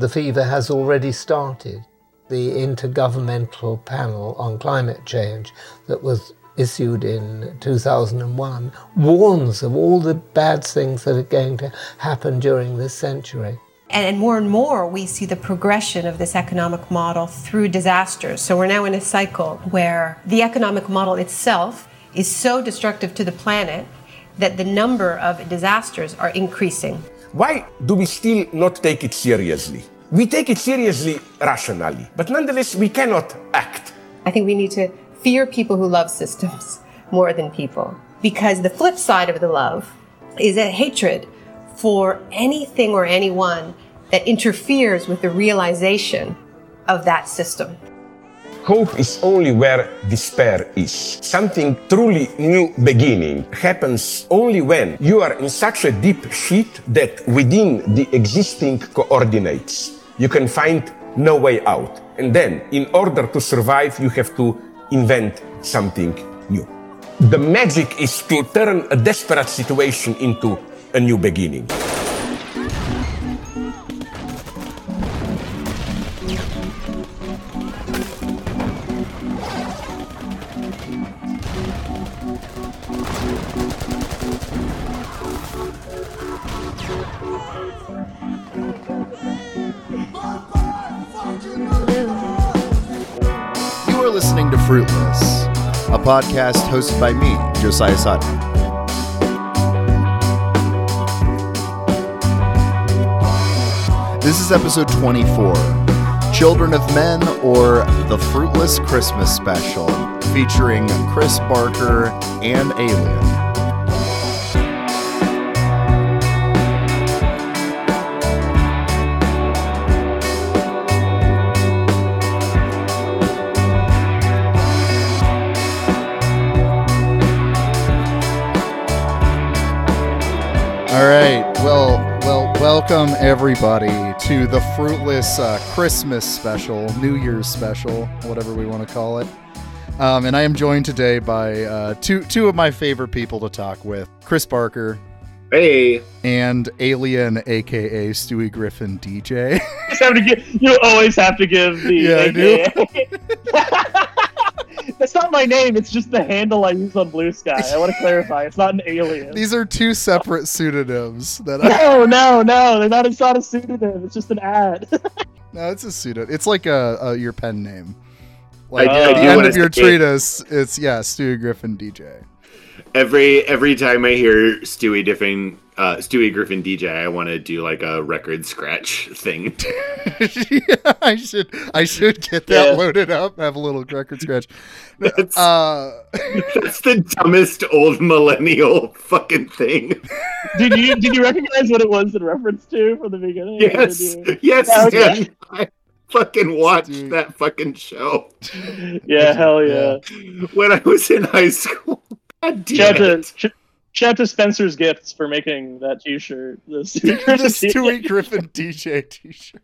The 0.00 0.08
fever 0.08 0.44
has 0.44 0.70
already 0.70 1.12
started. 1.12 1.84
The 2.30 2.52
Intergovernmental 2.52 3.84
Panel 3.84 4.34
on 4.38 4.58
Climate 4.58 5.04
Change 5.04 5.52
that 5.88 6.02
was 6.02 6.32
issued 6.56 7.04
in 7.04 7.58
2001 7.60 8.72
warns 8.96 9.62
of 9.62 9.76
all 9.76 10.00
the 10.00 10.14
bad 10.14 10.64
things 10.64 11.04
that 11.04 11.16
are 11.16 11.22
going 11.22 11.58
to 11.58 11.70
happen 11.98 12.40
during 12.40 12.78
this 12.78 12.94
century. 12.94 13.58
And 13.90 14.18
more 14.18 14.38
and 14.38 14.48
more, 14.48 14.88
we 14.88 15.04
see 15.04 15.26
the 15.26 15.36
progression 15.36 16.06
of 16.06 16.16
this 16.16 16.34
economic 16.34 16.90
model 16.90 17.26
through 17.26 17.68
disasters. 17.68 18.40
So 18.40 18.56
we're 18.56 18.68
now 18.68 18.86
in 18.86 18.94
a 18.94 19.02
cycle 19.02 19.58
where 19.68 20.18
the 20.24 20.40
economic 20.40 20.88
model 20.88 21.16
itself 21.16 21.90
is 22.14 22.26
so 22.26 22.62
destructive 22.62 23.14
to 23.16 23.24
the 23.24 23.32
planet 23.32 23.86
that 24.38 24.56
the 24.56 24.64
number 24.64 25.18
of 25.18 25.46
disasters 25.50 26.14
are 26.14 26.30
increasing. 26.30 27.02
Why 27.32 27.66
do 27.86 27.94
we 27.94 28.06
still 28.06 28.46
not 28.52 28.82
take 28.82 29.04
it 29.04 29.14
seriously? 29.14 29.84
We 30.12 30.26
take 30.26 30.50
it 30.50 30.58
seriously 30.58 31.20
rationally, 31.40 32.08
but 32.16 32.30
nonetheless, 32.30 32.74
we 32.74 32.88
cannot 32.88 33.32
act. 33.54 33.92
I 34.26 34.32
think 34.32 34.44
we 34.44 34.56
need 34.56 34.72
to 34.72 34.88
fear 35.22 35.46
people 35.46 35.76
who 35.76 35.86
love 35.86 36.10
systems 36.10 36.80
more 37.12 37.32
than 37.32 37.52
people. 37.52 37.94
Because 38.20 38.60
the 38.60 38.70
flip 38.70 38.98
side 38.98 39.30
of 39.30 39.38
the 39.38 39.46
love 39.46 39.88
is 40.36 40.56
a 40.56 40.68
hatred 40.68 41.28
for 41.76 42.20
anything 42.32 42.90
or 42.90 43.06
anyone 43.06 43.72
that 44.10 44.26
interferes 44.26 45.06
with 45.06 45.22
the 45.22 45.30
realization 45.30 46.36
of 46.88 47.04
that 47.04 47.28
system. 47.28 47.76
Hope 48.64 48.98
is 48.98 49.20
only 49.22 49.52
where 49.52 49.88
despair 50.08 50.72
is. 50.74 50.90
Something 51.22 51.76
truly 51.88 52.28
new 52.36 52.74
beginning 52.82 53.44
happens 53.52 54.26
only 54.28 54.60
when 54.60 54.96
you 54.98 55.22
are 55.22 55.34
in 55.34 55.48
such 55.48 55.84
a 55.84 55.92
deep 55.92 56.32
shit 56.32 56.80
that 56.88 57.24
within 57.28 57.94
the 57.94 58.08
existing 58.12 58.80
coordinates 58.80 59.99
you 60.20 60.28
can 60.28 60.46
find 60.46 60.92
no 61.16 61.34
way 61.34 61.64
out. 61.64 61.98
And 62.18 62.34
then, 62.34 62.60
in 62.72 62.86
order 62.92 63.26
to 63.26 63.40
survive, 63.40 63.98
you 63.98 64.10
have 64.10 64.36
to 64.36 64.54
invent 64.92 65.42
something 65.62 66.12
new. 66.50 66.68
The 67.20 67.38
magic 67.38 67.98
is 67.98 68.20
to 68.28 68.44
turn 68.44 68.86
a 68.90 68.96
desperate 68.96 69.48
situation 69.48 70.14
into 70.16 70.58
a 70.92 71.00
new 71.00 71.16
beginning. 71.16 71.66
Fruitless, 94.70 95.46
a 95.88 95.98
podcast 95.98 96.62
hosted 96.70 97.00
by 97.00 97.12
me, 97.12 97.36
Josiah 97.60 97.98
Sutton. 97.98 98.38
This 104.20 104.38
is 104.38 104.52
episode 104.52 104.86
24 104.86 105.54
Children 106.32 106.74
of 106.74 106.94
Men 106.94 107.20
or 107.40 107.84
The 108.08 108.16
Fruitless 108.30 108.78
Christmas 108.78 109.34
Special, 109.34 109.88
featuring 110.32 110.86
Chris 111.08 111.40
Barker 111.40 112.06
and 112.40 112.70
Alien. 112.74 113.39
All 131.00 131.06
right. 131.06 131.50
Well, 131.64 131.96
well, 132.20 132.52
welcome 132.60 133.08
everybody 133.20 133.86
to 134.26 134.46
the 134.46 134.60
Fruitless 134.76 135.38
uh, 135.38 135.58
Christmas 135.72 136.26
special, 136.26 136.92
New 136.98 137.16
Year's 137.16 137.46
special, 137.48 138.04
whatever 138.24 138.52
we 138.52 138.66
want 138.66 138.86
to 138.86 138.94
call 138.94 139.18
it. 139.18 139.26
Um, 139.98 140.26
and 140.26 140.36
I 140.36 140.42
am 140.42 140.54
joined 140.54 140.84
today 140.84 141.18
by 141.18 141.62
uh, 141.62 141.94
two 141.94 142.22
two 142.24 142.48
of 142.48 142.54
my 142.54 142.70
favorite 142.70 143.12
people 143.12 143.40
to 143.40 143.48
talk 143.48 143.82
with: 143.82 144.10
Chris 144.26 144.44
Barker 144.44 144.98
Hey, 145.50 146.02
and 146.22 146.68
Alien, 146.80 147.42
aka 147.46 148.10
Stewie 148.10 148.52
Griffin 148.52 148.98
DJ. 148.98 149.58
give 150.26 150.46
you 150.62 150.78
always 150.82 151.16
have 151.16 151.38
to 151.38 151.46
give 151.46 151.82
the 151.82 151.94
Yeah, 151.94 152.16
I 152.18 152.30
do. 152.30 154.06
AKA. 154.82 154.94
That's 154.98 155.14
not 155.14 155.30
my 155.30 155.44
name. 155.44 155.76
It's 155.76 155.90
just 155.90 156.10
the 156.10 156.22
handle 156.22 156.64
I 156.64 156.70
use 156.70 156.96
on 156.96 157.10
Blue 157.10 157.32
Sky. 157.32 157.60
I 157.72 157.78
want 157.78 157.92
to 157.92 157.98
clarify. 157.98 158.44
It's 158.44 158.56
not 158.56 158.74
an 158.74 158.82
alien. 158.86 159.34
These 159.34 159.52
are 159.54 159.64
two 159.64 159.94
separate 159.94 160.46
pseudonyms 160.48 161.38
that 161.38 161.64
I. 161.64 161.68
No, 161.68 162.04
no, 162.04 162.42
no. 162.42 162.80
They're 162.80 162.88
not. 162.88 163.06
It's 163.06 163.20
not 163.20 163.36
a 163.36 163.42
pseudonym. 163.42 164.04
It's 164.04 164.14
just 164.14 164.30
an 164.30 164.38
ad. 164.40 164.88
No, 165.52 165.68
it's 165.72 165.82
a 165.82 165.90
pseudonym. 165.90 166.32
It's 166.32 166.46
like 166.46 166.66
a, 166.66 166.96
a 167.02 167.16
your 167.16 167.32
pen 167.32 167.60
name. 167.64 167.96
I, 168.70 168.84
Like 168.84 168.88
do- 168.88 168.94
Uh, 168.94 168.98
I 168.98 169.02
at 169.10 169.14
do 169.14 169.20
the 169.20 169.26
end 169.26 169.46
of 169.46 169.56
your 169.56 169.68
treatise, 169.68 170.40
it's 170.42 170.78
yeah, 170.78 171.00
Stewie 171.00 171.40
Griffin 171.40 171.76
DJ. 171.76 172.22
Every 172.94 173.42
every 173.42 173.74
time 173.74 174.04
I 174.04 174.10
hear 174.10 174.60
Stewie 174.60 175.04
Griffin, 175.04 175.58
uh, 175.76 175.96
Stewie 175.96 176.32
Griffin 176.32 176.62
DJ, 176.62 176.88
I 176.90 177.08
want 177.08 177.28
to 177.28 177.38
do 177.38 177.62
like 177.62 177.82
a 177.82 178.02
record 178.02 178.44
scratch 178.46 179.08
thing. 179.14 179.54
yeah, 180.50 180.92
I 181.02 181.16
should 181.16 181.48
I 181.74 181.84
should 181.84 182.20
get 182.28 182.46
that 182.48 182.68
Yeah. 182.70 182.72
loaded 182.76 183.10
up. 183.10 183.38
Have 183.38 183.56
a 183.56 183.58
little 183.60 183.84
record 183.84 184.20
scratch. 184.20 184.46
That's, 185.00 185.36
Uh, 185.38 186.02
that's 186.12 186.82
the 186.82 187.00
dumbest 187.16 187.64
old 187.72 188.02
millennial 188.02 188.88
fucking 188.92 189.48
thing. 189.48 189.94
did 190.58 190.76
you 190.76 190.94
did 190.96 191.16
you 191.16 191.22
recognize 191.22 191.70
what 191.70 191.80
it 191.80 191.88
was 191.88 192.14
in 192.14 192.22
reference 192.22 192.66
to 192.66 192.96
from 192.98 193.10
the 193.12 193.16
beginning? 193.18 193.60
Yes, 193.62 194.14
Did 194.16 194.26
you- 194.26 194.38
yes, 194.42 194.68
Yeah, 194.68 194.86
okay. 194.88 195.20
man. 195.20 195.36
I 195.52 195.68
fucking 196.10 196.58
watched 196.58 196.88
Dude. 196.92 197.12
that 197.12 197.34
fucking 197.34 197.74
show 197.74 198.30
Yeah. 199.06 199.32
Hell 199.32 199.64
yeah. 199.64 199.96
when 200.52 200.70
I 200.72 200.80
was 200.84 201.10
in 201.10 201.22
high 201.24 201.48
school. 201.48 202.02
God 202.42 202.68
Shout 202.68 202.96
damn 202.96 203.02
out 203.04 203.10
it. 203.18 203.22
to 203.24 203.48
sh- 203.48 203.52
shout 203.92 204.16
to 204.18 204.26
Spencer's 204.26 204.76
Gifts 204.76 205.12
for 205.12 205.28
making 205.28 205.78
that 205.80 206.00
T-shirt. 206.00 206.60
The 206.66 206.78
the 206.78 206.82
Stewie 206.82 207.24
Griffin 207.24 207.48
T-shirt. 207.48 208.04
Griffin 208.08 208.48
DJ 208.48 209.08
T-shirt. 209.10 209.62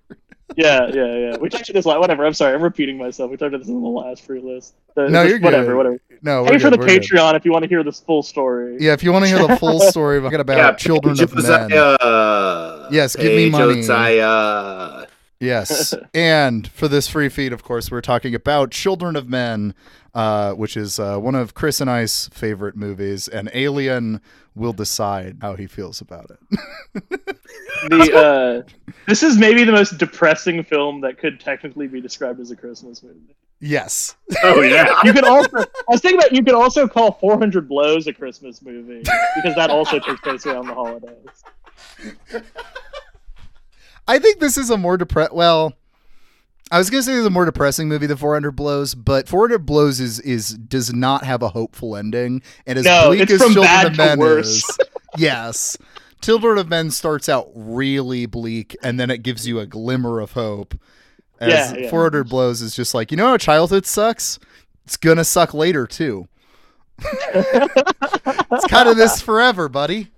Yeah, 0.54 0.86
yeah, 0.92 1.16
yeah. 1.16 1.36
We 1.38 1.48
talked 1.48 1.68
about 1.68 1.74
this. 1.74 1.86
la- 1.86 1.98
Whatever. 1.98 2.24
I'm 2.24 2.32
sorry. 2.32 2.54
I'm 2.54 2.62
repeating 2.62 2.96
myself. 2.96 3.30
We 3.30 3.36
talked 3.36 3.48
about 3.48 3.58
this 3.58 3.68
in 3.68 3.82
the 3.82 3.88
last 3.88 4.22
free 4.24 4.40
list. 4.40 4.74
The- 4.94 5.08
No, 5.08 5.22
just 5.22 5.28
you're 5.30 5.38
good. 5.38 5.44
whatever. 5.44 5.76
Whatever. 5.76 6.00
No, 6.22 6.42
we're 6.44 6.50
Pay 6.50 6.58
for 6.58 6.70
the 6.70 6.78
we're 6.78 6.86
good. 6.86 7.02
Patreon 7.02 7.34
if 7.34 7.44
you 7.44 7.52
want 7.52 7.64
to 7.64 7.68
hear 7.68 7.82
this 7.82 8.00
full 8.00 8.22
story. 8.22 8.76
Yeah, 8.80 8.92
if 8.92 9.02
you 9.02 9.12
want 9.12 9.24
to 9.24 9.28
hear 9.28 9.46
the 9.46 9.56
full 9.60 9.80
story 9.80 10.18
about, 10.18 10.32
about 10.38 10.56
Yeah, 10.56 10.72
children 10.72 11.20
of 11.20 11.34
men. 11.34 11.68
Josiah. 11.70 12.88
Yes, 12.90 13.16
give 13.16 13.32
me 13.32 13.50
money. 13.50 13.74
Josiah. 13.82 15.06
Yes. 15.40 15.94
and 16.14 16.66
for 16.68 16.88
this 16.88 17.08
free 17.08 17.28
feed, 17.28 17.52
of 17.52 17.62
course, 17.62 17.90
we're 17.90 18.00
talking 18.00 18.34
about 18.34 18.70
Children 18.70 19.16
of 19.16 19.28
Men, 19.28 19.74
uh, 20.14 20.52
which 20.52 20.76
is 20.76 20.98
uh, 20.98 21.18
one 21.18 21.34
of 21.34 21.54
Chris 21.54 21.80
and 21.80 21.90
I's 21.90 22.28
favorite 22.32 22.76
movies, 22.76 23.28
and 23.28 23.50
Alien 23.52 24.20
will 24.54 24.72
decide 24.72 25.36
how 25.42 25.54
he 25.54 25.66
feels 25.66 26.00
about 26.00 26.30
it. 26.30 27.36
The 27.90 28.64
uh, 28.66 28.88
this 29.06 29.22
is 29.22 29.36
maybe 29.36 29.62
the 29.62 29.70
most 29.72 29.98
depressing 29.98 30.64
film 30.64 31.02
that 31.02 31.18
could 31.18 31.38
technically 31.38 31.86
be 31.86 32.00
described 32.00 32.40
as 32.40 32.50
a 32.50 32.56
Christmas 32.56 33.02
movie. 33.02 33.36
yes. 33.60 34.16
Oh 34.42 34.62
yeah. 34.62 35.00
You 35.04 35.12
could 35.12 35.24
also. 35.24 35.58
I 35.58 35.64
was 35.88 36.00
thinking 36.00 36.18
about 36.18 36.32
you 36.32 36.42
could 36.42 36.54
also 36.54 36.88
call 36.88 37.12
400 37.12 37.68
Blows 37.68 38.06
a 38.06 38.14
Christmas 38.14 38.62
movie 38.62 39.00
because 39.36 39.54
that 39.56 39.68
also 39.68 39.98
takes 39.98 40.20
place 40.22 40.46
around 40.46 40.68
the 40.68 40.74
holidays. 40.74 41.44
I 44.08 44.18
think 44.18 44.40
this 44.40 44.56
is 44.56 44.70
a 44.70 44.76
more 44.76 44.96
depressed. 44.96 45.32
Well, 45.32 45.74
I 46.70 46.78
was 46.78 46.90
gonna 46.90 47.02
say 47.02 47.14
it's 47.14 47.26
a 47.26 47.30
more 47.30 47.44
depressing 47.44 47.88
movie 47.88 48.06
than 48.06 48.16
400 48.16 48.52
Blows, 48.52 48.94
but 48.94 49.28
400 49.28 49.66
Blows 49.66 50.00
is 50.00 50.20
is 50.20 50.50
does 50.50 50.92
not 50.92 51.24
have 51.24 51.42
a 51.42 51.48
hopeful 51.48 51.96
ending, 51.96 52.42
and 52.66 52.78
as 52.78 52.84
No, 52.84 53.08
bleak 53.08 53.30
as 53.30 53.38
Children 53.40 53.86
of 53.86 53.96
Men 53.96 54.18
worse. 54.18 54.46
is, 54.46 54.78
yes, 55.16 55.76
Children 56.22 56.58
of 56.58 56.68
Men 56.68 56.90
starts 56.90 57.28
out 57.28 57.50
really 57.54 58.26
bleak, 58.26 58.76
and 58.82 58.98
then 58.98 59.10
it 59.10 59.22
gives 59.22 59.46
you 59.46 59.60
a 59.60 59.66
glimmer 59.66 60.20
of 60.20 60.32
hope. 60.32 60.74
As 61.38 61.72
Yeah, 61.72 61.78
yeah. 61.82 61.90
400 61.90 62.28
Blows 62.28 62.62
is 62.62 62.74
just 62.74 62.94
like 62.94 63.10
you 63.10 63.16
know 63.16 63.26
how 63.28 63.36
childhood 63.36 63.86
sucks. 63.86 64.38
It's 64.84 64.96
gonna 64.96 65.24
suck 65.24 65.54
later 65.54 65.86
too. 65.86 66.26
it's 67.34 68.66
kind 68.68 68.88
of 68.88 68.96
this 68.96 69.20
forever, 69.20 69.68
buddy. 69.68 70.08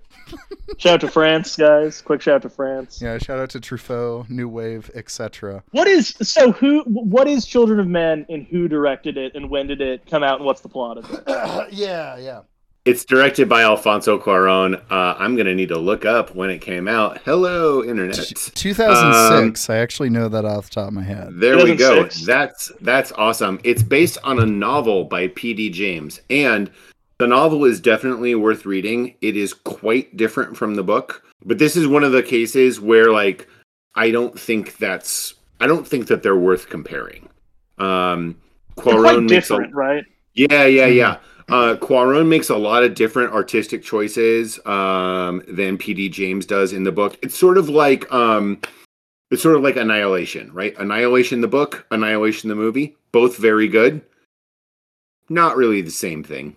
Shout 0.77 0.93
out 0.93 1.01
to 1.01 1.09
France, 1.09 1.55
guys. 1.55 2.01
Quick 2.01 2.21
shout 2.21 2.35
out 2.35 2.41
to 2.43 2.49
France. 2.49 3.01
Yeah, 3.01 3.17
shout 3.17 3.39
out 3.39 3.49
to 3.51 3.59
Truffaut, 3.59 4.29
New 4.29 4.47
Wave, 4.47 4.89
etc. 4.93 5.63
What 5.71 5.87
is 5.87 6.15
so? 6.21 6.51
Who? 6.51 6.83
What 6.83 7.27
is 7.27 7.45
Children 7.45 7.79
of 7.79 7.87
Men, 7.87 8.25
and 8.29 8.45
who 8.45 8.67
directed 8.67 9.17
it, 9.17 9.35
and 9.35 9.49
when 9.49 9.67
did 9.67 9.81
it 9.81 10.05
come 10.05 10.23
out, 10.23 10.37
and 10.37 10.45
what's 10.45 10.61
the 10.61 10.69
plot 10.69 10.97
of 10.97 11.11
it? 11.11 11.23
yeah, 11.71 12.17
yeah. 12.17 12.41
It's 12.85 13.03
directed 13.03 13.49
by 13.49 13.61
Alfonso 13.61 14.17
Cuaron. 14.17 14.81
Uh, 14.89 15.15
I'm 15.19 15.35
gonna 15.35 15.53
need 15.53 15.69
to 15.69 15.77
look 15.77 16.05
up 16.05 16.33
when 16.33 16.49
it 16.49 16.59
came 16.59 16.87
out. 16.87 17.19
Hello, 17.25 17.83
internet. 17.83 18.15
2006. 18.15 19.69
I 19.69 19.77
actually 19.77 20.09
know 20.09 20.29
that 20.29 20.45
off 20.45 20.69
the 20.69 20.75
top 20.75 20.87
of 20.87 20.93
my 20.93 21.03
head. 21.03 21.33
There 21.33 21.57
we 21.57 21.75
go. 21.75 22.07
That's 22.25 22.71
that's 22.81 23.11
awesome. 23.11 23.59
It's 23.63 23.83
based 23.83 24.17
on 24.23 24.39
a 24.39 24.45
novel 24.45 25.03
by 25.03 25.27
P.D. 25.27 25.71
James, 25.71 26.21
and 26.29 26.71
the 27.19 27.27
novel 27.27 27.65
is 27.65 27.79
definitely 27.79 28.33
worth 28.33 28.65
reading. 28.65 29.15
It 29.21 29.37
is 29.37 29.53
quite 29.53 30.17
different 30.17 30.57
from 30.57 30.75
the 30.75 30.83
book, 30.83 31.23
but 31.45 31.59
this 31.59 31.75
is 31.75 31.87
one 31.87 32.03
of 32.03 32.11
the 32.11 32.23
cases 32.23 32.79
where, 32.79 33.11
like, 33.11 33.47
I 33.95 34.11
don't 34.11 34.39
think 34.39 34.77
that's 34.77 35.35
I 35.59 35.67
don't 35.67 35.87
think 35.87 36.07
that 36.07 36.23
they're 36.23 36.37
worth 36.37 36.69
comparing. 36.69 37.27
Um, 37.77 38.37
They're 38.77 38.95
quite 38.95 39.23
makes 39.23 39.49
a, 39.49 39.55
different, 39.55 39.75
right? 39.75 40.05
yeah, 40.33 40.65
yeah, 40.65 40.85
yeah. 40.85 41.17
Uh, 41.49 41.75
Cuaron 41.75 42.27
makes 42.27 42.49
a 42.49 42.55
lot 42.55 42.83
of 42.83 42.93
different 42.93 43.33
artistic 43.33 43.83
choices 43.83 44.63
um, 44.65 45.43
than 45.47 45.77
P.D. 45.77 46.09
James 46.09 46.45
does 46.45 46.73
in 46.73 46.83
the 46.83 46.91
book. 46.91 47.17
It's 47.21 47.37
sort 47.37 47.57
of 47.57 47.69
like 47.69 48.11
um, 48.13 48.61
it's 49.31 49.41
sort 49.41 49.55
of 49.55 49.63
like 49.63 49.75
Annihilation, 49.75 50.53
right? 50.53 50.77
Annihilation 50.77 51.41
the 51.41 51.47
book, 51.47 51.85
Annihilation 51.91 52.49
the 52.49 52.55
movie, 52.55 52.95
both 53.11 53.37
very 53.37 53.67
good. 53.67 54.01
Not 55.27 55.57
really 55.57 55.81
the 55.81 55.91
same 55.91 56.23
thing. 56.23 56.55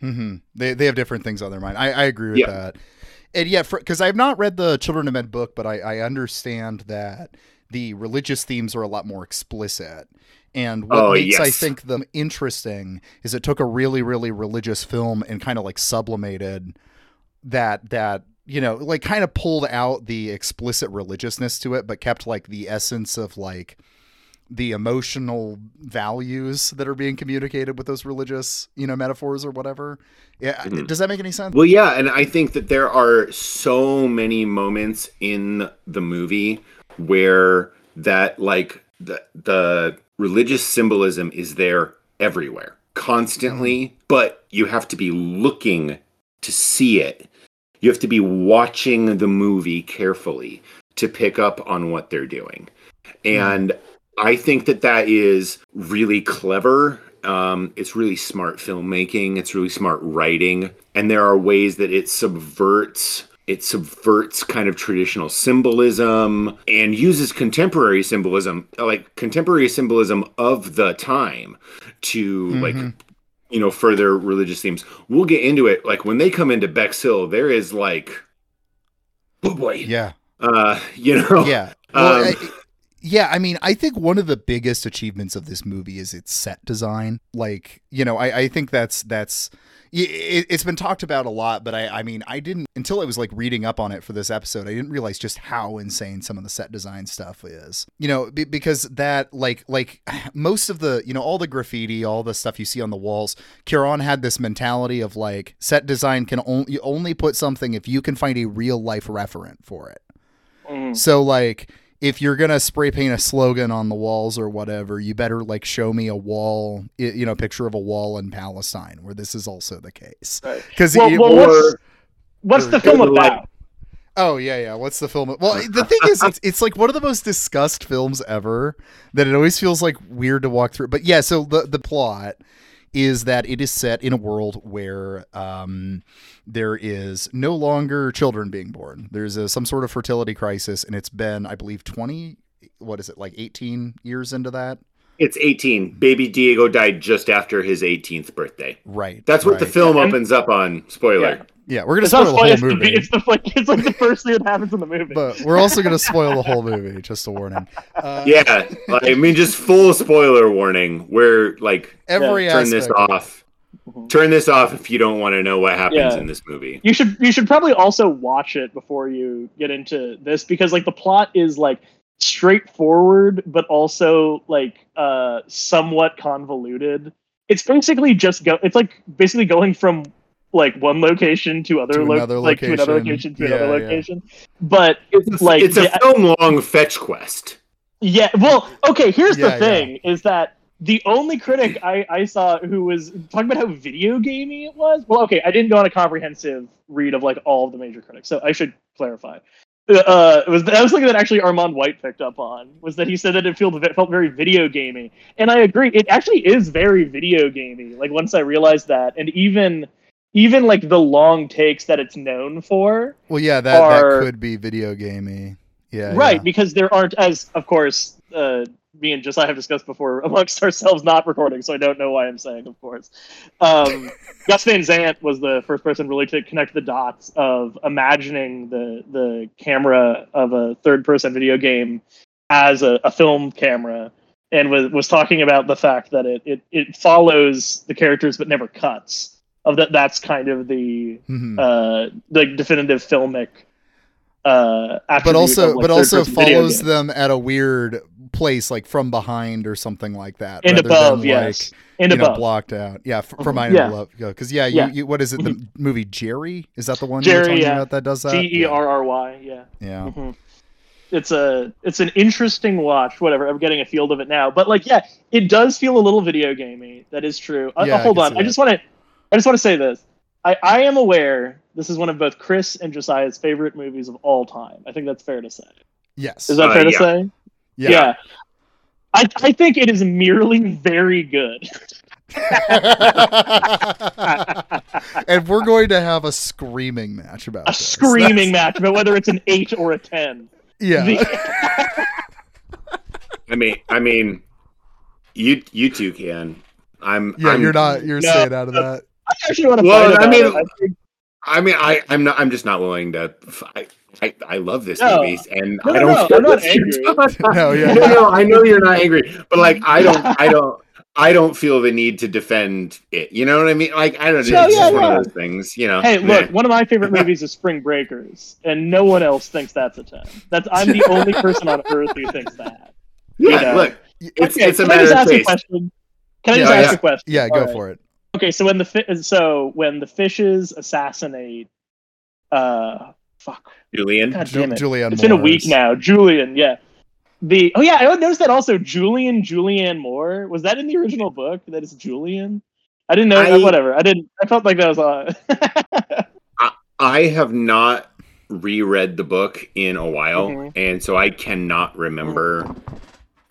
Hmm 0.00 0.36
They 0.54 0.74
they 0.74 0.86
have 0.86 0.94
different 0.94 1.24
things 1.24 1.42
on 1.42 1.50
their 1.50 1.60
mind. 1.60 1.76
I, 1.78 1.90
I 1.90 2.04
agree 2.04 2.32
with 2.32 2.44
Yeah. 2.44 2.46
that. 2.46 2.76
And 3.34 3.48
yeah, 3.48 3.62
because 3.62 4.00
I've 4.00 4.16
not 4.16 4.38
read 4.38 4.56
the 4.56 4.78
Children 4.78 5.08
of 5.08 5.14
Men 5.14 5.26
book, 5.26 5.54
but 5.54 5.66
I, 5.66 5.78
I 5.80 5.98
understand 6.00 6.82
that 6.88 7.36
the 7.70 7.94
religious 7.94 8.44
themes 8.44 8.74
are 8.74 8.82
a 8.82 8.88
lot 8.88 9.06
more 9.06 9.24
explicit. 9.24 10.08
And 10.54 10.86
what 10.86 11.06
Oh, 11.06 11.10
makes 11.10 11.38
I 11.40 11.50
think 11.50 11.82
them 11.82 12.04
interesting 12.12 13.02
is 13.22 13.34
it 13.34 13.42
took 13.42 13.60
a 13.60 13.64
really 13.66 14.02
really 14.02 14.30
religious 14.30 14.84
film 14.84 15.24
and 15.28 15.40
kind 15.40 15.58
of 15.58 15.64
like 15.64 15.78
sublimated 15.78 16.78
that 17.44 17.90
that 17.90 18.24
you 18.46 18.60
know 18.60 18.76
like 18.76 19.02
kind 19.02 19.24
of 19.24 19.34
pulled 19.34 19.66
out 19.66 20.06
the 20.06 20.30
explicit 20.30 20.90
religiousness 20.90 21.58
to 21.60 21.74
it, 21.74 21.86
but 21.86 22.00
kept 22.00 22.26
like 22.26 22.48
the 22.48 22.68
essence 22.68 23.18
of 23.18 23.36
like 23.36 23.78
the 24.50 24.72
emotional 24.72 25.58
values 25.80 26.70
that 26.70 26.88
are 26.88 26.94
being 26.94 27.16
communicated 27.16 27.76
with 27.76 27.86
those 27.86 28.04
religious, 28.04 28.68
you 28.76 28.86
know, 28.86 28.96
metaphors 28.96 29.44
or 29.44 29.50
whatever. 29.50 29.98
Yeah, 30.40 30.62
Mhm. 30.64 30.86
does 30.86 30.98
that 30.98 31.08
make 31.08 31.20
any 31.20 31.32
sense? 31.32 31.54
Well, 31.54 31.66
yeah, 31.66 31.98
and 31.98 32.08
I 32.08 32.24
think 32.24 32.52
that 32.52 32.68
there 32.68 32.88
are 32.88 33.30
so 33.32 34.08
many 34.08 34.44
moments 34.44 35.10
in 35.20 35.68
the 35.86 36.00
movie 36.00 36.60
where 36.96 37.72
that 37.96 38.38
like 38.38 38.82
the 39.00 39.22
the 39.34 39.96
religious 40.18 40.64
symbolism 40.64 41.30
is 41.34 41.54
there 41.56 41.94
everywhere, 42.18 42.76
constantly, 42.94 43.96
but 44.08 44.44
you 44.50 44.66
have 44.66 44.88
to 44.88 44.96
be 44.96 45.10
looking 45.10 45.98
to 46.40 46.52
see 46.52 47.00
it. 47.00 47.28
You 47.80 47.90
have 47.90 48.00
to 48.00 48.08
be 48.08 48.18
watching 48.20 49.18
the 49.18 49.28
movie 49.28 49.82
carefully 49.82 50.62
to 50.96 51.08
pick 51.08 51.38
up 51.38 51.60
on 51.68 51.90
what 51.92 52.10
they're 52.10 52.26
doing. 52.26 52.68
And 53.24 53.72
I 54.22 54.36
think 54.36 54.66
that 54.66 54.80
that 54.82 55.08
is 55.08 55.58
really 55.74 56.20
clever. 56.20 57.00
Um, 57.24 57.72
it's 57.76 57.94
really 57.96 58.16
smart 58.16 58.58
filmmaking. 58.58 59.38
It's 59.38 59.54
really 59.54 59.68
smart 59.68 59.98
writing, 60.02 60.70
and 60.94 61.10
there 61.10 61.24
are 61.24 61.36
ways 61.36 61.76
that 61.76 61.92
it 61.92 62.08
subverts 62.08 63.24
it 63.46 63.64
subverts 63.64 64.44
kind 64.44 64.68
of 64.68 64.76
traditional 64.76 65.30
symbolism 65.30 66.58
and 66.68 66.94
uses 66.94 67.32
contemporary 67.32 68.02
symbolism, 68.02 68.68
like 68.76 69.14
contemporary 69.16 69.70
symbolism 69.70 70.22
of 70.36 70.76
the 70.76 70.92
time, 70.92 71.56
to 72.02 72.50
like 72.60 72.74
Mhm. 72.74 72.92
you 73.48 73.58
know 73.58 73.70
further 73.70 74.18
religious 74.18 74.60
themes. 74.60 74.84
We'll 75.08 75.24
get 75.24 75.42
into 75.42 75.66
it. 75.66 75.82
Like 75.86 76.04
when 76.04 76.18
they 76.18 76.28
come 76.28 76.50
into 76.50 76.68
Bexhill, 76.68 77.26
there 77.26 77.48
is 77.50 77.72
like, 77.72 78.22
oh 79.42 79.54
boy, 79.54 79.76
Yeah. 79.86 80.12
uh, 80.40 80.78
you 80.94 81.16
know, 81.22 81.44
Yeah. 81.46 81.72
Well, 81.94 82.14
Um, 82.16 82.24
I- 82.24 82.50
yeah, 83.08 83.28
I 83.30 83.38
mean, 83.38 83.58
I 83.62 83.74
think 83.74 83.96
one 83.96 84.18
of 84.18 84.26
the 84.26 84.36
biggest 84.36 84.84
achievements 84.84 85.34
of 85.34 85.46
this 85.46 85.64
movie 85.64 85.98
is 85.98 86.12
its 86.12 86.32
set 86.32 86.64
design. 86.64 87.20
Like, 87.32 87.82
you 87.90 88.04
know, 88.04 88.18
I, 88.18 88.40
I 88.40 88.48
think 88.48 88.70
that's 88.70 89.02
that's 89.02 89.50
it, 89.92 90.46
it's 90.50 90.62
been 90.62 90.76
talked 90.76 91.02
about 91.02 91.24
a 91.24 91.30
lot, 91.30 91.64
but 91.64 91.74
I, 91.74 91.88
I 91.88 92.02
mean, 92.02 92.22
I 92.26 92.40
didn't 92.40 92.66
until 92.76 93.00
I 93.00 93.06
was 93.06 93.16
like 93.16 93.30
reading 93.32 93.64
up 93.64 93.80
on 93.80 93.92
it 93.92 94.04
for 94.04 94.12
this 94.12 94.30
episode. 94.30 94.68
I 94.68 94.74
didn't 94.74 94.90
realize 94.90 95.18
just 95.18 95.38
how 95.38 95.78
insane 95.78 96.20
some 96.20 96.36
of 96.36 96.44
the 96.44 96.50
set 96.50 96.70
design 96.70 97.06
stuff 97.06 97.44
is. 97.44 97.86
You 97.98 98.08
know, 98.08 98.30
be, 98.30 98.44
because 98.44 98.82
that 98.82 99.32
like 99.32 99.64
like 99.68 100.02
most 100.34 100.68
of 100.68 100.80
the 100.80 101.02
you 101.06 101.14
know 101.14 101.22
all 101.22 101.38
the 101.38 101.46
graffiti, 101.46 102.04
all 102.04 102.22
the 102.22 102.34
stuff 102.34 102.58
you 102.58 102.66
see 102.66 102.82
on 102.82 102.90
the 102.90 102.96
walls. 102.96 103.36
Cuaron 103.64 104.02
had 104.02 104.20
this 104.20 104.38
mentality 104.38 105.00
of 105.00 105.16
like 105.16 105.56
set 105.58 105.86
design 105.86 106.26
can 106.26 106.42
only 106.44 106.74
you 106.74 106.80
only 106.82 107.14
put 107.14 107.36
something 107.36 107.72
if 107.72 107.88
you 107.88 108.02
can 108.02 108.16
find 108.16 108.36
a 108.36 108.44
real 108.44 108.82
life 108.82 109.06
referent 109.06 109.64
for 109.64 109.88
it. 109.88 110.02
Mm. 110.68 110.94
So 110.94 111.22
like 111.22 111.70
if 112.00 112.22
you're 112.22 112.36
gonna 112.36 112.60
spray 112.60 112.90
paint 112.90 113.12
a 113.12 113.18
slogan 113.18 113.70
on 113.70 113.88
the 113.88 113.94
walls 113.94 114.38
or 114.38 114.48
whatever, 114.48 115.00
you 115.00 115.14
better 115.14 115.42
like 115.42 115.64
show 115.64 115.92
me 115.92 116.06
a 116.08 116.16
wall, 116.16 116.84
you 116.96 117.26
know, 117.26 117.34
picture 117.34 117.66
of 117.66 117.74
a 117.74 117.78
wall 117.78 118.18
in 118.18 118.30
Palestine 118.30 118.98
where 119.02 119.14
this 119.14 119.34
is 119.34 119.46
also 119.48 119.80
the 119.80 119.92
case. 119.92 120.40
Right. 120.44 120.64
Because 120.68 120.96
Well, 120.96 121.10
well, 121.18 121.36
what's, 121.36 121.76
what's 122.42 122.66
the 122.66 122.80
film 122.80 122.98
the, 122.98 123.06
like- 123.06 123.32
about? 123.32 123.48
oh 124.16 124.36
yeah, 124.36 124.58
yeah. 124.58 124.74
What's 124.74 124.98
the 125.00 125.08
film? 125.08 125.36
Well, 125.40 125.54
the 125.70 125.84
thing 125.84 125.98
is, 126.08 126.22
it's 126.22 126.40
it's 126.42 126.62
like 126.62 126.76
one 126.76 126.88
of 126.90 126.94
the 126.94 127.00
most 127.00 127.24
discussed 127.24 127.84
films 127.84 128.22
ever. 128.22 128.76
That 129.14 129.26
it 129.26 129.34
always 129.34 129.58
feels 129.58 129.82
like 129.82 129.96
weird 130.08 130.42
to 130.42 130.50
walk 130.50 130.72
through. 130.72 130.88
But 130.88 131.04
yeah, 131.04 131.20
so 131.20 131.44
the 131.44 131.62
the 131.62 131.78
plot 131.78 132.36
is 132.92 133.24
that 133.24 133.48
it 133.48 133.60
is 133.60 133.70
set 133.70 134.02
in 134.02 134.12
a 134.12 134.16
world 134.16 134.60
where 134.64 135.24
um, 135.34 136.02
there 136.46 136.76
is 136.76 137.28
no 137.32 137.54
longer 137.54 138.10
children 138.12 138.50
being 138.50 138.70
born. 138.70 139.08
There's 139.10 139.36
a, 139.36 139.48
some 139.48 139.66
sort 139.66 139.84
of 139.84 139.90
fertility 139.90 140.34
crisis, 140.34 140.84
and 140.84 140.94
it's 140.94 141.08
been, 141.08 141.46
I 141.46 141.54
believe, 141.54 141.84
twenty. 141.84 142.36
What 142.78 143.00
is 143.00 143.08
it 143.08 143.18
like? 143.18 143.34
Eighteen 143.36 143.94
years 144.02 144.32
into 144.32 144.50
that, 144.52 144.78
It's 145.18 145.36
18. 145.36 145.92
Baby 145.98 146.28
Diego 146.28 146.68
died 146.68 147.00
just 147.00 147.28
after 147.28 147.62
his 147.62 147.82
18th 147.82 148.34
birthday. 148.34 148.78
right? 148.84 149.24
That's 149.26 149.44
what 149.44 149.58
the 149.58 149.66
film 149.66 149.96
opens 149.96 150.30
up 150.30 150.48
on. 150.48 150.84
Spoiler. 150.88 151.28
Yeah. 151.36 151.42
Yeah, 151.70 151.84
we're 151.84 151.96
gonna 151.96 152.04
It's 152.06 152.10
spoil 152.12 152.24
the 152.24 152.30
whole 152.32 152.44
it's, 152.46 152.60
the, 152.62 152.66
movie, 152.66 152.92
it's 152.94 153.10
the 153.10 153.22
like 153.26 153.56
it's 153.56 153.68
like 153.68 153.84
the 153.84 153.92
first 153.92 154.24
thing 154.24 154.32
that 154.32 154.42
happens 154.46 154.72
in 154.72 154.80
the 154.80 154.86
movie. 154.86 155.12
but 155.14 155.40
we're 155.42 155.58
also 155.58 155.82
gonna 155.82 155.98
spoil 155.98 156.34
the 156.34 156.42
whole 156.42 156.62
movie. 156.62 157.00
Just 157.02 157.26
a 157.26 157.30
warning. 157.30 157.68
Uh, 157.94 158.24
Yeah, 158.26 158.66
like, 158.88 159.04
I 159.04 159.14
mean, 159.14 159.34
just 159.34 159.54
full 159.56 159.92
spoiler 159.92 160.50
warning. 160.50 161.06
We're 161.10 161.56
like, 161.60 161.94
every 162.08 162.48
turn 162.48 162.70
this 162.70 162.86
aspect. 162.88 162.98
off. 163.10 163.44
Turn 164.08 164.30
this 164.30 164.48
off 164.48 164.72
if 164.72 164.90
you 164.90 164.98
don't 164.98 165.20
want 165.20 165.34
to 165.34 165.42
know 165.42 165.58
what 165.58 165.74
happens 165.76 166.14
Yeah. 166.14 166.18
in 166.18 166.26
this 166.26 166.42
movie. 166.46 166.80
You 166.82 166.94
should 166.94 167.16
you 167.20 167.32
should 167.32 167.46
probably 167.46 167.72
also 167.74 168.08
watch 168.08 168.56
it 168.56 168.72
before 168.72 169.08
you 169.10 169.50
get 169.58 169.70
into 169.70 170.16
this 170.22 170.44
because 170.44 170.72
like 170.72 170.86
the 170.86 170.92
plot 170.92 171.30
is 171.34 171.58
like 171.58 171.80
straightforward 172.18 173.42
but 173.46 173.64
also 173.66 174.42
like 174.48 174.86
uh 174.96 175.40
somewhat 175.48 176.16
convoluted. 176.16 177.12
It's 177.48 177.62
basically 177.62 178.14
just 178.14 178.44
go 178.44 178.58
it's 178.62 178.74
like 178.76 179.02
basically 179.16 179.44
going 179.44 179.74
from 179.74 180.04
like 180.52 180.76
one 180.76 181.00
location 181.00 181.62
to 181.64 181.80
other 181.80 181.94
To 181.94 182.04
lo- 182.04 182.16
another 182.16 182.38
like 182.38 182.60
to 182.60 182.72
another 182.72 182.94
location. 182.94 183.32
location 183.32 183.34
to 183.34 183.42
Yeah, 183.42 183.48
another 183.56 183.78
yeah. 183.78 183.88
location. 183.88 184.22
But 184.60 184.98
It's 185.12 185.40
a, 185.40 185.44
Like, 185.44 185.62
it's 185.62 185.76
a 185.76 185.84
yeah. 185.84 185.98
film 185.98 186.34
long 186.38 186.60
fetch 186.62 186.98
quest. 186.98 187.58
Yeah, 188.00 188.30
well, 188.40 188.68
okay, 188.88 189.10
here's 189.10 189.36
Yeah, 189.36 189.50
the 189.50 189.58
thing 189.58 189.96
is 190.04 190.22
that 190.22 190.56
the 190.80 191.02
only 191.04 191.38
critic 191.38 191.78
I, 191.82 192.06
I 192.08 192.24
saw 192.24 192.58
who 192.58 192.84
was 192.84 193.10
talking 193.30 193.50
about 193.50 193.56
how 193.56 193.66
video 193.66 194.20
gamey 194.20 194.66
it 194.66 194.74
was. 194.76 195.04
Well, 195.08 195.22
okay, 195.22 195.42
I 195.44 195.50
didn't 195.50 195.70
go 195.70 195.76
on 195.76 195.86
a 195.86 195.90
comprehensive 195.90 196.68
read 196.88 197.14
of 197.14 197.22
like 197.24 197.38
all 197.44 197.66
of 197.66 197.72
the 197.72 197.78
major 197.78 198.00
critics, 198.00 198.28
so 198.28 198.40
I 198.44 198.52
should 198.52 198.72
clarify. 198.96 199.38
Uh, 199.88 200.42
it 200.46 200.50
was 200.50 200.62
that 200.64 200.82
was 200.82 200.90
something 200.90 201.06
that 201.06 201.16
actually 201.16 201.40
Armond 201.40 201.72
White 201.72 202.00
picked 202.02 202.20
up 202.20 202.38
on 202.38 202.68
was 202.82 202.94
that 202.96 203.08
he 203.08 203.16
said 203.16 203.34
that 203.34 203.46
it 203.46 203.58
felt 203.58 203.82
felt 203.94 204.10
very 204.10 204.28
video 204.28 204.68
gamey, 204.68 205.10
and 205.38 205.50
I 205.50 205.60
agree. 205.60 205.90
It 205.94 206.06
actually 206.08 206.46
is 206.46 206.68
very 206.68 207.04
video 207.04 207.48
gamey. 207.48 207.94
Like 207.94 208.10
once 208.10 208.34
I 208.34 208.40
realized 208.40 208.86
that, 208.88 209.14
and 209.16 209.30
even 209.30 209.86
even 210.34 210.64
like 210.64 210.88
the 210.88 210.98
long 211.00 211.48
takes 211.48 211.84
that 211.86 211.98
it's 212.00 212.16
known 212.16 212.60
for, 212.60 213.16
Well, 213.28 213.40
yeah, 213.40 213.60
that 213.60 213.80
are- 213.80 214.20
that 214.20 214.24
could 214.26 214.40
be 214.40 214.56
video 214.56 214.94
gamey. 214.94 215.56
Yeah, 215.90 216.14
right 216.14 216.36
yeah. 216.36 216.42
because 216.42 216.74
there 216.74 216.92
aren't 216.92 217.14
as 217.14 217.50
of 217.54 217.66
course 217.66 218.14
uh 218.34 218.66
me 219.00 219.12
and 219.12 219.22
Josiah 219.22 219.46
have 219.46 219.56
discussed 219.56 219.86
before 219.86 220.20
amongst 220.24 220.62
ourselves 220.62 221.02
not 221.02 221.26
recording 221.26 221.62
so 221.62 221.72
i 221.72 221.78
don't 221.78 221.98
know 221.98 222.10
why 222.10 222.28
i'm 222.28 222.36
saying 222.36 222.66
of 222.66 222.78
course 222.82 223.10
um 223.62 224.10
gus 224.46 224.64
van 224.64 224.84
sant 224.84 225.22
was 225.22 225.40
the 225.40 225.62
first 225.66 225.82
person 225.82 226.06
really 226.06 226.26
to 226.26 226.42
connect 226.42 226.74
the 226.74 226.82
dots 226.82 227.32
of 227.36 227.78
imagining 227.84 228.68
the 228.68 229.02
the 229.12 229.48
camera 229.56 230.26
of 230.34 230.52
a 230.52 230.74
third 230.82 231.06
person 231.06 231.32
video 231.32 231.56
game 231.56 232.02
as 232.50 232.82
a, 232.82 233.00
a 233.02 233.10
film 233.10 233.50
camera 233.50 234.12
and 234.52 234.70
was 234.70 234.90
was 234.92 235.08
talking 235.08 235.40
about 235.40 235.66
the 235.66 235.76
fact 235.76 236.10
that 236.10 236.26
it, 236.26 236.42
it 236.44 236.60
it 236.70 236.96
follows 236.96 237.82
the 237.88 237.94
characters 237.94 238.36
but 238.36 238.46
never 238.46 238.68
cuts 238.68 239.37
of 239.68 239.76
that 239.76 239.92
that's 239.92 240.18
kind 240.18 240.48
of 240.48 240.66
the 240.66 241.20
Mhm. 241.28 241.58
uh 241.58 242.10
the 242.30 242.46
definitive 242.56 243.00
filmic 243.02 243.48
uh 244.44 244.98
but 245.24 245.34
also 245.36 245.70
of, 245.70 245.76
like, 245.76 245.82
but 245.82 245.90
also 245.90 246.24
follows 246.24 246.80
them 246.80 247.10
at 247.10 247.30
a 247.30 247.36
weird 247.38 248.00
place 248.32 248.70
like 248.70 248.86
from 248.86 249.10
behind 249.10 249.66
or 249.66 249.74
something 249.74 250.14
like 250.14 250.38
that. 250.38 250.64
and 250.64 250.78
above, 250.78 251.20
than, 251.20 251.28
yes, 251.28 251.72
like, 251.72 251.80
and 251.98 252.12
you 252.12 252.18
know, 252.18 252.24
above. 252.26 252.36
blocked 252.36 252.72
out. 252.72 253.00
Yeah, 253.04 253.18
f- 253.18 253.28
from 253.28 253.38
Mhm. 253.38 253.54
behind 253.54 253.74
Yeah. 253.74 254.04
Because 254.28 254.52
yeah, 254.52 254.66
you, 254.66 254.76
Yeah. 254.76 254.90
you, 254.92 255.06
what 255.06 255.20
is 255.20 255.32
it? 255.32 255.42
The 255.42 255.60
movie 255.76 256.04
Jerry 256.04 256.66
is 256.76 256.86
that 256.86 256.98
the 256.98 257.06
one 257.06 257.22
you 257.22 257.30
Jerry, 257.32 257.46
talking 257.46 257.62
yeah. 257.62 257.72
about 257.74 257.90
that 257.90 258.04
does 258.04 258.22
that? 258.22 258.32
G 258.40 258.60
E 258.60 258.64
R 258.64 258.88
R 258.88 259.02
Y, 259.02 259.38
yeah. 259.42 259.62
Yeah. 259.80 260.10
Mhm. 260.16 260.34
It's 261.10 261.32
a 261.32 261.72
it's 261.82 262.00
an 262.00 262.10
interesting 262.14 262.76
watch. 262.78 263.20
Whatever, 263.20 263.48
I'm 263.48 263.58
getting 263.58 263.80
a 263.80 263.86
field 263.86 264.12
of 264.12 264.20
it 264.20 264.28
now. 264.28 264.50
But 264.50 264.68
like, 264.68 264.86
yeah, 264.86 265.00
it 265.32 265.48
does 265.48 265.76
feel 265.78 265.96
a 265.96 266.00
little 266.00 266.20
video 266.20 266.54
gamey. 266.54 267.06
That 267.10 267.24
is 267.24 267.38
true. 267.38 267.72
Uh, 267.76 267.84
Yeah, 267.86 267.98
hold 268.02 268.18
on, 268.18 268.36
I 268.36 268.42
just 268.42 268.58
want 268.58 268.70
to 268.70 268.80
I 269.32 269.36
just 269.36 269.46
want 269.46 269.54
to 269.54 269.62
say 269.62 269.76
this. 269.76 270.02
I 270.44 270.56
I 270.62 270.82
am 270.82 270.96
aware 270.96 271.60
this 271.74 271.90
is 271.90 271.98
one 271.98 272.08
of 272.08 272.18
both 272.18 272.38
Chris 272.38 272.76
and 272.76 272.92
Josiah's 272.92 273.36
favorite 273.38 273.76
movies 273.76 274.08
of 274.08 274.16
all 274.22 274.46
time. 274.46 274.82
I 274.86 274.92
think 274.92 275.06
that's 275.06 275.22
fair 275.22 275.40
to 275.40 275.50
say. 275.50 275.64
Yes. 276.16 276.48
Is 276.50 276.56
that 276.56 276.70
Uh, 276.70 276.74
fair 276.74 276.84
to 276.84 276.90
yeah. 276.90 276.98
say? 276.98 277.30
yeah. 277.76 278.14
I 279.14 279.24
I 279.42 279.52
think 279.52 279.76
it 279.76 279.90
is 279.90 280.02
merely 280.02 280.74
very 280.76 281.22
good. 281.22 281.68
and 285.28 285.46
we're 285.48 285.64
going 285.64 285.88
to 285.88 286.00
have 286.00 286.24
a 286.24 286.32
screaming 286.32 287.16
match 287.16 287.48
about 287.48 287.62
A 287.68 287.70
this. 287.72 287.86
screaming 287.86 288.52
match, 288.52 288.76
but 288.80 288.92
whether 288.92 289.16
it's 289.16 289.28
an 289.28 289.40
eight 289.46 289.72
or 289.76 289.92
a 289.92 289.98
ten. 289.98 290.48
Yeah. 290.80 291.04
The- 291.04 292.06
I 293.50 293.56
mean, 293.56 293.76
I 293.88 293.98
mean, 293.98 294.42
you 295.34 295.62
you 295.72 295.88
two 295.90 296.12
can. 296.12 296.62
I'm. 297.00 297.34
yeah, 297.38 297.50
I'm, 297.50 297.62
you're 297.62 297.72
not. 297.72 298.04
You're 298.04 298.20
No. 298.20 298.30
staying 298.30 298.52
out 298.52 298.68
of 298.68 298.74
that. 298.74 299.02
I 299.30 299.34
actually 299.48 299.66
want 299.66 299.80
to 299.80 299.86
Well, 299.86 300.10
fight 300.12 300.22
I 300.22 300.30
mean- 300.30 300.46
I 300.46 300.62
think- 300.78 300.96
I 301.44 301.60
mean, 301.60 301.76
I 301.78 302.02
I'm 302.08 302.24
not. 302.24 302.38
I'm 302.38 302.50
just 302.50 302.64
not 302.64 302.80
willing 302.80 303.12
to. 303.12 303.32
I 303.74 303.86
I, 304.20 304.34
I 304.46 304.56
love 304.58 304.84
this 304.84 305.00
No. 305.00 305.18
movie, 305.22 305.38
and 305.52 305.80
No, 305.84 305.92
I 305.94 305.98
don't. 306.00 306.08
no, 306.08 306.26
feel 306.26 306.36
I'm 306.36 306.42
not 306.42 306.64
angry. 306.64 306.90
No, 307.54 307.72
yeah. 307.72 307.94
no, 307.94 308.06
no, 308.06 308.28
I 308.30 308.42
know 308.42 308.64
you're 308.64 308.80
not 308.80 308.98
angry, 309.00 309.22
but 309.48 309.58
like 309.58 309.80
I 309.86 310.02
don't. 310.02 310.40
I 310.40 310.48
don't. 310.50 310.82
I 311.16 311.32
don't 311.32 311.56
feel 311.56 311.80
the 311.80 311.90
need 311.90 312.18
to 312.20 312.28
defend 312.28 312.98
it. 313.12 313.32
You 313.32 313.46
know 313.46 313.56
what 313.58 313.68
I 313.68 313.74
mean? 313.74 313.92
Like 313.92 314.20
I 314.20 314.30
don't. 314.30 314.40
It's 314.40 314.50
Yeah, 314.50 314.64
just 314.66 314.76
yeah, 314.76 314.90
one 314.90 315.04
of 315.16 315.24
those 315.24 315.32
things. 315.32 315.76
You 315.76 315.86
know. 315.86 316.02
Hey, 316.02 316.18
look, 316.18 316.50
one 316.50 316.64
of 316.66 316.70
my 316.70 316.84
favorite 316.84 317.12
movies 317.12 317.42
is 317.42 317.52
Spring 317.52 317.80
Breakers, 317.80 318.56
and 318.64 318.90
no 318.90 319.04
one 319.04 319.22
else 319.22 319.48
thinks 319.48 319.72
that's 319.72 319.96
a 319.98 320.02
10. 320.02 320.20
That's 320.50 320.68
I'm 320.70 320.88
the 320.88 321.04
only 321.08 321.32
person 321.32 321.68
on 321.68 321.82
earth 321.90 322.10
who 322.16 322.30
thinks 322.32 322.54
that. 322.56 322.92
Yeah. 323.38 323.50
you 323.50 323.60
know. 323.66 323.74
Look. 323.76 323.96
It's 324.20 324.56
okay, 324.56 324.68
it's 324.68 324.80
a 324.80 324.82
can 324.82 324.90
I 324.90 324.96
matter 324.96 325.08
just 325.08 325.12
of 325.12 325.18
ask 325.18 325.28
a 325.30 325.32
taste. 325.32 325.46
question? 325.46 325.92
Can 326.42 326.54
I 326.54 326.56
Yeah, 326.56 326.64
just 326.64 326.72
ask 326.88 326.94
a 326.94 326.98
question? 326.98 327.24
Yeah, 327.32 327.48
go 327.48 327.54
All 327.60 327.64
right. 327.66 327.72
for 327.72 327.90
it. 327.90 328.00
Okay, 328.38 328.52
so 328.52 328.64
when 328.64 328.78
the 328.78 328.84
fi- 328.84 329.14
so 329.14 329.72
when 329.74 329.98
the 329.98 330.06
fishes 330.06 330.72
assassinate, 330.72 331.68
uh, 332.52 333.12
fuck, 333.38 333.68
Julian. 333.94 334.30
god 334.30 334.48
damn 334.52 334.72
it, 334.72 334.78
Julianne 334.78 335.12
it's 335.12 335.20
been 335.22 335.32
a 335.32 335.36
week 335.36 335.66
now. 335.66 335.94
Julian, 335.96 336.56
yeah. 336.56 336.76
The 337.42 337.72
oh 337.74 337.80
yeah, 337.80 337.96
I 337.96 338.14
noticed 338.14 338.38
that 338.38 338.50
also. 338.50 338.78
Julian, 338.78 339.42
Julianne 339.42 339.98
Moore 339.98 340.46
was 340.46 340.62
that 340.62 340.78
in 340.78 340.86
the 340.86 340.96
original 340.96 341.30
book? 341.30 341.60
That 341.66 341.82
is 341.82 341.92
Julian. 341.92 342.62
I 343.08 343.16
didn't 343.16 343.30
know. 343.30 343.40
I- 343.40 343.58
whatever. 343.58 343.94
I 343.94 344.02
didn't. 344.02 344.30
I 344.40 344.46
felt 344.46 344.64
like 344.64 344.76
that 344.78 344.88
was. 344.96 344.98
Uh, 344.98 346.22
I 347.00 347.22
have 347.24 347.52
not 347.52 348.10
reread 348.48 349.16
the 349.16 349.24
book 349.24 349.68
in 349.74 349.96
a 349.96 350.08
while, 350.08 350.48
Mhm. 350.48 350.72
and 350.76 351.02
so 351.02 351.16
I 351.16 351.30
cannot 351.30 351.96
remember 351.98 352.74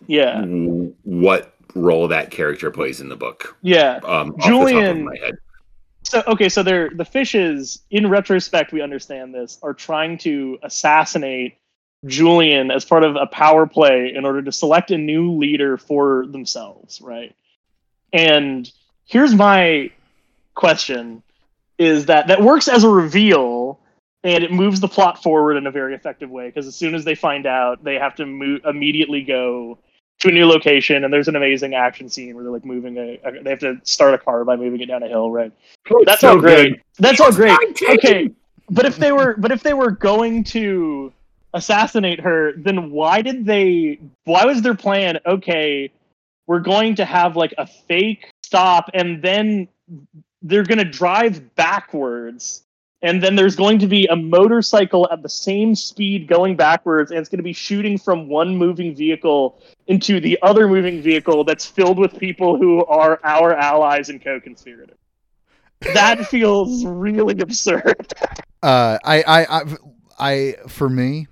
yeah, 0.08 0.42
w- 0.42 0.94
what 1.04 1.54
role 1.76 2.08
that 2.08 2.32
character 2.32 2.72
plays 2.72 3.02
in 3.02 3.10
the 3.10 3.16
book. 3.16 3.58
yeah. 3.62 4.00
Um, 4.04 4.04
off 4.04 4.26
the 4.26 4.32
top 4.34 4.48
Julian- 4.48 4.98
of 5.00 5.04
my 5.04 5.18
head. 5.18 5.38
So 6.04 6.24
okay, 6.26 6.48
so 6.48 6.64
they're 6.64 6.90
the 6.90 7.04
fishes. 7.04 7.82
In 7.92 8.10
retrospect, 8.10 8.72
we 8.72 8.82
understand 8.82 9.34
this 9.34 9.60
are 9.62 9.74
trying 9.74 10.18
to 10.20 10.58
assassinate 10.64 11.58
Julian 12.06 12.72
as 12.72 12.86
part 12.86 13.04
of 13.04 13.18
a 13.18 13.26
power 13.26 13.68
play 13.68 14.14
in 14.16 14.24
order 14.24 14.42
to 14.42 14.52
select 14.54 14.92
a 14.92 14.98
new 14.98 15.34
leader 15.34 15.78
for 15.78 16.26
themselves, 16.28 17.02
right? 17.02 17.36
And 18.14 18.72
here's 19.04 19.36
my 19.36 19.92
question: 20.56 21.24
Is 21.78 22.06
that 22.06 22.28
that 22.28 22.42
works 22.42 22.70
as 22.70 22.86
a 22.86 22.90
reveal, 22.90 23.78
and 24.24 24.46
it 24.46 24.52
moves 24.54 24.80
the 24.80 24.88
plot 24.88 25.22
forward 25.22 25.58
in 25.58 25.68
a 25.68 25.72
very 25.72 25.94
effective 25.94 26.30
way? 26.30 26.48
Because 26.48 26.68
as 26.68 26.76
soon 26.76 26.96
as 26.96 27.04
they 27.04 27.16
find 27.16 27.46
out, 27.46 27.84
they 27.84 27.96
have 27.96 28.16
to 28.16 28.26
move 28.26 28.62
immediately 28.64 29.24
go 29.24 29.78
to 30.20 30.30
a 30.30 30.32
new 30.32 30.46
location, 30.46 31.04
and 31.04 31.14
there's 31.14 31.28
an 31.28 31.36
amazing 31.36 31.76
action 31.76 32.10
scene 32.10 32.34
where 32.36 32.44
they're 32.44 32.54
like 32.54 32.66
moving 32.66 32.98
a, 32.98 33.20
a 33.24 33.44
they 33.44 33.50
have 33.50 33.60
to 33.60 33.80
start 33.84 34.14
a 34.14 34.18
car 34.18 34.44
by 34.44 34.56
moving 34.56 34.82
it 34.82 34.88
down 34.88 35.04
a 35.04 35.08
hill, 35.08 35.32
right? 35.32 35.52
That's 36.06 36.22
So 36.22 36.32
all 36.32 36.40
great. 36.40 36.72
good. 36.72 36.82
That's 37.00 37.20
all 37.20 37.32
great. 37.32 37.58
Okay, 37.90 38.32
but 38.70 38.86
if 38.86 38.98
they 38.98 39.12
were, 39.12 39.36
but 39.38 39.52
if 39.52 39.62
they 39.64 39.74
were 39.74 39.92
going 39.92 40.44
to 40.46 41.14
assassinate 41.54 42.20
her, 42.20 42.54
then 42.58 42.92
why 42.92 43.22
did 43.22 43.46
they? 43.46 44.00
Why 44.24 44.46
was 44.46 44.62
their 44.62 44.76
plan? 44.76 45.20
Okay, 45.26 45.92
we're 46.48 46.60
going 46.60 46.96
to 46.96 47.06
have 47.06 47.36
like 47.36 47.54
a 47.58 47.68
fake 47.68 48.32
stop, 48.44 48.90
and 48.94 49.22
then 49.22 49.68
they're 50.42 50.64
going 50.64 50.80
to 50.80 50.86
drive 50.86 51.56
backwards, 51.56 52.64
and 53.02 53.22
then 53.22 53.36
there's 53.36 53.56
going 53.56 53.80
to 53.80 53.88
be 53.88 54.06
a 54.08 54.16
motorcycle 54.16 55.08
at 55.12 55.22
the 55.22 55.30
same 55.30 55.76
speed 55.76 56.28
going 56.28 56.56
backwards, 56.56 57.12
and 57.12 57.20
it's 57.20 57.30
going 57.30 57.38
to 57.38 57.44
be 57.44 57.54
shooting 57.54 57.98
from 57.98 58.28
one 58.28 58.58
moving 58.58 58.96
vehicle 58.96 59.62
into 59.88 60.20
the 60.20 60.38
other 60.42 60.68
moving 60.68 61.02
vehicle 61.02 61.44
that's 61.44 61.66
filled 61.66 62.00
with 62.00 62.18
people 62.18 62.58
who 62.58 62.84
are 62.86 63.20
our 63.24 63.54
allies 63.54 64.10
and 64.10 64.24
co-conspirators 64.24 64.98
that 65.94 66.28
feels 66.28 66.86
really 66.86 67.40
absurd. 67.40 68.14
Uh, 68.64 68.98
I, 69.04 69.22
I, 69.22 69.46
I, 69.46 69.64
I, 70.20 70.56
for 70.68 70.90
me, 70.90 71.28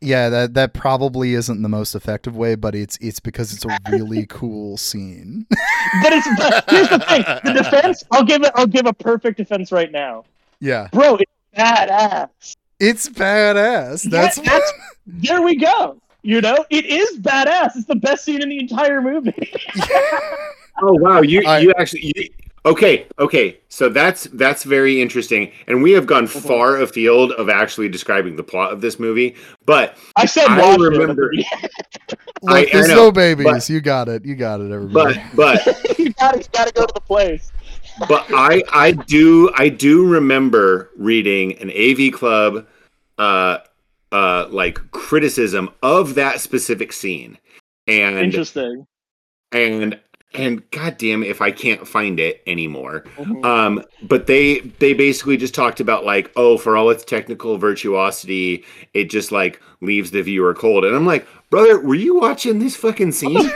yeah, 0.00 0.28
that 0.28 0.54
that 0.54 0.74
probably 0.74 1.34
isn't 1.34 1.60
the 1.60 1.68
most 1.68 1.94
effective 1.94 2.36
way, 2.36 2.54
but 2.54 2.74
it's 2.74 2.96
it's 3.00 3.18
because 3.18 3.52
it's 3.52 3.64
a 3.64 3.78
really 3.90 4.26
cool 4.28 4.76
scene. 4.76 5.46
But 5.50 6.12
it's 6.12 6.28
but 6.36 6.64
here's 6.70 6.88
the 6.88 7.00
thing: 7.00 7.24
the 7.44 7.52
defense. 7.62 8.04
I'll 8.12 8.24
give 8.24 8.42
it. 8.42 8.52
I'll 8.54 8.66
give 8.66 8.86
a 8.86 8.92
perfect 8.92 9.38
defense 9.38 9.72
right 9.72 9.90
now, 9.90 10.24
yeah, 10.60 10.88
bro. 10.92 11.16
It's 11.16 11.32
badass. 11.56 12.56
it's 12.80 13.08
badass. 13.08 14.02
That's 14.10 14.38
Yeah, 14.38 14.42
that's 14.44 14.72
there 15.06 15.42
we 15.42 15.56
go. 15.56 16.00
You 16.22 16.40
know, 16.40 16.64
it 16.70 16.84
is 16.84 17.18
badass. 17.20 17.76
It's 17.76 17.86
the 17.86 17.94
best 17.96 18.24
scene 18.24 18.42
in 18.42 18.48
the 18.48 18.58
entire 18.58 19.00
movie. 19.00 19.52
Oh 20.80 20.92
wow, 20.92 21.22
you 21.22 21.42
I- 21.44 21.58
you 21.58 21.72
actually 21.76 22.12
you, 22.14 22.28
okay 22.64 23.08
okay. 23.18 23.58
So 23.68 23.88
that's 23.88 24.28
that's 24.34 24.62
very 24.62 25.02
interesting, 25.02 25.50
and 25.66 25.82
we 25.82 25.90
have 25.90 26.06
gone 26.06 26.28
Mm-hmm. 26.28 26.46
far 26.46 26.76
afield 26.80 27.32
of 27.32 27.48
actually 27.48 27.88
describing 27.88 28.36
the 28.36 28.44
plot 28.44 28.72
of 28.72 28.80
this 28.80 29.00
movie. 29.00 29.34
But 29.66 29.96
I 30.14 30.24
said 30.26 30.46
I 30.46 30.60
watch 30.60 30.74
it 30.76 30.78
the 30.78 30.90
remember- 30.90 31.30
beginning. 31.30 31.48
look, 32.42 32.52
I- 32.54 32.58
I 32.60 32.64
there's 32.70 32.86
know, 32.90 32.94
no 32.94 33.10
babies. 33.10 33.44
but- 33.44 33.68
you 33.68 33.80
got 33.80 34.08
it. 34.08 34.24
You 34.24 34.36
got 34.36 34.60
it. 34.60 34.70
Everybody. 34.70 35.20
but 35.34 35.64
but 35.64 35.98
you 35.98 36.12
gotta, 36.12 36.38
you 36.38 36.44
gotta 36.52 36.72
go 36.72 36.86
to 36.86 36.94
the 36.94 37.00
place. 37.00 37.50
But 38.08 38.26
I 38.30 38.62
I 38.72 38.92
do 38.92 39.50
I 39.56 39.68
do 39.68 40.06
remember 40.06 40.90
reading 40.96 41.58
an 41.58 41.70
AV 41.70 42.12
Club 42.12 42.66
uh 43.18 43.58
uh 44.12 44.46
like 44.50 44.78
criticism 44.90 45.70
of 45.82 46.14
that 46.14 46.40
specific 46.40 46.92
scene, 46.92 47.38
and 47.86 48.18
Interesting. 48.18 48.86
and 49.52 49.98
and 50.34 50.70
goddamn 50.70 51.22
if 51.22 51.40
I 51.40 51.50
can't 51.50 51.88
find 51.88 52.20
it 52.20 52.42
anymore. 52.46 53.04
Mhm. 53.16 53.44
Um, 53.44 53.82
but 54.02 54.26
they 54.26 54.60
they 54.78 54.92
basically 54.92 55.36
just 55.36 55.54
talked 55.54 55.80
about 55.80 56.04
like, 56.04 56.30
oh, 56.36 56.58
for 56.58 56.76
all 56.76 56.90
its 56.90 57.04
technical 57.04 57.56
virtuosity, 57.56 58.64
it 58.94 59.10
just 59.10 59.32
like 59.32 59.60
leaves 59.80 60.10
the 60.10 60.22
viewer 60.22 60.54
cold. 60.54 60.84
And 60.84 60.94
I'm 60.94 61.06
like, 61.06 61.26
brother, 61.50 61.80
were 61.80 61.94
you 61.94 62.16
watching 62.20 62.58
this 62.58 62.76
fucking 62.76 63.12
scene? 63.12 63.50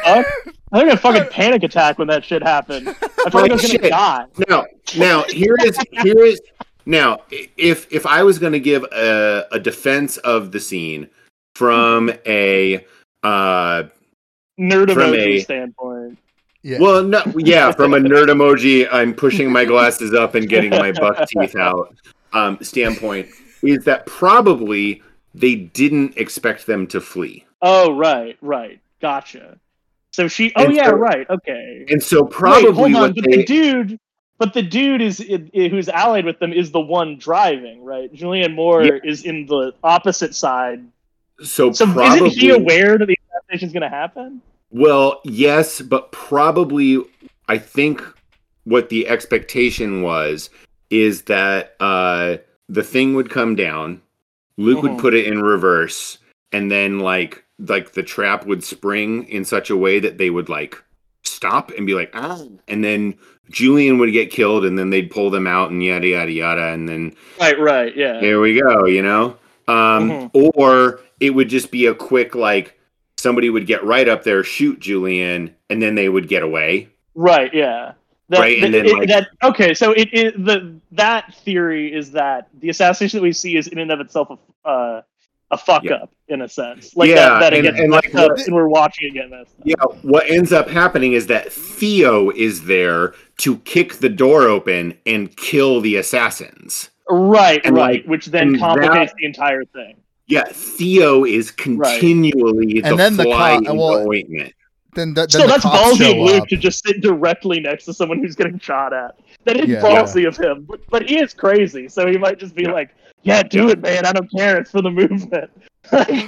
Fuck? 0.73 0.81
I 0.83 0.85
think 0.85 0.93
a 0.93 0.97
fucking 0.97 1.29
panic 1.31 1.63
attack 1.63 1.99
when 1.99 2.09
that 2.09 2.25
shit 2.25 2.43
happened. 2.43 2.89
I 2.89 2.93
felt 3.31 3.35
like 3.35 3.51
I 3.51 3.55
was 3.55 3.63
gonna 3.63 3.73
Shit. 3.75 3.83
die. 3.91 4.27
now, 4.49 4.65
now 4.97 5.23
here 5.25 5.57
is 5.65 5.79
here 6.03 6.25
is 6.25 6.41
now 6.87 7.21
if 7.31 7.93
if 7.93 8.07
I 8.07 8.23
was 8.23 8.39
going 8.39 8.53
to 8.55 8.61
give 8.61 8.83
a, 8.85 9.47
a 9.53 9.61
defense 9.61 10.17
of 10.19 10.51
the 10.53 10.59
scene 10.61 11.09
from 11.55 12.11
a 12.27 12.85
uh 13.23 13.85
Nerd 14.59 14.93
From 14.93 15.13
emoji 15.13 15.37
a- 15.37 15.41
standpoint. 15.41 16.19
yeah. 16.63 16.79
well 16.81 17.03
no 17.05 17.23
yeah 17.37 17.71
from 17.73 17.95
a 17.95 17.97
nerd 18.11 18.27
emoji 18.29 18.87
i'm 18.93 19.15
pushing 19.15 19.51
my 19.51 19.65
glasses 19.65 20.13
up 20.15 20.35
and 20.35 20.49
getting 20.49 20.71
my 20.71 20.93
buck 20.93 21.27
teeth 21.29 21.57
out 21.57 21.95
um 22.33 22.59
standpoint 22.63 23.29
is 23.63 23.85
that 23.85 24.05
probably 24.07 25.03
they 25.35 25.55
didn't 25.55 26.17
expect 26.19 26.67
them 26.67 26.87
to 26.87 27.01
flee 27.01 27.45
Oh 27.63 27.97
right, 27.97 28.37
right, 28.43 28.81
gotcha. 29.01 29.57
So 30.13 30.29
she. 30.29 30.53
Oh 30.57 30.65
And 30.65 30.75
yeah, 30.75 30.91
so- 30.91 30.97
right. 30.97 31.29
Okay. 31.29 31.85
and 31.89 32.03
so 32.03 32.23
Wait, 32.25 32.31
probably 32.33 32.73
hold 32.73 32.95
on. 32.95 33.13
But 33.15 33.25
they 33.25 33.37
the 33.39 33.45
dude, 33.45 33.99
but 34.39 34.53
the 34.55 34.63
dude 34.63 35.01
is 35.01 35.19
who's 35.55 35.89
allied 35.89 36.25
with 36.27 36.39
them 36.39 36.53
is 36.53 36.71
the 36.71 36.81
one 36.81 37.17
driving, 37.19 37.83
right? 37.85 38.13
Julianne 38.13 38.55
Moore 38.55 38.85
Yeah. 38.85 38.99
is 39.05 39.25
in 39.25 39.47
the 39.47 39.73
opposite 39.83 40.35
side. 40.35 40.85
so, 41.43 41.73
So 41.73 41.87
probably 41.93 42.29
isn't 42.29 42.41
he 42.41 42.51
aware 42.51 42.99
that 42.99 43.07
the 43.07 43.17
assassination 43.31 43.67
is 43.69 43.73
going 43.73 43.83
to 43.83 43.89
happen? 43.89 44.41
well 44.75 45.21
yes 45.25 45.83
but 45.83 46.11
probably 46.13 46.99
i 47.47 47.59
think 47.59 48.01
what 48.65 48.89
the 48.89 49.07
expectation 49.07 50.01
was 50.01 50.49
is 50.89 51.25
that 51.25 51.75
uh 51.79 52.39
the 52.71 52.83
thing 52.83 53.15
would 53.15 53.29
come 53.29 53.55
down 53.55 54.01
luke 54.57 54.79
Mhm. 54.79 54.83
would 54.83 54.99
put 54.99 55.13
it 55.13 55.27
in 55.27 55.43
reverse 55.43 56.17
and 56.53 56.71
then 56.71 57.01
like 57.01 57.45
like 57.59 57.93
the 57.93 58.03
trap 58.03 58.47
would 58.47 58.65
spring 58.65 59.25
in 59.29 59.45
such 59.45 59.71
a 59.71 59.77
way 59.77 60.01
that 60.01 60.19
they 60.19 60.31
would 60.31 60.49
like 60.49 60.83
stop 61.23 61.71
and 61.77 61.87
be 61.87 61.95
like 61.95 62.11
ah 62.15 62.43
and 62.69 62.83
then 62.85 63.15
Julian 63.51 63.99
would 63.99 64.13
get 64.13 64.31
killed 64.31 64.65
and 64.65 64.79
then 64.79 64.91
they'd 64.91 65.11
pull 65.11 65.31
them 65.31 65.47
out 65.47 65.71
and 65.71 65.83
yada 65.83 66.07
yada 66.09 66.33
yada 66.33 66.69
and 66.73 66.89
then 66.89 67.15
Right, 67.41 67.59
right, 67.59 67.97
yeah. 67.97 68.21
here 68.21 68.41
we 68.41 68.61
go, 68.61 68.87
you 68.87 69.03
know? 69.03 69.37
Um 69.69 70.11
Mhm. 70.11 70.31
or 70.55 71.01
it 71.21 71.31
would 71.31 71.49
just 71.49 71.71
be 71.71 71.87
a 71.87 71.95
quick 71.95 72.35
like 72.35 72.79
somebody 73.17 73.49
would 73.51 73.67
get 73.67 73.85
right 73.85 74.09
up 74.09 74.25
there, 74.25 74.43
shoot 74.43 74.81
Julian, 74.81 75.55
and 75.71 75.81
then 75.81 75.95
they 75.95 76.09
would 76.09 76.27
get 76.27 76.43
away. 76.43 76.89
Right, 77.15 77.55
yeah. 77.55 77.93
That, 78.31 78.41
Right, 78.41 78.63
and 78.65 78.75
then, 78.75 78.87
it- 78.87 78.93
like- 78.95 79.09
that 79.09 79.29
okay, 79.45 79.75
so 79.75 79.93
it, 79.93 80.09
it 80.13 80.45
the 80.45 80.75
that 80.93 81.33
theory 81.45 81.93
is 81.93 82.11
that 82.13 82.49
the 82.61 82.71
assassination 82.71 83.19
that 83.19 83.23
we 83.23 83.33
see 83.33 83.57
is 83.57 83.69
in 83.69 83.79
and 83.79 83.93
of 83.93 84.01
itself 84.01 84.29
a 84.65 84.69
uh, 84.69 85.03
a 85.53 85.57
fuck 85.59 85.85
Yeah. 85.85 85.95
up 85.97 86.11
in 86.29 86.43
a 86.43 86.49
sense, 86.49 86.97
like 86.97 87.11
Yeah, 87.11 87.15
that, 87.17 87.41
that 87.41 87.53
it 87.53 87.57
and- 87.59 87.65
gets 87.65 87.79
and, 87.81 87.93
like, 87.93 88.05
messed 88.15 88.17
up, 88.25 88.31
what- 88.33 88.47
and 88.47 88.55
we're 88.57 88.69
watching 88.69 89.09
it 89.09 89.13
get 89.15 89.31
messed 89.31 89.55
up. 89.61 89.67
Yeah, 89.67 89.75
what 90.11 90.29
ends 90.29 90.53
up 90.53 90.69
happening 90.69 91.13
is 91.13 91.27
that 91.29 91.53
Theo 91.53 92.31
is 92.31 92.65
there 92.65 93.13
to 93.39 93.59
kick 93.59 93.95
the 93.97 94.09
door 94.09 94.49
open 94.49 94.97
and 95.07 95.37
kill 95.37 95.81
the 95.81 95.97
assassins. 95.97 96.91
Right, 97.11 97.61
And, 97.65 97.77
right, 97.77 97.97
like, 98.01 98.05
which 98.07 98.27
then 98.27 98.59
complicates 98.59 99.13
that- 99.13 99.17
the 99.19 99.27
entire 99.27 99.65
thing. 99.67 99.97
Yeah, 100.27 100.45
Theo 100.51 101.25
is 101.27 101.51
continually 101.51 102.81
And 102.83 102.93
the 102.93 102.97
then 102.97 103.17
the 103.17 103.25
fly 103.25 103.61
co- 103.65 103.71
in 103.73 103.77
well, 103.79 104.01
the 104.01 104.09
ointment. 104.09 104.53
Then, 104.95 105.15
the, 105.15 105.23
then 105.23 105.29
So 105.31 105.39
the 105.41 105.47
that's 105.47 105.65
ballsy 105.65 105.91
of 105.93 105.97
show 105.99 106.13
Luke 106.37 106.49
to 106.49 106.57
just 106.57 106.85
sit 106.87 107.01
directly 107.01 107.61
next 107.61 107.85
to 107.87 107.93
someone 107.95 108.19
who's 108.19 108.35
getting 108.37 108.59
shot 108.59 108.93
at. 108.93 109.17
That 109.45 109.59
is 109.59 109.69
Yeah. 109.69 109.81
ballsy 109.83 110.27
of 110.27 110.37
him, 110.37 110.65
but, 110.69 110.81
but 110.91 111.09
he 111.09 111.19
is 111.19 111.35
crazy, 111.35 111.89
so 111.89 112.07
he 112.07 112.17
might 112.17 112.39
just 112.39 112.55
be 112.55 112.63
Yeah. 112.63 112.73
like, 112.73 112.91
"Yeah, 113.23 113.43
do 113.43 113.69
it, 113.71 113.81
man. 113.81 114.05
I 114.07 114.13
don't 114.13 114.31
care. 114.31 114.59
It's 114.59 114.71
for 114.71 114.83
the 114.83 114.91
movement." 114.91 115.51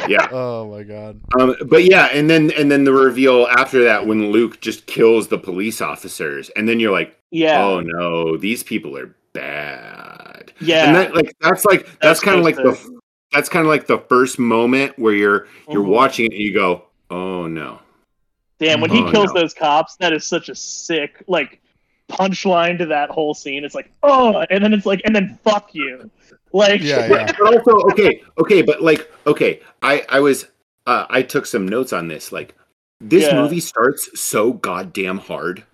Yeah. 0.09 0.29
Oh 0.33 0.69
my 0.69 0.83
god. 0.83 1.21
Um, 1.39 1.55
but 1.67 1.85
yeah, 1.85 2.07
and 2.07 2.29
then 2.29 2.51
and 2.59 2.71
then 2.71 2.83
the 2.85 2.93
reveal 2.93 3.47
after 3.57 3.85
that 3.85 4.05
when 4.07 4.31
Luke 4.33 4.61
just 4.61 4.87
kills 4.87 5.29
the 5.29 5.39
police 5.39 5.81
officers, 5.81 6.51
and 6.51 6.69
then 6.69 6.81
you're 6.81 6.91
like, 6.93 7.17
yeah, 7.31 7.65
oh 7.65 7.81
no, 7.81 8.37
these 8.37 8.63
people 8.65 8.99
are 8.99 9.15
bad. 9.33 10.53
yeah. 10.61 10.87
And 10.87 10.97
that 10.97 11.15
like 11.15 11.35
that's 11.41 11.65
like 11.65 11.87
that's, 11.87 11.99
That's 12.03 12.21
kind 12.21 12.39
of 12.39 12.45
like 12.45 12.57
supposed 12.57 12.85
the 12.85 13.01
that's 13.33 13.49
kind 13.49 13.65
of 13.65 13.71
like 13.71 13.87
the 13.87 13.99
first 14.09 14.39
moment 14.41 14.99
where 14.99 15.15
you're 15.15 15.47
you're 15.71 15.83
Mhm. 15.85 15.89
watching 15.89 16.27
it 16.27 16.33
and 16.33 16.41
you 16.41 16.53
go, 16.53 16.85
oh 17.11 17.47
no. 17.47 17.79
Damn, 18.59 18.81
when 18.81 18.91
he 18.91 19.03
Oh, 19.03 19.11
kills 19.13 19.33
no. 19.35 19.41
those 19.41 19.55
cops, 19.55 19.97
that 19.97 20.13
is 20.13 20.25
such 20.25 20.49
a 20.49 20.55
sick 20.55 21.23
like 21.29 21.61
punchline 22.11 22.77
to 22.79 22.87
that 22.87 23.09
whole 23.11 23.35
scene. 23.35 23.65
It's 23.65 23.75
like, 23.75 23.91
oh, 24.03 24.45
and 24.51 24.63
then 24.65 24.73
it's 24.75 24.85
like, 24.87 25.01
and 25.05 25.15
then 25.15 25.39
fuck 25.45 25.75
you, 25.75 26.11
like, 26.55 26.81
Yeah, 26.81 27.07
yeah. 27.11 27.33
But 27.39 27.41
also, 27.59 27.73
okay, 27.91 28.23
okay, 28.39 28.63
but 28.63 28.81
like, 28.83 29.11
okay, 29.27 29.61
I 29.83 30.05
I 30.09 30.21
was 30.21 30.47
uh, 30.87 31.05
I 31.11 31.21
took 31.23 31.45
some 31.47 31.67
notes 31.69 31.93
on 31.93 32.09
this. 32.09 32.33
Like, 32.33 32.55
this 33.01 33.25
Yeah. 33.25 33.43
movie 33.43 33.61
starts 33.61 34.09
so 34.19 34.53
goddamn 34.55 35.19
hard. 35.19 35.65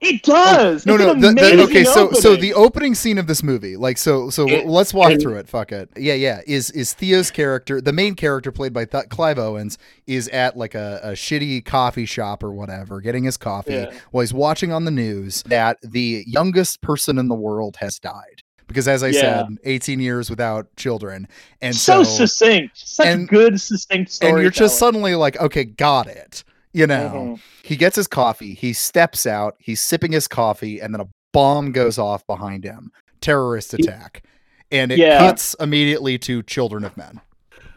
it 0.00 0.22
does. 0.22 0.86
No, 0.86 0.94
It's 0.94 1.02
no. 1.04 1.14
The, 1.14 1.34
the, 1.34 1.62
okay, 1.64 1.82
so 1.84 2.12
so 2.12 2.36
the 2.36 2.54
opening 2.54 2.94
scene 2.94 3.18
of 3.18 3.26
this 3.26 3.42
movie, 3.42 3.76
like, 3.76 3.98
so 3.98 4.30
so 4.30 4.48
And- 4.48 4.70
let's 4.70 4.94
walk 4.94 5.10
and- 5.10 5.20
through 5.20 5.38
it. 5.38 5.48
Fuck 5.48 5.72
it. 5.72 5.90
Yeah, 5.96 6.14
yeah. 6.14 6.40
Is 6.46 6.70
is 6.70 6.92
Theo's 6.94 7.30
character, 7.32 7.80
the 7.80 7.92
main 7.92 8.14
character 8.14 8.52
played 8.52 8.72
by 8.72 8.84
Th- 8.84 9.08
Clive 9.08 9.38
Owens, 9.40 9.76
is 10.06 10.28
at 10.28 10.56
like 10.56 10.74
a, 10.76 11.00
a 11.02 11.10
shitty 11.12 11.64
coffee 11.64 12.06
shop 12.06 12.44
or 12.44 12.52
whatever, 12.52 13.00
getting 13.00 13.24
his 13.24 13.36
coffee 13.36 13.72
Yeah. 13.72 13.92
while 14.12 14.20
he's 14.22 14.32
watching 14.32 14.70
on 14.72 14.84
the 14.84 14.92
news 14.92 15.42
that 15.44 15.78
the 15.82 16.22
youngest 16.28 16.80
person 16.80 17.18
in 17.18 17.26
the 17.28 17.34
world 17.34 17.76
has 17.80 17.98
died. 17.98 18.42
Because 18.68 18.86
as 18.86 19.02
I 19.02 19.08
Yeah. 19.08 19.20
said, 19.46 19.58
18 19.64 19.98
years 19.98 20.30
without 20.30 20.68
children, 20.76 21.26
and 21.60 21.74
so, 21.74 22.04
so, 22.04 22.26
succinct, 22.26 22.72
such 22.76 23.06
and- 23.06 23.28
good 23.28 23.60
succinct 23.60 24.12
story. 24.12 24.30
and 24.32 24.42
you're 24.42 24.50
just 24.50 24.78
suddenly 24.78 25.14
like, 25.16 25.40
okay, 25.40 25.64
got 25.64 26.06
it. 26.06 26.44
You 26.74 26.86
know. 26.86 27.36
Mhm. 27.38 27.40
He 27.64 27.76
gets 27.76 27.96
his 27.96 28.06
coffee, 28.06 28.54
he 28.54 28.72
steps 28.74 29.26
out, 29.26 29.56
he's 29.58 29.80
sipping 29.80 30.12
his 30.12 30.28
coffee, 30.28 30.80
and 30.80 30.94
then 30.94 31.00
a 31.00 31.08
bomb 31.32 31.72
goes 31.72 31.98
off 31.98 32.26
behind 32.26 32.62
him. 32.64 32.92
Terrorist 33.20 33.74
attack. 33.74 34.22
And 34.70 34.92
it 34.92 34.98
Yeah. 34.98 35.18
cuts 35.18 35.56
immediately 35.58 36.18
to 36.18 36.42
Children 36.42 36.84
of 36.84 36.96
Men. 36.96 37.20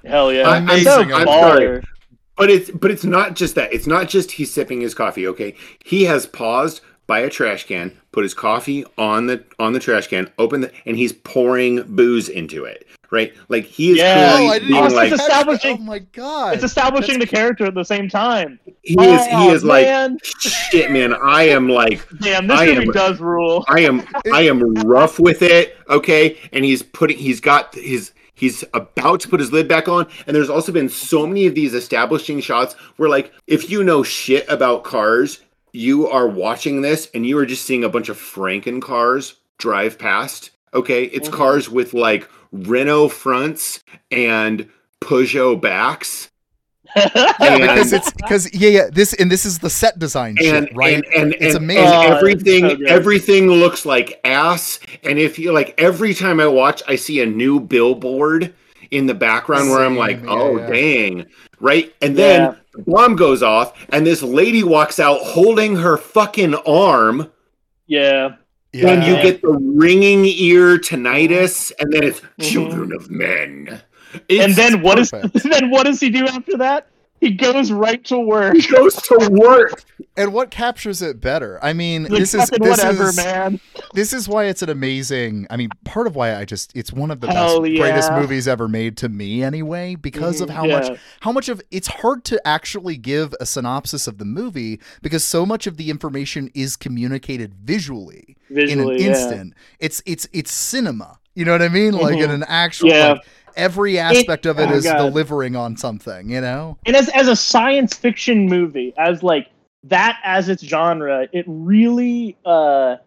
hell 0.05 0.31
yeah, 0.33 0.47
I- 0.47 0.57
I'm 0.57 0.65
That's 0.65 0.83
so 0.83 1.01
amazing. 1.01 1.27
I'm. 1.27 1.81
But 2.37 2.49
it's 2.49 2.69
but 2.71 2.91
it's 2.91 3.03
not 3.05 3.35
just 3.35 3.55
that. 3.55 3.71
It's 3.73 3.87
not 3.87 4.09
just 4.09 4.31
he's 4.33 4.51
sipping 4.51 4.81
his 4.81 4.93
coffee. 4.93 5.25
Okay, 5.27 5.55
he 5.85 6.03
has 6.05 6.25
paused 6.25 6.81
by 7.07 7.19
a 7.19 7.29
trash 7.29 7.65
can, 7.65 7.97
put 8.11 8.23
his 8.23 8.33
coffee 8.33 8.85
on 8.97 9.25
the 9.27 9.43
on 9.59 9.73
the 9.73 9.79
trash 9.79 10.07
can, 10.07 10.29
open 10.37 10.61
the, 10.61 10.71
and 10.85 10.95
he's 10.97 11.11
pouring 11.13 11.81
booze 11.83 12.29
into 12.29 12.63
it. 12.65 12.87
Right, 13.09 13.33
like 13.49 13.65
he 13.65 13.91
is 13.91 13.97
Yeah. 13.97 14.37
clearly 14.37 14.47
Oh, 14.55 14.59
being 14.59 14.75
even 14.85 14.93
like 14.95 15.11
oh 15.11 15.15
establishing- 15.15 15.77
Oh 15.81 15.83
my 15.83 15.99
god. 15.99 16.53
It's 16.55 16.63
establishing 16.63 17.15
That's- 17.19 17.29
the 17.29 17.35
character 17.35 17.65
at 17.65 17.73
the 17.75 17.83
same 17.83 18.07
time. 18.07 18.57
he 18.83 18.93
is 18.93 19.25
he 19.25 19.31
Oh, 19.33 19.51
is 19.53 19.65
like 19.65 19.85
shit, 20.23 20.91
man. 20.91 21.13
I 21.21 21.43
am 21.49 21.67
like 21.67 22.07
Damn, 22.21 22.47
this 22.47 22.57
I 22.57 22.67
movie 22.67 22.83
am- 22.87 22.91
does 22.93 23.19
rule. 23.19 23.65
I 23.67 23.81
am 23.81 24.03
I 24.31 24.43
am 24.43 24.73
rough 24.75 25.19
with 25.19 25.41
it, 25.41 25.75
okay? 25.89 26.37
And 26.53 26.63
he's 26.63 26.83
putting 26.83 27.17
he's 27.17 27.41
got 27.41 27.75
his 27.75 28.13
he's 28.33 28.63
about 28.73 29.19
to 29.19 29.27
put 29.27 29.41
his 29.41 29.51
lid 29.51 29.67
back 29.67 29.89
on 29.89 30.07
and 30.25 30.33
there's 30.33 30.49
also 30.49 30.71
been 30.71 30.87
so 30.87 31.27
many 31.27 31.45
of 31.47 31.53
these 31.53 31.73
establishing 31.73 32.39
shots 32.39 32.75
where 32.95 33.09
like 33.09 33.33
if 33.45 33.69
you 33.69 33.83
know 33.83 34.03
shit 34.03 34.45
about 34.47 34.85
cars, 34.85 35.41
you 35.73 36.07
are 36.07 36.27
watching 36.27 36.81
this 36.81 37.09
and 37.13 37.25
you 37.25 37.37
are 37.37 37.45
just 37.45 37.65
seeing 37.65 37.83
a 37.83 37.89
bunch 37.89 38.09
of 38.09 38.17
Franken 38.17 38.81
cars 38.81 39.35
drive 39.57 39.97
past. 39.97 40.51
Okay? 40.73 41.03
It's 41.05 41.29
Mhm. 41.29 41.33
cars 41.33 41.69
with 41.69 41.93
like 41.93 42.27
Renault 42.51 43.09
fronts 43.09 43.83
and 44.11 44.67
Peugeot 45.01 45.59
backs. 45.61 46.29
yeah, 46.95 47.09
and- 47.39 47.61
because 47.61 47.93
it's 47.93 48.11
because 48.11 48.53
yeah, 48.53 48.69
yeah, 48.69 48.89
this 48.91 49.13
and 49.13 49.31
this 49.31 49.45
is 49.45 49.59
the 49.59 49.69
set 49.69 49.97
design 49.97 50.35
and 50.39 50.67
shit, 50.67 50.75
right? 50.75 50.95
and 50.95 51.05
and, 51.15 51.35
It's 51.39 51.55
amazing. 51.55 51.85
and 51.85 52.11
Oh, 52.13 52.17
everything 52.17 52.69
so 52.69 52.77
everything 52.85 53.47
looks 53.47 53.85
like 53.85 54.19
ass 54.25 54.79
and 55.05 55.17
if 55.17 55.39
you 55.39 55.53
like 55.53 55.73
every 55.77 56.13
time 56.13 56.41
i 56.41 56.47
watch 56.47 56.83
i 56.89 56.97
see 56.97 57.21
a 57.21 57.25
new 57.25 57.61
billboard 57.61 58.53
in 58.89 59.05
the 59.05 59.13
background 59.13 59.69
where 59.69 59.85
i'm 59.85 59.95
like 59.95 60.19
oh 60.27 60.57
yeah. 60.57 60.67
dang 60.69 61.25
right 61.61 61.93
and 62.01 62.17
then 62.17 62.41
Yeah. 62.41 62.51
the 62.51 62.60
bomb 62.79 63.15
goes 63.15 63.43
off 63.43 63.73
and 63.89 64.05
this 64.05 64.21
lady 64.21 64.63
walks 64.63 64.99
out 64.99 65.19
holding 65.21 65.75
her 65.75 65.97
fucking 65.97 66.55
arm 66.55 67.31
yeah. 67.87 68.35
yeah. 68.73 68.89
and 68.89 69.03
you 69.03 69.15
get 69.21 69.41
the 69.41 69.49
ringing 69.49 70.25
ear 70.25 70.77
tinnitus 70.77 71.71
and 71.79 71.91
then 71.91 72.03
it's 72.03 72.19
Mm-hmm. 72.21 72.43
children 72.43 72.93
of 72.93 73.09
men 73.09 73.81
and 74.29 74.53
then 74.55 74.81
what 74.81 74.99
is 74.99 75.11
perfect. 75.11 75.43
then 75.49 75.69
what 75.69 75.85
does 75.85 75.99
he 75.99 76.09
do 76.09 76.25
after 76.27 76.57
that? 76.57 76.87
He 77.21 77.31
goes 77.31 77.71
right 77.71 78.03
to 78.05 78.19
work. 78.19 78.55
he 78.57 78.67
goes 78.67 78.95
to 78.95 79.29
work 79.31 79.83
and 80.17 80.33
what 80.33 80.51
captures 80.51 81.01
it 81.01 81.21
better? 81.21 81.57
I 81.63 81.71
mean, 81.71 82.03
Like, 82.03 82.19
this 82.19 82.33
is 82.33 82.49
this 82.49 82.59
whatever, 82.59 83.05
is 83.09 83.15
man. 83.15 83.61
this 83.93 84.11
is 84.11 84.27
why 84.27 84.45
it's 84.45 84.61
an 84.61 84.69
amazing 84.69 85.47
i 85.49 85.55
mean 85.55 85.69
part 85.85 86.07
of 86.07 86.15
why 86.15 86.35
i 86.35 86.43
just 86.45 86.75
it's 86.75 86.91
one 86.91 87.11
of 87.11 87.21
the 87.21 87.27
best 87.27 87.37
Hell 87.37 87.61
greatest 87.61 88.11
movies 88.11 88.47
ever 88.47 88.67
made 88.67 88.97
to 88.97 89.07
me 89.09 89.41
anyway 89.43 89.95
because 89.95 90.41
of 90.41 90.49
how 90.49 90.65
yeah. 90.65 90.79
much 90.79 90.99
how 91.21 91.31
much 91.31 91.47
of 91.47 91.61
it's 91.71 91.87
hard 91.87 92.23
to 92.25 92.45
actually 92.45 92.97
give 92.97 93.33
a 93.39 93.45
synopsis 93.45 94.07
of 94.07 94.17
the 94.17 94.25
movie 94.25 94.79
because 95.01 95.23
so 95.23 95.45
much 95.45 95.67
of 95.67 95.77
the 95.77 95.89
information 95.89 96.49
is 96.53 96.75
communicated 96.75 97.53
visually, 97.53 98.35
Visually, 98.49 98.71
in 98.71 98.79
an 98.79 98.99
yeah. 98.99 99.07
instant 99.07 99.53
it's 99.79 100.01
it's 100.05 100.27
it's 100.33 100.51
cinema 100.51 101.19
you 101.35 101.45
know 101.45 101.51
what 101.53 101.61
i 101.61 101.69
mean 101.69 101.93
like 101.93 102.17
in 102.17 102.29
Mhm. 102.29 102.33
an 102.33 102.43
actual 102.47 102.89
Yeah. 102.89 103.09
like 103.13 103.21
every 103.55 103.97
aspect 103.99 104.45
of 104.45 104.59
it 104.59 104.69
oh, 104.69 104.73
is 104.73 104.83
God. 104.83 104.97
delivering 104.97 105.55
on 105.55 105.77
something 105.77 106.29
you 106.29 106.41
know 106.41 106.77
and 106.85 106.95
as 106.95 107.09
as 107.09 107.27
a 107.27 107.35
science 107.35 107.95
fiction 107.95 108.47
movie, 108.47 108.93
as 108.97 109.23
like 109.23 109.49
that 109.83 110.19
as 110.23 110.49
its 110.49 110.63
genre, 110.63 111.27
it 111.31 111.45
really 111.47 112.37
uh 112.45 112.97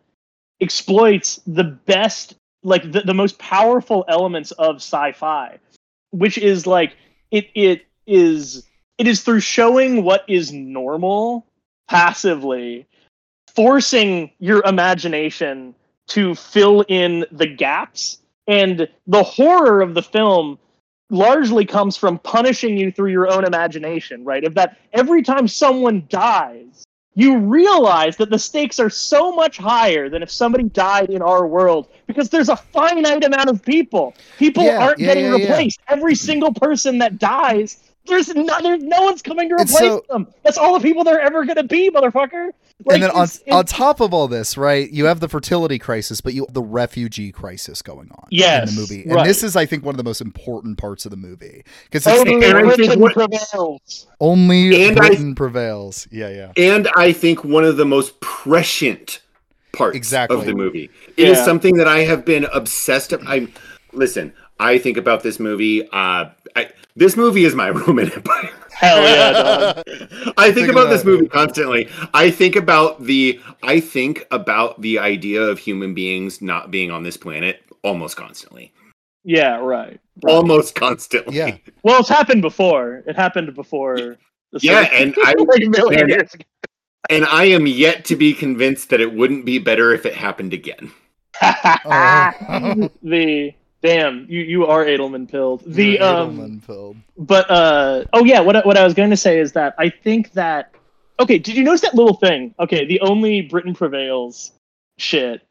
exploits 0.61 1.41
the 1.47 1.65
best 1.65 2.35
like 2.63 2.91
the, 2.91 3.03
the 3.03 3.15
most 3.15 3.39
powerful 3.39 4.05
elements 4.09 4.51
of 4.53 4.77
sci-fi, 4.77 5.59
which 6.11 6.39
is 6.39 6.67
like 6.67 6.97
it 7.31 7.49
it 7.55 7.87
is 8.07 8.67
it 8.99 9.07
is 9.07 9.23
through 9.23 9.41
showing 9.41 10.05
what 10.05 10.25
is 10.29 10.53
normal 10.53 11.47
passively, 11.89 12.87
forcing 13.55 14.31
your 14.39 14.63
imagination 14.65 15.75
to 16.07 16.35
fill 16.35 16.83
in 16.89 17.25
the 17.33 17.47
gaps. 17.47 18.19
And 18.47 18.89
the 19.07 19.23
horror 19.23 19.81
of 19.81 19.95
the 19.95 20.03
film 20.03 20.59
largely 21.11 21.65
comes 21.65 21.97
from 21.97 22.19
punishing 22.19 22.77
you 22.77 22.91
through 22.91 23.11
your 23.11 23.33
own 23.33 23.45
imagination, 23.45 24.25
right? 24.25 24.45
Of 24.45 24.55
that 24.55 24.79
every 24.93 25.23
time 25.23 25.49
someone 25.49 26.07
dies, 26.09 26.85
you 27.15 27.39
realize 27.39 28.17
that 28.17 28.31
the 28.31 28.39
stakes 28.39 28.81
are 28.81 28.91
so 28.91 29.33
much 29.33 29.57
higher 29.57 30.09
than 30.09 30.23
if 30.23 30.31
somebody 30.31 30.65
died 30.65 31.11
in 31.11 31.23
our 31.23 31.47
world 31.47 31.89
because 32.07 32.29
there's 32.29 32.49
a 32.49 32.57
finite 32.57 33.25
amount 33.25 33.49
of 33.49 33.63
people. 33.63 34.15
People 34.37 34.65
Yeah, 34.65 34.85
aren't 34.85 34.99
yeah, 34.99 35.07
getting 35.07 35.25
yeah, 35.27 35.31
replaced. 35.31 35.81
Every 35.89 36.17
single 36.17 36.53
person 36.53 36.99
that 36.99 37.19
dies 37.19 37.84
There's 38.07 38.29
no, 38.35 38.61
there's 38.61 38.83
no 38.83 39.03
one's 39.03 39.23
coming 39.23 39.49
to 39.49 39.55
replace 39.55 39.71
so- 39.79 40.05
them. 40.11 40.27
That's 40.43 40.59
all 40.59 40.75
the 40.75 40.81
people 40.81 41.05
they're 41.05 41.21
ever 41.21 41.45
gonna 41.47 41.63
be, 41.65 41.91
motherfucker. 41.91 42.51
Like, 42.85 42.95
and 42.97 43.03
then 43.05 43.11
on 43.13 43.23
it's- 43.23 43.37
it's- 43.41 43.55
on 43.57 43.65
top 43.65 44.01
of 44.01 44.13
all 44.13 44.29
this, 44.29 44.57
right? 44.59 44.91
You 44.91 45.07
have 45.07 45.21
the 45.21 45.29
fertility 45.29 45.79
crisis, 45.79 46.21
but 46.21 46.35
you 46.35 46.45
have 46.45 46.53
the 46.53 46.63
refugee 46.63 47.33
crisis 47.33 47.81
going 47.83 48.11
on 48.11 48.27
Yes, 48.31 48.69
in 48.69 48.75
the 48.75 48.81
movie, 48.81 49.03
and 49.05 49.15
right. 49.15 49.27
this 49.27 49.43
is, 49.43 49.57
I 49.57 49.65
think, 49.65 49.85
one 49.85 49.95
of 49.95 49.97
the 49.97 50.05
most 50.05 50.21
important 50.21 50.77
parts 50.77 51.05
of 51.07 51.11
the 51.13 51.17
movie 51.17 51.65
because 51.85 52.07
it's 52.07 52.19
only 52.19 52.41
the 52.41 52.47
and 52.47 52.59
I 52.59 52.75
think 52.77 52.99
Britain 53.01 53.29
prevails. 53.29 54.07
only 54.21 54.85
And 54.87 55.01
I- 55.01 55.33
prevails. 55.35 56.07
Yeah, 56.11 56.29
yeah. 56.29 56.53
and 56.57 56.89
I 56.97 57.13
think 57.13 57.43
one 57.45 57.65
of 57.65 57.77
the 57.79 57.87
most 57.87 58.21
prescient 58.21 59.21
parts 59.73 59.97
Exactly. 59.97 60.37
of 60.39 60.45
the 60.45 60.55
movie. 60.55 60.91
It 61.17 61.29
is 61.29 61.39
Yeah. 61.39 61.45
something 61.45 61.77
that 61.77 61.89
I 61.89 62.01
have 62.01 62.25
been 62.25 62.47
obsessed. 62.53 63.13
Of, 63.13 63.23
I 63.27 63.49
listen. 63.93 64.33
I 64.61 64.79
think 64.79 64.97
about 64.97 65.23
this 65.25 65.41
movie. 65.41 65.89
Uh, 65.93 66.27
I, 66.57 66.71
this 66.97 67.17
movie 67.17 67.45
is 67.45 67.55
my 67.55 67.71
Roman 67.81 68.11
Empire. 68.13 68.51
Hell 68.73 69.03
yeah, 69.03 69.33
dog. 69.33 69.85
I 70.37 70.47
think 70.53 70.67
Think 70.67 70.69
about 70.71 70.91
this 70.91 71.05
movie 71.05 71.29
constantly. 71.29 71.89
I 72.13 72.31
think 72.31 72.57
about 72.57 73.03
the. 73.05 73.41
I 73.63 73.81
think 73.81 74.27
about 74.31 74.81
the 74.81 74.99
idea 74.99 75.43
of 75.43 75.59
human 75.59 75.95
beings 75.95 76.43
not 76.43 76.71
being 76.71 76.91
on 76.91 77.03
this 77.03 77.17
planet 77.17 77.63
almost 77.83 78.17
constantly. 78.17 78.73
Yeah, 79.25 79.57
right. 79.57 79.99
right. 80.23 80.33
Almost 80.33 80.75
constantly. 80.75 81.37
Yeah. 81.37 81.57
Well, 81.83 82.01
it's 82.01 82.09
happened 82.09 82.43
before. 82.43 83.03
It 83.07 83.15
happened 83.17 83.55
before. 83.55 83.97
The 84.53 84.59
Yeah, 84.63 84.89
and 84.93 85.15
I 85.23 85.35
like 85.39 85.63
million 85.69 86.01
and- 86.03 86.09
years 86.11 86.33
ago. 86.35 86.45
and 87.11 87.25
I 87.27 87.45
am 87.45 87.67
yet 87.67 88.05
to 88.07 88.17
be 88.17 88.33
convinced 88.33 88.89
that 88.91 89.01
it 89.01 89.13
wouldn't 89.15 89.45
be 89.45 89.59
better 89.59 89.93
if 89.93 90.07
it 90.07 90.15
happened 90.15 90.53
again. 90.55 90.93
Oh. 91.43 92.89
the 93.03 93.53
damn 93.85 94.27
you 94.29 94.41
you 94.41 94.67
are 94.67 94.85
Edelman 94.85 95.31
pilled. 95.31 95.63
The 95.67 95.85
You're 95.93 96.03
um 96.03 96.39
Edelman-pilled. 96.39 96.97
but 97.19 97.51
uh 97.51 98.05
oh 98.15 98.25
yeah 98.25 98.41
what 98.41 98.57
I- 98.57 98.63
what 98.63 98.77
I 98.77 98.83
was 98.85 98.95
going 98.95 99.11
to 99.11 99.17
say 99.17 99.39
is 99.39 99.53
that 99.53 99.75
I 99.79 99.91
think 99.91 100.33
that 100.33 100.73
okay 101.21 101.39
did 101.39 101.55
you 101.57 101.63
notice 101.63 101.83
that 101.83 101.95
little 101.95 102.17
thing 102.17 102.55
okay 102.59 102.87
the 102.87 103.01
only 103.01 103.43
Britain 103.43 103.75
prevails 103.75 104.53
shit 104.97 105.43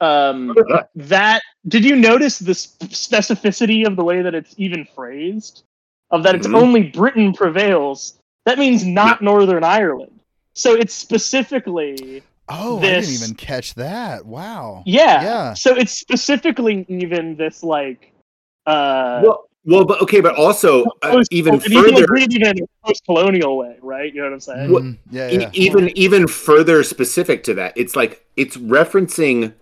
um 0.00 0.56
that 0.94 1.42
did 1.68 1.84
you 1.84 1.96
notice 1.96 2.38
the 2.38 2.52
specificity 2.52 3.86
of 3.86 3.96
the 3.96 4.04
way 4.04 4.22
that 4.22 4.34
it's 4.34 4.54
even 4.56 4.84
phrased 4.94 5.64
of 6.10 6.22
that 6.22 6.34
it's 6.36 6.46
Mhm. 6.46 6.56
only 6.62 6.82
Britain 6.84 7.32
prevails 7.32 8.18
that 8.46 8.58
means 8.58 8.84
not 8.86 9.20
Northern 9.20 9.64
Ireland 9.64 10.20
so 10.54 10.74
it's 10.74 10.94
specifically 10.94 12.22
Oh, 12.50 12.78
I 12.78 12.82
didn't 13.00 13.10
even 13.14 13.34
catch 13.34 13.74
that. 13.74 14.26
Wow. 14.26 14.82
yeah 14.86 15.22
Yeah. 15.22 15.54
so 15.54 15.74
it's 15.74 15.92
specifically 15.92 16.84
even 16.88 17.36
this 17.36 17.62
like 17.62 18.12
uh 18.66 19.20
well, 19.24 19.44
well, 19.64 19.84
but 19.84 20.00
okay, 20.02 20.20
but 20.20 20.34
also 20.36 20.84
uh, 21.02 21.22
even 21.30 21.54
and 21.54 21.64
you 21.66 21.82
can 21.84 21.94
further, 21.94 22.06
read 22.10 22.32
it 22.34 22.42
in 22.42 22.62
a 22.64 22.86
post-colonial 22.86 23.58
way, 23.58 23.76
right? 23.82 24.12
You 24.12 24.20
know 24.22 24.28
what 24.28 24.32
I'm 24.34 24.40
saying? 24.40 24.70
What- 24.72 24.82
Mm, 24.82 24.98
yeah, 25.10 25.28
e- 25.30 25.38
yeah. 25.40 25.50
even 25.52 25.96
even 25.98 26.26
further 26.26 26.82
specific 26.82 27.42
to 27.44 27.54
that, 27.54 27.74
it's 27.76 27.94
like 27.94 28.24
it's 28.36 28.56
referencing 28.56 29.52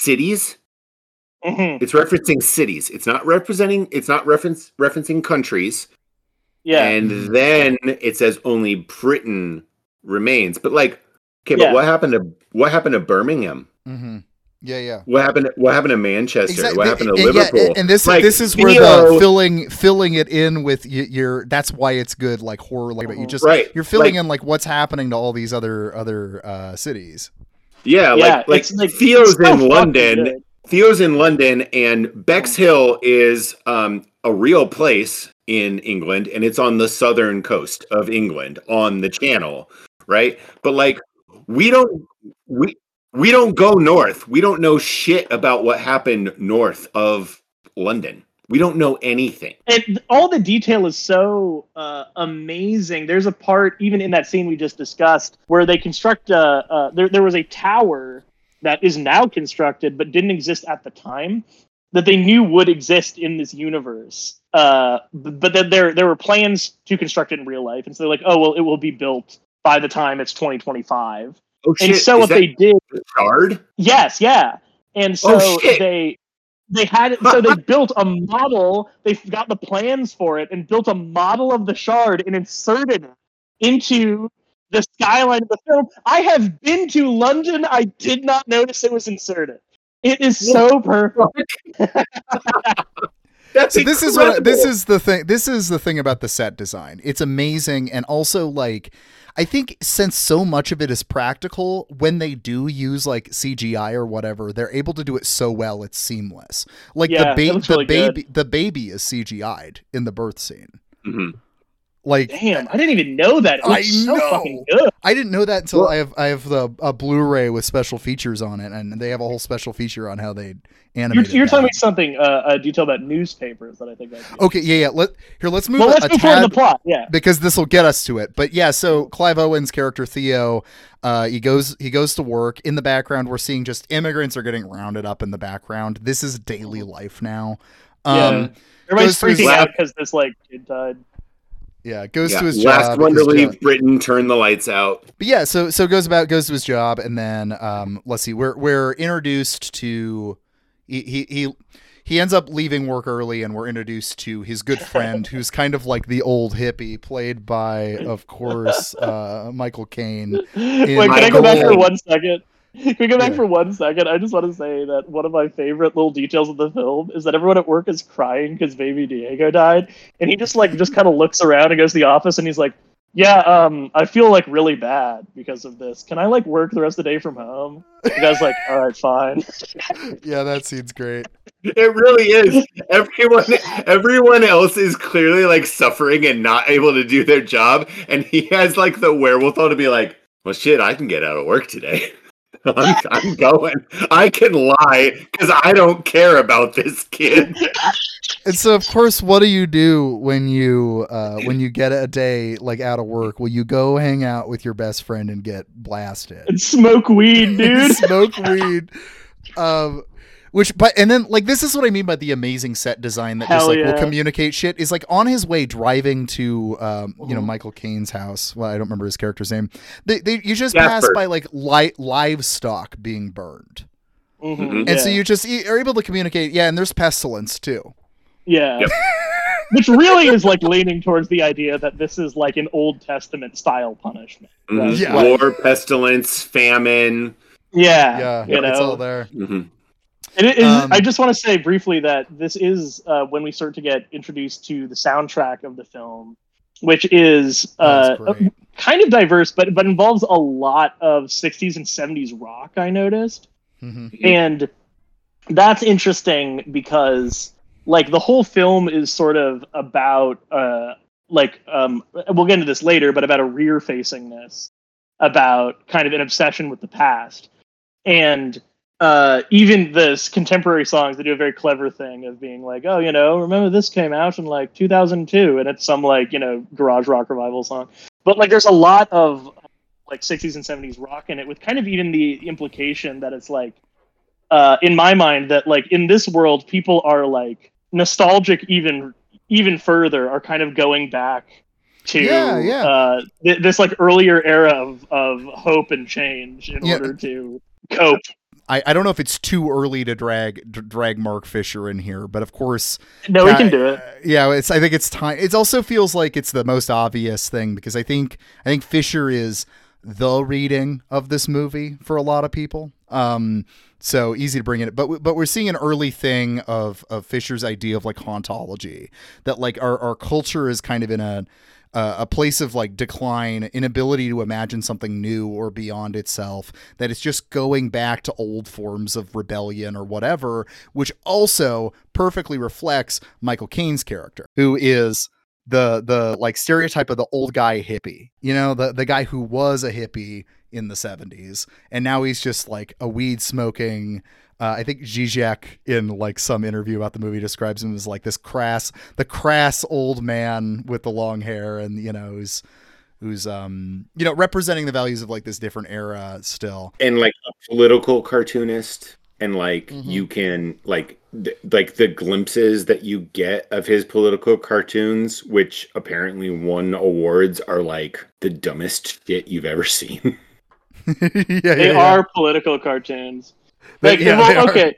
cities. 0.00 0.56
Mhm. 1.44 1.82
It's 1.82 1.92
referencing 1.92 2.42
cities. 2.42 2.88
It's 2.88 3.06
not 3.06 3.24
representing. 3.26 3.86
It's 3.92 4.08
not 4.08 4.26
reference 4.26 4.72
referencing 4.80 5.22
countries. 5.22 5.88
Yeah, 6.64 6.84
And 6.88 7.34
then 7.34 7.76
it 7.84 8.16
says 8.16 8.40
only 8.46 8.74
Britain 8.76 9.64
remains. 10.02 10.56
But 10.56 10.72
like, 10.72 10.98
okay, 11.46 11.56
Yeah. 11.60 11.68
but 11.68 11.74
what 11.74 11.84
happened 11.84 12.12
to 12.12 12.32
what 12.52 12.70
happened 12.72 12.92
to 12.94 13.00
Birmingham? 13.00 13.68
hmm 13.86 14.18
Yeah, 14.62 14.78
yeah. 14.78 15.02
What 15.04 15.22
happened? 15.22 15.50
What 15.56 15.74
happened 15.74 15.90
to 15.90 15.96
Manchester? 15.98 16.52
Exactly. 16.52 16.78
What 16.78 16.86
happened 16.86 17.16
to 17.16 17.22
and, 17.22 17.34
Liverpool? 17.34 17.60
and- 17.66 17.76
and 17.78 17.88
this 17.90 18.06
Like, 18.06 18.22
this 18.22 18.40
is 18.40 18.56
where 18.56 18.72
Theo- 18.72 19.12
the 19.14 19.18
filling 19.20 19.68
filling 19.68 20.14
it 20.14 20.28
in 20.28 20.62
with 20.62 20.86
y- 20.86 21.06
your 21.10 21.44
that's 21.46 21.70
why 21.72 21.92
it's 21.92 22.14
good 22.14 22.40
like 22.40 22.60
horror 22.60 22.94
like 22.94 23.06
but 23.08 23.18
you 23.18 23.26
just 23.26 23.44
Right, 23.44 23.70
you're 23.74 23.84
filling 23.84 24.14
like- 24.14 24.20
in 24.20 24.28
like 24.28 24.42
what's 24.42 24.64
happening 24.64 25.10
to 25.10 25.16
all 25.16 25.32
these 25.34 25.52
other 25.52 25.94
other 25.94 26.40
uh 26.46 26.76
cities. 26.76 27.30
Yeah, 27.84 28.14
yeah. 28.14 28.36
like 28.46 28.48
like, 28.48 28.66
like 28.76 28.90
Theo's 28.92 29.34
so 29.36 29.52
in 29.52 29.68
London. 29.68 30.24
good. 30.24 30.42
Theo's 30.66 31.02
in 31.02 31.18
London, 31.18 31.60
and 31.74 32.10
Bexhill 32.24 32.98
is 33.02 33.54
um, 33.66 34.02
a 34.24 34.32
real 34.32 34.66
place 34.66 35.28
in 35.46 35.78
England, 35.80 36.26
and 36.28 36.42
it's 36.42 36.58
on 36.58 36.78
the 36.78 36.88
southern 36.88 37.42
coast 37.42 37.84
of 37.90 38.08
England 38.08 38.58
on 38.66 39.02
the 39.02 39.10
Channel, 39.10 39.68
right? 40.06 40.38
But 40.62 40.72
like, 40.72 40.98
we 41.46 41.70
don't 41.70 42.02
we 42.46 42.76
we 43.12 43.30
don't 43.30 43.54
go 43.54 43.72
north. 43.74 44.26
We 44.28 44.40
don't 44.40 44.60
know 44.60 44.78
shit 44.78 45.30
about 45.32 45.64
what 45.64 45.78
happened 45.78 46.34
north 46.38 46.88
of 46.94 47.40
London. 47.76 48.24
We 48.48 48.58
don't 48.58 48.76
know 48.76 48.98
anything. 49.00 49.54
and 49.66 50.00
all 50.10 50.28
the 50.28 50.38
detail 50.38 50.86
is 50.86 50.98
so 50.98 51.66
uh, 51.76 52.04
amazing. 52.16 53.06
There's 53.06 53.26
a 53.26 53.32
part 53.32 53.76
even 53.80 54.02
in 54.02 54.10
that 54.10 54.26
scene 54.26 54.46
we 54.46 54.56
just 54.56 54.76
discussed 54.76 55.38
where 55.46 55.64
they 55.64 55.78
construct 55.78 56.30
a. 56.30 56.38
Uh, 56.38 56.90
there 56.90 57.08
there 57.08 57.22
was 57.22 57.34
a 57.34 57.42
tower 57.42 58.24
that 58.62 58.82
is 58.82 58.96
now 58.96 59.26
constructed 59.26 59.96
but 59.96 60.12
didn't 60.12 60.30
exist 60.30 60.64
at 60.68 60.82
the 60.84 60.90
time 60.90 61.44
that 61.92 62.04
they 62.04 62.16
knew 62.16 62.42
would 62.42 62.68
exist 62.68 63.18
in 63.18 63.36
this 63.36 63.54
universe. 63.54 64.40
Uh, 64.52 64.98
but 65.12 65.52
then 65.52 65.70
there 65.70 65.94
there 65.94 66.06
were 66.06 66.16
plans 66.16 66.76
to 66.86 66.98
construct 66.98 67.32
it 67.32 67.38
in 67.38 67.46
real 67.46 67.64
life, 67.64 67.86
and 67.86 67.96
so 67.96 68.02
they're 68.02 68.10
like, 68.10 68.22
oh 68.26 68.38
well, 68.38 68.54
it 68.54 68.60
will 68.60 68.76
be 68.76 68.90
built 68.90 69.38
by 69.64 69.80
the 69.80 69.88
time 69.88 70.20
it's 70.20 70.32
2025. 70.32 71.40
Oh 71.66 71.74
And 71.80 71.96
so 71.96 72.22
is 72.22 72.28
they 72.28 72.48
did? 72.48 72.76
Yes, 73.76 74.20
yeah. 74.20 74.58
And 74.94 75.18
so 75.18 75.38
Oh, 75.40 75.58
shit. 75.58 75.78
they 75.80 76.18
they 76.68 76.84
had 76.84 77.12
it 77.12 77.20
so 77.30 77.40
they 77.40 77.54
built 77.54 77.92
a 77.96 78.04
model, 78.04 78.90
they 79.02 79.14
got 79.14 79.48
the 79.48 79.56
plans 79.56 80.14
for 80.14 80.38
it 80.38 80.48
and 80.52 80.66
built 80.66 80.88
a 80.88 80.94
model 80.94 81.52
of 81.52 81.66
the 81.66 81.74
shard 81.74 82.22
and 82.26 82.36
inserted 82.36 83.04
it 83.04 83.10
into 83.60 84.28
the 84.70 84.82
skyline 84.82 85.42
of 85.42 85.48
the 85.48 85.58
film. 85.66 85.86
I 86.04 86.20
have 86.20 86.60
been 86.60 86.88
to 86.88 87.10
London, 87.10 87.64
I 87.64 87.84
did 87.84 88.24
not 88.24 88.46
notice 88.46 88.84
it 88.84 88.92
was 88.92 89.08
inserted. 89.08 89.58
It 90.02 90.20
is 90.20 90.38
so 90.38 90.80
perfect. 90.80 91.32
That's 93.54 93.74
So 93.74 93.82
this 93.82 94.02
is 94.02 94.16
what 94.16 94.36
I- 94.36 94.40
this 94.40 94.64
is 94.64 94.84
the 94.84 94.98
thing 95.00 95.24
this 95.26 95.48
is 95.48 95.68
the 95.68 95.78
thing 95.78 95.98
about 95.98 96.20
the 96.20 96.28
set 96.28 96.56
design. 96.56 97.00
It's 97.04 97.20
amazing 97.20 97.90
and 97.92 98.04
also 98.06 98.46
like 98.48 98.92
I 99.36 99.44
think 99.44 99.76
since 99.82 100.16
so 100.16 100.44
much 100.44 100.70
of 100.70 100.80
it 100.80 100.90
is 100.92 101.02
practical, 101.02 101.86
when 101.98 102.18
they 102.18 102.34
do 102.36 102.68
use 102.68 103.04
like 103.06 103.30
CGI 103.32 103.92
or 103.92 104.06
whatever, 104.06 104.52
they're 104.52 104.70
able 104.72 104.92
to 104.94 105.02
do 105.02 105.16
it 105.16 105.26
so 105.26 105.50
well 105.50 105.82
it's 105.82 105.98
seamless. 105.98 106.66
Like 106.94 107.10
Yeah, 107.10 107.34
the 107.34 107.48
ba- 107.48 107.52
looks 107.54 107.66
the 107.68 107.72
really 107.74 107.86
good. 107.86 108.14
baby 108.14 108.26
the 108.30 108.44
baby 108.44 108.88
is 108.90 109.02
CGI'd 109.02 109.80
in 109.92 110.04
the 110.04 110.12
birth 110.12 110.38
scene. 110.38 110.80
Mhm. 111.06 111.32
Like 112.06 112.28
Damn, 112.28 112.68
I 112.68 112.76
didn't 112.76 112.90
even 112.98 113.16
know 113.16 113.40
that. 113.40 113.60
It 113.60 113.64
I 113.64 113.68
looks 113.78 114.04
so 114.04 114.14
know. 114.14 114.30
fucking 114.30 114.64
good. 114.70 114.90
I 115.02 115.14
didn't 115.14 115.32
know 115.32 115.44
that 115.46 115.62
until 115.62 115.80
Well- 115.80 115.88
I 115.88 115.96
have 115.96 116.14
I 116.18 116.26
have 116.26 116.48
the 116.48 116.68
a 116.82 116.92
Blu-ray 116.92 117.48
with 117.50 117.64
special 117.64 117.98
features 117.98 118.42
on 118.42 118.60
it, 118.60 118.72
and 118.72 119.00
they 119.00 119.08
have 119.08 119.20
a 119.20 119.24
whole 119.24 119.38
special 119.38 119.72
feature 119.72 120.10
on 120.10 120.18
how 120.18 120.32
they 120.34 120.48
You're, 120.94 121.04
animated. 121.04 121.32
you're 121.32 121.46
telling 121.46 121.64
me 121.64 121.70
something, 121.72 122.16
uh, 122.18 122.42
a 122.46 122.58
detail 122.58 122.84
about 122.84 123.00
newspapers 123.00 123.78
that 123.78 123.88
I 123.88 123.94
think 123.94 124.12
I. 124.14 124.18
Okay, 124.44 124.60
yeah, 124.60 124.74
yeah. 124.76 124.88
Let 124.90 125.10
here. 125.40 125.48
Let's 125.48 125.68
move 125.70 125.80
Well, 125.80 125.88
let's 125.88 126.04
a 126.04 126.08
move 126.10 126.20
forward 126.20 126.36
in 126.36 126.42
the 126.42 126.48
plot. 126.50 126.80
Yeah. 126.84 127.06
because 127.10 127.40
this 127.40 127.56
will 127.56 127.64
get 127.66 127.84
us 127.86 128.04
to 128.04 128.18
it. 128.18 128.36
But 128.36 128.52
yeah, 128.52 128.70
so 128.70 129.06
Clive 129.06 129.38
Owen's 129.38 129.70
character 129.70 130.04
Theo, 130.04 130.62
uh, 131.02 131.24
he 131.28 131.40
goes 131.40 131.74
he 131.80 131.88
goes 131.88 132.14
to 132.16 132.22
work. 132.22 132.60
In 132.60 132.74
the 132.74 132.82
background, 132.82 133.28
we're 133.28 133.38
seeing 133.38 133.64
just 133.64 133.86
immigrants 133.90 134.36
are 134.36 134.42
getting 134.42 134.68
rounded 134.68 135.06
up 135.06 135.22
in 135.22 135.30
the 135.30 135.38
background. 135.38 136.00
This 136.02 136.22
is 136.22 136.38
daily 136.38 136.82
life 136.82 137.22
now. 137.22 137.56
Um, 138.04 138.14
Yeah. 138.18 138.48
Everybody's 138.90 139.18
goes 139.18 139.20
to 139.20 139.26
his 139.28 139.40
freaking 139.40 139.54
out 139.56 139.68
because 139.74 139.94
this 139.94 140.12
like 140.12 140.34
kid 140.50 140.66
died. 140.66 140.98
Yeah, 141.84 142.06
goes 142.06 142.32
Yeah, 142.32 142.40
to 142.40 142.44
his 142.46 142.64
last 142.64 142.86
job. 142.92 143.00
one 143.00 143.14
to 143.14 143.24
leave 143.24 143.52
job- 143.52 143.60
Britain, 143.60 143.98
turn 144.00 144.26
the 144.26 144.36
lights 144.36 144.68
out. 144.68 145.04
But 145.18 145.26
yeah, 145.26 145.44
so 145.44 145.70
so 145.70 145.86
goes 145.86 146.06
about 146.06 146.28
goes 146.28 146.46
to 146.48 146.52
his 146.54 146.64
job, 146.64 146.98
and 146.98 147.16
then 147.16 147.56
um, 147.60 148.00
let's 148.04 148.22
see, 148.24 148.32
we're 148.34 148.56
we're 148.56 148.92
introduced 148.94 149.72
to 149.74 150.38
he 150.86 151.02
he 151.02 151.26
he. 151.28 151.52
He 152.06 152.20
ends 152.20 152.34
up 152.34 152.50
leaving 152.50 152.86
work 152.86 153.06
early, 153.06 153.42
and 153.42 153.54
we're 153.54 153.66
introduced 153.66 154.18
to 154.18 154.42
his 154.42 154.60
good 154.60 154.78
friend, 154.92 155.26
who's 155.26 155.50
kind 155.50 155.74
of 155.74 155.86
like 155.86 156.06
the 156.06 156.20
old 156.20 156.54
hippie, 156.54 157.00
played 157.00 157.46
by, 157.46 157.96
of 157.96 158.26
course, 158.26 158.94
uh, 158.96 159.50
Michael 159.54 159.86
Caine. 159.86 160.32
Wait, 160.32 160.46
can 160.54 161.10
I 161.10 161.30
go 161.30 161.40
back 161.40 161.64
for 161.64 161.74
one 161.78 161.96
second? 161.96 162.42
Can 162.80 162.96
we 162.98 163.06
go 163.06 163.18
back 163.18 163.30
Yeah. 163.30 163.36
for 163.36 163.46
one 163.46 163.72
second? 163.72 164.08
I 164.08 164.18
just 164.18 164.32
want 164.32 164.46
to 164.46 164.52
say 164.52 164.84
that 164.84 165.08
one 165.08 165.24
of 165.24 165.32
my 165.32 165.48
favorite 165.48 165.94
little 165.96 166.10
details 166.10 166.48
of 166.48 166.56
the 166.56 166.70
film 166.70 167.10
is 167.14 167.24
that 167.24 167.34
everyone 167.34 167.56
at 167.58 167.68
work 167.68 167.88
is 167.88 168.02
crying 168.02 168.54
because 168.56 168.74
baby 168.74 169.06
Diego 169.06 169.50
died, 169.50 169.88
and 170.20 170.28
he 170.28 170.36
just 170.36 170.56
like 170.56 170.76
just 170.76 170.94
kind 170.94 171.06
of 171.06 171.14
looks 171.14 171.40
around 171.40 171.70
and 171.72 171.78
goes 171.78 171.92
to 171.92 171.98
the 171.98 172.04
office, 172.04 172.38
and 172.38 172.46
he's 172.46 172.58
like, 172.58 172.72
"Yeah, 173.14 173.38
um, 173.40 173.90
I 173.94 174.04
feel 174.06 174.30
like 174.30 174.44
really 174.48 174.74
bad 174.74 175.26
because 175.36 175.64
of 175.64 175.78
this. 175.78 176.02
Can 176.02 176.18
I 176.18 176.26
like 176.26 176.44
work 176.46 176.72
the 176.72 176.80
rest 176.80 176.98
of 176.98 177.04
the 177.04 177.10
day 177.10 177.18
from 177.20 177.36
home?" 177.36 177.84
The 178.02 178.10
guy's 178.10 178.40
like, 178.40 178.56
"All 178.68 178.80
right, 178.86 178.96
fine." 178.96 179.42
Yeah, 180.24 180.42
that 180.42 180.64
scene's 180.64 180.92
great. 180.92 181.26
It 181.62 181.94
really 181.94 182.24
is. 182.24 182.66
Everyone, 182.90 183.44
everyone 183.86 184.42
else 184.42 184.76
is 184.76 184.96
clearly 184.96 185.44
like 185.46 185.64
suffering 185.66 186.26
and 186.26 186.42
not 186.42 186.68
able 186.68 186.92
to 186.92 187.04
do 187.04 187.22
their 187.24 187.40
job, 187.40 187.88
and 188.08 188.24
he 188.24 188.46
has 188.46 188.76
like 188.76 189.00
the 189.00 189.14
wherewithal 189.14 189.68
to 189.70 189.76
be 189.76 189.88
like, 189.88 190.16
"Well, 190.44 190.54
shit, 190.54 190.80
I 190.80 190.94
can 190.94 191.06
get 191.06 191.22
out 191.22 191.36
of 191.36 191.46
work 191.46 191.68
today." 191.68 192.12
I'm, 192.76 192.96
I'm 193.10 193.34
going. 193.34 193.74
I 194.10 194.30
can 194.30 194.52
lie 194.52 195.26
because 195.32 195.50
I 195.62 195.72
don't 195.72 196.04
care 196.04 196.38
about 196.38 196.74
this 196.74 197.04
kid. 197.04 197.56
And 198.46 198.54
so, 198.54 198.74
of 198.74 198.86
course, 198.88 199.22
what 199.22 199.40
do 199.40 199.46
you 199.46 199.66
do 199.66 200.16
when 200.16 200.48
you 200.48 201.06
uh, 201.08 201.40
when 201.44 201.60
you 201.60 201.70
get 201.70 201.92
a 201.92 202.06
day 202.06 202.56
like 202.56 202.80
out 202.80 202.98
of 202.98 203.06
work? 203.06 203.40
Will 203.40 203.48
you 203.48 203.64
go 203.64 203.96
hang 203.96 204.22
out 204.22 204.48
with 204.48 204.64
your 204.64 204.74
best 204.74 205.04
friend 205.04 205.30
and 205.30 205.42
get 205.42 205.66
blasted? 205.74 206.46
And 206.48 206.60
smoke 206.60 207.08
weed, 207.08 207.56
dude. 207.58 207.96
Smoke 207.96 208.36
weed. 208.36 208.90
Um, 209.56 210.04
which, 210.54 210.76
but 210.78 210.92
and 210.96 211.10
then 211.10 211.26
like 211.28 211.46
this 211.46 211.64
is 211.64 211.74
what 211.74 211.84
I 211.84 211.90
mean 211.90 212.06
by 212.06 212.14
the 212.14 212.30
amazing 212.30 212.76
set 212.76 213.00
design 213.00 213.38
that 213.40 213.48
just 213.48 213.66
like 213.66 213.78
yeah. 213.78 213.90
will 213.92 213.98
communicate 213.98 214.54
shit. 214.54 214.78
Is 214.78 214.92
like 214.92 215.04
on 215.08 215.26
his 215.26 215.44
way 215.44 215.66
driving 215.66 216.26
to 216.28 216.76
um, 216.80 217.14
you 217.26 217.34
know 217.34 217.40
Mhm. 217.40 217.46
Michael 217.46 217.72
Caine's 217.72 218.10
house. 218.10 218.54
Well, 218.54 218.70
I 218.70 218.74
don't 218.74 218.82
remember 218.86 219.04
his 219.04 219.16
character's 219.16 219.50
name. 219.50 219.68
They, 220.06 220.20
they 220.20 220.40
you 220.44 220.54
just 220.54 220.76
pass 220.76 221.04
by 221.12 221.26
like 221.26 221.46
li- 221.52 221.92
livestock 221.98 222.94
being 223.02 223.30
burned, 223.30 223.84
Mhm, 224.42 224.56
Mhm. 224.58 224.88
and 224.90 225.00
so 225.00 225.08
you 225.08 225.24
just 225.24 225.44
you 225.44 225.68
are 225.68 225.78
able 225.78 225.94
to 225.94 226.02
communicate. 226.02 226.52
Yeah, 226.52 226.68
and 226.68 226.78
there's 226.78 226.92
pestilence 226.92 227.58
too. 227.58 227.92
Yeah. 228.46 228.78
Yep. 228.78 228.90
Which 229.72 229.88
really 229.88 230.28
is 230.28 230.44
like 230.44 230.62
leaning 230.62 231.02
towards 231.02 231.26
the 231.28 231.42
idea 231.42 231.78
that 231.78 231.98
this 231.98 232.16
is 232.18 232.36
like 232.36 232.56
an 232.58 232.68
Old 232.72 233.00
Testament 233.00 233.58
style 233.58 233.96
punishment. 233.96 234.52
Right? 234.70 234.90
Mhm. 234.92 234.98
Yeah. 235.00 235.20
War, 235.20 235.50
pestilence, 235.52 236.42
famine. 236.42 237.34
yeah. 237.72 238.18
Yeah, 238.18 238.46
You 238.46 238.60
know, 238.60 238.68
it's 238.68 238.78
all 238.78 238.96
there. 238.96 239.28
Mhm. 239.34 239.68
And 240.36 240.46
it 240.46 240.58
is, 240.58 240.64
Um, 240.64 240.92
I 240.92 241.00
just 241.00 241.18
want 241.18 241.28
to 241.30 241.34
say 241.34 241.56
briefly 241.56 242.00
that 242.00 242.26
this 242.30 242.56
is 242.56 243.02
uh, 243.06 243.24
when 243.26 243.42
we 243.42 243.52
start 243.52 243.74
to 243.76 243.80
get 243.80 244.06
introduced 244.12 244.64
to 244.66 244.88
the 244.88 244.94
soundtrack 244.94 245.62
of 245.64 245.76
the 245.76 245.84
film, 245.84 246.36
which 246.80 247.06
is 247.12 247.74
uh, 247.78 248.16
kind 248.76 249.02
of 249.02 249.10
diverse, 249.10 249.52
but 249.52 249.74
but 249.74 249.86
involves 249.86 250.22
a 250.22 250.32
lot 250.32 250.96
of 251.00 251.24
60s 251.24 251.76
and 251.76 251.84
70s 251.86 252.32
rock. 252.38 252.72
I 252.76 252.90
noticed. 252.90 253.48
Mhm. 253.82 254.18
and 254.24 254.68
that's 255.50 255.82
interesting 255.82 256.64
because 256.70 257.52
like 257.84 258.10
the 258.10 258.18
whole 258.18 258.42
film 258.42 258.88
is 258.88 259.12
sort 259.12 259.36
of 259.36 259.62
about 259.74 260.40
uh 260.50 260.94
like 261.28 261.60
um 261.70 262.02
we'll 262.30 262.46
get 262.46 262.54
into 262.54 262.64
this 262.64 262.82
later 262.82 263.12
but 263.12 263.24
about 263.24 263.40
a 263.40 263.44
rear 263.44 263.78
facingness 263.80 264.70
about 265.20 265.86
kind 265.86 266.06
of 266.06 266.14
an 266.14 266.22
obsession 266.22 266.70
with 266.70 266.80
the 266.80 266.88
past 266.88 267.50
and 268.06 268.62
uh 269.00 269.42
even 269.50 269.92
this 269.92 270.28
contemporary 270.28 270.84
songs 270.86 271.16
they 271.16 271.22
do 271.22 271.32
a 271.32 271.36
very 271.36 271.52
clever 271.52 271.90
thing 271.90 272.26
of 272.26 272.38
being 272.40 272.62
like 272.62 272.84
oh 272.86 272.98
you 272.98 273.10
know 273.12 273.38
remember 273.38 273.68
this 273.68 273.88
came 273.90 274.12
out 274.12 274.38
in 274.38 274.44
like 274.44 274.72
2002 274.74 275.58
and 275.58 275.68
it's 275.68 275.84
some 275.84 276.02
like 276.02 276.32
you 276.32 276.38
know 276.38 276.64
garage 276.74 277.08
rock 277.08 277.28
revival 277.28 277.64
song 277.64 277.88
but 278.24 278.38
like 278.38 278.50
there's 278.50 278.66
a 278.66 278.70
lot 278.70 279.08
of 279.10 279.50
like 280.08 280.22
60s 280.22 280.54
and 280.54 280.64
70s 280.64 280.98
rock 280.98 281.28
in 281.28 281.38
it 281.40 281.46
with 281.46 281.60
kind 281.60 281.78
of 281.78 281.88
even 281.88 282.12
the 282.12 282.34
implication 282.46 283.20
that 283.20 283.32
it's 283.32 283.50
like 283.50 283.74
uh 284.50 284.76
in 284.82 284.94
my 284.94 285.12
mind 285.14 285.50
that 285.50 285.66
like 285.66 285.86
in 285.88 286.06
this 286.06 286.28
world 286.28 286.66
people 286.68 287.02
are 287.04 287.26
like 287.26 287.72
nostalgic 287.92 288.64
even 288.68 289.12
even 289.48 289.76
further 289.76 290.30
are 290.30 290.40
kind 290.40 290.62
of 290.62 290.74
going 290.74 291.10
back 291.10 291.46
to 292.04 292.22
Yeah, 292.22 292.58
yeah. 292.60 292.86
uh 292.86 293.20
th- 293.42 293.60
this 293.60 293.78
like 293.78 293.94
earlier 293.98 294.40
era 294.44 294.70
of 294.70 295.04
of 295.10 295.42
hope 295.54 295.90
and 295.90 296.06
change 296.06 296.68
in 296.70 296.82
Yeah. 296.82 296.94
order 296.94 297.14
to 297.14 297.60
cope 297.90 298.20
I, 298.68 298.82
I 298.86 298.92
don't 298.92 299.04
know 299.04 299.10
if 299.10 299.20
it's 299.20 299.38
too 299.38 299.70
early 299.70 300.04
to 300.04 300.14
drag 300.14 300.70
d- 300.70 300.80
drag 300.80 301.18
Mark 301.18 301.44
Fisher 301.44 301.88
in 301.88 301.98
here, 301.98 302.26
but 302.26 302.42
of 302.42 302.52
course, 302.52 302.98
no 303.28 303.44
we 303.44 303.54
can 303.54 303.70
do 303.70 303.86
it 303.86 303.98
uh, 303.98 304.12
yeah, 304.24 304.50
it's. 304.52 304.70
I 304.70 304.80
think 304.80 304.94
it's 304.94 305.10
time. 305.10 305.38
It 305.38 305.54
also 305.54 305.82
feels 305.82 306.14
like 306.14 306.36
it's 306.36 306.52
the 306.52 306.64
most 306.64 306.90
obvious 306.90 307.48
thing 307.48 307.74
because 307.74 307.94
I 307.94 308.02
think 308.02 308.38
I 308.64 308.70
think 308.70 308.82
Fisher 308.82 309.28
is 309.28 309.66
the 310.02 310.44
reading 310.44 311.02
of 311.10 311.28
this 311.28 311.48
movie 311.48 311.96
for 312.02 312.16
a 312.16 312.22
lot 312.22 312.44
of 312.44 312.52
people. 312.52 312.92
Um, 313.08 313.64
so 313.98 314.34
easy 314.34 314.58
to 314.58 314.64
bring 314.64 314.80
in. 314.80 314.90
But 314.94 315.22
but 315.22 315.34
we're 315.34 315.46
seeing 315.46 315.68
an 315.68 315.76
early 315.76 316.10
thing 316.10 316.60
of 316.60 317.04
of 317.10 317.26
Fisher's 317.26 317.64
idea 317.64 317.96
of 317.96 318.04
like 318.04 318.16
hauntology 318.16 319.08
that 319.44 319.58
like 319.58 319.80
our 319.82 319.98
our 319.98 320.14
culture 320.14 320.68
is 320.68 320.80
kind 320.80 321.02
of 321.02 321.10
in 321.10 321.20
a 321.20 321.46
uh, 321.94 322.16
a 322.18 322.26
place 322.26 322.60
of 322.60 322.74
like 322.74 322.96
decline, 322.96 323.64
inability 323.72 324.28
to 324.28 324.42
imagine 324.42 324.82
something 324.82 325.20
new 325.20 325.48
or 325.48 325.70
beyond 325.70 326.16
itself, 326.16 326.72
that 326.98 327.10
it's 327.10 327.20
just 327.20 327.50
going 327.50 327.88
back 327.88 328.22
to 328.22 328.34
old 328.34 328.68
forms 328.68 329.16
of 329.16 329.34
rebellion 329.34 329.96
or 329.96 330.04
whatever, 330.04 330.66
which 330.92 331.12
also 331.24 331.92
perfectly 332.12 332.58
reflects 332.58 333.20
Michael 333.40 333.68
Caine's 333.68 334.04
character, 334.04 334.46
who 334.56 334.76
is 334.76 335.30
the 335.66 336.02
the 336.04 336.36
like 336.38 336.56
stereotype 336.56 337.08
of 337.08 337.16
the 337.16 337.26
old 337.32 337.54
guy 337.54 337.80
hippie, 337.80 338.30
you 338.40 338.52
know, 338.52 338.74
the 338.74 338.92
the 338.92 339.06
guy 339.06 339.24
who 339.24 339.40
was 339.40 339.82
a 339.82 339.92
hippie 339.92 340.44
in 340.72 340.88
the 340.88 340.94
70s 340.94 341.68
and 341.92 342.02
now 342.02 342.24
he's 342.24 342.40
just 342.40 342.68
like 342.68 342.94
a 343.00 343.06
weed 343.06 343.40
smoking 343.40 344.24
uh, 344.60 344.74
I 344.78 344.82
think 344.84 345.02
Zizek 345.02 345.64
in 345.86 346.08
like 346.08 346.38
some 346.38 346.64
interview 346.64 346.96
about 346.96 347.12
the 347.12 347.18
movie 347.18 347.40
describes 347.40 347.82
him 347.82 347.94
as 347.94 348.06
like 348.06 348.22
this 348.22 348.36
crass, 348.36 348.92
the 349.16 349.24
crass 349.24 349.84
old 349.90 350.22
man 350.22 350.84
with 350.86 351.02
the 351.02 351.10
long 351.10 351.40
hair, 351.40 351.78
and 351.78 351.98
you 351.98 352.12
know 352.12 352.30
who's 352.30 352.62
who's 353.20 353.46
um 353.46 354.06
you 354.16 354.24
know 354.24 354.34
representing 354.34 354.86
the 354.86 354.92
values 354.92 355.22
of 355.22 355.30
like 355.30 355.44
this 355.44 355.58
different 355.58 355.88
era 355.90 356.38
still. 356.42 356.92
and 357.00 357.18
like 357.18 357.32
a 357.48 357.70
political 357.70 358.20
cartoonist 358.22 359.16
and 359.40 359.54
like 359.56 359.86
Mhm. 359.88 360.04
you 360.04 360.26
can 360.26 360.78
like 360.84 361.18
th- 361.42 361.56
like 361.72 361.94
the 361.94 362.06
glimpses 362.08 362.84
that 362.86 363.02
you 363.02 363.20
get 363.32 363.66
of 363.70 363.86
his 363.86 364.04
political 364.04 364.56
cartoons 364.58 365.42
which 365.44 365.88
apparently 365.94 366.50
won 366.50 366.92
awards 366.94 367.60
are 367.62 367.82
like 367.82 368.24
the 368.40 368.50
dumbest 368.50 369.26
shit 369.26 369.48
you've 369.48 369.64
ever 369.64 369.84
seen 369.84 370.38
yeah, 371.06 371.28
they 371.30 371.60
yeah, 371.64 371.92
yeah. 371.92 371.92
are 371.98 372.28
political 372.34 372.78
cartoons 372.78 373.54
They- 373.54 373.63
like 374.04 374.20
yeah, 374.20 374.38
well, 374.38 374.58
are. 374.58 374.70
okay 374.70 374.96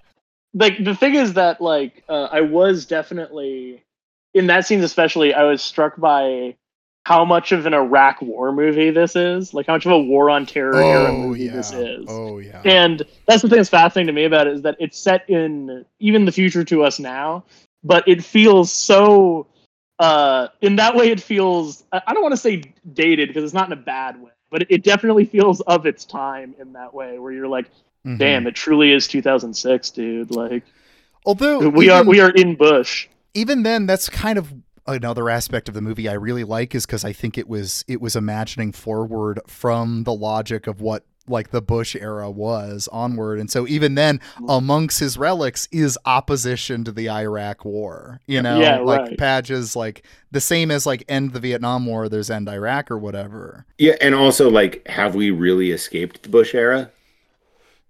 like 0.54 0.82
the 0.84 0.94
thing 0.94 1.14
is 1.14 1.34
that 1.34 1.60
like 1.60 2.02
uh, 2.08 2.28
i 2.32 2.40
was 2.40 2.86
definitely 2.86 3.82
in 4.34 4.46
that 4.46 4.66
scene 4.66 4.82
especially 4.82 5.34
i 5.34 5.42
was 5.42 5.62
struck 5.62 5.96
by 5.96 6.54
how 7.04 7.24
much 7.24 7.52
of 7.52 7.66
an 7.66 7.74
iraq 7.74 8.20
war 8.20 8.52
movie 8.52 8.90
this 8.90 9.14
is 9.16 9.54
like 9.54 9.66
how 9.66 9.74
much 9.74 9.86
of 9.86 9.92
a 9.92 9.98
war 9.98 10.30
on 10.30 10.44
terror 10.46 10.82
era 10.82 11.12
Oh 11.12 11.28
movie 11.28 11.46
yeah. 11.46 11.52
this 11.52 11.72
is 11.72 12.06
Oh 12.08 12.38
yeah. 12.38 12.62
and 12.64 13.02
that's 13.26 13.42
the 13.42 13.48
thing 13.48 13.58
that's 13.58 13.68
fascinating 13.68 14.08
to 14.08 14.12
me 14.12 14.24
about 14.24 14.46
it 14.46 14.54
is 14.54 14.62
that 14.62 14.76
it's 14.80 14.98
set 14.98 15.28
in 15.28 15.84
even 16.00 16.24
the 16.24 16.32
future 16.32 16.64
to 16.64 16.82
us 16.82 16.98
now 16.98 17.44
but 17.84 18.06
it 18.08 18.24
feels 18.24 18.72
so 18.72 19.46
uh 19.98 20.48
in 20.62 20.76
that 20.76 20.94
way 20.94 21.10
it 21.10 21.20
feels 21.20 21.84
I 21.92 22.12
don't 22.12 22.22
want 22.22 22.32
to 22.32 22.38
say 22.38 22.62
dated 22.92 23.28
because 23.28 23.44
it's 23.44 23.54
not 23.54 23.66
in 23.66 23.72
a 23.72 23.82
bad 23.82 24.20
way 24.20 24.30
but 24.50 24.66
it 24.70 24.82
definitely 24.82 25.24
feels 25.24 25.60
of 25.62 25.86
its 25.86 26.04
time 26.04 26.54
in 26.58 26.72
that 26.72 26.92
way 26.92 27.18
where 27.18 27.32
you're 27.32 27.48
like 27.48 27.70
Mhm. 28.06 28.18
damn 28.18 28.46
it 28.46 28.54
truly 28.54 28.92
is 28.92 29.06
2006 29.08 29.90
dude 29.90 30.30
like 30.30 30.62
Although 31.24 31.68
we 31.70 31.90
are 31.90 32.04
we 32.04 32.20
are 32.20 32.30
in 32.30 32.54
bush 32.54 33.08
even 33.34 33.64
then 33.64 33.84
that's 33.86 34.08
kind 34.08 34.38
of 34.38 34.54
another 34.86 35.28
aspect 35.28 35.68
of 35.68 35.74
the 35.74 35.82
movie 35.82 36.08
I 36.08 36.12
really 36.12 36.44
like 36.44 36.72
is 36.74 36.86
because 36.86 37.04
I 37.04 37.12
think 37.12 37.36
it 37.36 37.48
was 37.48 37.84
it 37.88 38.00
was 38.00 38.14
imagining 38.14 38.70
forward 38.72 39.40
from 39.48 40.04
the 40.04 40.12
logic 40.14 40.66
of 40.68 40.80
what 40.80 41.04
like 41.28 41.50
the 41.50 41.60
Bush 41.60 41.96
era 41.96 42.30
was 42.30 42.88
onward, 42.92 43.40
and 43.40 43.50
so 43.50 43.66
even 43.66 43.96
then, 43.96 44.20
amongst 44.48 45.00
his 45.00 45.18
relics 45.18 45.66
is 45.72 45.98
opposition 46.06 46.84
to 46.84 46.92
the 46.92 47.10
Iraq 47.10 47.64
War. 47.64 48.20
You 48.28 48.40
know, 48.42 48.60
Yeah, 48.60 48.78
like 48.78 49.00
right. 49.00 49.18
Padge's 49.18 49.74
like 49.74 50.04
the 50.30 50.40
same 50.40 50.70
as 50.70 50.86
like 50.86 51.02
end 51.08 51.32
the 51.32 51.40
Vietnam 51.40 51.84
War. 51.84 52.08
There's 52.08 52.30
end 52.30 52.48
Iraq 52.48 52.92
or 52.92 52.98
whatever. 52.98 53.66
yeah 53.76 53.96
and 54.00 54.14
also 54.14 54.48
like 54.48 54.86
have 54.86 55.16
we 55.16 55.32
really 55.32 55.72
escaped 55.72 56.22
the 56.22 56.28
bush 56.28 56.54
era 56.54 56.90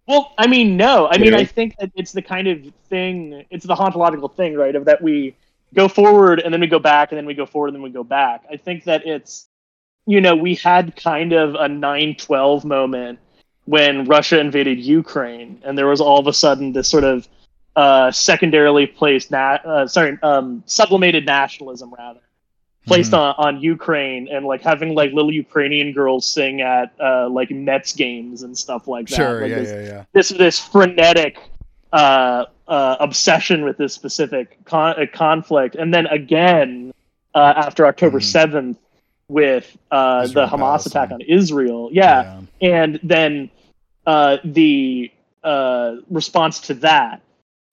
Well, 0.07 0.33
I 0.39 0.47
mean, 0.47 0.77
no. 0.77 1.09
I 1.09 1.19
mean? 1.19 1.35
I 1.35 1.45
think 1.45 1.77
that 1.79 1.91
it's 1.95 2.13
the 2.13 2.23
kind 2.23 2.47
of 2.47 2.73
thing. 2.89 3.45
It's 3.51 3.67
the 3.67 3.75
hauntological 3.75 4.35
thing, 4.35 4.55
right? 4.55 4.75
Of 4.75 4.85
that 4.85 5.03
we 5.03 5.37
go 5.75 5.89
forward 5.89 6.41
and 6.41 6.53
then 6.53 6.61
we 6.61 6.69
go 6.69 6.79
back 6.79 7.11
and 7.11 7.19
then 7.19 7.27
we 7.27 7.35
go 7.35 7.47
forward 7.47 7.69
and 7.69 7.77
then 7.77 7.83
we 7.83 7.91
go 7.91 8.05
back. 8.05 8.45
I 8.51 8.57
think 8.57 8.85
that 8.85 9.07
it's, 9.07 9.49
you 10.07 10.21
know, 10.21 10.37
we 10.37 10.55
had 10.55 10.95
kind 10.95 11.33
of 11.33 11.55
a 11.55 11.69
9-12 11.69 12.65
moment 12.65 13.19
when 13.65 14.05
Russia 14.05 14.39
invaded 14.39 14.79
Ukraine, 14.79 15.61
and 15.65 15.77
there 15.77 15.89
was 15.89 16.01
all 16.01 16.21
of 16.21 16.29
a 16.29 16.33
sudden 16.33 16.73
this 16.73 16.89
sort 16.89 17.03
of 17.03 17.27
uh, 17.75 18.13
secondarily 18.13 18.87
placed, 18.87 19.33
na- 19.33 19.59
uh, 19.65 19.87
sorry, 19.89 20.17
um, 20.23 20.63
sublimated 20.67 21.27
nationalism 21.27 21.93
rather 21.93 22.21
placed 22.87 23.13
Mhm. 23.13 23.19
on, 23.19 23.35
on 23.57 23.61
Ukraine 23.61 24.29
and 24.33 24.47
like 24.47 24.63
having 24.63 24.95
like 24.95 25.13
little 25.13 25.33
Ukrainian 25.33 25.93
girls 25.93 26.25
sing 26.27 26.61
at 26.61 26.93
uh, 27.01 27.29
like 27.29 27.51
Mets 27.51 27.93
games 27.95 28.43
and 28.43 28.57
stuff 28.57 28.87
like 28.89 29.09
that. 29.09 29.17
Sure, 29.17 29.41
Like, 29.43 29.51
yeah, 29.51 29.59
this, 29.59 29.71
yeah, 29.71 29.93
yeah. 29.93 30.03
this 30.13 30.29
this 30.31 30.59
frenetic 30.61 31.39
uh, 31.93 32.45
uh, 32.69 32.97
obsession 33.01 33.65
with 33.65 33.77
this 33.79 33.93
specific 33.95 34.59
con- 34.65 34.95
uh, 35.01 35.07
conflict, 35.13 35.75
and 35.77 35.93
then 35.95 36.07
again 36.07 36.93
uh, 37.35 37.53
after 37.67 37.87
October 37.87 38.19
Mhm. 38.21 38.33
7th 38.51 38.77
with 39.29 39.77
uh, 39.91 40.27
the 40.29 40.47
Hamas 40.47 40.87
attack 40.87 41.11
on 41.11 41.21
Israel. 41.21 41.89
Yeah, 41.93 42.41
and 42.61 42.99
then 43.03 43.51
uh, 44.07 44.39
the 44.45 45.11
uh, 45.45 45.97
response 46.11 46.61
to 46.61 46.75
that. 46.75 47.21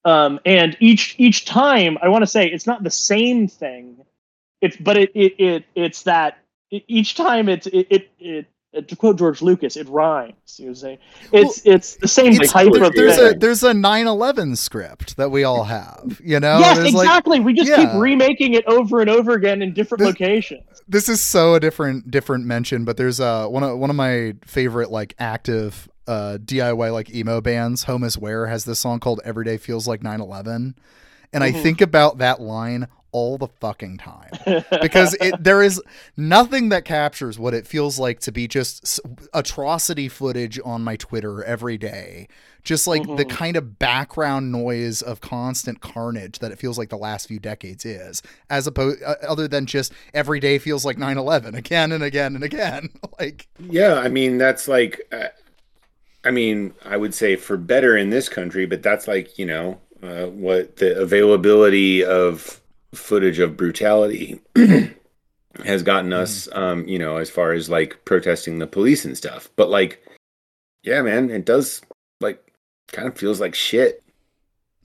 Um, 0.05 0.39
and 0.45 0.75
each 0.79 1.15
each 1.17 1.45
time, 1.45 1.97
I 2.01 2.09
want 2.09 2.23
to 2.23 2.27
say 2.27 2.47
it's 2.47 2.67
not 2.67 2.83
the 2.83 2.91
same 2.91 3.47
thing. 3.47 3.97
It's 4.63 4.77
but 4.77 4.97
it 4.97 5.11
it, 5.13 5.33
it 5.39 5.65
it's 5.75 6.03
that 6.03 6.37
each 6.71 7.15
time 7.15 7.49
it's 7.49 7.67
it, 7.67 7.87
it 7.89 8.03
it 8.19 8.45
Uh, 8.75 8.81
To 8.89 8.95
quote 8.95 9.17
George 9.19 9.43
Lucas, 9.43 9.77
it 9.77 9.87
rhymes. 9.87 10.33
You 10.57 10.67
know, 10.69 10.73
saying 10.73 10.97
it's 11.31 11.61
it's 11.63 11.89
the 11.97 12.07
same 12.07 12.33
It's- 12.33 12.51
type 12.51 12.71
there- 12.73 12.85
of 12.85 12.93
there's 12.95 13.15
thing. 13.17 13.35
a 13.35 13.37
there's 13.37 13.61
a 13.63 13.71
9/11 13.73 14.57
script 14.57 15.15
that 15.17 15.29
we 15.29 15.43
all 15.43 15.65
have. 15.65 16.19
You 16.23 16.39
know, 16.39 16.57
yes, 16.57 16.77
There's, 16.79 16.93
like- 16.95 17.05
exactly. 17.05 17.39
we 17.39 17.53
just 17.53 17.71
keep 17.79 17.89
remaking 17.93 18.55
it 18.55 18.65
over 18.65 18.99
and 19.01 19.11
over 19.11 19.33
again 19.33 19.61
in 19.61 19.73
different 19.75 19.99
This- 19.99 20.07
locations. 20.19 20.63
this 20.87 21.07
is 21.07 21.21
so 21.21 21.53
a 21.53 21.59
different 21.59 22.09
different 22.09 22.45
mention, 22.45 22.83
but 22.83 22.97
there's 22.97 23.19
uh 23.19 23.45
one 23.47 23.61
of 23.63 23.77
one 23.77 23.91
of 23.91 23.95
my 23.95 24.33
favorite 24.43 24.89
like 24.89 25.13
active 25.19 25.87
uh 26.07 26.39
DIY 26.43 26.91
like 26.91 27.13
emo 27.13 27.41
bands, 27.41 27.83
Home 27.83 28.03
is 28.03 28.17
Where, 28.17 28.47
has 28.47 28.65
this 28.65 28.79
song 28.79 28.99
called 28.99 29.21
Every 29.23 29.45
Day 29.45 29.57
Feels 29.57 29.87
Like 29.87 30.01
9/11, 30.01 30.73
and 31.31 31.43
I 31.43 31.51
Mhm. 31.51 31.61
think 31.61 31.79
about 31.79 32.17
that 32.17 32.41
line 32.41 32.87
all 33.13 33.37
the 33.37 33.47
fucking 33.61 33.97
time 33.97 34.39
because 34.81 35.15
it 35.21 35.43
there 35.43 35.63
is 35.63 35.81
nothing 36.17 36.69
that 36.69 36.85
captures 36.85 37.39
what 37.39 37.53
it 37.53 37.67
feels 37.67 37.99
like 37.99 38.19
to 38.21 38.31
be 38.31 38.47
just 38.47 38.99
atrocity 39.33 40.09
footage 40.09 40.59
on 40.65 40.83
my 40.83 40.95
Twitter 40.97 41.43
every 41.43 41.77
day. 41.77 42.27
Just 42.63 42.87
like 42.87 43.13
the 43.15 43.25
Mhm. 43.25 43.25
kind 43.25 43.57
of 43.57 43.77
background 43.77 44.51
noise 44.51 45.01
of 45.01 45.19
constant 45.19 45.81
carnage 45.81 46.39
that 46.39 46.51
it 46.51 46.59
feels 46.59 46.77
like 46.77 46.89
the 46.89 46.97
last 46.97 47.27
few 47.27 47.39
decades 47.39 47.85
is, 47.85 48.21
as 48.49 48.67
opposed 48.67 49.03
uh, 49.03 49.15
other 49.27 49.49
than 49.49 49.65
just 49.65 49.91
every 50.13 50.39
day 50.39 50.57
feels 50.59 50.85
like 50.85 50.97
9/11 50.97 51.55
again 51.55 51.91
and 51.91 52.03
again 52.03 52.35
and 52.35 52.43
again. 52.43 52.89
like 53.19 53.47
Yeah, 53.59 53.95
I 53.95 54.09
mean 54.09 54.37
that's 54.37 54.67
like, 54.67 55.01
uh, 55.11 55.27
I 56.23 56.31
mean, 56.31 56.73
I 56.85 56.97
would 56.97 57.13
say 57.13 57.35
for 57.35 57.57
better 57.57 57.97
in 57.97 58.09
this 58.09 58.29
country, 58.29 58.65
but 58.65 58.83
that's 58.83 59.07
like 59.07 59.37
you 59.39 59.45
know 59.45 59.79
uh, 60.03 60.27
what 60.27 60.77
the 60.77 60.99
availability 61.01 62.03
of 62.05 62.61
footage 62.93 63.39
of 63.39 63.57
brutality 63.57 64.39
has 65.65 65.83
gotten 65.83 66.13
us, 66.13 66.47
um, 66.53 66.87
you 66.87 66.97
know, 66.99 67.17
as 67.17 67.29
far 67.29 67.51
as 67.53 67.69
like 67.69 68.03
protesting 68.05 68.59
the 68.59 68.67
police 68.67 69.05
and 69.05 69.17
stuff. 69.17 69.49
But 69.55 69.69
like, 69.69 70.03
yeah, 70.83 71.01
man, 71.01 71.29
it 71.29 71.45
does 71.45 71.81
like 72.21 72.53
kind 72.91 73.07
of 73.07 73.17
feels 73.17 73.39
like 73.39 73.55
shit. 73.55 74.03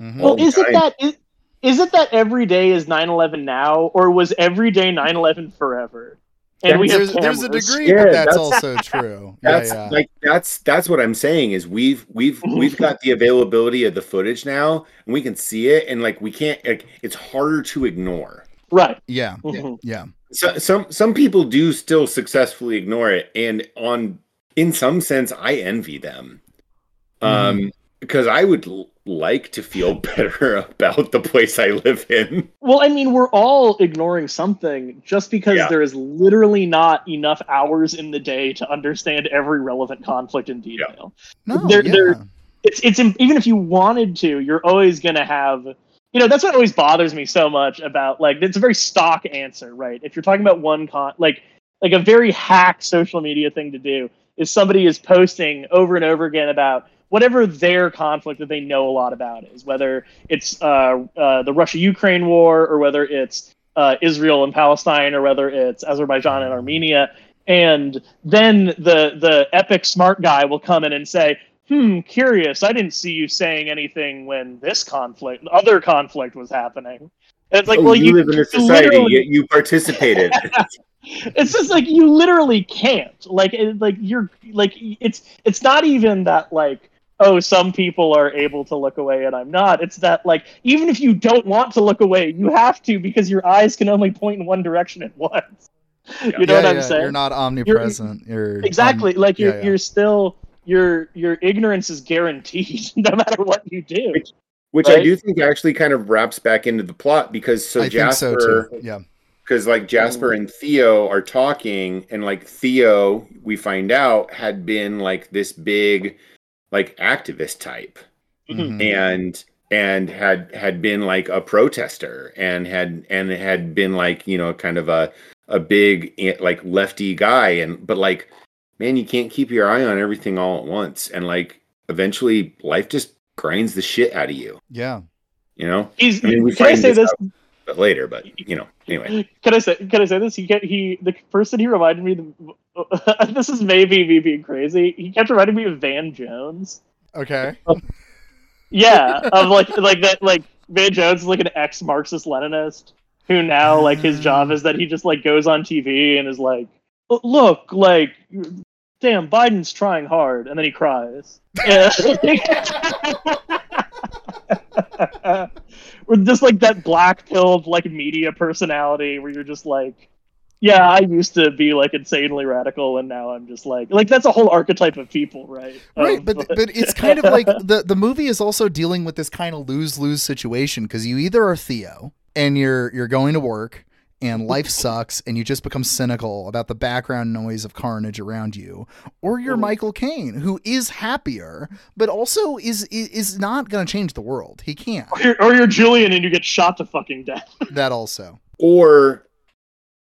mhm. 0.00 0.20
Well, 0.20 0.36
is 0.38 0.56
it 0.58 0.72
that 0.72 0.94
is, 1.00 1.16
is 1.62 1.78
it 1.78 1.92
that 1.92 2.08
every 2.12 2.46
day 2.46 2.70
is 2.70 2.86
9/11 2.86 3.44
now, 3.44 3.90
or 3.94 4.10
was 4.10 4.32
every 4.38 4.70
day 4.70 4.90
9/11 4.92 5.52
forever? 5.54 6.18
And 6.64 6.80
we 6.80 6.88
have 6.90 6.98
there's, 6.98 7.12
there's 7.14 7.42
a 7.44 7.48
degree 7.48 7.88
Yeah, 7.88 8.04
that 8.04 8.12
that's, 8.12 8.36
that's- 8.36 8.36
also 8.36 8.76
true. 8.82 9.36
That's 9.42 9.70
yeah. 9.72 9.88
like 9.90 10.10
that's 10.22 10.58
that's 10.58 10.88
what 10.88 11.00
I'm 11.00 11.14
saying 11.14 11.52
is 11.52 11.68
we've 11.68 12.04
we've 12.12 12.42
we've 12.56 12.76
got 12.76 12.98
the 13.00 13.12
availability 13.12 13.84
of 13.84 13.94
the 13.94 14.02
footage 14.02 14.44
now 14.44 14.84
and 15.06 15.12
we 15.14 15.22
can 15.22 15.36
see 15.36 15.68
it 15.68 15.86
and 15.88 16.02
like 16.02 16.20
we 16.20 16.32
can't 16.32 16.64
like 16.66 16.86
it's 17.02 17.14
harder 17.14 17.62
to 17.62 17.84
ignore. 17.84 18.44
right. 18.72 18.98
yeah. 19.06 19.36
Mhm. 19.44 19.78
Yeah. 19.82 20.06
So, 20.32 20.58
some 20.58 20.86
some 20.90 21.14
people 21.14 21.44
do 21.44 21.72
still 21.72 22.06
successfully 22.06 22.76
ignore 22.76 23.10
it 23.12 23.30
and 23.36 23.66
on 23.76 24.18
in 24.56 24.72
some 24.72 25.00
sense 25.00 25.32
I 25.32 25.54
envy 25.54 25.98
them. 25.98 26.40
Um 27.22 27.70
because 28.00 28.26
I 28.26 28.44
would 28.44 28.66
l- 28.66 28.90
like 29.08 29.50
to 29.52 29.62
feel 29.62 29.94
better 30.16 30.58
about 30.58 31.12
the 31.12 31.20
place 31.20 31.58
I 31.58 31.68
live 31.68 32.06
in. 32.10 32.48
Well, 32.60 32.82
I 32.82 32.88
mean, 32.88 33.12
we're 33.12 33.28
all 33.30 33.76
ignoring 33.78 34.28
something 34.28 35.02
just 35.04 35.30
because 35.30 35.56
Yeah. 35.56 35.68
there 35.68 35.82
is 35.82 35.94
literally 35.94 36.66
not 36.66 37.08
enough 37.08 37.40
hours 37.48 37.94
in 37.94 38.10
the 38.10 38.20
day 38.20 38.52
to 38.52 38.70
understand 38.70 39.26
every 39.28 39.60
relevant 39.60 40.04
conflict 40.04 40.48
in 40.50 40.60
detail. 40.60 41.12
No, 41.46 41.66
There- 41.66 41.84
yeah. 41.84 41.92
there- 41.92 42.20
It's 42.64 42.80
it's 42.80 42.98
even 42.98 43.36
if 43.36 43.46
you 43.46 43.54
wanted 43.56 44.16
to, 44.16 44.40
you're 44.40 44.60
always 44.66 44.98
gonna 45.00 45.24
have. 45.24 45.64
You 46.12 46.20
know, 46.20 46.26
that's 46.26 46.42
what 46.42 46.54
always 46.54 46.72
bothers 46.72 47.14
me 47.14 47.24
so 47.24 47.48
much 47.48 47.78
about 47.80 48.20
like 48.20 48.38
it's 48.42 48.56
a 48.56 48.60
very 48.60 48.74
stock 48.74 49.24
answer, 49.32 49.74
right? 49.74 50.00
If 50.02 50.16
you're 50.16 50.22
talking 50.24 50.40
about 50.40 50.60
one 50.60 50.86
con, 50.88 51.12
like 51.18 51.42
like 51.82 51.92
a 51.92 51.98
very 52.00 52.32
hack 52.32 52.82
social 52.82 53.20
media 53.20 53.50
thing 53.50 53.70
to 53.72 53.78
do 53.78 54.10
is 54.36 54.50
somebody 54.50 54.86
is 54.86 54.98
posting 54.98 55.66
over 55.70 55.94
and 55.96 56.04
over 56.04 56.24
again 56.24 56.48
about 56.48 56.88
whatever 57.08 57.46
their 57.46 57.90
conflict 57.90 58.40
that 58.40 58.48
they 58.48 58.60
know 58.60 58.88
a 58.88 58.92
lot 58.92 59.12
about 59.12 59.44
is, 59.44 59.64
whether 59.64 60.04
it's 60.28 60.60
uh, 60.62 61.04
uh, 61.16 61.42
the 61.42 61.52
Russia 61.52 61.78
Ukraine 61.78 62.26
war 62.26 62.66
or 62.66 62.78
whether 62.78 63.04
it's 63.04 63.54
uh, 63.76 63.96
Israel 64.02 64.44
and 64.44 64.52
Palestine 64.52 65.14
or 65.14 65.22
whether 65.22 65.48
it's 65.48 65.84
Azerbaijan 65.84 66.42
and 66.42 66.52
Armenia. 66.52 67.10
And 67.46 68.02
then 68.24 68.66
the 68.66 69.16
the 69.18 69.46
epic 69.52 69.84
smart 69.84 70.20
guy 70.20 70.44
will 70.44 70.60
come 70.60 70.84
in 70.84 70.92
and 70.92 71.08
say, 71.08 71.38
"Hmm, 71.68 72.00
curious. 72.00 72.62
I 72.62 72.72
didn't 72.72 72.92
see 72.92 73.12
you 73.12 73.26
saying 73.26 73.70
anything 73.70 74.26
when 74.26 74.58
this 74.60 74.84
conflict, 74.84 75.46
other 75.50 75.80
conflict, 75.80 76.36
was 76.36 76.50
happening." 76.50 77.10
And 77.50 77.60
it's 77.60 77.68
like, 77.68 77.78
Oh, 77.78 77.84
well, 77.84 77.94
you, 77.94 78.06
you, 78.06 78.12
live 78.12 78.28
in 78.28 78.38
a 78.40 78.44
society, 78.44 79.06
yet 79.08 79.24
you 79.24 79.46
participated. 79.46 80.32
it's 81.02 81.52
just 81.52 81.70
like 81.70 81.88
you 81.88 82.10
literally 82.10 82.62
can't 82.64 83.26
like 83.26 83.54
it, 83.54 83.78
like 83.78 83.96
you're 83.98 84.28
like 84.52 84.74
it's 84.76 85.22
it's 85.44 85.62
not 85.62 85.84
even 85.84 86.24
that 86.24 86.52
like 86.52 86.90
oh 87.20 87.40
some 87.40 87.72
people 87.72 88.14
are 88.14 88.32
able 88.32 88.64
to 88.64 88.76
look 88.76 88.98
away 88.98 89.24
and 89.24 89.34
i'm 89.34 89.50
not 89.50 89.82
it's 89.82 89.96
that 89.96 90.24
like 90.26 90.46
even 90.64 90.88
if 90.88 91.00
you 91.00 91.14
don't 91.14 91.46
want 91.46 91.72
to 91.72 91.80
look 91.80 92.00
away 92.00 92.30
you 92.32 92.50
have 92.54 92.82
to 92.82 92.98
because 92.98 93.28
your 93.30 93.44
eyes 93.46 93.76
can 93.76 93.88
only 93.88 94.10
point 94.10 94.40
in 94.40 94.46
one 94.46 94.62
direction 94.62 95.02
at 95.02 95.16
once 95.18 95.70
you 96.22 96.32
know 96.46 96.54
Yeah, 96.54 96.56
what 96.56 96.66
i'm 96.66 96.76
yeah, 96.76 96.82
saying 96.82 97.02
You're 97.02 97.12
not 97.12 97.32
omnipresent. 97.32 98.26
You're, 98.26 98.60
exactly 98.60 99.14
um, 99.14 99.20
like 99.20 99.38
you're 99.38 99.54
yeah, 99.54 99.58
yeah. 99.58 99.64
you're 99.64 99.78
still 99.78 100.36
your 100.64 101.08
your 101.14 101.38
ignorance 101.42 101.90
is 101.90 102.00
guaranteed 102.00 102.90
no 102.96 103.16
matter 103.16 103.42
what 103.42 103.62
you 103.70 103.82
do 103.82 104.12
Which 104.72 104.90
I 104.90 104.96
Right? 104.96 105.02
do 105.02 105.16
think 105.16 105.40
actually 105.40 105.72
kind 105.72 105.92
of 105.94 106.10
wraps 106.10 106.38
back 106.38 106.66
into 106.66 106.82
the 106.82 106.92
plot 106.92 107.32
because 107.32 107.66
so 107.66 107.80
I 107.80 107.88
think 107.88 108.12
so 108.12 108.36
Jasper 108.36 108.68
too. 108.70 108.80
Yeah. 108.82 109.00
because 109.42 109.66
like 109.66 109.88
Jasper 109.88 110.32
and 110.32 110.50
Theo 110.50 111.08
are 111.08 111.22
talking, 111.22 112.04
and 112.10 112.24
like 112.24 112.46
Theo, 112.46 113.26
we 113.42 113.56
find 113.56 113.90
out 113.90 114.30
had 114.32 114.66
been 114.66 114.98
like 114.98 115.30
this 115.30 115.52
big, 115.52 116.18
like 116.70 116.96
activist 116.98 117.60
type, 117.60 117.98
Mhm. 118.50 118.82
and 118.82 119.44
and 119.70 120.08
had 120.10 120.54
had 120.54 120.80
been 120.80 121.02
like 121.02 121.28
a 121.28 121.40
protester, 121.40 122.32
and 122.36 122.66
had 122.66 123.04
and 123.10 123.30
had 123.30 123.74
been 123.74 123.94
like 123.94 124.26
you 124.26 124.38
know 124.38 124.52
kind 124.54 124.78
of 124.78 124.88
a 124.88 125.12
a 125.48 125.58
big 125.60 126.12
eh, 126.18 126.36
like 126.40 126.60
lefty 126.64 127.14
guy, 127.14 127.50
and 127.50 127.86
but 127.86 127.96
like 127.98 128.28
man, 128.78 128.96
you 128.96 129.04
can't 129.04 129.30
keep 129.32 129.50
your 129.50 129.68
eye 129.68 129.84
on 129.84 129.98
everything 129.98 130.38
all 130.38 130.58
at 130.58 130.64
once, 130.64 131.08
and 131.08 131.26
like 131.26 131.60
eventually 131.88 132.54
life 132.62 132.88
just 132.88 133.12
grinds 133.36 133.74
the 133.74 133.82
shit 133.82 134.12
out 134.14 134.30
of 134.30 134.36
you, 134.36 134.58
Yeah. 134.70 135.00
you 135.56 135.66
know. 135.66 135.90
he's 135.96 136.24
I 136.24 136.28
mean, 136.28 136.42
we 136.44 136.54
can 136.54 136.66
i 136.66 136.74
say 136.74 136.92
this 136.92 137.10
this 137.66 137.76
later, 137.76 138.06
but 138.06 138.24
you 138.48 138.56
know, 138.56 138.66
anyway. 138.86 139.28
Can 139.42 139.54
I 139.54 139.58
say? 139.58 139.76
Can 139.76 140.00
I 140.00 140.04
say 140.06 140.18
this? 140.18 140.34
He 140.36 140.46
get 140.46 140.64
he 140.64 140.98
the 141.02 141.12
person 141.30 141.60
he 141.60 141.66
reminded 141.66 142.04
me. 142.04 142.54
This 143.28 143.48
is 143.48 143.62
maybe 143.62 144.06
me 144.06 144.20
being 144.20 144.42
crazy. 144.42 144.94
He 144.96 145.10
kept 145.10 145.30
reminding 145.30 145.56
me 145.56 145.64
of 145.64 145.78
Van 145.78 146.12
Jones. 146.12 146.82
Okay. 147.14 147.56
Yeah, 148.70 149.20
of 149.32 149.48
like 149.48 149.76
like 149.76 150.02
that 150.02 150.22
like 150.22 150.42
Van 150.68 150.92
Jones 150.92 151.22
is 151.22 151.26
like 151.26 151.40
an 151.40 151.50
ex 151.54 151.82
Marxist 151.82 152.26
Leninist 152.26 152.92
who 153.28 153.42
now 153.42 153.80
like 153.80 153.98
his 153.98 154.20
job 154.20 154.50
is 154.50 154.62
that 154.62 154.76
he 154.76 154.86
just 154.86 155.04
like 155.04 155.22
goes 155.22 155.46
on 155.46 155.62
TV 155.62 156.18
and 156.18 156.26
is 156.26 156.38
like, 156.38 156.66
"Oh, 157.10 157.20
look, 157.22 157.72
like, 157.72 158.12
damn, 159.00 159.28
Biden's 159.28 159.72
trying 159.72 160.06
hard, 160.06 160.48
and 160.48 160.58
then 160.58 160.64
he 160.64 160.72
cries. 160.72 161.40
Yeah. 161.66 161.90
Or 166.06 166.16
just 166.16 166.42
like 166.42 166.60
that 166.60 166.84
black 166.84 167.26
pilled 167.26 167.66
like 167.66 167.84
media 167.84 168.32
personality 168.32 169.18
where 169.18 169.30
you're 169.30 169.44
just 169.44 169.66
like, 169.66 170.08
yeah, 170.60 170.88
I 170.90 171.00
used 171.00 171.34
to 171.34 171.50
be 171.50 171.72
like 171.74 171.94
insanely 171.94 172.44
radical, 172.44 172.98
and 172.98 173.08
now 173.08 173.30
I'm 173.30 173.46
just 173.46 173.64
like, 173.66 173.90
like 173.90 174.08
that's 174.08 174.26
a 174.26 174.32
whole 174.32 174.48
archetype 174.48 174.96
of 174.96 175.08
people, 175.08 175.46
right? 175.46 175.80
Right, 175.96 176.18
Um, 176.18 176.24
but 176.24 176.48
but 176.48 176.70
it's 176.76 176.92
kind 176.94 177.18
of 177.18 177.24
like 177.32 177.46
the 177.46 177.82
the 177.86 177.96
movie 177.96 178.26
is 178.26 178.40
also 178.40 178.68
dealing 178.68 179.04
with 179.04 179.16
this 179.16 179.28
kind 179.30 179.54
of 179.54 179.68
lose 179.68 179.98
lose 179.98 180.22
situation 180.22 180.84
because 180.84 181.06
you 181.06 181.18
either 181.18 181.44
are 181.44 181.56
Theo 181.56 182.12
and 182.34 182.56
you're 182.58 182.92
you're 182.94 183.08
going 183.08 183.34
to 183.34 183.40
work 183.40 183.84
and 184.20 184.48
life 184.48 184.68
sucks 184.82 185.20
and 185.28 185.38
you 185.38 185.44
just 185.44 185.62
become 185.62 185.84
cynical 185.84 186.48
about 186.48 186.66
the 186.66 186.74
background 186.74 187.32
noise 187.32 187.64
of 187.64 187.72
carnage 187.72 188.18
around 188.18 188.56
you, 188.56 188.84
or 189.22 189.38
you're 189.38 189.56
Mhm. 189.56 189.60
Michael 189.60 189.92
Caine 189.92 190.34
who 190.34 190.58
is 190.64 190.90
happier 190.90 191.68
but 191.96 192.08
also 192.08 192.56
is 192.56 192.82
is, 192.90 193.08
is 193.10 193.38
not 193.38 193.68
going 193.68 193.86
to 193.86 193.92
change 193.92 194.14
the 194.14 194.20
world. 194.20 194.62
He 194.66 194.74
can't. 194.74 195.06
or 195.12 195.20
you're, 195.20 195.36
or 195.42 195.54
you're 195.54 195.66
Julian 195.68 196.12
and 196.12 196.24
you 196.24 196.30
get 196.30 196.44
shot 196.44 196.78
to 196.78 196.84
fucking 196.84 197.24
death. 197.24 197.54
That 197.70 197.92
also. 197.92 198.40
or 198.58 199.24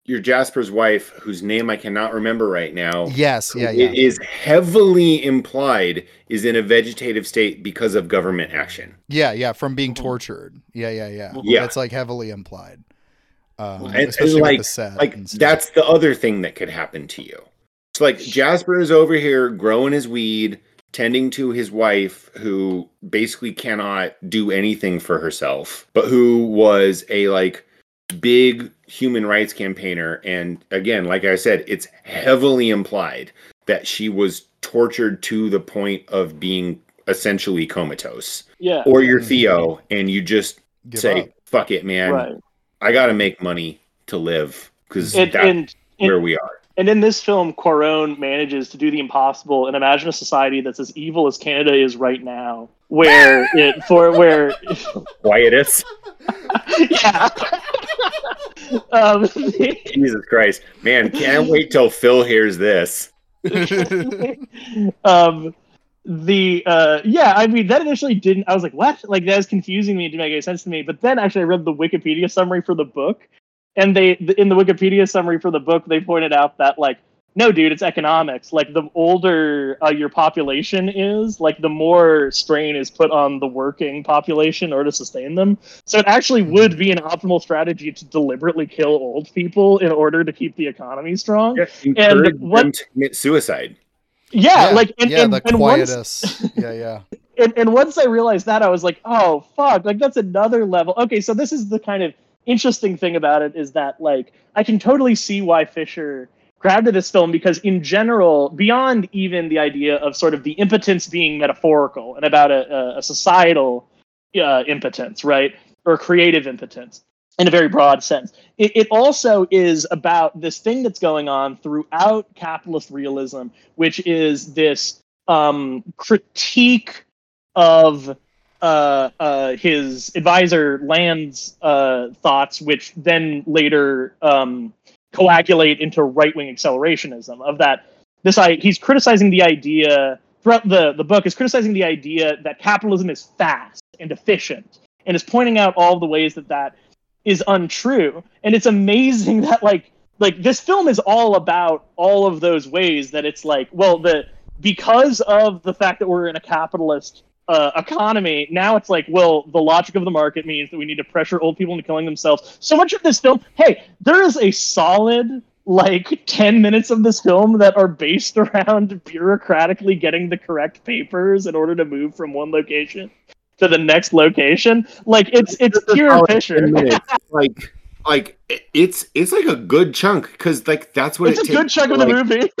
your 0.07 0.19
Jasper's 0.19 0.71
wife, 0.71 1.09
whose 1.21 1.43
name 1.43 1.69
I 1.69 1.75
cannot 1.75 2.13
remember 2.13 2.47
right 2.47 2.73
now. 2.73 3.07
Yes, 3.07 3.53
yeah, 3.55 3.69
yeah. 3.71 3.91
is 3.93 4.17
heavily 4.19 5.23
implied 5.23 6.07
is 6.29 6.45
in 6.45 6.55
a 6.55 6.61
vegetative 6.61 7.27
state 7.27 7.61
because 7.61 7.93
of 7.93 8.07
government 8.07 8.53
action. 8.53 8.95
Yeah, 9.09 9.33
yeah, 9.33 9.51
from 9.51 9.75
being 9.75 9.91
Mhm. 9.91 9.97
tortured. 9.97 10.55
Yeah, 10.73 10.89
yeah, 10.89 11.09
yeah. 11.09 11.33
Yeah. 11.43 11.59
That's 11.61 11.75
like 11.75 11.91
heavily 11.91 12.29
implied. 12.29 12.83
Um, 13.59 13.85
And- 13.87 14.15
and, 14.17 14.33
like- 14.35 14.51
with 14.51 14.57
the 14.59 14.63
set. 14.63 14.97
Like 14.97 15.13
and 15.15 15.29
stuff. 15.29 15.39
that's 15.39 15.69
the 15.71 15.85
other 15.85 16.15
thing 16.15 16.41
that 16.43 16.55
could 16.55 16.69
happen 16.69 17.07
to 17.09 17.21
you. 17.21 17.41
It's 17.93 17.99
like 18.01 18.19
Jasper 18.19 18.79
is 18.79 18.91
over 18.91 19.15
here 19.15 19.49
growing 19.49 19.91
his 19.91 20.07
weed, 20.07 20.59
tending 20.93 21.29
to 21.31 21.49
his 21.51 21.69
wife 21.69 22.29
who 22.37 22.87
basically 23.09 23.51
cannot 23.51 24.13
do 24.29 24.51
anything 24.51 24.99
for 24.99 25.19
herself, 25.19 25.87
but 25.93 26.05
who 26.05 26.45
was 26.45 27.03
a 27.09 27.27
like 27.27 27.65
big 28.21 28.71
human 28.87 29.25
rights 29.25 29.51
campaigner 29.51 30.21
and 30.23 30.63
again 30.71 31.03
like 31.05 31.25
i 31.25 31.35
said 31.35 31.63
it's 31.67 31.87
heavily 32.03 32.69
implied 32.69 33.31
that 33.65 33.85
she 33.85 34.07
was 34.07 34.45
tortured 34.61 35.21
to 35.21 35.49
the 35.49 35.59
point 35.59 36.07
of 36.07 36.39
being 36.39 36.81
essentially 37.09 37.65
comatose 37.67 38.43
Yeah. 38.59 38.83
or 38.85 39.03
you're 39.03 39.21
theo 39.21 39.81
and 39.91 40.09
you 40.09 40.21
just 40.21 40.61
Give 40.89 41.01
say 41.01 41.21
up. 41.23 41.29
fuck 41.45 41.69
it 41.71 41.85
man 41.85 42.11
right. 42.13 42.35
i 42.81 42.93
gotta 42.93 43.13
make 43.13 43.41
money 43.41 43.77
to 44.05 44.17
live 44.17 44.71
because 44.87 45.11
that's 45.11 45.35
and 45.35 45.75
where 45.97 46.19
we 46.21 46.37
are 46.37 46.61
And 46.77 46.87
in 46.89 46.99
this 47.01 47.21
film, 47.23 47.53
Cuaron 47.53 48.19
manages 48.19 48.69
to 48.69 48.77
do 48.77 48.91
the 48.91 48.99
impossible 48.99 49.65
and 49.67 49.75
imagine 49.75 50.07
a 50.09 50.13
society 50.13 50.61
that's 50.61 50.79
as 50.79 50.95
evil 50.95 51.25
as 51.27 51.35
Canada 51.35 51.73
is 51.73 51.95
right 51.97 52.23
now, 52.23 52.69
where 52.89 53.47
it 53.53 53.83
for 53.85 54.17
where 54.17 54.53
quietus 55.21 55.83
yeah. 56.89 57.29
um, 58.91 59.27
jesus 59.87 60.25
christ 60.27 60.61
man 60.83 61.09
can't 61.11 61.49
wait 61.49 61.69
till 61.71 61.89
phil 61.89 62.23
hears 62.23 62.57
this 62.57 63.11
um, 65.03 65.53
the 66.07 66.63
uh, 66.65 67.01
yeah, 67.03 67.33
I 67.35 67.47
mean 67.47 67.67
that 67.67 67.81
initially 67.81 68.15
didn't. 68.15 68.45
I 68.47 68.53
was 68.53 68.63
like, 68.63 68.73
what? 68.73 69.03
Like 69.07 69.25
that 69.25 69.35
was 69.35 69.45
confusing 69.45 69.97
me. 69.97 70.05
It 70.05 70.09
didn't 70.09 70.19
make 70.19 70.31
any 70.31 70.41
sense 70.41 70.63
to 70.63 70.69
me. 70.69 70.81
But 70.81 71.01
then 71.01 71.19
actually, 71.19 71.41
I 71.41 71.45
read 71.45 71.65
the 71.65 71.73
Wikipedia 71.73 72.31
summary 72.31 72.61
for 72.61 72.73
the 72.75 72.85
book, 72.85 73.27
and 73.75 73.95
they 73.95 74.11
in 74.11 74.47
the 74.47 74.55
Wikipedia 74.55 75.09
summary 75.09 75.39
for 75.39 75.51
the 75.51 75.59
book, 75.59 75.85
they 75.85 75.99
pointed 75.99 76.33
out 76.33 76.57
that 76.57 76.79
like. 76.79 76.97
No, 77.37 77.51
dude, 77.51 77.71
it's 77.71 77.83
economics. 77.83 78.51
Like 78.51 78.73
the 78.73 78.89
older 78.95 79.77
uh, 79.83 79.91
your 79.91 80.09
population 80.09 80.89
is, 80.89 81.39
like 81.39 81.61
the 81.61 81.69
more 81.69 82.31
strain 82.31 82.75
is 82.75 82.89
put 82.89 83.11
on 83.11 83.39
the 83.39 83.45
working 83.45 84.03
population 84.03 84.73
or 84.73 84.83
to 84.83 84.91
sustain 84.91 85.35
them. 85.35 85.59
So 85.85 85.99
it 85.99 86.05
actually 86.07 86.41
would 86.41 86.79
be 86.79 86.89
an 86.89 86.97
optimal 86.97 87.39
strategy 87.39 87.91
to 87.91 88.05
deliberately 88.05 88.65
kill 88.65 88.89
old 88.89 89.31
people 89.35 89.77
in 89.77 89.91
order 89.91 90.23
to 90.23 90.33
keep 90.33 90.55
the 90.55 90.65
economy 90.65 91.15
strong. 91.15 91.59
encourage 91.83 92.35
what- 92.39 92.63
them 92.63 92.71
to 92.71 92.85
commit 92.91 93.15
suicide 93.15 93.77
Yeah, 94.31 94.71
like 94.73 94.91
and, 94.97 95.11
yeah, 95.11 95.21
and, 95.21 95.33
the 95.33 95.41
and 95.45 95.59
once, 95.59 96.43
yeah, 96.55 96.71
yeah. 96.71 97.01
and, 97.37 97.53
and 97.55 97.71
once 97.71 97.99
I 97.99 98.05
realized 98.05 98.47
that, 98.47 98.63
I 98.63 98.69
was 98.69 98.83
like, 98.83 98.99
oh 99.05 99.41
fuck, 99.55 99.85
like 99.85 99.99
that's 99.99 100.17
another 100.17 100.65
level. 100.65 100.95
Okay, 100.97 101.21
so 101.21 101.35
this 101.35 101.51
is 101.53 101.69
the 101.69 101.77
kind 101.77 102.01
of 102.01 102.15
interesting 102.47 102.97
thing 102.97 103.15
about 103.15 103.43
it 103.43 103.55
is 103.55 103.73
that 103.73 104.01
like 104.01 104.33
I 104.55 104.63
can 104.63 104.79
totally 104.79 105.13
see 105.13 105.41
why 105.43 105.65
Fisher 105.65 106.29
grabbed 106.59 106.85
to 106.85 106.91
this 106.91 107.11
film 107.11 107.31
because 107.31 107.59
in 107.59 107.83
general, 107.83 108.49
beyond 108.49 109.07
even 109.11 109.49
the 109.49 109.59
idea 109.59 109.95
of 109.97 110.15
sort 110.15 110.33
of 110.33 110.43
the 110.43 110.51
impotence 110.53 111.07
being 111.07 111.37
metaphorical 111.37 112.15
and 112.15 112.25
about 112.25 112.51
a, 112.51 112.97
a, 112.97 113.01
societal 113.01 113.87
uh, 114.41 114.63
impotence, 114.67 115.23
right, 115.23 115.55
or 115.85 115.97
creative 115.97 116.47
impotence 116.47 117.03
in 117.39 117.47
a 117.47 117.51
very 117.51 117.69
broad 117.69 118.03
sense. 118.03 118.33
It, 118.57 118.71
it 118.75 118.87
also 118.89 119.45
is 119.51 119.85
about 119.91 120.39
this 120.39 120.57
thing 120.57 120.83
that's 120.83 120.99
going 120.99 121.29
on 121.29 121.57
throughout 121.57 122.33
capitalist 122.35 122.89
realism, 122.89 123.47
which 123.75 124.05
is 124.07 124.53
this 124.53 125.01
um, 125.27 125.83
critique 125.97 127.05
of 127.55 128.17
uh, 128.61 129.09
uh, 129.19 129.55
his 129.55 130.11
advisor 130.15 130.79
Land's 130.83 131.55
uh, 131.61 132.09
thoughts, 132.23 132.59
which 132.59 132.93
then 132.95 133.43
later 133.45 134.15
um, 134.21 134.73
coagulate 135.13 135.79
into 135.79 136.03
right-wing 136.03 136.53
accelerationism. 136.53 137.41
Of 137.41 137.57
that, 137.59 137.85
this 138.23 138.37
I 138.37 138.55
he's 138.55 138.77
criticizing 138.77 139.29
the 139.29 139.43
idea 139.43 140.19
throughout 140.41 140.67
the 140.67 140.93
the 140.93 141.03
book 141.03 141.25
is 141.25 141.35
criticizing 141.35 141.73
the 141.73 141.83
idea 141.83 142.37
that 142.43 142.59
capitalism 142.59 143.09
is 143.09 143.23
fast 143.37 143.81
and 143.99 144.11
efficient, 144.11 144.79
and 145.05 145.15
is 145.15 145.23
pointing 145.23 145.57
out 145.57 145.73
all 145.75 145.99
the 145.99 146.05
ways 146.05 146.33
that 146.35 146.47
that 146.49 146.75
is 147.25 147.43
untrue. 147.47 148.23
And 148.43 148.55
it's 148.55 148.65
amazing 148.65 149.41
that 149.47 149.63
like 149.63 149.91
like 150.19 150.41
this 150.41 150.59
film 150.59 150.87
is 150.87 150.99
all 150.99 151.35
about 151.35 151.87
all 151.95 152.25
of 152.25 152.39
those 152.39 152.67
ways 152.67 153.11
that 153.11 153.25
it's 153.25 153.45
like 153.45 153.69
well 153.71 153.99
the 153.99 154.25
because 154.59 155.21
of 155.21 155.61
the 155.63 155.73
fact 155.73 155.99
that 155.99 156.07
we're 156.07 156.27
in 156.27 156.35
a 156.35 156.41
capitalist 156.41 157.23
uh, 157.47 157.71
economy 157.75 158.47
now 158.51 158.75
it's 158.75 158.89
like 158.89 159.05
well 159.09 159.43
the 159.53 159.61
logic 159.61 159.95
of 159.95 160.03
the 160.03 160.11
market 160.11 160.45
means 160.45 160.69
that 160.69 160.77
we 160.77 160.85
need 160.85 160.97
to 160.97 161.03
pressure 161.03 161.39
old 161.41 161.57
people 161.57 161.73
into 161.73 161.85
killing 161.85 162.05
themselves. 162.05 162.57
So 162.59 162.75
much 162.75 162.93
of 162.93 163.01
this 163.03 163.19
film 163.19 163.43
hey 163.55 163.83
there 164.01 164.21
is 164.21 164.37
a 164.37 164.51
solid 164.51 165.41
like 165.65 166.23
10 166.25 166.61
minutes 166.61 166.89
of 166.89 167.03
this 167.03 167.19
film 167.19 167.57
that 167.57 167.75
are 167.75 167.89
based 167.89 168.37
around 168.37 168.89
bureaucratically 169.03 169.99
getting 169.99 170.29
the 170.29 170.37
correct 170.37 170.83
papers 170.85 171.45
in 171.45 171.55
order 171.55 171.75
to 171.75 171.85
move 171.85 172.15
from 172.15 172.33
one 172.33 172.51
location 172.51 173.11
to 173.57 173.67
the 173.67 173.77
next 173.77 174.13
location. 174.13 174.87
Like 175.05 175.29
it's 175.33 175.55
it's 175.59 175.79
pure 175.93 176.25
fisher 176.27 176.67
like 177.31 177.73
like 178.07 178.39
it's 178.73 179.05
it's 179.13 179.31
like 179.31 179.45
a 179.45 179.55
good 179.55 179.93
chunk 179.93 180.31
because 180.31 180.67
like 180.67 180.93
that's 180.93 181.19
what 181.19 181.31
it's 181.31 181.41
it 181.41 181.49
a 181.49 181.53
good 181.53 181.69
chunk 181.69 181.91
of 181.91 181.99
the 181.99 182.07
movie. 182.07 182.49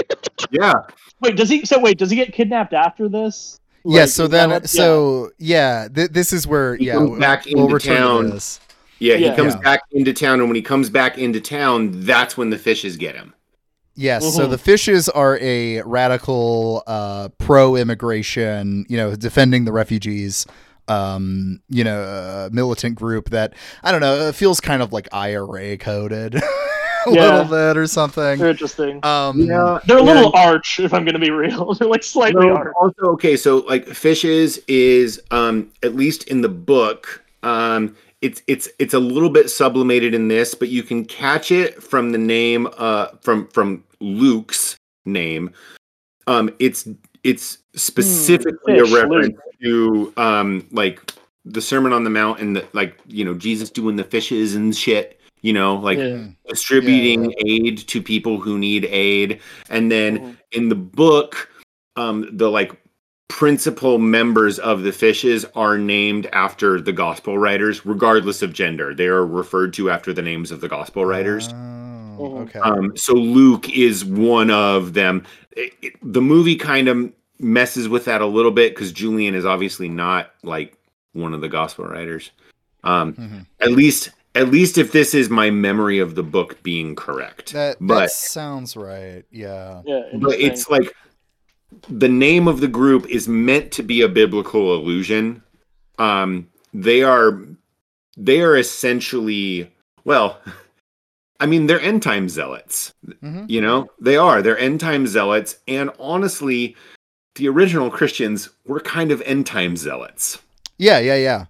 Yeah. 0.51 0.73
Wait, 1.19 1.35
does 1.35 1.49
he? 1.49 1.65
So 1.65 1.79
wait, 1.79 1.97
does 1.97 2.11
he 2.11 2.15
get 2.15 2.31
kidnapped 2.31 2.73
after 2.73 3.09
this? 3.09 3.59
Yeah, 3.85 4.05
so 4.05 4.27
then, 4.27 4.49
yeah. 4.49 4.59
so 4.65 5.31
yeah, 5.37 5.87
th- 5.93 6.11
this 6.11 6.33
is 6.33 6.45
where 6.47 6.75
He 6.75 6.87
yeah, 6.87 6.93
comes 6.95 7.19
back 7.19 7.45
we'll 7.45 7.63
into 7.63 7.73
return 7.75 7.95
to 7.95 8.01
town. 8.01 8.29
this. 8.31 8.59
yeah 8.99 9.15
he 9.15 9.25
Yeah. 9.25 9.35
comes 9.35 9.53
Yeah. 9.55 9.61
back 9.61 9.81
into 9.91 10.13
town 10.13 10.39
and 10.39 10.49
when 10.49 10.55
he 10.55 10.61
comes 10.61 10.89
back 10.89 11.17
into 11.17 11.39
town 11.41 11.91
that's 12.05 12.35
when 12.37 12.49
the 12.49 12.57
fishes 12.57 12.97
get 12.97 13.15
him 13.15 13.33
Yes, 13.99 14.35
so 14.35 14.45
Mhm. 14.45 14.51
the 14.51 14.57
fishes 14.59 15.09
are 15.09 15.39
a 15.41 15.81
radical 15.81 16.83
uh, 16.85 17.29
pro-immigration, 17.39 18.85
you 18.87 18.95
know, 18.95 19.15
defending 19.15 19.65
the 19.65 19.71
refugees, 19.71 20.45
um, 20.87 21.61
you 21.67 21.83
know, 21.83 22.01
uh, 22.03 22.49
militant 22.51 22.93
group 22.95 23.31
that 23.31 23.53
I 23.83 23.91
don't 23.91 24.01
know, 24.01 24.27
it 24.27 24.35
feels 24.35 24.59
kind 24.59 24.83
of 24.83 24.93
like 24.93 25.07
IRA 25.11 25.77
coded 25.77 26.35
a 27.11 27.15
Yeah. 27.15 27.37
little 27.39 27.45
bit 27.45 27.77
or 27.77 27.87
something. 27.87 28.39
They're 28.39 28.49
interesting. 28.49 28.99
Um, 29.03 29.41
yeah 29.41 29.79
They're 29.85 29.97
a 29.97 30.03
yeah. 30.03 30.13
little 30.13 30.31
arch, 30.35 30.79
if 30.79 30.93
I'm 30.93 31.03
going 31.05 31.13
to 31.15 31.19
be 31.19 31.31
real. 31.31 31.73
They're 31.79 31.87
like 31.87 32.03
slightly 32.03 32.47
No, 32.47 32.55
arch. 32.55 32.73
also 32.79 33.01
okay 33.13 33.35
so 33.37 33.57
like 33.59 33.87
fishes 33.87 34.59
is 34.67 35.21
um 35.31 35.71
at 35.83 35.95
least 35.95 36.23
in 36.25 36.41
the 36.41 36.49
book 36.49 37.23
um 37.43 37.95
it's 38.21 38.41
it's 38.47 38.67
it's 38.79 38.93
a 38.95 38.99
little 38.99 39.29
bit 39.29 39.49
sublimated 39.49 40.13
in 40.15 40.27
this 40.27 40.55
but 40.55 40.69
you 40.69 40.81
can 40.83 41.05
catch 41.05 41.51
it 41.51 41.81
from 41.83 42.11
the 42.11 42.17
name 42.17 42.67
uh 42.77 43.07
from 43.21 43.47
from 43.49 43.83
luke's 43.99 44.75
name 45.05 45.51
um 46.25 46.49
it's 46.59 46.87
it's 47.23 47.59
specifically 47.75 48.79
fish, 48.79 48.91
a 48.91 48.95
reference 48.95 49.37
to 49.61 50.11
um 50.17 50.67
like 50.71 51.13
the 51.45 51.61
sermon 51.61 51.93
on 51.93 52.03
the 52.03 52.09
mount 52.09 52.39
and 52.39 52.55
the, 52.55 52.67
like 52.73 52.97
you 53.07 53.23
know 53.23 53.33
jesus 53.35 53.69
doing 53.69 53.95
the 53.95 54.03
fishes 54.03 54.55
and 54.55 54.75
shit 54.75 55.16
you 55.41 55.53
know 55.53 55.75
like 55.75 55.97
Yeah. 55.97 56.25
distributing 56.49 57.33
aid 57.45 57.77
to 57.87 58.01
people 58.01 58.39
who 58.39 58.57
need 58.57 58.85
aid 58.85 59.39
and 59.69 59.91
then 59.91 60.17
Mhm. 60.19 60.37
in 60.51 60.69
the 60.69 60.75
book 60.75 61.49
um 61.95 62.27
the 62.31 62.49
like 62.49 62.71
principal 63.29 63.97
members 63.99 64.57
of 64.57 64.83
the 64.83 64.91
fishes 64.91 65.45
are 65.53 65.77
named 65.77 66.27
after 66.33 66.79
the 66.81 66.93
gospel 66.93 67.37
writers 67.37 67.85
regardless 67.85 68.41
of 68.41 68.53
gender 68.53 68.93
they 68.95 69.05
are 69.07 69.25
referred 69.25 69.73
to 69.73 69.89
after 69.89 70.13
the 70.13 70.21
names 70.21 70.49
of 70.51 70.61
the 70.61 70.67
gospel 70.69 71.05
writers 71.05 71.49
Oh, 72.19 72.29
Mhm. 72.29 72.41
okay. 72.43 72.59
um 72.59 72.95
so 72.97 73.13
luke 73.13 73.69
is 73.69 74.03
one 74.05 74.49
of 74.49 74.93
them 74.93 75.23
It- 75.55 75.73
it- 75.81 75.93
the 76.03 76.21
movie 76.21 76.55
kind 76.55 76.87
of 76.87 77.11
messes 77.39 77.87
with 77.89 78.05
that 78.05 78.21
a 78.21 78.25
little 78.27 78.51
bit 78.51 78.73
because 78.73 78.91
julian 78.91 79.35
is 79.35 79.45
obviously 79.45 79.89
not 79.89 80.31
like 80.43 80.75
one 81.13 81.33
of 81.33 81.41
the 81.41 81.49
gospel 81.49 81.85
writers 81.85 82.31
um 82.83 83.13
Mhm. 83.13 83.45
at 83.59 83.71
least 83.71 84.11
at 84.37 84.49
least 84.49 84.77
if 84.77 84.91
this 84.91 85.13
is 85.13 85.29
my 85.29 85.49
memory 85.49 85.99
of 85.99 86.15
the 86.15 86.23
book 86.23 86.61
being 86.63 86.95
correct 86.95 87.53
That 87.53 87.79
that 87.79 87.85
but 87.85 88.11
sounds 88.11 88.77
right. 88.77 89.23
Yeah. 89.31 89.81
Yeah, 89.85 90.03
but 90.13 90.39
it's 90.39 90.69
like 90.69 90.93
the 91.89 92.07
name 92.07 92.47
of 92.47 92.61
the 92.61 92.67
group 92.67 93.07
is 93.07 93.27
meant 93.27 93.71
to 93.73 93.83
be 93.83 94.01
a 94.01 94.07
biblical 94.07 94.73
allusion 94.75 95.43
um 95.99 96.47
they 96.73 97.03
are 97.03 97.41
they 98.15 98.41
are 98.41 98.55
essentially 98.55 99.71
well 100.05 100.39
i 101.39 101.45
mean 101.45 101.67
they're 101.67 101.81
end 101.81 102.01
time 102.03 102.29
zealots 102.29 102.93
hmm 103.19 103.45
you 103.47 103.61
know 103.61 103.89
they 103.99 104.15
are 104.15 104.41
they're 104.41 104.57
end 104.59 104.79
time 104.79 105.07
zealots 105.07 105.57
and 105.67 105.89
honestly 105.99 106.75
the 107.35 107.47
original 107.49 107.89
christians 107.89 108.49
were 108.65 108.79
kind 108.79 109.11
of 109.11 109.21
end 109.21 109.45
time 109.45 109.75
zealots 109.75 110.39
Yeah, 110.77 110.99
yeah, 110.99 111.15
yeah. 111.15 111.45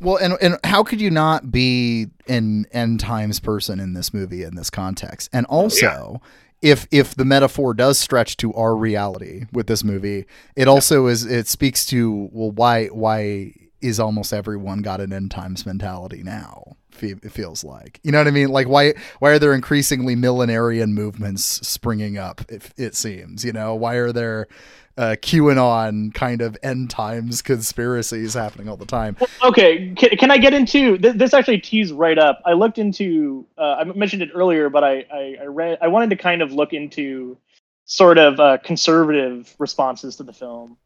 Well, 0.00 0.16
and 0.16 0.34
and 0.40 0.58
how 0.64 0.82
could 0.82 1.00
you 1.00 1.10
not 1.10 1.50
be 1.50 2.08
an 2.28 2.66
end 2.72 3.00
times 3.00 3.40
person 3.40 3.80
in 3.80 3.94
this 3.94 4.14
movie 4.14 4.42
in 4.42 4.54
this 4.54 4.70
context? 4.70 5.28
And 5.32 5.46
also, 5.46 6.20
if 6.62 6.86
if 6.90 7.14
the 7.14 7.24
metaphor 7.24 7.74
does 7.74 7.98
stretch 7.98 8.36
to 8.38 8.52
our 8.54 8.76
reality 8.76 9.46
with 9.52 9.66
this 9.66 9.82
movie, 9.84 10.26
it 10.56 10.68
also 10.68 11.06
is 11.06 11.24
it 11.24 11.48
speaks 11.48 11.86
to 11.86 12.28
well 12.32 12.50
why 12.50 12.86
why 12.86 13.52
is 13.80 14.00
almost 14.00 14.32
everyone 14.32 14.82
got 14.82 15.00
an 15.00 15.12
end 15.12 15.30
times 15.30 15.64
mentality 15.64 16.22
now 16.22 16.76
it 17.02 17.32
feels 17.32 17.64
like. 17.64 18.00
You 18.02 18.12
know 18.12 18.18
what 18.18 18.26
I 18.26 18.32
mean? 18.32 18.48
Like 18.48 18.68
why 18.68 18.94
why 19.18 19.30
are 19.30 19.38
there 19.38 19.54
increasingly 19.54 20.16
millenarian 20.16 20.92
movements 20.92 21.44
springing 21.44 22.18
up? 22.18 22.42
It, 22.48 22.70
it 22.76 22.94
seems. 22.94 23.44
You 23.44 23.52
know 23.52 23.74
why 23.74 23.94
are 23.94 24.12
there 24.12 24.48
uh, 24.98 25.16
QAnon 25.22 26.12
kind 26.12 26.42
of 26.42 26.58
end 26.62 26.90
times 26.90 27.40
conspiracies 27.40 28.34
happening 28.34 28.68
all 28.68 28.76
the 28.76 28.84
time? 28.84 29.16
Okay, 29.42 29.94
can, 29.96 30.10
can 30.18 30.30
I 30.30 30.38
get 30.38 30.52
into 30.52 30.98
this? 30.98 31.14
This 31.16 31.32
actually 31.34 31.60
tees 31.60 31.92
right 31.92 32.18
up. 32.18 32.42
I 32.44 32.52
looked 32.52 32.78
into. 32.78 33.46
Uh, 33.56 33.76
I 33.76 33.84
mentioned 33.84 34.22
it 34.22 34.30
earlier, 34.34 34.68
but 34.68 34.82
I, 34.84 35.06
I 35.12 35.36
I 35.42 35.44
read. 35.46 35.78
I 35.80 35.88
wanted 35.88 36.10
to 36.10 36.16
kind 36.16 36.42
of 36.42 36.52
look 36.52 36.72
into 36.72 37.38
sort 37.84 38.18
of 38.18 38.38
uh, 38.40 38.58
conservative 38.58 39.54
responses 39.58 40.16
to 40.16 40.22
the 40.24 40.32
film. 40.32 40.76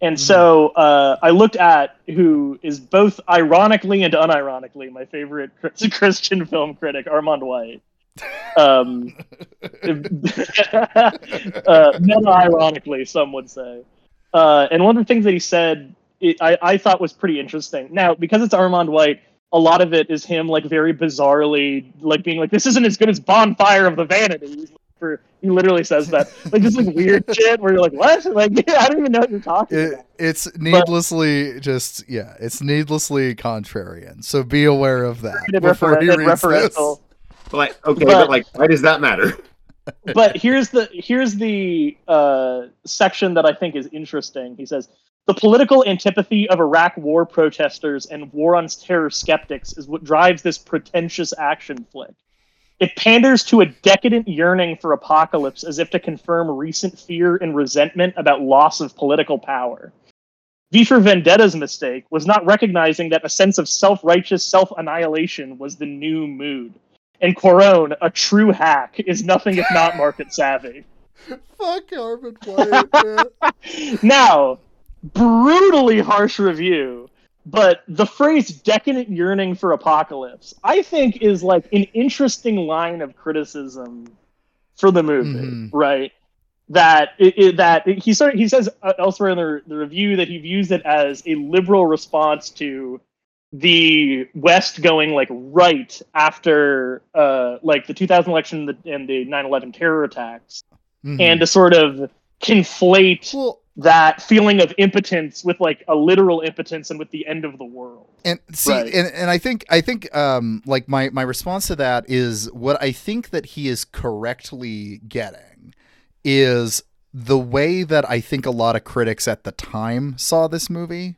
And 0.00 0.16
Mm-hmm. 0.16 0.24
so 0.24 0.68
uh, 0.68 1.16
I 1.22 1.30
looked 1.30 1.56
at 1.56 1.96
who 2.06 2.58
is 2.62 2.80
both 2.80 3.20
ironically 3.28 4.02
and 4.02 4.14
unironically 4.14 4.90
my 4.90 5.04
favorite 5.04 5.50
Christian 5.92 6.46
film 6.46 6.74
critic, 6.74 7.06
Armond 7.06 7.42
White. 7.42 7.82
Um, 8.56 9.14
uh, 11.66 11.92
ironically, 12.26 13.04
some 13.04 13.32
would 13.32 13.50
say. 13.50 13.82
Uh, 14.34 14.68
and 14.70 14.84
one 14.84 14.96
of 14.96 15.04
the 15.04 15.06
things 15.12 15.24
that 15.24 15.32
he 15.32 15.38
said, 15.38 15.94
it, 16.20 16.36
I, 16.40 16.58
I 16.60 16.76
thought 16.76 17.00
was 17.00 17.12
pretty 17.12 17.38
interesting. 17.40 17.88
Now, 17.92 18.14
because 18.14 18.42
it's 18.42 18.54
Armond 18.54 18.88
White, 18.88 19.20
a 19.52 19.58
lot 19.58 19.80
of 19.80 19.94
it 19.94 20.10
is 20.10 20.24
him 20.24 20.48
like 20.48 20.64
very 20.64 20.92
bizarrely 20.92 21.90
like 22.00 22.22
being 22.22 22.38
like, 22.38 22.50
"This 22.50 22.66
isn't 22.66 22.84
as 22.84 22.96
good 22.96 23.08
as 23.08 23.18
Bonfire 23.18 23.86
of 23.86 23.96
the 23.96 24.04
Vanities." 24.04 24.70
For 24.98 25.20
he 25.40 25.48
literally 25.48 25.84
says 25.84 26.08
that 26.08 26.30
like 26.52 26.60
just 26.62 26.76
like 26.76 26.94
weird 26.94 27.24
shit 27.32 27.60
where 27.60 27.72
you're 27.72 27.80
like, 27.80 27.92
"What?" 27.92 28.24
Like 28.26 28.52
I 28.68 28.88
don't 28.88 28.98
even 28.98 29.12
know 29.12 29.20
what 29.20 29.30
you're 29.30 29.40
talking 29.40 29.78
It, 29.78 29.92
about. 29.94 30.06
it's 30.18 30.58
needlessly 30.58 31.60
just 31.60 32.06
yeah, 32.10 32.34
it's 32.40 32.60
needlessly 32.60 33.34
contrarian. 33.34 34.22
So 34.22 34.42
be 34.42 34.64
aware 34.64 35.04
of 35.04 35.22
that 35.22 35.46
before 35.52 35.92
refer- 35.92 36.00
he 36.00 36.10
reads 36.10 36.42
this. 36.42 36.76
Referential. 37.48 37.56
Like 37.56 37.86
okay, 37.86 38.04
But- 38.04 38.12
but, 38.12 38.30
like 38.30 38.46
why 38.54 38.66
does 38.66 38.82
that 38.82 39.00
matter? 39.00 39.38
but 40.14 40.36
here's 40.36 40.68
the 40.68 40.88
here's 40.92 41.34
the 41.36 41.96
uh, 42.06 42.66
section 42.84 43.34
that 43.34 43.46
I 43.46 43.52
think 43.52 43.74
is 43.74 43.88
interesting. 43.92 44.56
He 44.56 44.66
says 44.66 44.88
the 45.26 45.34
political 45.34 45.86
antipathy 45.86 46.48
of 46.48 46.60
Iraq 46.60 46.96
war 46.96 47.26
protesters 47.26 48.06
and 48.06 48.32
war 48.32 48.56
on 48.56 48.66
terror 48.66 49.10
skeptics 49.10 49.76
is 49.76 49.86
what 49.86 50.04
drives 50.04 50.42
this 50.42 50.58
pretentious 50.58 51.34
action 51.38 51.86
flick. 51.90 52.14
It 52.80 52.94
panders 52.96 53.42
to 53.44 53.60
a 53.60 53.66
decadent 53.66 54.28
yearning 54.28 54.76
for 54.76 54.92
apocalypse 54.92 55.64
as 55.64 55.78
if 55.78 55.90
to 55.90 55.98
confirm 55.98 56.48
recent 56.48 56.98
fear 56.98 57.36
and 57.36 57.56
resentment 57.56 58.14
about 58.16 58.40
loss 58.40 58.80
of 58.80 58.94
political 58.96 59.38
power. 59.38 59.92
V 60.70 60.84
for 60.84 61.00
Vendetta's 61.00 61.56
mistake 61.56 62.04
was 62.10 62.26
not 62.26 62.44
recognizing 62.46 63.08
that 63.08 63.24
a 63.24 63.28
sense 63.28 63.58
of 63.58 63.68
self 63.68 64.04
righteous 64.04 64.44
self 64.44 64.70
annihilation 64.76 65.58
was 65.58 65.76
the 65.76 65.86
new 65.86 66.26
mood. 66.26 66.74
And 67.20 67.36
Cuaron, 67.36 67.96
a 68.00 68.10
true 68.10 68.52
hack, 68.52 68.96
is 69.00 69.24
nothing 69.24 69.56
if 69.58 69.66
not 69.72 69.96
market 69.96 70.32
savvy. 70.32 70.84
Fuck 71.58 71.88
Armond 71.90 72.46
White. 72.46 73.04
man. 73.04 73.98
Now, 74.02 74.58
brutally 75.02 76.00
harsh 76.00 76.38
review, 76.38 77.10
but 77.44 77.82
the 77.88 78.06
phrase 78.06 78.48
decadent 78.48 79.08
yearning 79.08 79.54
for 79.56 79.72
apocalypse, 79.72 80.54
I 80.62 80.82
think, 80.82 81.22
is 81.22 81.42
like 81.42 81.66
an 81.72 81.84
interesting 81.94 82.56
line 82.56 83.02
of 83.02 83.16
criticism 83.16 84.06
for 84.76 84.90
the 84.90 85.02
movie, 85.02 85.38
Mhm. 85.38 85.70
right? 85.72 86.12
That 86.70 87.10
it, 87.18 87.34
it, 87.38 87.56
that 87.56 87.88
he 87.88 88.12
sort 88.14 88.34
of, 88.34 88.38
he 88.38 88.46
says 88.46 88.68
uh, 88.82 88.92
elsewhere 88.98 89.30
in 89.30 89.38
the, 89.38 89.62
the 89.66 89.76
review 89.76 90.16
that 90.16 90.28
he 90.28 90.38
views 90.38 90.70
it 90.70 90.82
as 90.82 91.22
a 91.26 91.34
liberal 91.34 91.86
response 91.86 92.50
to 92.50 93.00
the 93.52 94.28
West 94.34 94.82
going 94.82 95.10
like 95.14 95.28
right 95.30 96.00
after 96.14 97.02
uh, 97.14 97.58
like 97.62 97.86
the 97.86 97.94
2000 97.94 98.30
election 98.30 98.68
and 98.84 99.08
the, 99.08 99.24
9/11 99.26 99.72
terror 99.72 100.04
attacks, 100.04 100.62
Mhm. 101.04 101.20
and 101.20 101.40
to 101.40 101.46
sort 101.46 101.74
of 101.74 102.10
conflate 102.42 103.32
well, 103.34 103.60
that 103.76 104.20
feeling 104.20 104.60
of 104.60 104.74
impotence 104.78 105.44
with 105.44 105.58
like 105.60 105.84
a 105.88 105.94
literal 105.94 106.40
impotence 106.40 106.90
and 106.90 106.98
with 106.98 107.10
the 107.10 107.26
end 107.26 107.44
of 107.44 107.56
the 107.58 107.64
world. 107.64 108.06
and 108.24 108.38
see 108.52 108.72
Right. 108.72 108.92
and, 108.92 109.06
and 109.14 109.30
i 109.30 109.38
think 109.38 109.64
i 109.70 109.80
think 109.80 110.14
um 110.16 110.60
like 110.66 110.88
my 110.88 111.08
my 111.10 111.22
response 111.22 111.68
to 111.68 111.76
that 111.76 112.04
is 112.10 112.50
what 112.52 112.80
i 112.82 112.90
think 112.90 113.30
that 113.30 113.46
he 113.46 113.68
is 113.68 113.84
correctly 113.84 115.00
getting 115.08 115.72
is 116.24 116.82
the 117.14 117.38
way 117.38 117.84
that 117.84 118.08
i 118.10 118.20
think 118.20 118.44
a 118.44 118.50
lot 118.50 118.74
of 118.74 118.82
critics 118.82 119.28
at 119.28 119.44
the 119.44 119.52
time 119.52 120.18
saw 120.18 120.48
this 120.48 120.68
movie 120.68 121.14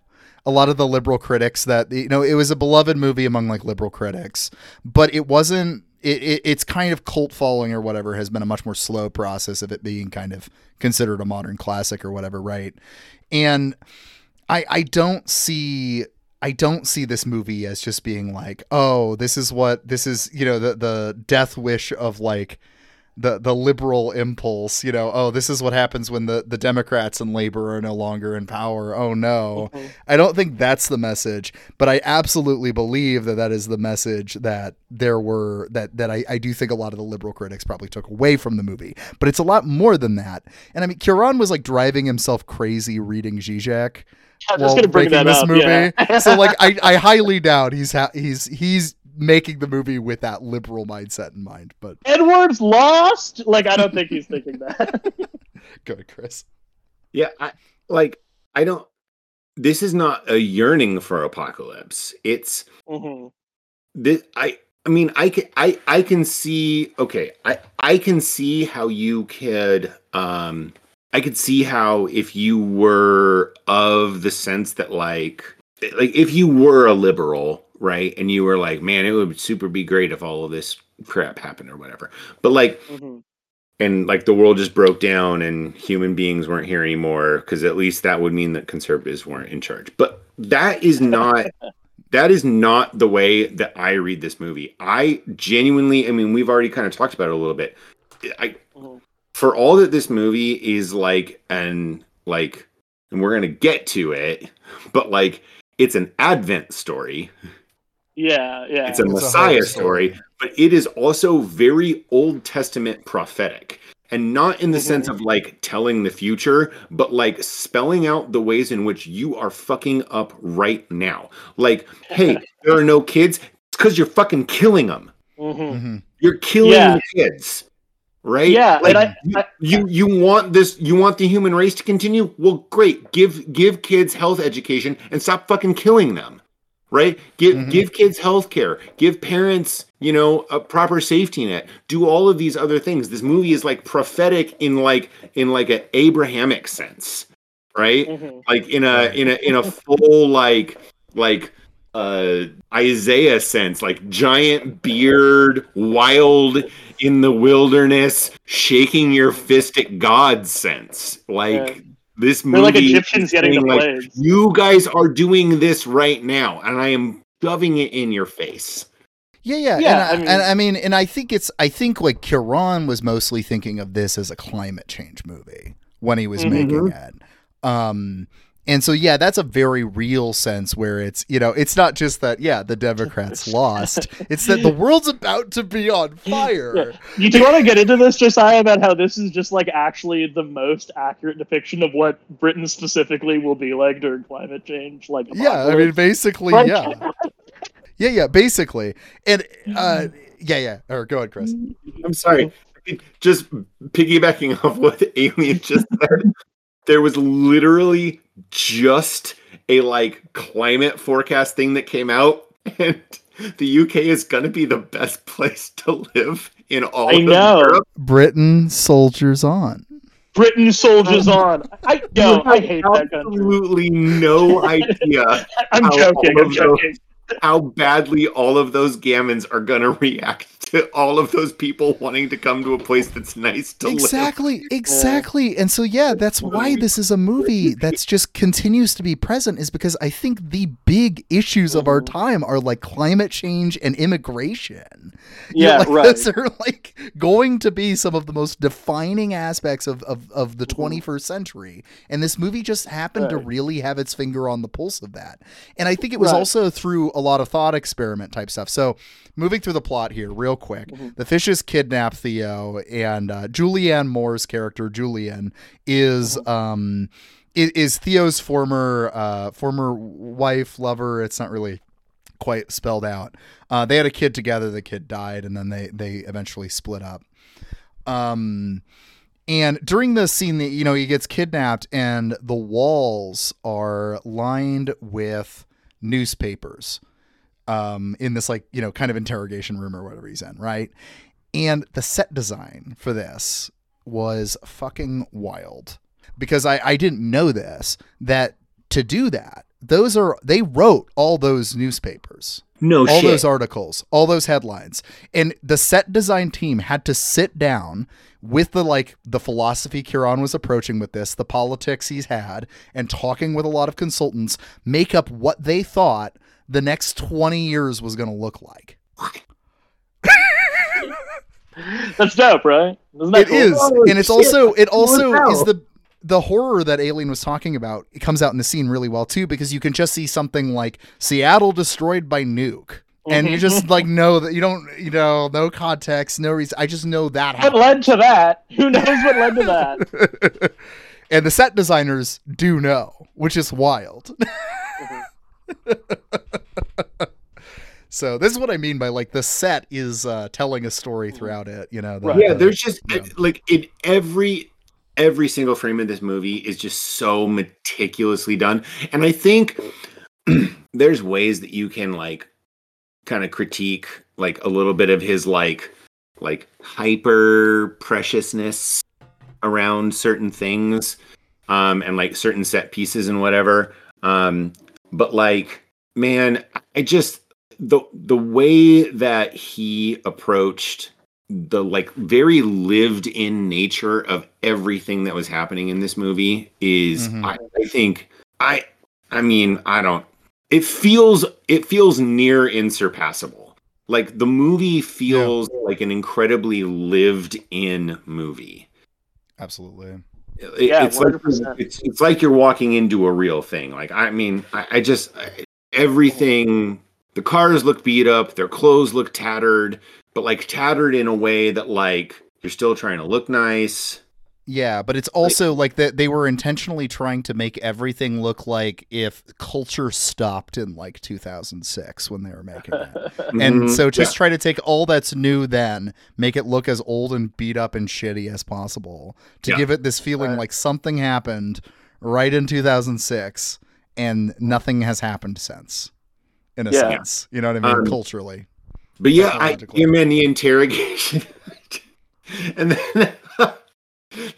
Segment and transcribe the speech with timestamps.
[0.47, 3.49] a lot of the liberal critics that you know it was a beloved movie among
[3.49, 4.51] like liberal critics
[4.85, 8.47] but it wasn't it, it, it's kind of cult following or whatever has been a
[8.47, 10.49] much more slow process of it being kind of
[10.79, 12.75] considered a modern classic or whatever right?
[13.31, 13.75] And
[14.49, 16.05] i i don't see
[16.43, 20.31] I don't see this movie as just being like, oh, this is what this is,
[20.33, 22.59] you know, the the death wish of like
[23.21, 27.21] the the liberal impulse, you know, oh, this is what happens when the the Democrats
[27.21, 28.97] and labor are no longer in power.
[28.97, 29.68] Oh no.
[29.73, 29.87] Mm-hmm.
[30.09, 34.35] I don't think that's the message, but I absolutely believe that that is the message
[34.35, 37.62] that there were that that I, I do think a lot of the liberal critics
[37.62, 38.97] probably took away from the movie.
[39.18, 40.45] But it's a lot more than that.
[40.75, 44.05] And I mean, Cuaron was like driving himself crazy reading Zizek
[44.49, 45.49] I was just gonna bring that this up.
[45.49, 45.61] movie.
[45.61, 46.18] yeah.
[46.18, 50.42] so like I, I highly doubt he's ha- he's he's making the movie with that
[50.42, 51.74] liberal mindset in mind.
[51.80, 53.46] But Edward's lost.
[53.46, 55.12] Like I don't think he's thinking that.
[55.84, 56.44] go to Chris.
[57.12, 57.52] Yeah, I
[57.88, 58.18] like
[58.54, 58.86] I don't
[59.56, 62.14] this is not a yearning for apocalypse.
[62.24, 63.28] It's hmm
[63.94, 68.64] this I I mean I can I I can see okay, I I can see
[68.64, 70.72] how you could um
[71.12, 75.44] I could see how if you were of the sense that like
[75.96, 78.14] like if you were a liberal, right?
[78.16, 80.76] And you were like, man, it would super be great if all of this
[81.07, 82.11] crap happened or whatever.
[82.43, 83.18] But like hmm
[83.81, 87.76] and like the world just broke down and human beings weren't here anymore because at
[87.76, 91.47] least that would mean that conservatives weren't in charge but that is not
[92.11, 96.51] that is not the way that i read this movie i genuinely i mean we've
[96.51, 97.76] already kind of talked about it a little bit
[98.39, 99.01] i Mhm.
[99.35, 102.68] for all that this movie is like an like
[103.11, 104.51] and we're gonna get to it
[104.93, 105.43] but like
[105.78, 107.31] it's an advent story
[108.23, 108.89] Yeah, yeah.
[108.89, 110.21] it's a It's Messiah hope story, story.
[110.41, 113.81] but it is also very Old Testament prophetic.
[114.12, 114.83] And not in the Mhm.
[114.83, 119.37] sense of like telling the future, but like spelling out the ways in which you
[119.37, 121.31] are fucking up right now.
[121.57, 123.39] Like, hey, there are no kids.
[123.39, 125.12] It's because you're fucking killing them.
[125.39, 126.97] hmm hmm You're killing Yeah.
[126.97, 127.64] the kids.
[128.23, 128.51] Right?
[128.51, 131.75] Yeah, Like, and I- you, I- you you want this you want the human race
[131.77, 132.31] to continue?
[132.37, 133.12] Well, great.
[133.12, 136.39] Give give kids health education and stop fucking killing them.
[136.91, 137.18] Right?
[137.36, 137.70] Give Mhm.
[137.70, 138.78] give kids health care.
[138.97, 141.68] Give parents, you know, a proper safety net.
[141.88, 143.09] Do all of these other things.
[143.09, 147.26] This movie is like prophetic in like in like an Abrahamic sense.
[147.76, 148.07] Right?
[148.09, 150.78] hmm Like in a in a in a full like
[151.14, 151.53] like
[151.95, 156.62] uh Isaiah sense, like giant beard, wild
[157.01, 161.18] in the wilderness, shaking your fist at God sense.
[161.28, 161.84] Like
[162.21, 162.27] Yeah.
[162.27, 164.09] this movie They're like is Egyptians getting the like, plagues.
[164.14, 168.87] You guys are doing this right now, and I am shoving it in your face.
[169.43, 171.68] Yeah, yeah, Yeah, and, I, I mean- and I mean, and I think it's, I
[171.68, 176.27] think like Cuaron was mostly thinking of this as a climate change movie when he
[176.27, 176.51] was Mhm.
[176.51, 177.14] making it.
[177.62, 178.27] Um,
[178.66, 182.20] and so yeah, that's a very real sense where it's, you know, it's not just
[182.20, 186.76] that yeah, the Democrats lost; it's that the world's about to be on fire.
[186.76, 186.96] Yeah.
[187.16, 190.26] You do want to get into this, Josiah, about how this is just like actually
[190.26, 195.08] the most accurate depiction of what Britain specifically will be like during climate change?
[195.08, 196.92] Like, Yeah, I mean, basically, Like- yeah,
[197.96, 198.94] yeah, yeah, basically,
[199.26, 199.42] and
[199.74, 200.08] uh,
[200.38, 200.78] yeah, yeah.
[200.88, 201.54] Or go ahead, Chris.
[202.04, 202.52] I'm sorry.
[203.20, 206.32] Just piggybacking off what Alien just said,
[206.87, 208.20] there was literally
[208.51, 209.35] just
[209.68, 212.47] a like climate forecast thing that came out,
[212.78, 213.01] and
[213.59, 217.24] the UK is going to be the best place to live in all I of
[217.24, 217.59] know.
[217.59, 217.89] Europe.
[217.97, 219.87] Britain soldiers on.
[220.35, 221.62] Britain soldiers um, on.
[221.85, 223.26] I no, You I have hate that country.
[223.26, 226.39] Absolutely no idea I'm joking.
[226.39, 226.97] I'm of joking.
[227.43, 231.95] How badly all of those gammons are going to react to all of those people
[231.95, 233.97] wanting to come to a place that's nice to live.
[233.97, 235.57] Exactly, exactly.
[235.57, 239.59] And so yeah, that's why this is a movie that's just continues to be present
[239.59, 242.18] is because I think the big issues of our mm-hmm.
[242.18, 245.14] time are like climate change and immigration.
[245.53, 246.05] You know, Yeah, like, right.
[246.05, 250.59] Those are like going to be some of the most defining aspects of, of, of
[250.59, 250.95] the mm-hmm.
[250.95, 251.85] 21st century.
[252.09, 255.41] And this movie just happened to really have its finger on the pulse of that.
[255.76, 256.39] And I think it was Right.
[256.39, 258.68] also through a lot of thought experiment type stuff.
[258.68, 258.97] So
[259.37, 261.09] moving through the plot here real quick Mm-hmm.
[261.16, 265.53] the fishes kidnap theo and uh, julianne moore's character julian
[265.87, 266.49] is Mm-hmm.
[266.51, 267.09] um
[267.55, 271.81] is theo's former uh former wife lover it's not really
[272.39, 273.35] quite spelled out
[273.71, 277.03] uh they had a kid together the kid died and then they they eventually split
[277.03, 277.23] up
[278.07, 278.83] um
[279.49, 284.93] and during the scene that you know he gets kidnapped and the walls are lined
[285.01, 285.66] with
[286.03, 287.01] newspapers
[287.71, 290.91] um, in this like you know kind of interrogation room or whatever he's in, right?
[291.55, 293.71] And the set design for this
[294.05, 295.99] was fucking wild
[296.37, 298.57] because I I didn't know this that
[298.91, 303.31] to do that those are they wrote all those newspapers No all shit.
[303.31, 305.03] those articles, all those headlines.
[305.33, 308.07] And the set design team had to sit down
[308.43, 313.09] with the like the philosophy Cuaron was approaching with this, the politics he's had, and
[313.09, 316.37] talking with a lot of consultants, make up what they thought
[316.71, 318.97] the next 20 years was going to look like.
[322.16, 322.99] That's dope, right?
[323.14, 323.57] Isn't that It cool?
[323.59, 324.37] is, Oh, and it's shit.
[324.37, 325.83] also it also is the
[326.23, 328.07] the horror that Alien was talking about.
[328.12, 330.75] It comes out in the scene really well too because you can just see something
[330.75, 333.01] like Seattle destroyed by nuke.
[333.31, 334.14] And you just like mm-hmm.
[334.16, 336.77] know that you don't, you know, no context, no reason.
[336.79, 337.81] I just know that What happened.
[337.81, 338.64] led to that?
[338.77, 340.73] Who knows what led to that?
[341.31, 344.35] and the set designers do know, which is wild.
[348.09, 351.31] so this is what I mean by like the set is uh, telling a story
[351.31, 351.89] throughout it.
[351.91, 352.39] You know, the- Right.
[352.41, 353.23] yeah there's just yeah.
[353.37, 354.71] like in every
[355.16, 359.79] every single frame of this movie is just so meticulously done and i think
[360.95, 362.49] there's ways that you can like
[363.27, 364.07] kind of critique
[364.39, 365.93] like a little bit of his like
[366.41, 369.03] like hyper preciousness
[369.62, 371.16] around certain things
[371.68, 373.93] um and like certain set pieces and whatever
[374.23, 374.73] um
[375.12, 375.82] but like
[376.16, 377.40] man i just
[377.78, 381.12] the the way that he approached
[381.48, 387.28] the like very lived in nature of everything that was happening in this movie is
[387.28, 387.44] Mhm.
[387.44, 388.28] I, I think
[388.61, 388.84] I
[389.30, 390.24] I mean I don't
[390.70, 393.76] it feels it feels near insurpassable.
[394.06, 398.88] Like the movie feels like an incredibly lived in movie.
[399.58, 400.22] absolutely.
[400.78, 401.80] Yeah, it's like 100%.
[401.80, 403.92] it's it's like you're walking into a real thing.
[403.92, 407.02] Like I mean, I, I just I, everything.
[407.34, 408.54] The cars look beat up.
[408.54, 410.00] Their clothes look tattered,
[410.34, 414.20] but like tattered in a way that like you're still trying to look nice.
[414.66, 419.04] Yeah, but it's also like that they were intentionally trying to make everything look like
[419.11, 423.32] if culture stopped in like 2006 when they were making it.
[423.61, 423.90] And Mhm.
[423.96, 427.56] so just try to take all that's new then, make it look as old and
[427.56, 429.76] beat up and shitty as possible to Yeah.
[429.78, 430.58] give it this feeling Right.
[430.61, 431.80] like something happened
[432.20, 433.78] right in 2006
[434.16, 436.12] and nothing has happened since
[436.76, 437.00] in a Yeah.
[437.16, 437.48] sense.
[437.50, 437.96] You know what I mean?
[438.02, 438.66] Um, Culturally.
[439.18, 440.02] But yeah, I Technologically.
[440.02, 441.42] him in the interrogation,
[442.76, 443.32] and then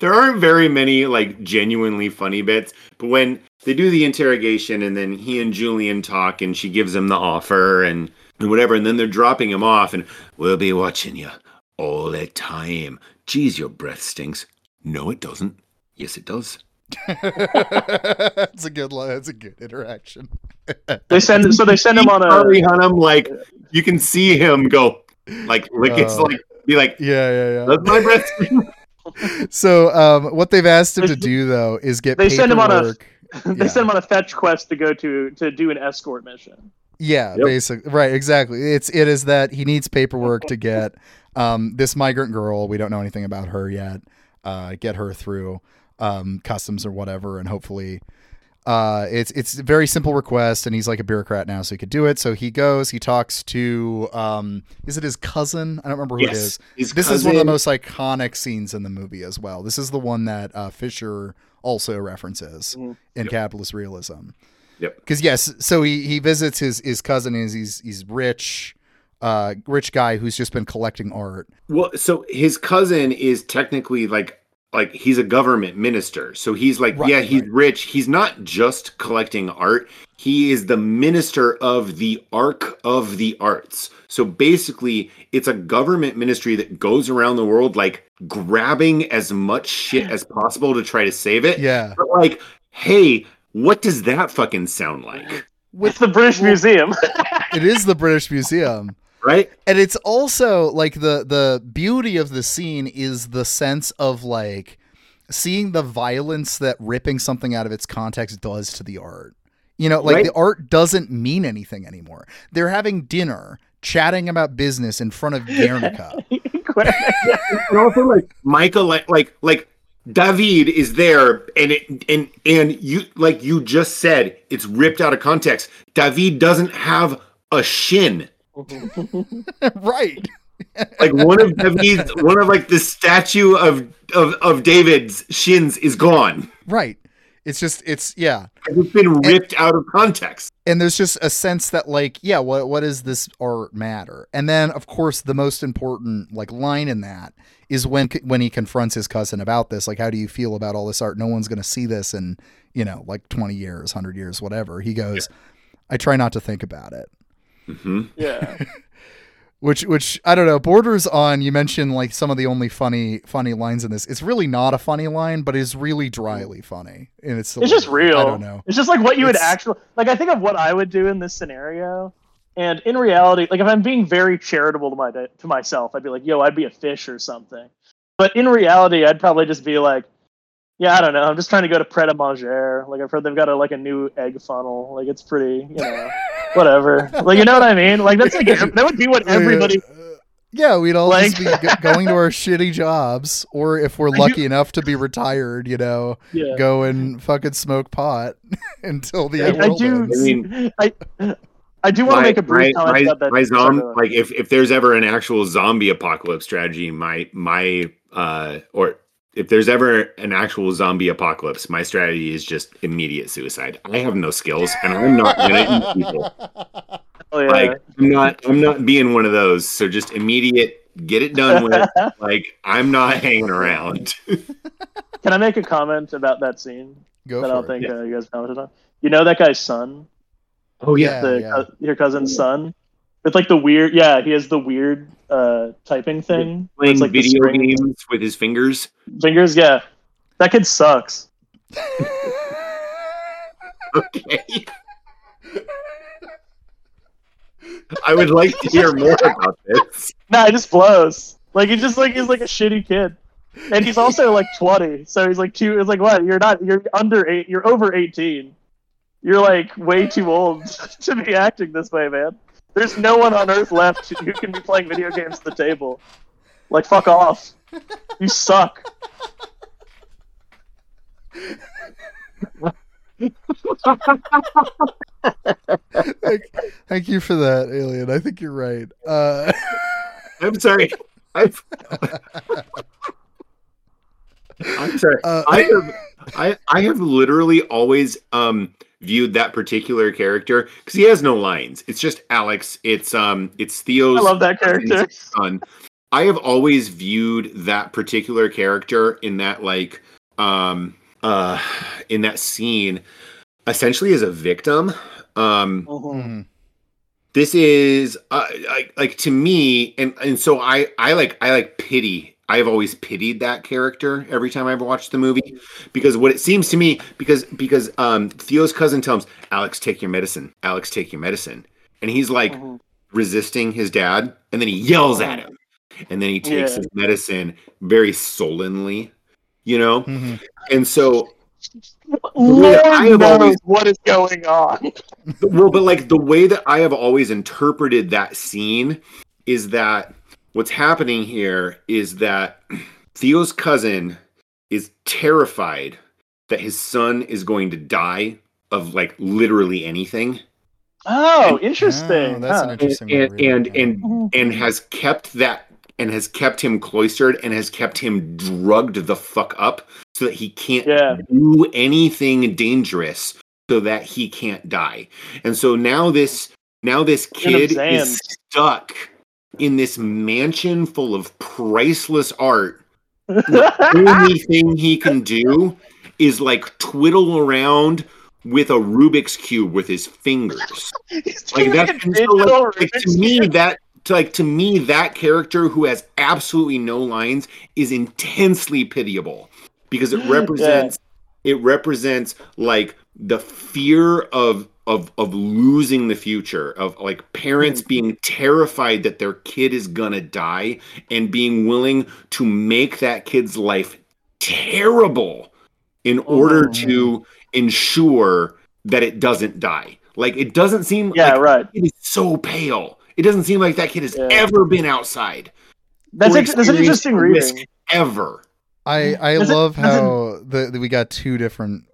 [0.00, 4.96] there aren't very many like genuinely funny bits, but when they do the interrogation and
[4.96, 8.84] then he and Julian talk and she gives him the offer and, and whatever, and
[8.84, 10.06] then they're dropping him off and
[10.36, 11.30] we'll be watching you
[11.78, 12.98] all the time.
[13.26, 14.46] Geez, your breath stinks.
[14.84, 15.58] No, it doesn't.
[15.94, 16.58] Yes, it does.
[17.06, 19.12] that's a good line.
[19.12, 20.28] It's a good interaction.
[21.08, 23.30] They send so they send him on a Charlie Hunnam, like
[23.70, 25.02] you can see him go,
[25.46, 27.64] like, like it's Uh, like be like, Yeah, yeah, yeah.
[27.66, 28.64] does my breath stink?
[29.50, 32.70] So, um, what they've asked him to do though is get they send him on
[32.70, 33.06] a- paperwork.
[33.44, 33.70] they Yeah.
[33.70, 36.70] send him on a fetch quest to go to to do an escort mission.
[36.98, 37.44] Yeah, Yep.
[37.44, 38.72] basic right, exactly.
[38.74, 40.94] It's it is that he needs paperwork to get
[41.34, 44.02] um this migrant girl, we don't know anything about her yet,
[44.44, 45.60] uh get her through
[45.98, 48.00] um customs or whatever and hopefully
[48.66, 51.78] uh it's it's a very simple request and he's like a bureaucrat now so he
[51.78, 52.18] could do it.
[52.18, 55.80] So he goes, he talks to um is it his cousin?
[55.80, 56.58] I don't remember who it is.
[56.76, 59.62] his This is one of the most iconic scenes in the movie as well.
[59.62, 62.96] This is the one that uh, Fisher also references Mhm.
[63.16, 64.30] in capitalist realism.
[64.78, 64.96] Yep.
[64.96, 67.34] Because yes, so he, he visits his his cousin.
[67.36, 68.74] Is he's he's rich,
[69.20, 71.48] uh, rich guy who's just been collecting art.
[71.68, 74.40] Well, so his cousin is technically like
[74.72, 76.34] like he's a government minister.
[76.34, 77.50] So he's like, Right, yeah, he's right.
[77.50, 77.82] rich.
[77.82, 79.88] He's not just collecting art.
[80.16, 83.90] He is the minister of the Ark of the Arts.
[84.08, 89.66] So basically, it's a government ministry that goes around the world like grabbing as much
[89.66, 91.58] shit as possible to try to save it.
[91.58, 95.46] Yeah, But like, hey, what does that fucking sound like?
[95.72, 96.94] With the British well- Museum.
[97.54, 98.94] it is the British Museum.
[99.24, 99.50] Right?
[99.66, 104.78] and it's also like the the beauty of the scene is the sense of like
[105.30, 109.34] seeing the violence that ripping something out of its context does to the art
[109.78, 110.24] you know like Right.
[110.26, 115.46] the art doesn't mean anything anymore they're having dinner chatting about business in front of
[115.46, 119.68] guernica and also like Michael like like like
[120.10, 125.12] David is there and it and and you like you just said it's ripped out
[125.12, 125.70] of context.
[125.94, 127.20] David doesn't have
[127.52, 128.28] a shin.
[129.76, 130.28] right.
[131.00, 135.96] Like one of David's one of like the statue of of of David's shins is
[135.96, 136.50] gone.
[136.66, 136.98] right.
[137.44, 138.46] It's just it's yeah.
[138.68, 140.52] It's been ripped out of context.
[140.64, 144.28] and there's just a sense that like yeah what what does this art matter?
[144.32, 147.32] And then of course the most important like line in that
[147.68, 150.76] is when when he confronts his cousin about this like how do you feel about
[150.76, 151.18] all this art?
[151.18, 152.36] No one's going to see this in
[152.74, 154.80] you know like 20 years 100 years whatever.
[154.80, 155.28] He goes
[155.90, 157.10] i try not to think about it
[157.66, 158.56] hmm yeah.
[159.60, 163.18] which which i don't know borders on you mentioned like some of the only funny
[163.26, 167.08] funny lines in this it's really not a funny line but it's really dryly funny
[167.22, 168.18] and it's It's just real.
[168.18, 170.08] i don't know It's just like what you would actually like.
[170.08, 172.12] I think of what I would do in this scenario,
[172.56, 176.08] and in reality, like if I'm being very charitable to my to myself, I'd be
[176.10, 177.68] like, "Yo, I'd be a fish or something."
[178.18, 180.04] But in reality, I'd probably just be like,
[180.78, 181.22] "Yeah, I don't know.
[181.22, 182.84] I'm just trying to go to Pret a Manger.
[182.88, 184.92] Like I've heard they've got a like a new egg funnel.
[184.94, 186.10] Like it's pretty, you know,
[186.54, 187.10] whatever.
[187.22, 188.00] Like you know what I mean?
[188.00, 189.78] Like that's like that would be what everybody.
[189.78, 189.98] Uh,
[190.54, 194.14] yeah, we'd all Like- just be go- going to our shitty jobs, or if we're
[194.14, 196.54] I lucky enough to be retired, you know, Yeah.
[196.58, 198.36] go and fucking smoke pot
[198.82, 199.86] until the I, end I world do.
[199.86, 200.20] ends.
[200.20, 200.92] I mean- I
[201.84, 203.32] I do want to make a brief my, comment my, about that.
[203.32, 208.58] my zom- like if, if there's ever an actual zombie apocalypse strategy, my my uh
[208.72, 208.98] or
[209.34, 213.80] if there's ever an actual zombie apocalypse, my strategy is just immediate suicide.
[213.86, 216.34] I have no skills and I'm not gonna eat people.
[217.32, 217.48] Oh, yeah.
[217.48, 219.66] Like I'm not I'm not being one of those.
[219.68, 221.88] So just immediate get it done with.
[222.18, 224.14] like I'm not hanging around.
[225.22, 226.96] Can I make a comment about that scene
[227.28, 227.68] Go that I don't it.
[227.68, 228.68] think uh, you guys commented on?
[229.00, 230.06] You know that guy's son,
[230.80, 231.20] Oh yeah.
[231.20, 231.50] the yeah.
[231.54, 232.74] cou- your cousin's son,
[233.22, 233.94] with like the weird.
[233.94, 236.68] Yeah, he has the weird uh, typing thing.
[236.78, 238.88] Playing like video games with his fingers.
[239.20, 239.56] fingers.
[239.56, 239.80] Yeah,
[240.38, 241.28] that kid sucks.
[243.94, 244.64] Okay.
[248.06, 250.12] I would like to hear more about this.
[250.30, 251.36] Nah, it just blows.
[251.52, 253.14] Like he's just like he's like a shitty kid,
[253.70, 255.04] and he's also like twenty.
[255.04, 255.78] So he's like two.
[255.78, 256.24] It's like what?
[256.24, 256.64] You're not.
[256.64, 257.50] You're under eight.
[257.50, 258.56] You're over eighteen.
[259.22, 260.64] You're like way too old
[261.00, 262.34] to be acting this way, man.
[262.74, 266.00] There's no one on earth left who can be playing video games at the table.
[266.70, 267.52] Like fuck off.
[268.18, 268.82] You suck.
[276.22, 276.42] thank,
[276.86, 278.10] thank you for that, Alien.
[278.10, 278.88] I think you're right.
[279.06, 279.52] Uh,
[280.40, 280.90] I'm sorry.
[281.34, 281.64] I've...
[284.78, 285.16] I'm sorry.
[285.24, 285.94] Uh, I have
[286.36, 291.84] I, I have literally always um viewed that particular character because he has no lines.
[291.86, 292.78] It's just Alex.
[292.84, 295.06] It's um it's Theo's I love that character.
[295.10, 295.60] son.
[296.12, 300.00] I have always viewed that particular character in that like
[300.38, 301.60] um uh
[302.08, 303.00] in that scene
[303.66, 304.92] essentially as a victim.
[305.36, 306.46] Um Mhm.
[307.32, 311.78] this is uh, like like to me and and so I I like I like
[311.78, 312.36] pity.
[312.52, 315.56] I've always pitied that character every time I've watched the movie
[315.94, 320.02] because what it seems to me because because um Theo's cousin tells him Alex take
[320.02, 320.52] your medicine.
[320.62, 321.64] Alex take your medicine.
[322.02, 322.78] And he's like Mhm.
[323.12, 325.56] resisting his dad and then he yells at him.
[326.10, 326.76] And then he takes Yeah.
[326.78, 329.12] his medicine very sullenly,
[329.64, 330.02] you know?
[330.02, 330.38] Mhm.
[330.70, 331.30] And so
[332.34, 334.92] Lord I have knows always- what is going on.
[335.40, 339.00] well, but like the way that I have always interpreted that scene
[339.46, 340.14] is that
[340.52, 342.62] what's happening here is that
[343.14, 344.16] Theo's cousin
[344.70, 345.98] is terrified
[346.48, 348.38] that his son is going to die
[348.70, 350.40] of like literally anything
[351.04, 352.40] Oh, Oh, interesting.
[352.40, 352.64] that's huh.
[352.64, 353.82] an interesting way to and read and yeah.
[353.82, 355.66] and, and has kept that
[355.98, 360.34] and has kept him cloistered and has kept him drugged the fuck up so that
[360.34, 361.16] he can't Yeah.
[361.30, 363.34] do anything dangerous
[363.68, 365.08] so that he can't die.
[365.44, 366.50] And so now this
[366.84, 368.18] now this kid is
[368.50, 368.94] stuck
[369.58, 372.80] in this mansion full of priceless art.
[373.28, 375.76] The only thing he can do
[376.18, 378.04] is like twiddle around
[378.44, 383.78] with a Rubik's cube with his fingers like that's so, like, like, to me that
[384.04, 389.48] to, like to me that character who has absolutely no lines is intensely pitiable
[389.90, 390.98] because it represents
[391.44, 397.86] it represents like the fear of of of losing the future of like parents Hmm.
[397.88, 403.56] being terrified that their kid is gonna die and being willing to make that kid's
[403.56, 403.96] life
[404.40, 405.52] terrible
[406.04, 406.74] in order Mhm.
[406.86, 411.66] to ensure that it doesn't die like it doesn't seem Yeah, like right.
[411.74, 414.26] it is so pale it doesn't seem like that kid has Yeah.
[414.32, 415.52] ever been outside
[416.12, 417.66] That's, or int- that's an interesting risk reading.
[417.92, 418.42] ever
[418.84, 421.84] I I Does love does it- how the, the- we got two different,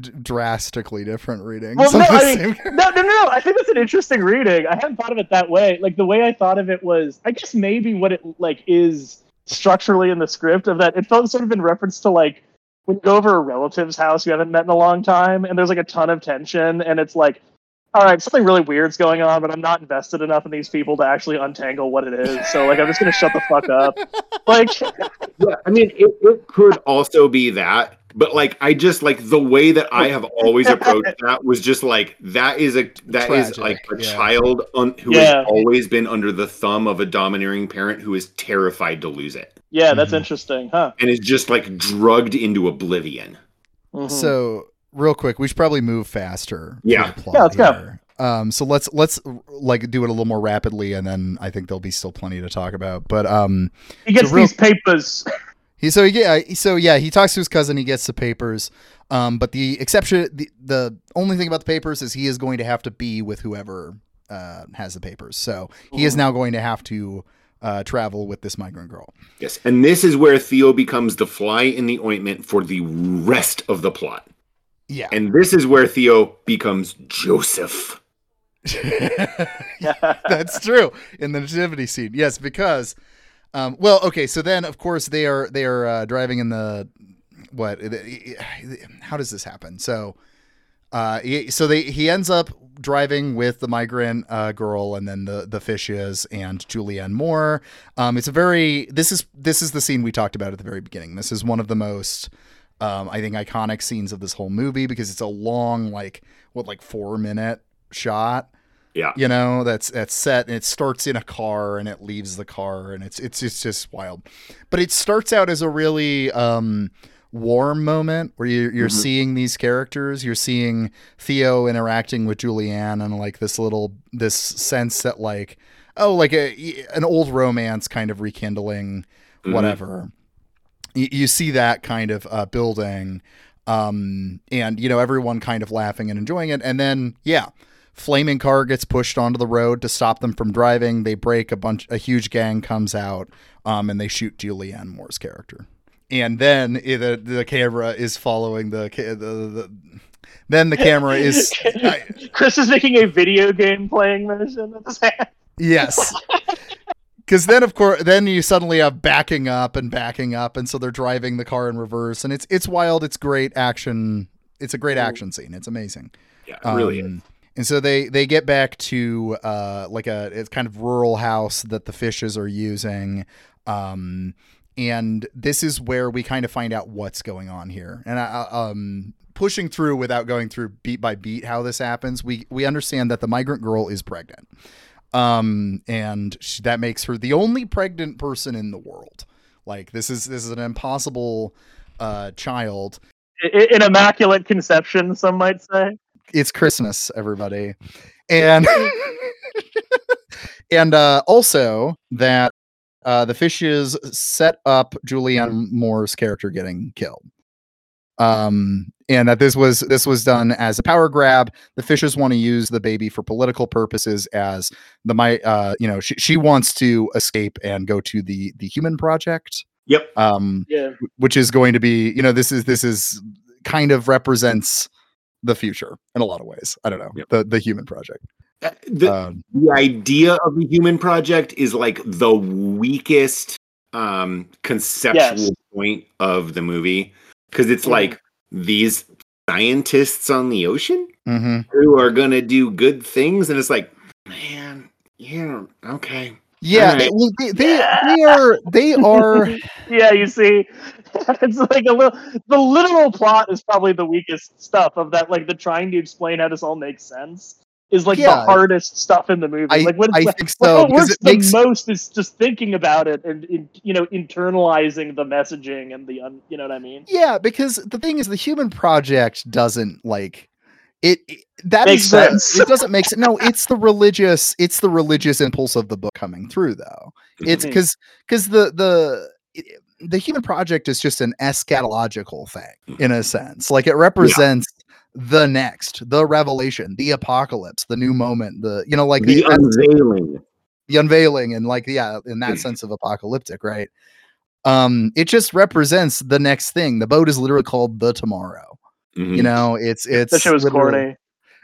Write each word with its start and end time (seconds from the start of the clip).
d- 0.00 0.10
drastically 0.22 1.04
different 1.04 1.42
readings. 1.44 1.76
Well, 1.76 1.92
no, 1.92 2.04
I 2.08 2.36
mean, 2.36 2.56
no, 2.64 2.90
no, 2.90 2.90
no, 2.90 3.02
no. 3.02 3.28
I 3.30 3.40
think 3.40 3.56
that's 3.56 3.68
an 3.68 3.78
interesting 3.78 4.22
reading. 4.22 4.66
I 4.66 4.74
hadn't 4.74 4.96
thought 4.96 5.12
of 5.12 5.18
it 5.18 5.30
that 5.30 5.48
way. 5.48 5.78
Like 5.80 5.96
the 5.96 6.06
way 6.06 6.24
I 6.24 6.32
thought 6.32 6.58
of 6.58 6.70
it 6.70 6.82
was, 6.82 7.20
I 7.24 7.32
guess 7.32 7.54
maybe 7.54 7.94
what 7.94 8.12
it 8.12 8.20
like 8.38 8.62
is 8.66 9.22
structurally 9.46 10.10
in 10.10 10.18
the 10.18 10.26
script 10.26 10.68
of 10.68 10.78
that. 10.78 10.96
It 10.96 11.06
felt 11.06 11.30
sort 11.30 11.44
of 11.44 11.52
in 11.52 11.62
reference 11.62 12.00
to 12.00 12.10
like 12.10 12.42
when 12.84 12.96
you 12.96 13.00
go 13.02 13.16
over 13.16 13.36
a 13.36 13.40
relative's 13.40 13.96
house 13.96 14.26
you 14.26 14.32
haven't 14.32 14.50
met 14.50 14.64
in 14.64 14.70
a 14.70 14.76
long 14.76 15.02
time, 15.02 15.44
and 15.44 15.56
there's 15.56 15.68
like 15.68 15.78
a 15.78 15.84
ton 15.84 16.10
of 16.10 16.20
tension, 16.20 16.82
and 16.82 16.98
it's 16.98 17.14
like, 17.14 17.40
all 17.94 18.04
right, 18.04 18.22
something 18.22 18.44
really 18.44 18.62
weird's 18.62 18.96
going 18.96 19.20
on, 19.22 19.42
but 19.42 19.50
I'm 19.50 19.60
not 19.60 19.80
invested 19.80 20.22
enough 20.22 20.44
in 20.46 20.50
these 20.50 20.68
people 20.68 20.96
to 20.96 21.04
actually 21.04 21.36
untangle 21.36 21.90
what 21.90 22.06
it 22.08 22.14
is. 22.18 22.46
So 22.48 22.66
like, 22.66 22.78
I'm 22.78 22.86
just 22.86 22.98
gonna 23.00 23.12
shut 23.12 23.32
the 23.32 23.42
fuck 23.48 23.68
up. 23.68 23.98
Like, 24.46 24.80
Yeah, 24.80 25.54
I 25.66 25.70
mean, 25.70 25.90
it, 25.94 26.10
it 26.20 26.46
could 26.48 26.76
also 26.78 27.28
be 27.28 27.50
that, 27.50 27.98
but 28.14 28.34
like, 28.34 28.56
I 28.60 28.74
just 28.74 29.00
like 29.02 29.28
the 29.28 29.38
way 29.38 29.70
that 29.70 29.86
I 29.92 30.08
have 30.08 30.24
always 30.24 30.66
approached 30.68 31.14
that 31.20 31.44
was 31.44 31.60
just 31.60 31.84
like 31.84 32.16
that 32.20 32.58
is 32.58 32.76
a 32.76 32.90
that 33.06 33.30
is 33.30 33.52
Tragic, 33.54 33.58
like 33.58 33.78
a 33.92 34.02
yeah. 34.02 34.12
child 34.14 34.62
un, 34.74 34.94
who 34.98 35.14
Yeah. 35.14 35.36
has 35.38 35.46
always 35.46 35.86
been 35.86 36.08
under 36.08 36.32
the 36.32 36.48
thumb 36.48 36.88
of 36.88 36.98
a 36.98 37.06
domineering 37.06 37.68
parent 37.68 38.00
who 38.02 38.14
is 38.14 38.28
terrified 38.30 39.00
to 39.02 39.08
lose 39.08 39.36
it 39.36 39.52
yeah, 39.70 39.94
that's 39.94 40.10
Mhm. 40.12 40.16
interesting, 40.18 40.68
huh? 40.70 40.92
and 40.98 41.08
is 41.08 41.20
just 41.20 41.48
like 41.50 41.76
drugged 41.78 42.34
into 42.34 42.66
oblivion. 42.68 43.38
Mhm. 43.94 44.10
So 44.10 44.66
real 44.92 45.14
quick, 45.14 45.38
we 45.38 45.48
should 45.48 45.56
probably 45.56 45.80
move 45.80 46.06
faster. 46.06 46.78
Yeah. 46.82 47.12
plot 47.12 47.34
Yeah, 47.34 47.42
let's 47.42 47.56
go. 47.56 47.92
Um, 48.18 48.52
so 48.52 48.64
let's 48.64 48.92
let's 48.92 49.20
like 49.48 49.90
do 49.90 50.04
it 50.04 50.08
a 50.08 50.12
little 50.12 50.26
more 50.26 50.40
rapidly, 50.40 50.92
and 50.92 51.06
then 51.06 51.38
I 51.40 51.50
think 51.50 51.68
there'll 51.68 51.80
be 51.80 51.90
still 51.90 52.12
plenty 52.12 52.40
to 52.40 52.48
talk 52.48 52.72
about. 52.74 53.08
But 53.08 53.26
um, 53.26 53.70
he 54.06 54.12
gets 54.12 54.28
so 54.28 54.34
real- 54.34 54.46
these 54.46 54.52
papers. 54.52 55.24
He 55.76 55.90
so 55.90 56.04
yeah 56.04 56.38
so 56.54 56.76
yeah 56.76 56.98
he 56.98 57.10
talks 57.10 57.34
to 57.34 57.40
his 57.40 57.48
cousin 57.48 57.76
he 57.76 57.82
gets 57.82 58.06
the 58.06 58.12
papers 58.12 58.70
um 59.10 59.40
but 59.40 59.50
the 59.50 59.80
exception 59.80 60.28
the, 60.32 60.48
the 60.64 60.96
only 61.16 61.36
thing 61.36 61.48
about 61.48 61.58
the 61.58 61.66
papers 61.66 62.02
is 62.02 62.12
he 62.12 62.28
is 62.28 62.38
going 62.38 62.58
to 62.58 62.64
have 62.64 62.82
to 62.82 62.92
be 62.92 63.20
with 63.20 63.40
whoever 63.40 63.96
uh 64.30 64.62
has 64.74 64.94
the 64.94 65.00
papers 65.00 65.36
so 65.36 65.68
he 65.92 66.04
is 66.04 66.14
now 66.14 66.30
going 66.30 66.52
to 66.52 66.60
have 66.60 66.84
to 66.84 67.24
uh 67.62 67.82
travel 67.82 68.28
with 68.28 68.42
this 68.42 68.56
migrant 68.56 68.90
girl 68.90 69.12
Yes, 69.40 69.58
and 69.64 69.84
this 69.84 70.04
is 70.04 70.16
where 70.16 70.38
Theo 70.38 70.72
becomes 70.72 71.16
the 71.16 71.26
fly 71.26 71.62
in 71.62 71.86
the 71.86 71.98
ointment 71.98 72.46
for 72.46 72.62
the 72.62 72.80
rest 72.82 73.64
of 73.68 73.82
the 73.82 73.90
plot, 73.90 74.28
yeah 74.88 75.08
and 75.12 75.32
this 75.32 75.52
is 75.52 75.66
where 75.66 75.86
Theo 75.86 76.36
becomes 76.46 76.94
Joseph. 77.08 78.00
That's 80.28 80.60
true 80.60 80.92
in 81.18 81.32
the 81.32 81.40
nativity 81.40 81.86
scene. 81.86 82.12
Yes, 82.14 82.38
because 82.38 82.94
um, 83.54 83.76
well, 83.78 84.00
okay. 84.02 84.26
So 84.26 84.42
then, 84.42 84.64
of 84.64 84.78
course, 84.78 85.08
they 85.08 85.26
are 85.26 85.48
they 85.50 85.64
are 85.64 85.86
uh, 85.86 86.04
driving 86.04 86.38
in 86.38 86.48
the 86.48 86.88
what? 87.50 87.80
How 89.00 89.16
does 89.16 89.30
this 89.30 89.44
happen? 89.44 89.78
So, 89.78 90.16
uh, 90.90 91.20
so 91.50 91.66
they 91.66 91.82
he 91.82 92.08
ends 92.08 92.30
up 92.30 92.50
driving 92.80 93.34
with 93.34 93.60
the 93.60 93.68
migrant 93.68 94.24
uh, 94.30 94.52
girl 94.52 94.94
and 94.94 95.06
then 95.06 95.26
the 95.26 95.46
the 95.46 95.60
fishes 95.60 96.24
and 96.26 96.66
Julianne 96.66 97.12
Moore. 97.12 97.60
Um, 97.96 98.16
it's 98.16 98.28
a 98.28 98.32
very 98.32 98.86
this 98.86 99.12
is 99.12 99.26
this 99.34 99.60
is 99.60 99.72
the 99.72 99.80
scene 99.80 100.02
we 100.02 100.12
talked 100.12 100.34
about 100.34 100.52
at 100.52 100.58
the 100.58 100.64
very 100.64 100.80
beginning. 100.80 101.16
This 101.16 101.30
is 101.30 101.44
one 101.44 101.60
of 101.60 101.68
the 101.68 101.76
most 101.76 102.30
um, 102.80 103.08
I 103.10 103.20
think 103.20 103.34
iconic 103.36 103.82
scenes 103.82 104.12
of 104.12 104.20
this 104.20 104.32
whole 104.32 104.50
movie 104.50 104.86
because 104.86 105.10
it's 105.10 105.20
a 105.20 105.26
long 105.26 105.90
like 105.92 106.22
what 106.52 106.66
like 106.66 106.82
four 106.82 107.16
minute 107.18 107.60
shot 107.90 108.50
Yeah, 108.94 109.12
you 109.16 109.28
know 109.28 109.64
that's 109.64 109.90
that's 109.90 110.14
set 110.14 110.46
and 110.46 110.56
it 110.56 110.64
starts 110.64 111.06
in 111.06 111.14
a 111.16 111.22
car 111.22 111.78
and 111.78 111.88
it 111.88 112.02
leaves 112.02 112.36
the 112.36 112.44
car 112.44 112.92
and 112.92 113.02
it's 113.04 113.18
it's 113.20 113.42
it's 113.42 113.62
just 113.62 113.92
wild. 113.92 114.22
But 114.70 114.80
it 114.80 114.90
starts 114.90 115.32
out 115.32 115.48
as 115.48 115.62
a 115.62 115.68
really 115.68 116.30
um 116.32 116.90
warm 117.34 117.82
moment 117.82 118.32
where 118.36 118.46
you're, 118.48 118.72
you're 118.72 118.88
seeing 118.90 119.32
these 119.34 119.56
characters. 119.56 120.22
You're 120.24 120.34
seeing 120.34 120.90
theo 121.16 121.66
interacting 121.66 122.26
with 122.26 122.38
julianne 122.38 123.02
and 123.02 123.16
like 123.18 123.38
this 123.38 123.58
little 123.58 123.94
this 124.12 124.34
sense 124.34 125.00
that 125.02 125.18
like 125.20 125.56
oh 125.96 126.14
like 126.14 126.32
a 126.34 126.84
an 126.94 127.04
old 127.04 127.30
romance 127.30 127.88
kind 127.88 128.10
of 128.10 128.20
rekindling 128.20 129.06
Mhm. 129.44 129.52
whatever 129.54 130.10
you, 130.94 131.08
you 131.10 131.26
see 131.26 131.50
that 131.52 131.82
kind 131.82 132.10
of 132.10 132.26
uh, 132.30 132.46
building 132.46 133.22
um 133.66 134.40
and 134.50 134.80
you 134.80 134.88
know 134.88 134.98
everyone 134.98 135.38
kind 135.38 135.62
of 135.62 135.70
laughing 135.70 136.10
and 136.10 136.18
enjoying 136.18 136.48
it 136.48 136.60
and 136.64 136.80
then 136.80 137.16
yeah 137.22 137.46
flaming 137.92 138.38
car 138.38 138.64
gets 138.64 138.84
pushed 138.84 139.16
onto 139.16 139.38
the 139.38 139.46
road 139.46 139.80
to 139.80 139.88
stop 139.88 140.18
them 140.18 140.32
from 140.32 140.50
driving 140.50 141.04
they 141.04 141.14
break 141.14 141.52
a 141.52 141.56
bunch 141.56 141.86
a 141.88 141.96
huge 141.96 142.28
gang 142.30 142.60
comes 142.60 142.92
out 142.94 143.28
um 143.64 143.88
and 143.88 144.00
they 144.00 144.08
shoot 144.08 144.36
julianne 144.36 144.86
moore's 144.88 145.16
character 145.16 145.66
and 146.10 146.40
then 146.40 146.72
the 146.72 147.20
the 147.22 147.44
camera 147.44 147.90
is 147.92 148.16
following 148.16 148.70
the 148.70 148.90
the, 148.96 149.14
the 149.14 149.70
then 150.48 150.70
the 150.70 150.76
camera 150.76 151.14
is 151.16 151.52
I- 151.64 152.04
Chris 152.32 152.58
is 152.58 152.68
making 152.68 153.02
a 153.02 153.06
video 153.06 153.52
game 153.52 153.88
playing 153.88 154.26
motion 154.26 154.72
with 154.72 154.86
his 154.86 154.98
hand. 154.98 155.28
Yes. 155.58 156.14
Because 157.24 157.46
then, 157.46 157.62
of 157.62 157.74
course, 157.74 158.02
then 158.02 158.26
you 158.26 158.42
suddenly 158.42 158.78
have 158.78 159.00
backing 159.00 159.48
up 159.48 159.76
and 159.76 159.90
backing 159.90 160.34
up, 160.34 160.56
and 160.56 160.68
so 160.68 160.76
they're 160.78 160.90
driving 160.90 161.36
the 161.36 161.44
car 161.44 161.68
in 161.68 161.78
reverse, 161.78 162.24
and 162.24 162.32
it's 162.32 162.46
it's 162.50 162.68
wild. 162.68 163.04
It's 163.04 163.16
great 163.16 163.52
action. 163.56 164.28
It's 164.60 164.74
a 164.74 164.78
great 164.78 164.98
action 164.98 165.32
scene. 165.32 165.54
It's 165.54 165.66
amazing. 165.66 166.10
yeah, 166.46 166.56
it 166.64 166.76
really. 166.76 167.02
Um, 167.02 167.22
And 167.56 167.66
so 167.66 167.80
they 167.80 168.08
they 168.08 168.26
get 168.26 168.44
back 168.46 168.76
to 168.78 169.36
uh, 169.44 169.86
like 169.90 170.06
a 170.06 170.30
it's 170.32 170.48
kind 170.48 170.66
of 170.66 170.80
rural 170.80 171.16
house 171.16 171.62
that 171.62 171.84
the 171.84 171.92
fishes 171.92 172.36
are 172.36 172.48
using, 172.48 173.24
Um, 173.66 174.34
and 174.76 175.26
this 175.34 175.62
is 175.62 175.80
where 175.80 176.10
we 176.10 176.22
kind 176.22 176.44
of 176.44 176.50
find 176.50 176.72
out 176.72 176.88
what's 176.88 177.22
going 177.22 177.48
on 177.50 177.70
here. 177.70 178.02
And 178.06 178.18
I, 178.18 178.46
um, 178.50 179.12
pushing 179.34 179.68
through 179.68 179.96
without 179.96 180.26
going 180.26 180.48
through 180.48 180.70
beat 180.82 181.00
by 181.00 181.14
beat 181.14 181.44
how 181.44 181.62
this 181.62 181.78
happens, 181.78 182.24
we 182.24 182.46
we 182.50 182.64
understand 182.64 183.10
that 183.10 183.20
the 183.20 183.28
migrant 183.28 183.62
girl 183.62 183.88
is 183.88 184.02
pregnant, 184.02 184.48
um, 185.14 185.82
and 185.86 186.36
she, 186.40 186.62
that 186.62 186.80
makes 186.80 187.04
her 187.04 187.18
the 187.18 187.32
only 187.32 187.64
pregnant 187.64 188.18
person 188.18 188.54
in 188.54 188.70
the 188.70 188.78
world. 188.78 189.24
Like 189.66 189.92
this 189.92 190.10
is 190.10 190.24
this 190.24 190.44
is 190.44 190.50
an 190.50 190.58
impossible 190.58 191.54
uh, 192.00 192.32
child. 192.32 192.98
An 193.52 193.82
immaculate 193.82 194.44
conception, 194.44 195.14
some 195.14 195.36
might 195.36 195.60
say. 195.62 195.96
It's 196.32 196.52
Christmas, 196.52 197.10
everybody, 197.16 197.74
and 198.30 198.66
and 200.70 200.94
uh, 200.94 201.22
also 201.26 201.96
that 202.12 202.52
uh, 203.04 203.24
the 203.24 203.34
fishes 203.34 203.96
set 204.16 204.56
up 204.64 204.94
Julianne 205.06 205.70
Moore's 205.70 206.14
character 206.14 206.50
getting 206.50 206.92
killed. 206.94 207.24
Um, 208.18 208.92
and 209.14 209.28
that 209.28 209.38
this 209.38 209.54
was 209.56 209.80
this 209.80 210.06
was 210.06 210.24
done 210.24 210.52
as 210.52 210.78
a 210.78 210.82
power 210.82 211.08
grab. 211.08 211.52
The 211.76 211.82
fishes 211.82 212.16
want 212.16 212.32
to 212.32 212.38
use 212.38 212.68
the 212.68 212.80
baby 212.80 213.08
for 213.08 213.22
political 213.22 213.66
purposes, 213.66 214.26
as 214.28 214.70
the 215.04 215.14
my 215.14 215.38
uh, 215.38 215.74
you 215.80 215.86
know 215.88 216.00
she 216.00 216.14
she 216.16 216.36
wants 216.36 216.74
to 216.74 217.10
escape 217.14 217.58
and 217.62 217.86
go 217.86 218.00
to 218.02 218.22
the 218.22 218.52
the 218.56 218.66
Human 218.68 218.96
Project. 218.96 219.64
Yep. 219.86 220.10
Um, 220.16 220.64
Yeah. 220.68 220.90
which 221.16 221.36
is 221.36 221.50
going 221.50 221.72
to 221.72 221.80
be 221.80 222.10
you 222.10 222.22
know 222.22 222.32
this 222.32 222.52
is 222.52 222.64
this 222.64 222.84
is 222.84 223.20
kind 223.64 223.90
of 223.92 224.08
represents 224.08 224.88
the 225.42 225.54
future 225.56 225.96
in 226.14 226.22
a 226.22 226.24
lot 226.24 226.40
of 226.40 226.46
ways. 226.46 226.78
I 226.84 226.90
don't 226.90 227.00
know 227.00 227.10
Yep. 227.16 227.28
the 227.30 227.44
the 227.44 227.58
Human 227.58 227.84
Project. 227.84 228.24
Uh, 228.62 228.70
The, 228.86 229.12
Um, 229.12 229.42
the 229.52 229.72
idea 229.72 230.34
of 230.46 230.54
the 230.56 230.66
human 230.66 230.98
project 230.98 231.52
is 231.56 231.74
like 231.74 232.00
the 232.04 232.32
weakest 232.32 233.56
um 233.92 234.48
conceptual 234.62 235.36
Yes. 235.38 235.50
point 235.74 236.04
of 236.20 236.54
the 236.54 236.62
movie 236.62 237.12
because 237.50 237.68
it's 237.70 237.84
Mhm. 237.86 237.90
like 237.90 238.20
these 238.52 239.04
scientists 239.48 240.30
on 240.30 240.50
the 240.50 240.66
ocean 240.66 241.08
mhm. 241.26 241.66
who 241.72 241.98
are 241.98 242.10
gonna 242.10 242.42
do 242.42 242.70
good 242.70 243.04
things 243.04 243.50
and 243.50 243.58
it's 243.58 243.70
like 243.70 243.90
man 244.28 244.88
yeah 245.18 245.62
okay 245.84 246.36
Yeah, 246.60 246.92
Alright. 246.92 247.10
well, 247.12 247.30
they, 247.38 247.50
they, 247.50 247.76
they 248.06 248.22
are 248.22 248.58
they 248.70 248.94
are 248.94 249.48
Yeah, 249.90 250.12
you 250.12 250.26
see, 250.26 250.68
it's 251.42 251.58
like 251.58 251.86
a 251.88 251.92
little. 251.92 252.16
The 252.46 252.56
literal 252.56 253.10
plot 253.10 253.50
is 253.50 253.62
probably 253.62 253.92
the 253.92 254.06
weakest 254.06 254.62
stuff 254.62 254.92
of 254.96 255.10
that. 255.10 255.28
Like 255.28 255.48
the 255.48 255.54
trying 255.54 255.90
to 255.90 255.98
explain 255.98 256.38
how 256.38 256.48
this 256.48 256.62
all 256.62 256.76
makes 256.76 257.02
sense 257.02 257.61
is 257.92 258.06
like 258.06 258.18
the 258.18 258.30
hardest 258.30 258.96
stuff 258.98 259.30
in 259.30 259.38
the 259.40 259.46
movie. 259.48 259.66
I, 259.70 259.78
like 259.84 259.96
what, 259.96 260.10
I 260.14 260.22
what- 260.24 260.36
think 260.38 260.48
so 260.50 260.86
because 260.86 260.92
works 261.00 261.10
it 261.12 261.20
the 261.20 261.32
makes 261.32 261.52
most 261.52 261.88
is 261.88 262.08
just 262.08 262.36
thinking 262.38 262.74
about 262.74 263.06
it 263.06 263.24
and 263.24 263.44
in, 263.44 263.68
you 263.82 263.92
know 263.94 264.06
internalizing 264.06 265.14
the 265.14 265.24
messaging 265.24 265.94
and 265.94 266.06
the 266.06 266.20
un, 266.22 266.40
you 266.48 266.56
know 266.56 266.64
what 266.64 266.72
I 266.72 266.78
mean. 266.78 267.04
yeah 267.08 267.38
because 267.38 267.76
the 267.76 267.98
thing 267.98 268.18
is 268.18 268.26
the 268.26 268.36
Human 268.36 268.70
Project 268.70 269.48
doesn't 269.50 270.04
like 270.04 270.48
it, 271.02 271.18
it 271.28 271.44
that 271.64 271.86
Makes 271.86 272.04
is 272.04 272.10
the- 272.10 272.28
sense. 272.28 272.58
it 272.58 272.68
doesn't 272.68 272.90
make 272.90 273.04
sense. 273.06 273.20
No, 273.20 273.36
it's 273.42 273.66
the 273.66 273.76
religious 273.76 274.54
it's 274.58 274.80
the 274.80 274.88
religious 274.88 275.40
impulse 275.40 275.76
of 275.76 275.88
the 275.88 275.96
book 275.96 276.14
coming 276.14 276.48
through 276.48 276.76
though. 276.76 277.12
It's 277.40 277.64
because 277.64 277.96
because 278.26 278.48
the 278.48 278.72
the 278.74 279.28
it- 279.54 279.80
the 280.04 280.18
Human 280.18 280.42
Project 280.42 280.88
is 280.88 280.98
just 280.98 281.20
an 281.20 281.32
eschatological 281.40 282.50
thing 282.50 282.96
in 282.98 283.12
a 283.12 283.22
sense. 283.22 283.70
Like 283.70 283.86
it 283.86 283.94
represents 283.94 284.66
the 285.14 285.46
next, 285.46 286.08
the 286.08 286.24
revelation, 286.26 286.94
the 286.96 287.10
apocalypse, 287.10 287.84
the 287.84 287.96
new 287.96 288.12
moment, 288.14 288.62
the 288.62 288.84
you 288.86 288.96
know 288.96 289.06
like 289.06 289.24
the 289.24 289.42
that's- 289.42 289.58
unveiling. 289.58 290.42
The 290.88 290.96
unveiling 290.98 291.54
and 291.54 291.64
like 291.66 291.84
yeah 291.86 292.18
in 292.26 292.40
that 292.40 292.58
sense 292.58 292.82
of 292.82 292.90
apocalyptic 292.90 293.62
right? 293.64 293.88
Um 294.64 295.12
it 295.16 295.26
just 295.26 295.54
represents 295.54 296.20
the 296.20 296.38
next 296.38 296.72
thing. 296.72 296.98
The 296.98 297.06
boat 297.06 297.28
is 297.28 297.38
literally 297.38 297.62
called 297.62 297.98
the 298.00 298.12
tomorrow. 298.12 298.78
Mhm. 299.16 299.36
you 299.36 299.42
know 299.42 299.76
it's 299.76 300.06
it's 300.06 300.32
That 300.32 300.40
shit 300.40 300.52
was 300.52 300.64
literally- 300.64 300.90
corny. 300.90 301.16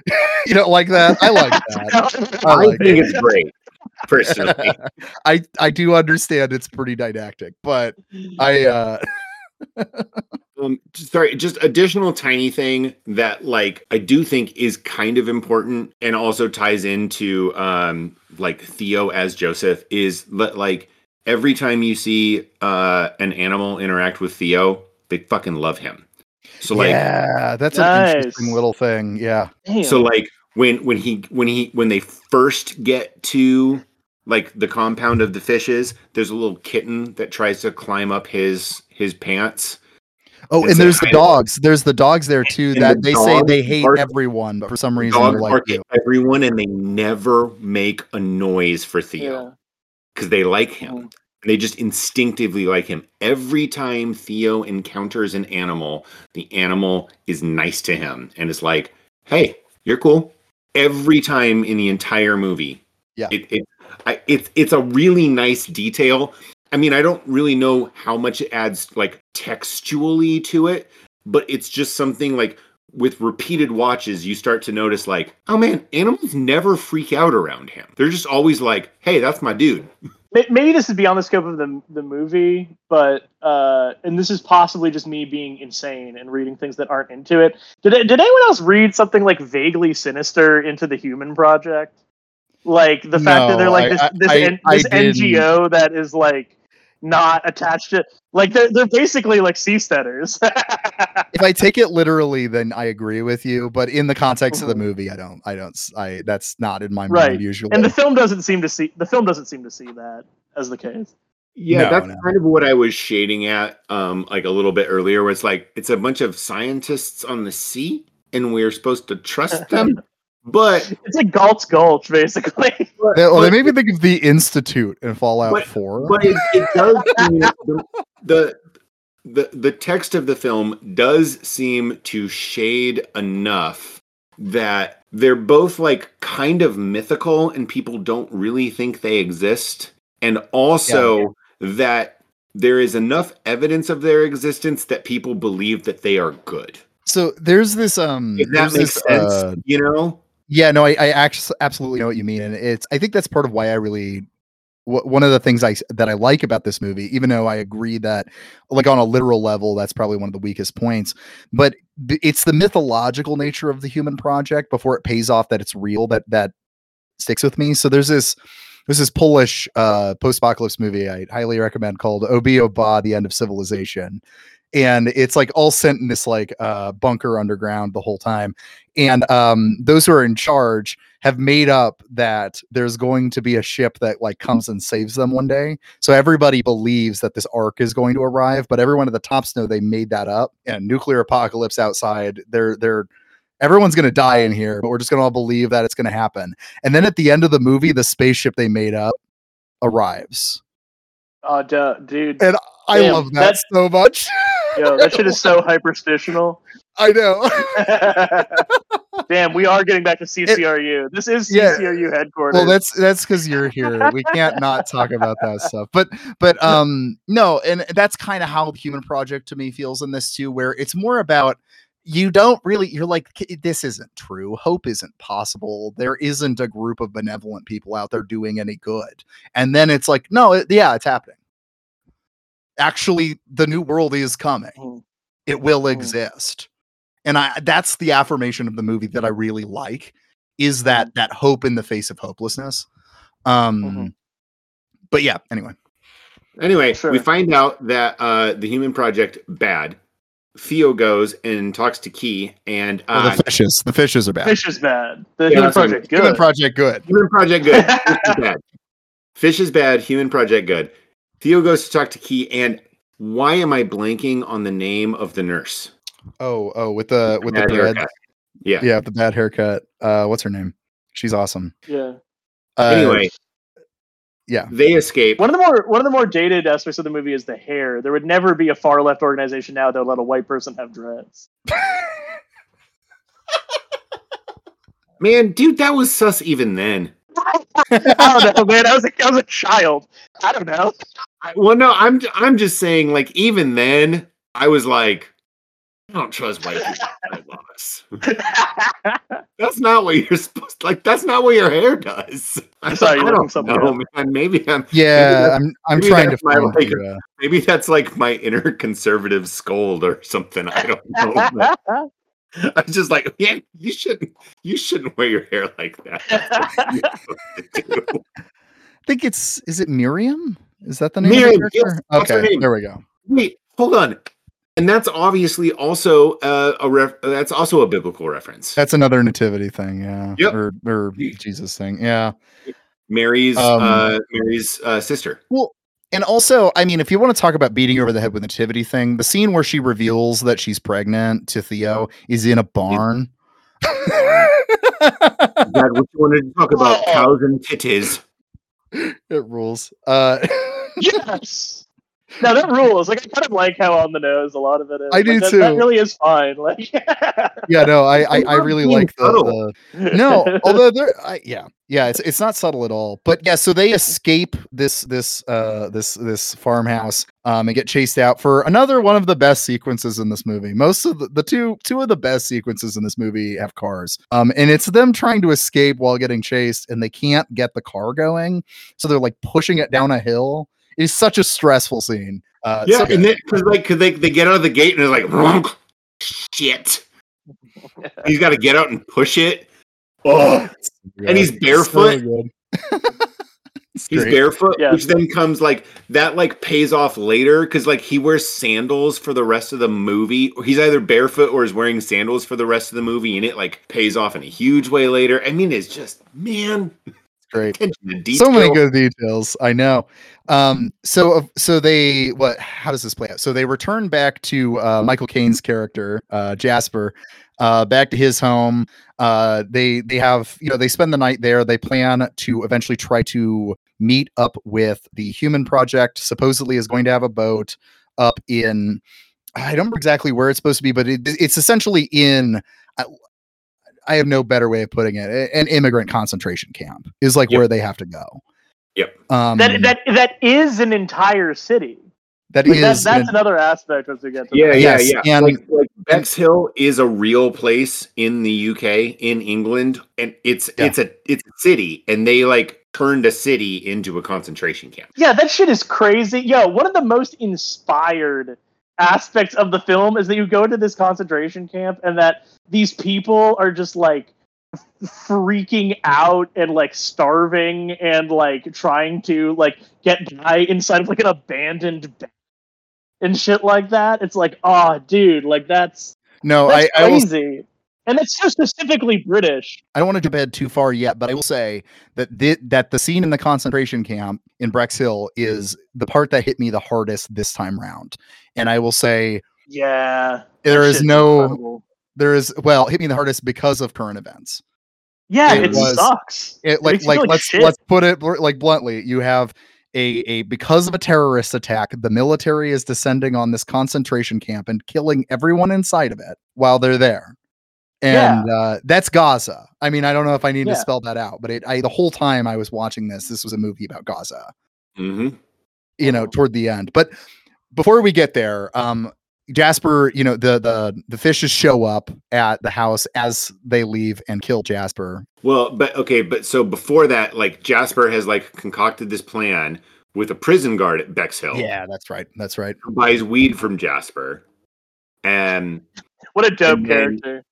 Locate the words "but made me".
123.51-123.72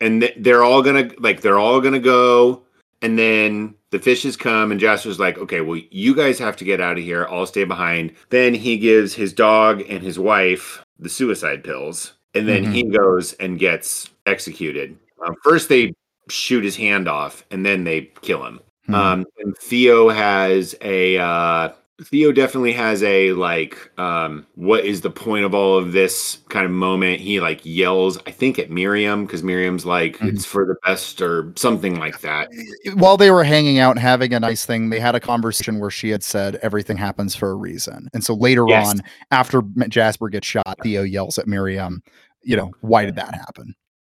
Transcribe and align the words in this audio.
And 0.00 0.20
th- 0.22 0.34
they're 0.38 0.64
all 0.64 0.82
gonna 0.82 1.10
like 1.18 1.40
they're 1.40 1.58
all 1.58 1.80
gonna 1.80 1.98
go, 1.98 2.62
and 3.02 3.18
then 3.18 3.74
the 3.90 3.98
fishes 3.98 4.36
come, 4.36 4.70
and 4.72 4.80
Jasper's 4.80 5.20
like, 5.20 5.38
okay, 5.38 5.60
well, 5.60 5.80
you 5.90 6.14
guys 6.14 6.38
have 6.38 6.56
to 6.56 6.64
get 6.64 6.80
out 6.80 6.98
of 6.98 7.04
here. 7.04 7.26
I'll 7.30 7.46
stay 7.46 7.64
behind. 7.64 8.12
Then 8.30 8.54
he 8.54 8.76
gives 8.76 9.14
his 9.14 9.32
dog 9.32 9.82
and 9.88 10.02
his 10.02 10.18
wife 10.18 10.84
the 10.98 11.08
suicide 11.08 11.62
pills, 11.62 12.14
and 12.34 12.48
then 12.48 12.64
Mhm. 12.66 12.72
he 12.72 12.82
goes 12.84 13.32
and 13.34 13.58
gets 13.58 14.10
executed. 14.26 14.96
Um, 15.24 15.34
first, 15.44 15.68
they 15.68 15.94
shoot 16.28 16.64
his 16.64 16.76
hand 16.76 17.06
off, 17.08 17.44
and 17.50 17.64
then 17.64 17.84
they 17.84 18.10
kill 18.22 18.44
him. 18.44 18.60
Mhm. 18.88 18.94
Um, 18.94 19.26
and 19.38 19.56
Theo 19.58 20.08
has 20.08 20.74
a 20.80 21.16
uh, 21.18 21.70
Theo 22.02 22.32
definitely 22.32 22.72
has 22.72 23.04
a 23.04 23.32
like, 23.34 23.92
um, 24.00 24.44
what 24.56 24.84
is 24.84 25.02
the 25.02 25.10
point 25.10 25.44
of 25.44 25.54
all 25.54 25.78
of 25.78 25.92
this 25.92 26.38
kind 26.48 26.64
of 26.66 26.72
moment? 26.72 27.20
He 27.20 27.38
like 27.40 27.60
yells, 27.64 28.18
I 28.26 28.32
think 28.32 28.58
at 28.58 28.68
Miriam 28.68 29.24
because 29.24 29.44
Miriam's 29.44 29.86
like, 29.86 30.18
Mhm. 30.18 30.30
it's 30.34 30.44
for 30.44 30.66
the 30.66 30.74
best 30.84 31.22
or 31.22 31.52
something 31.56 31.98
like 32.00 32.20
that. 32.22 32.48
while 32.96 33.16
they 33.16 33.30
were 33.30 33.44
hanging 33.44 33.78
out 33.78 33.92
and 33.92 34.00
having 34.00 34.34
a 34.34 34.40
nice 34.40 34.66
thing, 34.66 34.90
they 34.90 34.98
had 34.98 35.14
a 35.14 35.20
conversation 35.20 35.78
where 35.78 35.90
she 35.90 36.08
had 36.10 36.24
said 36.24 36.56
everything 36.62 36.96
happens 36.96 37.36
for 37.36 37.50
a 37.50 37.54
reason. 37.54 38.08
And 38.12 38.24
so 38.24 38.34
later 38.34 38.64
Yes. 38.68 38.88
on, 38.90 39.00
after 39.30 39.62
Jasper 39.88 40.28
gets 40.28 40.48
shot, 40.48 40.76
Theo 40.82 41.02
yells 41.02 41.38
at 41.38 41.46
Miriam, 41.46 42.02
you 42.42 42.56
know, 42.56 42.72
why 42.80 43.04
did 43.04 43.14
that 43.16 43.34
happen? 43.36 43.72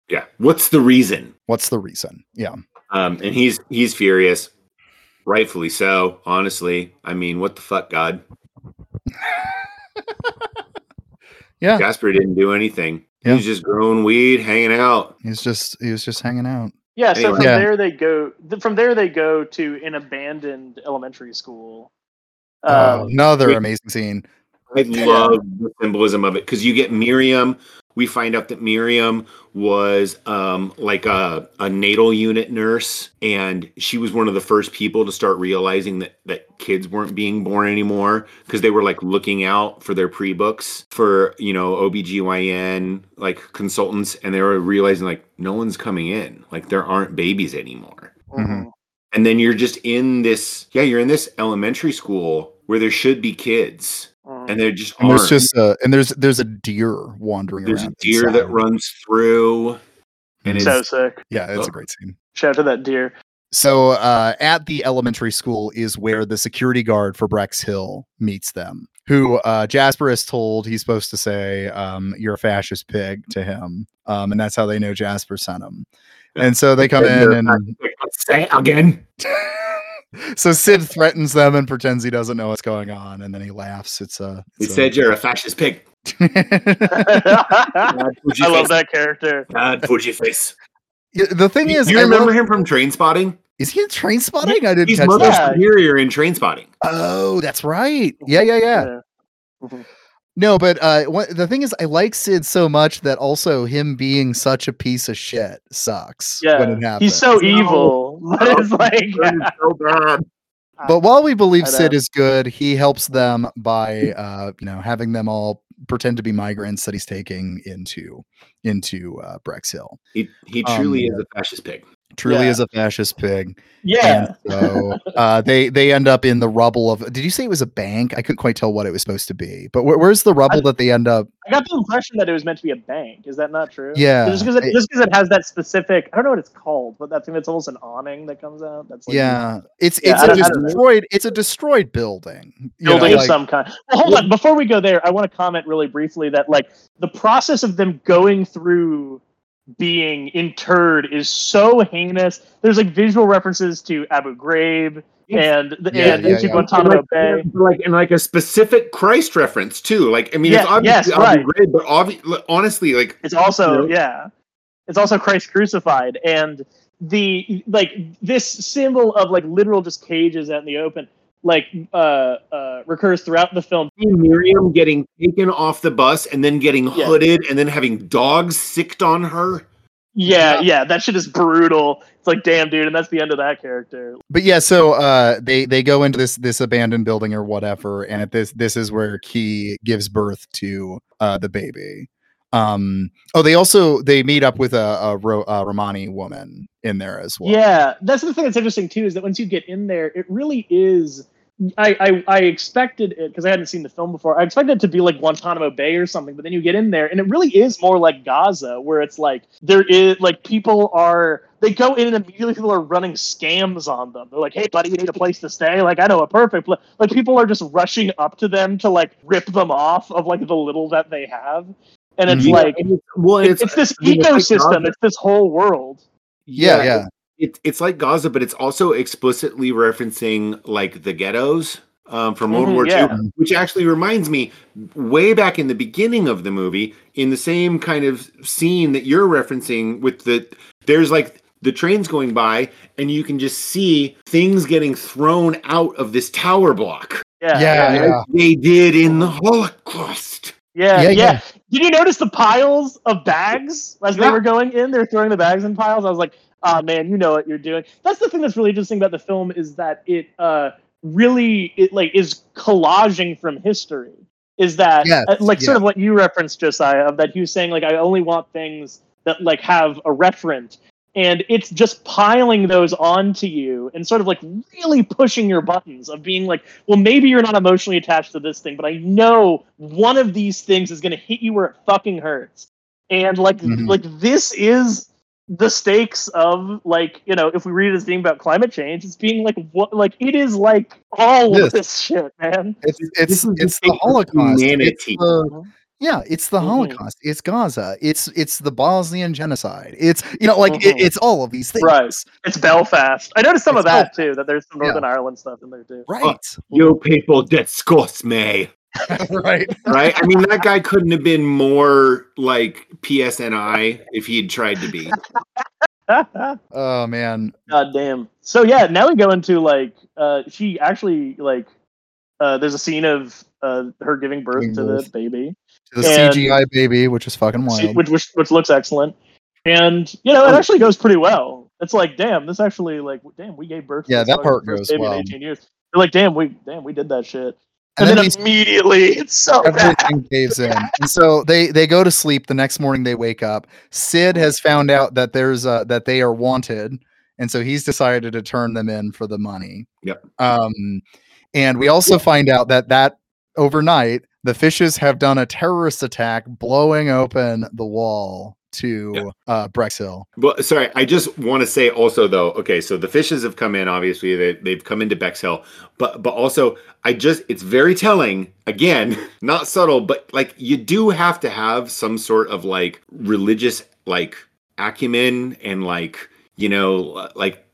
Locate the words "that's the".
182.94-183.20, 198.02-198.32, 258.02-258.28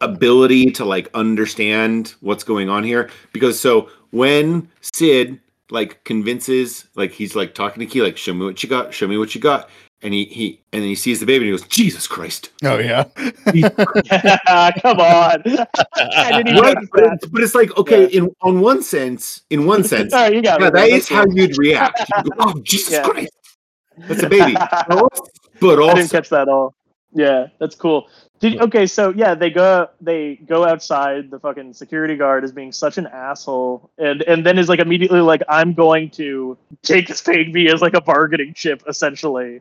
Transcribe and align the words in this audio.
ability 0.00 0.70
to 0.72 0.84
like 0.84 1.08
understand 1.14 2.14
what's 2.20 2.44
going 2.44 2.68
on 2.68 2.84
here 2.84 3.08
because 3.32 3.58
so 3.58 3.88
when 4.10 4.68
sid 4.80 5.40
like 5.70 6.02
convinces 6.04 6.86
like 6.96 7.12
he's 7.12 7.34
like 7.34 7.54
talking 7.54 7.80
to 7.80 7.86
kee 7.86 8.02
like 8.02 8.16
show 8.16 8.34
me 8.34 8.44
what 8.44 8.62
you 8.62 8.68
got 8.68 8.92
show 8.92 9.06
me 9.06 9.16
what 9.16 9.34
you 9.34 9.40
got 9.40 9.70
and 10.02 10.14
he 10.14 10.24
he 10.26 10.60
and 10.72 10.82
then 10.82 10.88
he 10.88 10.94
sees 10.94 11.20
the 11.20 11.26
baby 11.26 11.44
and 11.44 11.54
he 11.54 11.58
goes 11.58 11.68
jesus 11.68 12.06
christ 12.06 12.50
Oh 12.64 12.78
yeah. 12.78 13.04
Come 14.80 15.00
on. 15.00 15.42
I 15.96 16.32
didn't 16.32 16.48
even 16.48 16.60
right 16.60 16.76
but, 16.92 17.04
it's, 17.04 17.26
but 17.26 17.42
it's 17.42 17.54
like 17.54 17.76
okay 17.76 18.06
in 18.06 18.34
on 18.42 18.60
one 18.60 18.82
sense 18.82 19.42
in 19.50 19.66
one 19.66 19.84
sense 19.92 20.12
All 20.12 20.22
right, 20.22 20.34
you 20.34 20.42
got 20.42 20.60
yeah 20.60 20.70
me. 20.70 20.90
That's 20.90 21.08
how 21.08 21.26
you'd 21.26 21.56
react 21.58 22.00
You'd 22.16 22.24
go, 22.24 22.30
oh 22.38 22.60
jesus 22.62 22.94
Yeah. 22.94 23.08
christ 23.08 23.32
that's 24.08 24.22
a 24.22 24.28
baby 24.28 24.54
but 25.60 25.78
I 25.82 25.94
didn't 25.94 26.10
catch 26.10 26.30
that 26.30 26.48
all. 26.48 26.74
Yeah, 27.12 27.48
that's 27.58 27.74
cool. 27.74 28.08
Did 28.38 28.60
okay, 28.60 28.86
so 28.86 29.10
yeah, 29.10 29.34
they 29.34 29.50
go 29.50 29.88
they 30.00 30.36
go 30.36 30.64
outside. 30.64 31.30
The 31.30 31.38
fucking 31.38 31.74
security 31.74 32.16
guard 32.16 32.44
is 32.44 32.52
being 32.52 32.72
such 32.72 32.98
an 32.98 33.06
asshole, 33.08 33.90
and 33.98 34.22
and 34.22 34.46
then 34.46 34.58
is 34.58 34.68
like 34.68 34.80
immediately 34.80 35.20
like, 35.20 35.42
I'm 35.48 35.74
going 35.74 36.10
to 36.10 36.56
take 36.82 37.08
this 37.08 37.20
baby 37.22 37.68
as 37.68 37.82
like 37.82 37.94
a 37.94 38.00
bargaining 38.00 38.54
chip, 38.54 38.82
essentially. 38.88 39.60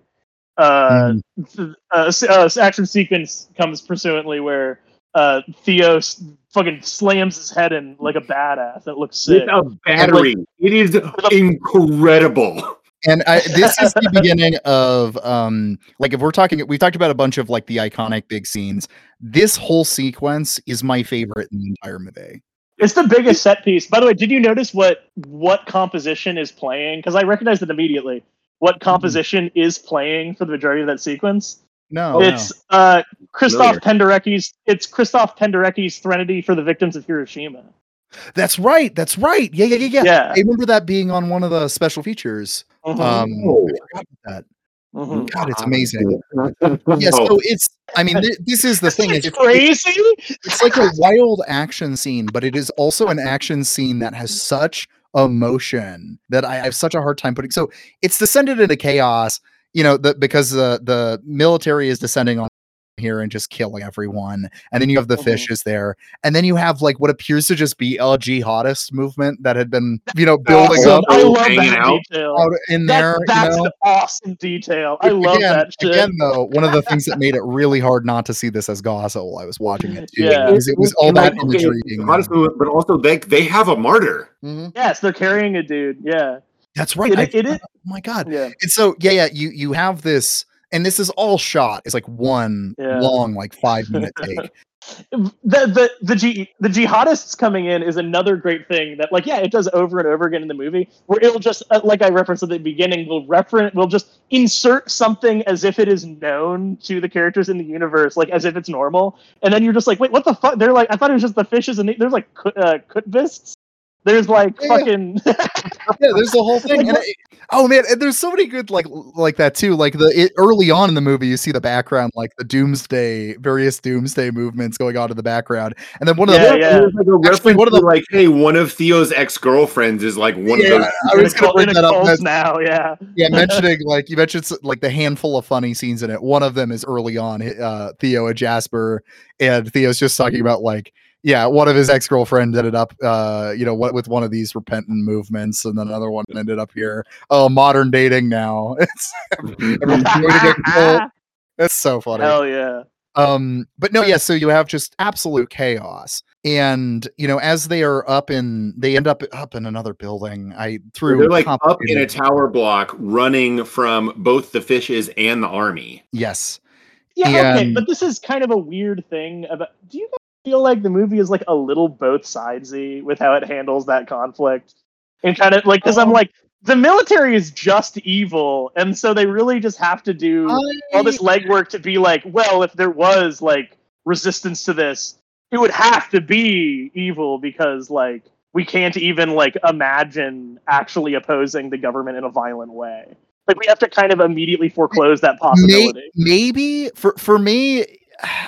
Uh, 0.60 1.14
th- 1.56 1.70
uh, 1.96 2.06
s- 2.08 2.24
uh, 2.24 2.50
action 2.62 2.86
sequence 2.86 3.50
comes 3.58 3.82
pursuantly 3.82 4.40
where 4.42 4.82
uh 5.16 5.42
Theo 5.64 5.98
s- 5.98 6.22
fucking 6.54 6.82
slams 6.82 7.38
his 7.38 7.50
head 7.50 7.72
in 7.72 7.96
like 8.00 8.16
a 8.16 8.22
badass. 8.22 8.84
That 8.84 8.98
looks 8.98 9.18
sick. 9.18 9.48
with 9.48 9.50
a 9.50 9.78
battery 9.86 10.36
it 10.60 10.74
is 10.74 10.96
incredible 11.32 12.78
and 13.08 13.24
I, 13.26 13.40
this 13.56 13.80
is 13.80 13.94
the 13.94 14.10
beginning 14.14 14.56
of 14.66 15.16
um 15.26 15.80
like 16.00 16.14
if 16.14 16.20
we're 16.20 16.32
talking 16.32 16.66
we've 16.68 16.80
talked 16.80 16.96
about 16.98 17.12
a 17.12 17.16
bunch 17.16 17.38
of 17.38 17.50
like 17.50 17.66
the 17.68 17.78
iconic 17.78 18.28
big 18.28 18.46
scenes 18.46 18.88
this 19.22 19.56
whole 19.56 19.86
sequence 19.86 20.60
is 20.68 20.84
my 20.84 21.02
favorite 21.04 21.48
in 21.52 21.60
the 21.60 21.70
entire 21.70 22.00
movie 22.00 22.44
It's 22.78 22.94
the 22.94 23.04
biggest 23.04 23.42
set 23.42 23.64
piece. 23.64 23.88
By 23.88 24.00
the 24.00 24.06
way, 24.06 24.14
did 24.14 24.30
you 24.32 24.40
notice 24.40 24.74
what 24.74 25.10
what 25.26 25.66
composition 25.66 26.38
is 26.38 26.52
playing? 26.52 27.00
Because 27.00 27.16
I 27.16 27.24
recognized 27.24 27.62
it 27.62 27.70
immediately. 27.70 28.24
What 28.60 28.80
composition 28.82 29.50
is 29.56 29.78
playing 29.78 30.36
for 30.36 30.46
the 30.46 30.52
majority 30.52 30.82
of 30.82 30.88
that 30.88 31.00
sequence? 31.00 31.64
no 31.92 32.22
it's 32.22 32.54
uh 32.70 33.02
Christoph 33.32 33.82
Familiar. 33.82 34.20
Penderecki's. 34.20 34.54
It's 34.68 34.86
Christoph 34.86 35.36
Penderecki's 35.38 35.98
Threnody 35.98 36.40
for 36.42 36.54
the 36.54 36.62
victims 36.62 36.96
of 36.96 37.04
Hiroshima. 37.06 37.64
that's 38.36 38.58
right 38.60 38.94
that's 38.96 39.18
right 39.18 39.52
yeah 39.54 39.66
yeah 39.66 39.76
yeah 39.78 39.88
yeah 39.88 40.04
Yeah. 40.04 40.34
i 40.36 40.40
remember 40.40 40.66
that 40.68 40.86
being 40.86 41.10
on 41.12 41.30
one 41.30 41.44
of 41.44 41.50
the 41.52 41.68
special 41.68 42.02
features 42.04 42.66
Mhm. 42.86 43.00
um 43.00 43.30
Oh. 43.46 43.68
I 43.68 43.72
forgot 43.72 43.86
about 43.94 44.06
that 44.26 44.46
Mhm. 44.96 45.30
god 45.32 45.50
it's 45.50 45.62
amazing 45.62 46.22
yeah 47.00 47.12
so 47.12 47.40
it's 47.44 47.70
i 47.96 48.04
mean 48.04 48.20
th- 48.22 48.38
this 48.46 48.66
is 48.66 48.80
the 48.80 48.90
thing 48.92 49.12
It's 49.12 49.28
it's, 49.28 49.38
crazy. 49.38 50.00
it's 50.46 50.62
like 50.64 50.78
a 50.78 50.90
wild 50.98 51.44
action 51.48 51.96
scene 51.96 52.26
but 52.34 52.44
it 52.44 52.56
is 52.56 52.70
also 52.72 53.08
an 53.08 53.20
action 53.20 53.64
scene 53.64 54.00
that 54.00 54.14
has 54.16 54.30
such 54.42 54.88
emotion 55.16 56.20
that 56.30 56.46
I 56.46 56.56
have 56.56 56.76
such 56.76 56.94
a 56.96 57.02
hard 57.02 57.18
time 57.18 57.36
putting. 57.36 57.52
So 57.52 57.70
it's 58.02 58.18
descended 58.18 58.60
into 58.60 58.76
chaos. 58.76 59.40
you 59.74 59.84
know 59.84 59.98
the 59.98 60.16
because 60.16 60.52
the 60.52 60.80
the 60.84 61.22
military 61.26 61.90
is 61.90 62.00
descending 62.00 62.40
on 62.40 62.48
here 63.00 63.22
and 63.22 63.32
just 63.32 63.50
killing 63.50 63.82
everyone 63.82 64.48
and 64.72 64.82
then 64.82 64.90
you 64.90 64.98
have 64.98 65.08
the 65.08 65.16
Mhm. 65.18 65.24
fishes 65.24 65.64
there 65.64 65.96
and 66.24 66.36
then 66.36 66.46
you 66.46 66.56
have 66.56 66.82
like 66.84 67.00
what 67.00 67.10
appears 67.10 67.48
to 67.48 67.56
just 67.56 67.78
be 67.80 67.98
a 67.98 68.04
jihadist 68.18 68.94
movement 68.94 69.42
that 69.42 69.56
had 69.56 69.72
been 69.72 70.00
you 70.16 70.26
know 70.26 70.38
building 70.38 70.78
Awesome. 70.80 70.92
up 70.92 71.04
I 71.10 71.24
love 71.24 71.36
that 71.36 71.78
out. 71.80 72.00
detail. 72.10 72.36
out 72.40 72.52
in 72.68 72.86
That- 72.86 73.02
there 73.02 73.18
that's 73.28 73.56
you 73.56 73.64
know? 73.64 73.66
an 73.66 73.72
awesome 73.84 74.34
detail. 74.36 74.98
I 75.02 75.10
love 75.10 75.38
again, 75.38 75.54
that 75.58 75.74
shit. 75.82 75.92
again 75.92 76.12
though 76.20 76.46
one 76.52 76.64
of 76.64 76.72
the 76.74 76.82
things 76.84 77.06
that 77.06 77.18
made 77.18 77.34
it 77.36 77.42
really 77.44 77.80
hard 77.80 78.06
not 78.06 78.26
to 78.28 78.34
see 78.34 78.50
this 78.50 78.70
as 78.70 78.82
Gaza 78.82 79.24
while 79.24 79.42
I 79.42 79.46
was 79.46 79.60
watching 79.60 79.96
it 79.96 80.12
too 80.16 80.24
Yeah. 80.26 80.48
because 80.48 80.68
it 80.68 80.78
was 80.78 80.94
all 80.94 81.12
that 81.14 81.34
like, 81.34 81.44
okay, 81.44 81.58
imagery 81.58 81.82
being 81.86 82.02
hottest 82.06 82.30
movement, 82.30 82.60
but 82.60 82.68
also 82.68 82.98
they 82.98 83.18
they 83.18 83.44
have 83.46 83.68
a 83.70 83.76
martyr. 83.76 84.30
Mhm. 84.44 84.72
yes, 84.76 85.00
they're 85.00 85.14
carrying 85.14 85.56
a 85.56 85.64
dude. 85.64 85.98
Yeah, 86.04 86.38
that's 86.76 86.96
right 86.98 87.12
It- 87.12 87.20
I 87.20 87.24
it 87.24 87.34
is- 87.34 87.42
forgot. 87.54 87.62
oh 87.64 87.80
my 87.86 88.00
god 88.02 88.32
yeah. 88.32 88.50
And 88.62 88.72
so 88.72 88.96
yeah, 89.00 89.12
yeah, 89.12 89.28
you 89.32 89.50
you 89.50 89.74
have 89.74 90.02
this, 90.02 90.46
and 90.72 90.86
this 90.86 91.00
is 91.00 91.10
all 91.12 91.38
shot. 91.38 91.82
It's 91.86 91.94
like 91.94 92.08
one 92.08 92.76
Yeah. 92.78 93.00
long, 93.00 93.34
like 93.34 93.54
five 93.54 93.90
minute 93.90 94.14
take. 94.22 94.52
the 95.12 95.32
the 95.44 95.92
the 96.02 96.16
G, 96.16 96.50
the 96.60 96.70
jihadists 96.70 97.38
coming 97.38 97.66
in 97.66 97.84
is 97.84 97.98
another 97.98 98.38
great 98.38 98.68
thing 98.68 98.98
that 98.98 99.12
like 99.12 99.26
yeah 99.26 99.38
it 99.38 99.52
does 99.52 99.68
over 99.74 100.00
and 100.00 100.08
over 100.08 100.26
again 100.26 100.42
in 100.42 100.48
the 100.48 100.54
movie 100.54 100.90
where 101.08 101.20
it'll 101.22 101.40
just 101.40 101.64
uh, 101.70 101.82
like 101.84 102.02
I 102.02 102.10
referenced 102.10 102.44
at 102.44 102.50
the 102.50 102.58
beginning 102.58 103.08
will 103.08 103.26
reference 103.28 103.76
will 103.76 103.88
just 103.88 104.20
insert 104.30 104.90
something 104.90 105.44
as 105.44 105.64
if 105.66 105.80
it 105.80 105.90
is 105.90 106.06
known 106.06 106.78
to 106.84 107.02
the 107.02 107.10
characters 107.10 107.50
in 107.50 107.58
the 107.58 107.64
universe 107.64 108.16
like 108.16 108.30
as 108.30 108.46
if 108.46 108.56
it's 108.56 108.70
normal 108.70 109.20
and 109.44 109.54
then 109.54 109.64
you're 109.64 109.74
just 109.74 109.86
like 109.86 110.00
wait 110.00 110.12
what 110.12 110.24
the 110.24 110.34
fuck 110.34 110.58
they're 110.58 110.74
like 110.74 110.88
I 110.90 110.96
thought 110.96 111.10
it 111.10 111.14
was 111.14 111.24
just 111.24 111.36
the 111.36 111.44
fishes 111.44 111.78
and 111.80 111.90
the, 111.90 111.96
there's 112.00 112.14
like 112.14 112.28
uh, 112.46 112.78
Qutbists 112.90 113.56
there's 114.06 114.30
like 114.30 114.54
Yeah. 114.62 114.68
fucking 114.70 115.20
yeah, 115.26 115.34
there's 116.00 116.32
the 116.32 116.42
whole 116.44 116.60
thing. 116.60 116.88
And 116.90 116.98
it, 116.98 117.16
oh 117.52 117.68
man, 117.68 117.84
and 117.90 118.02
there's 118.02 118.18
so 118.18 118.30
many 118.30 118.46
good 118.46 118.70
like 118.70 118.86
like 119.16 119.36
that 119.38 119.56
too. 119.56 119.76
Like 119.76 119.98
the 119.98 120.08
it, 120.16 120.32
early 120.38 120.72
on 120.72 120.90
in 120.90 120.96
the 120.96 121.02
movie, 121.02 121.28
you 121.28 121.38
see 121.38 121.52
the 121.52 121.62
background, 121.62 122.12
like 122.16 122.32
the 122.38 122.44
doomsday, 122.44 123.36
various 123.38 123.80
doomsday 123.80 124.32
movements 124.32 124.78
going 124.78 124.98
on 124.98 125.12
in 125.12 125.18
the 125.18 125.24
background, 125.24 125.76
and 126.00 126.08
then 126.08 126.16
one 126.16 126.30
of 126.30 126.36
the 126.36 126.42
Yeah, 126.42 126.56
yeah. 126.56 126.80
Like 126.94 127.34
Actually, 127.34 127.56
one 127.56 127.68
of 127.68 127.74
the- 127.74 127.82
like, 127.82 128.04
hey, 128.10 128.28
one 128.28 128.56
of 128.56 128.72
Theo's 128.72 129.12
ex 129.12 129.38
girlfriends 129.38 130.04
is 130.04 130.18
like 130.18 130.36
one 130.36 130.60
Yeah, 130.62 130.76
of 130.76 130.82
those. 130.82 130.92
I 131.14 131.16
was 131.22 131.34
gonna 131.34 131.54
bring 131.54 131.68
that 131.74 131.84
up. 131.84 131.92
cult 131.92 132.06
That's- 132.06 132.22
now 132.22 132.60
yeah 132.60 132.96
yeah, 133.16 133.30
mentioning 133.32 133.80
like 133.86 134.10
you 134.10 134.18
mentioned 134.18 134.46
s- 134.46 134.58
like 134.64 134.82
the 134.82 134.90
handful 134.90 135.38
of 135.38 135.46
funny 135.46 135.74
scenes 135.74 136.04
in 136.04 136.10
it. 136.10 136.22
One 136.22 136.44
of 136.44 136.54
them 136.56 136.72
is 136.72 136.86
early 136.86 137.18
on, 137.18 137.42
uh, 137.42 137.92
Theo 138.00 138.28
and 138.28 138.36
Jasper, 138.38 139.04
and 139.40 139.72
Theo's 139.72 140.00
just 140.00 140.16
talking 140.18 140.42
about 140.42 140.62
like, 140.62 140.94
yeah, 141.24 141.46
one 141.46 141.68
of 141.68 141.76
his 141.76 141.90
ex 141.90 142.08
girlfriends 142.08 142.58
ended 142.58 142.76
up, 142.76 142.94
uh, 143.04 143.54
you 143.56 143.66
know, 143.66 143.76
what 143.76 143.94
with 143.94 144.08
one 144.08 144.24
of 144.24 144.32
these 144.32 144.56
repentant 144.56 145.04
movements, 145.04 145.66
and 145.66 145.78
then 145.78 145.88
another 145.88 146.10
one 146.10 146.26
ended 146.36 146.60
up 146.60 146.72
here. 146.74 147.06
Oh, 147.30 147.50
modern 147.50 147.92
dating 147.92 148.30
now. 148.30 148.76
It's 148.90 149.14
everyone's 149.82 150.04
going 150.04 150.22
to 150.24 150.40
get 150.42 150.74
killed. 150.74 151.02
It's 151.62 151.76
so 151.76 152.00
funny. 152.00 152.24
hell 152.24 152.48
yeah 152.48 152.84
Um, 153.16 153.68
but 153.78 153.92
no, 153.92 154.02
yeah, 154.02 154.16
so 154.16 154.34
you 154.34 154.48
have 154.48 154.66
just 154.66 154.96
absolute 154.98 155.50
chaos. 155.50 156.24
And 156.46 157.06
you 157.18 157.28
know, 157.28 157.38
as 157.40 157.68
they 157.68 157.84
are 157.84 158.10
up 158.10 158.32
in 158.32 158.74
they 158.78 158.96
end 158.96 159.08
up 159.08 159.22
up 159.34 159.56
in 159.56 159.66
another 159.66 159.94
building. 159.94 160.54
I 160.58 160.80
through 160.94 161.18
They're 161.18 161.28
like 161.28 161.48
up 161.48 161.80
in 161.86 161.98
a 161.98 162.06
tower 162.06 162.48
block, 162.48 162.96
running 162.98 163.66
from 163.66 164.14
both 164.16 164.54
the 164.54 164.62
fishes 164.62 165.10
and 165.18 165.44
the 165.44 165.48
army. 165.48 166.06
yes. 166.14 166.62
Yeah, 167.16 167.58
okay, 167.58 167.74
but 167.74 167.86
this 167.86 168.02
is 168.02 168.18
kind 168.18 168.46
of 168.46 168.52
a 168.52 168.58
weird 168.58 169.04
thing 169.10 169.46
about. 169.50 169.70
Do 169.90 169.98
you 169.98 170.08
guys 170.08 170.29
feel 170.50 170.64
like 170.64 170.82
the 170.82 170.90
movie 170.90 171.20
is 171.20 171.30
like 171.30 171.44
a 171.48 171.54
little 171.54 171.88
both 171.88 172.24
sidesy 172.24 173.04
with 173.04 173.20
how 173.20 173.36
it 173.36 173.46
handles 173.46 173.86
that 173.86 174.08
conflict, 174.08 174.74
and 175.24 175.38
kind 175.38 175.54
of 175.54 175.66
like 175.66 175.84
because 175.84 175.98
I'm 175.98 176.10
oh. 176.10 176.14
like 176.14 176.32
the 176.64 176.76
military 176.76 177.36
is 177.36 177.52
just 177.52 178.00
evil, 178.00 178.72
and 178.76 178.98
so 178.98 179.14
they 179.14 179.28
really 179.28 179.60
just 179.60 179.78
have 179.78 180.02
to 180.04 180.14
do 180.14 180.50
all 180.94 181.04
this 181.04 181.20
legwork 181.20 181.70
to 181.70 181.80
be 181.80 181.98
like, 182.00 182.24
well, 182.26 182.64
if 182.64 182.74
there 182.74 182.90
was 182.90 183.42
like 183.42 183.78
resistance 184.06 184.64
to 184.66 184.74
this, 184.74 185.20
it 185.52 185.60
would 185.60 185.72
have 185.72 186.10
to 186.10 186.20
be 186.22 186.92
evil 186.96 187.38
because 187.38 187.92
like 187.92 188.24
we 188.54 188.66
can't 188.66 188.98
even 188.98 189.36
like 189.36 189.56
imagine 189.68 190.60
actually 190.68 191.14
opposing 191.14 191.70
the 191.70 191.78
government 191.78 192.18
in 192.18 192.24
a 192.24 192.30
violent 192.30 192.72
way. 192.72 193.16
Like 193.48 193.60
we 193.60 193.68
have 193.68 193.80
to 193.80 193.90
kind 193.90 194.12
of 194.12 194.20
immediately 194.20 194.70
foreclose 194.70 195.22
that 195.22 195.40
possibility. 195.40 196.10
maybe 196.16 196.90
for 196.96 197.14
for 197.18 197.38
me 197.38 197.99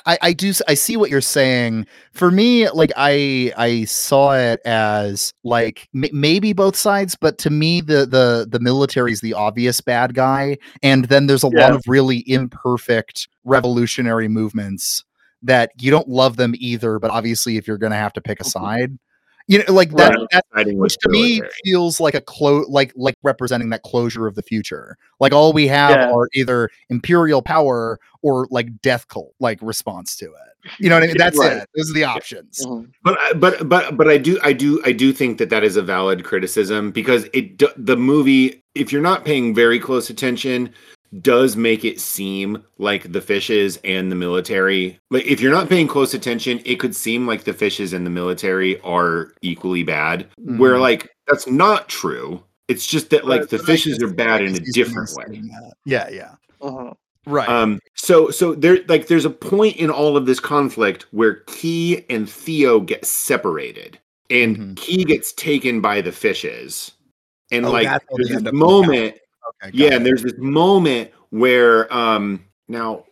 I, 0.05 0.17
I 0.21 0.33
do 0.33 0.53
I 0.67 0.73
see 0.73 0.97
what 0.97 1.09
you're 1.09 1.21
saying. 1.21 1.85
For 2.13 2.31
me, 2.31 2.69
like 2.69 2.91
I 2.95 3.53
I 3.57 3.85
saw 3.85 4.33
it 4.33 4.59
as 4.65 5.33
like 5.43 5.87
m- 5.95 6.09
maybe 6.11 6.53
both 6.53 6.75
sides, 6.75 7.15
but 7.15 7.37
to 7.39 7.49
me 7.49 7.81
the 7.81 8.05
the 8.05 8.47
the 8.49 8.59
military 8.59 9.11
is 9.11 9.21
the 9.21 9.33
obvious 9.33 9.81
bad 9.81 10.13
guy, 10.13 10.57
and 10.83 11.05
then 11.05 11.27
there's 11.27 11.43
a 11.43 11.47
lot 11.47 11.71
of 11.71 11.83
really 11.87 12.23
imperfect 12.27 13.27
revolutionary 13.43 14.27
movements 14.27 15.03
that 15.43 15.71
you 15.79 15.91
don't 15.91 16.09
love 16.09 16.37
them 16.37 16.53
either. 16.57 16.99
But 16.99 17.11
obviously, 17.11 17.57
if 17.57 17.67
you're 17.67 17.77
gonna 17.77 17.95
have 17.95 18.13
to 18.13 18.21
pick 18.21 18.39
a 18.39 18.43
mm-hmm. 18.43 18.65
side, 18.65 18.99
you 19.47 19.57
know, 19.59 19.73
like 19.73 19.91
that, 19.91 20.15
Right. 20.15 20.65
that 20.65 20.75
which 20.75 20.93
to 20.97 21.09
the 21.09 21.11
me 21.11 21.41
feels 21.63 21.99
like 21.99 22.13
a 22.13 22.21
close 22.21 22.67
like 22.69 22.93
like 22.95 23.17
representing 23.23 23.69
that 23.69 23.83
closure 23.83 24.27
of 24.27 24.35
the 24.35 24.41
future 24.43 24.97
like 25.19 25.33
all 25.33 25.51
we 25.53 25.67
have 25.67 25.91
Yeah. 25.91 26.11
are 26.11 26.29
either 26.33 26.69
imperial 26.89 27.41
power 27.41 27.99
or 28.21 28.47
like 28.51 28.81
death 28.81 29.07
cult 29.07 29.33
like 29.39 29.59
response 29.61 30.15
to 30.17 30.25
it 30.25 30.71
you 30.79 30.89
know 30.89 30.95
what 30.95 31.03
i 31.03 31.07
mean 31.07 31.15
that's 31.17 31.37
Right. 31.37 31.53
it 31.57 31.69
those 31.75 31.89
are 31.89 31.93
the 31.93 32.03
options 32.03 32.63
Mhm. 32.65 32.87
But 33.03 33.17
I- 33.19 33.33
but 33.33 33.67
but 33.67 33.97
but 33.97 34.07
I 34.07 34.17
do 34.17 34.39
I 34.43 34.53
do 34.53 34.81
I 34.85 34.91
do 34.91 35.11
think 35.11 35.37
that 35.39 35.49
that 35.49 35.63
is 35.63 35.75
a 35.75 35.81
valid 35.81 36.23
criticism 36.23 36.91
because 36.91 37.27
it 37.33 37.61
the 37.77 37.97
movie 37.97 38.63
if 38.75 38.91
you're 38.91 39.01
not 39.01 39.25
paying 39.25 39.53
very 39.55 39.79
close 39.79 40.09
attention 40.09 40.71
does 41.21 41.55
make 41.57 41.83
it 41.83 41.99
seem 41.99 42.63
like 42.77 43.11
the 43.11 43.19
fishes 43.21 43.77
and 43.83 44.09
the 44.11 44.15
military 44.15 44.97
like 45.09 45.25
if 45.25 45.41
you're 45.41 45.51
not 45.51 45.67
paying 45.67 45.87
close 45.87 46.13
attention 46.13 46.61
it 46.63 46.79
could 46.79 46.95
seem 46.95 47.27
like 47.27 47.43
the 47.43 47.53
fishes 47.53 47.91
and 47.91 48.05
the 48.05 48.09
military 48.09 48.79
are 48.81 49.33
equally 49.41 49.83
bad 49.83 50.25
where 50.37 50.75
Mhm. 50.75 50.79
like 50.81 51.09
that's 51.27 51.47
not 51.47 51.89
true 51.89 52.41
it's 52.69 52.87
just 52.87 53.09
that 53.09 53.27
like 53.27 53.41
But- 53.41 53.49
the 53.49 53.57
but 53.57 53.65
fishes 53.65 54.01
are 54.01 54.07
bad 54.13 54.41
in 54.41 54.55
a 54.55 54.59
different 54.71 55.09
way 55.15 55.25
saying 55.27 55.47
that. 55.47 55.73
yeah 55.85 56.07
yeah 56.09 56.35
Mhm. 56.61 56.95
right 57.25 57.49
um, 57.49 57.79
so 57.95 58.29
so 58.29 58.55
there 58.55 58.79
like 58.87 59.07
there's 59.07 59.25
a 59.25 59.29
point 59.29 59.75
in 59.75 59.89
all 59.89 60.15
of 60.15 60.25
this 60.25 60.39
conflict 60.39 61.07
where 61.11 61.43
Kee 61.47 62.05
and 62.09 62.29
Theo 62.29 62.79
get 62.79 63.03
separated, 63.05 63.99
and 64.29 64.57
Mhm. 64.57 64.75
Kee 64.77 65.03
gets 65.03 65.33
taken 65.33 65.81
by 65.81 65.99
the 66.01 66.11
fishes, 66.13 66.91
and 67.51 67.65
Oh, 67.65 67.71
like 67.71 67.87
that's 67.87 68.05
how 68.09 68.15
there's 68.17 68.41
this 68.43 68.53
moment, 68.53 68.93
okay 68.93 69.09
got 69.11 69.17
yeah, 69.71 69.93
and 69.93 70.05
there's 70.05 70.23
this 70.23 70.37
moment 70.37 71.11
where 71.29 71.91
um 71.93 72.45
now 72.67 73.05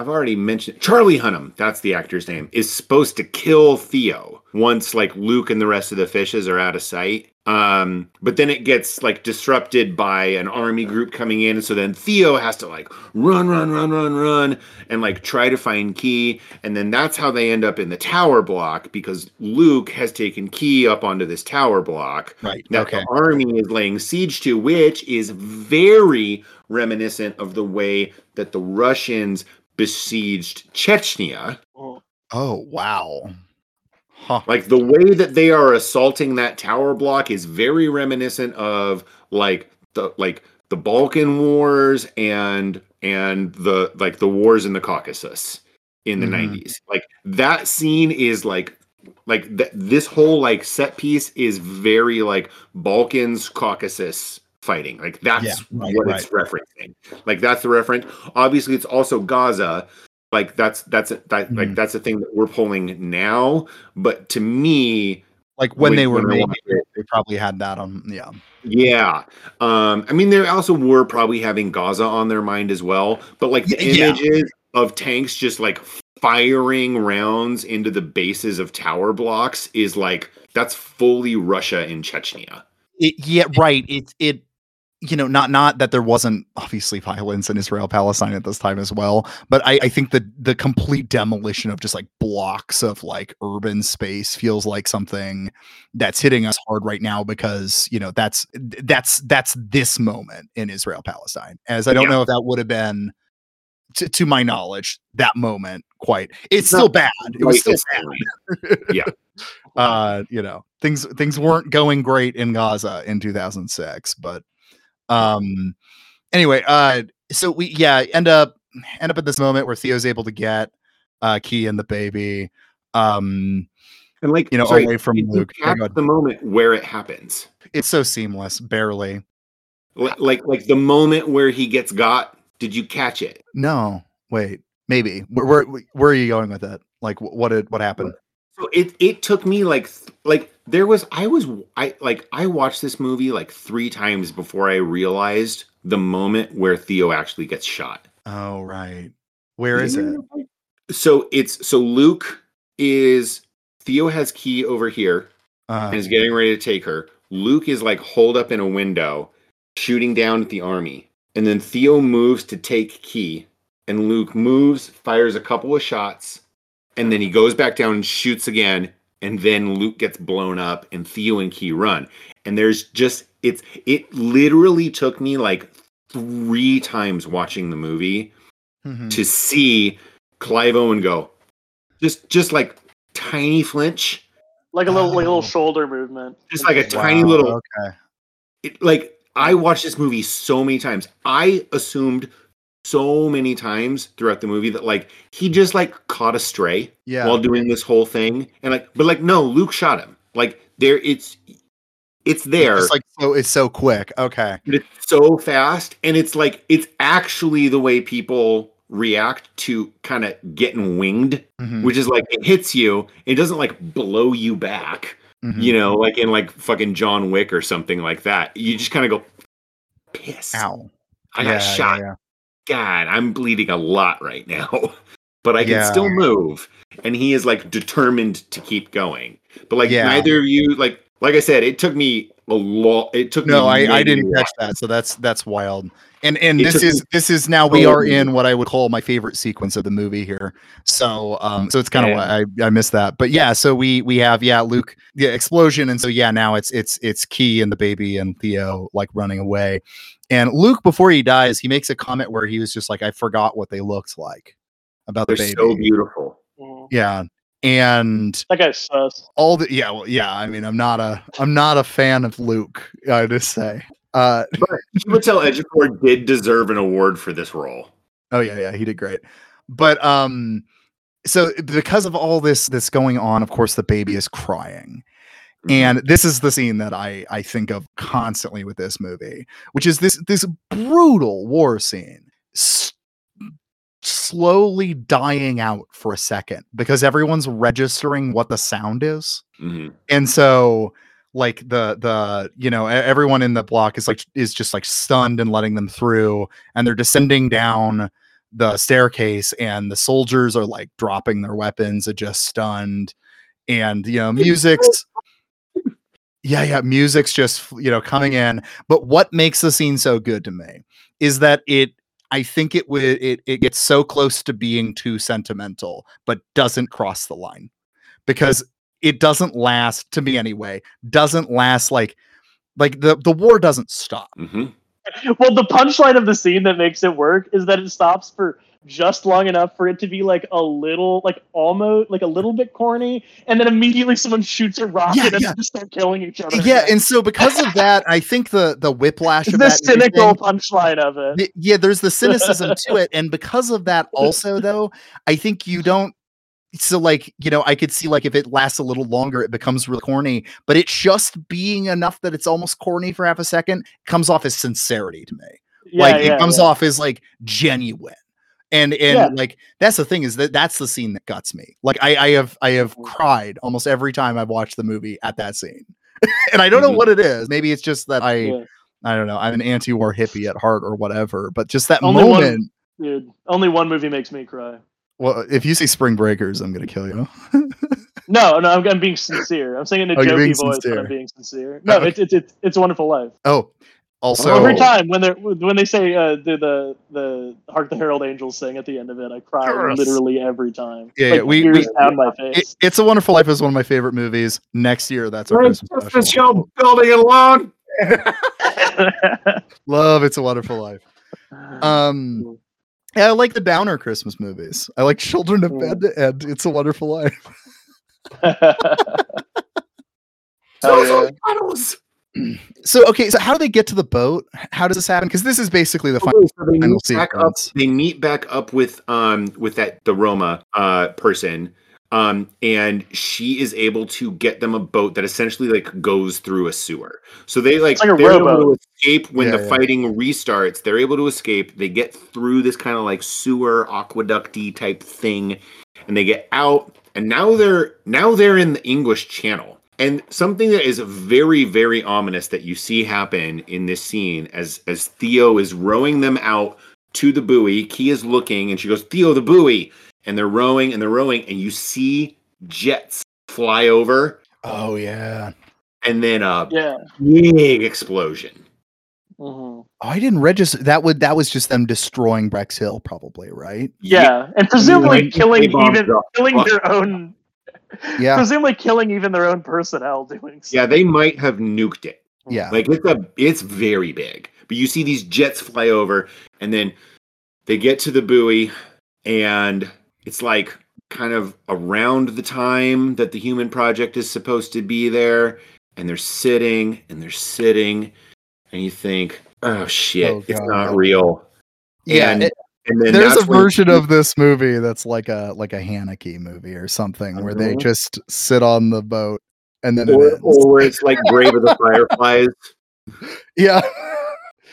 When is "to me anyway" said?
320.12-320.80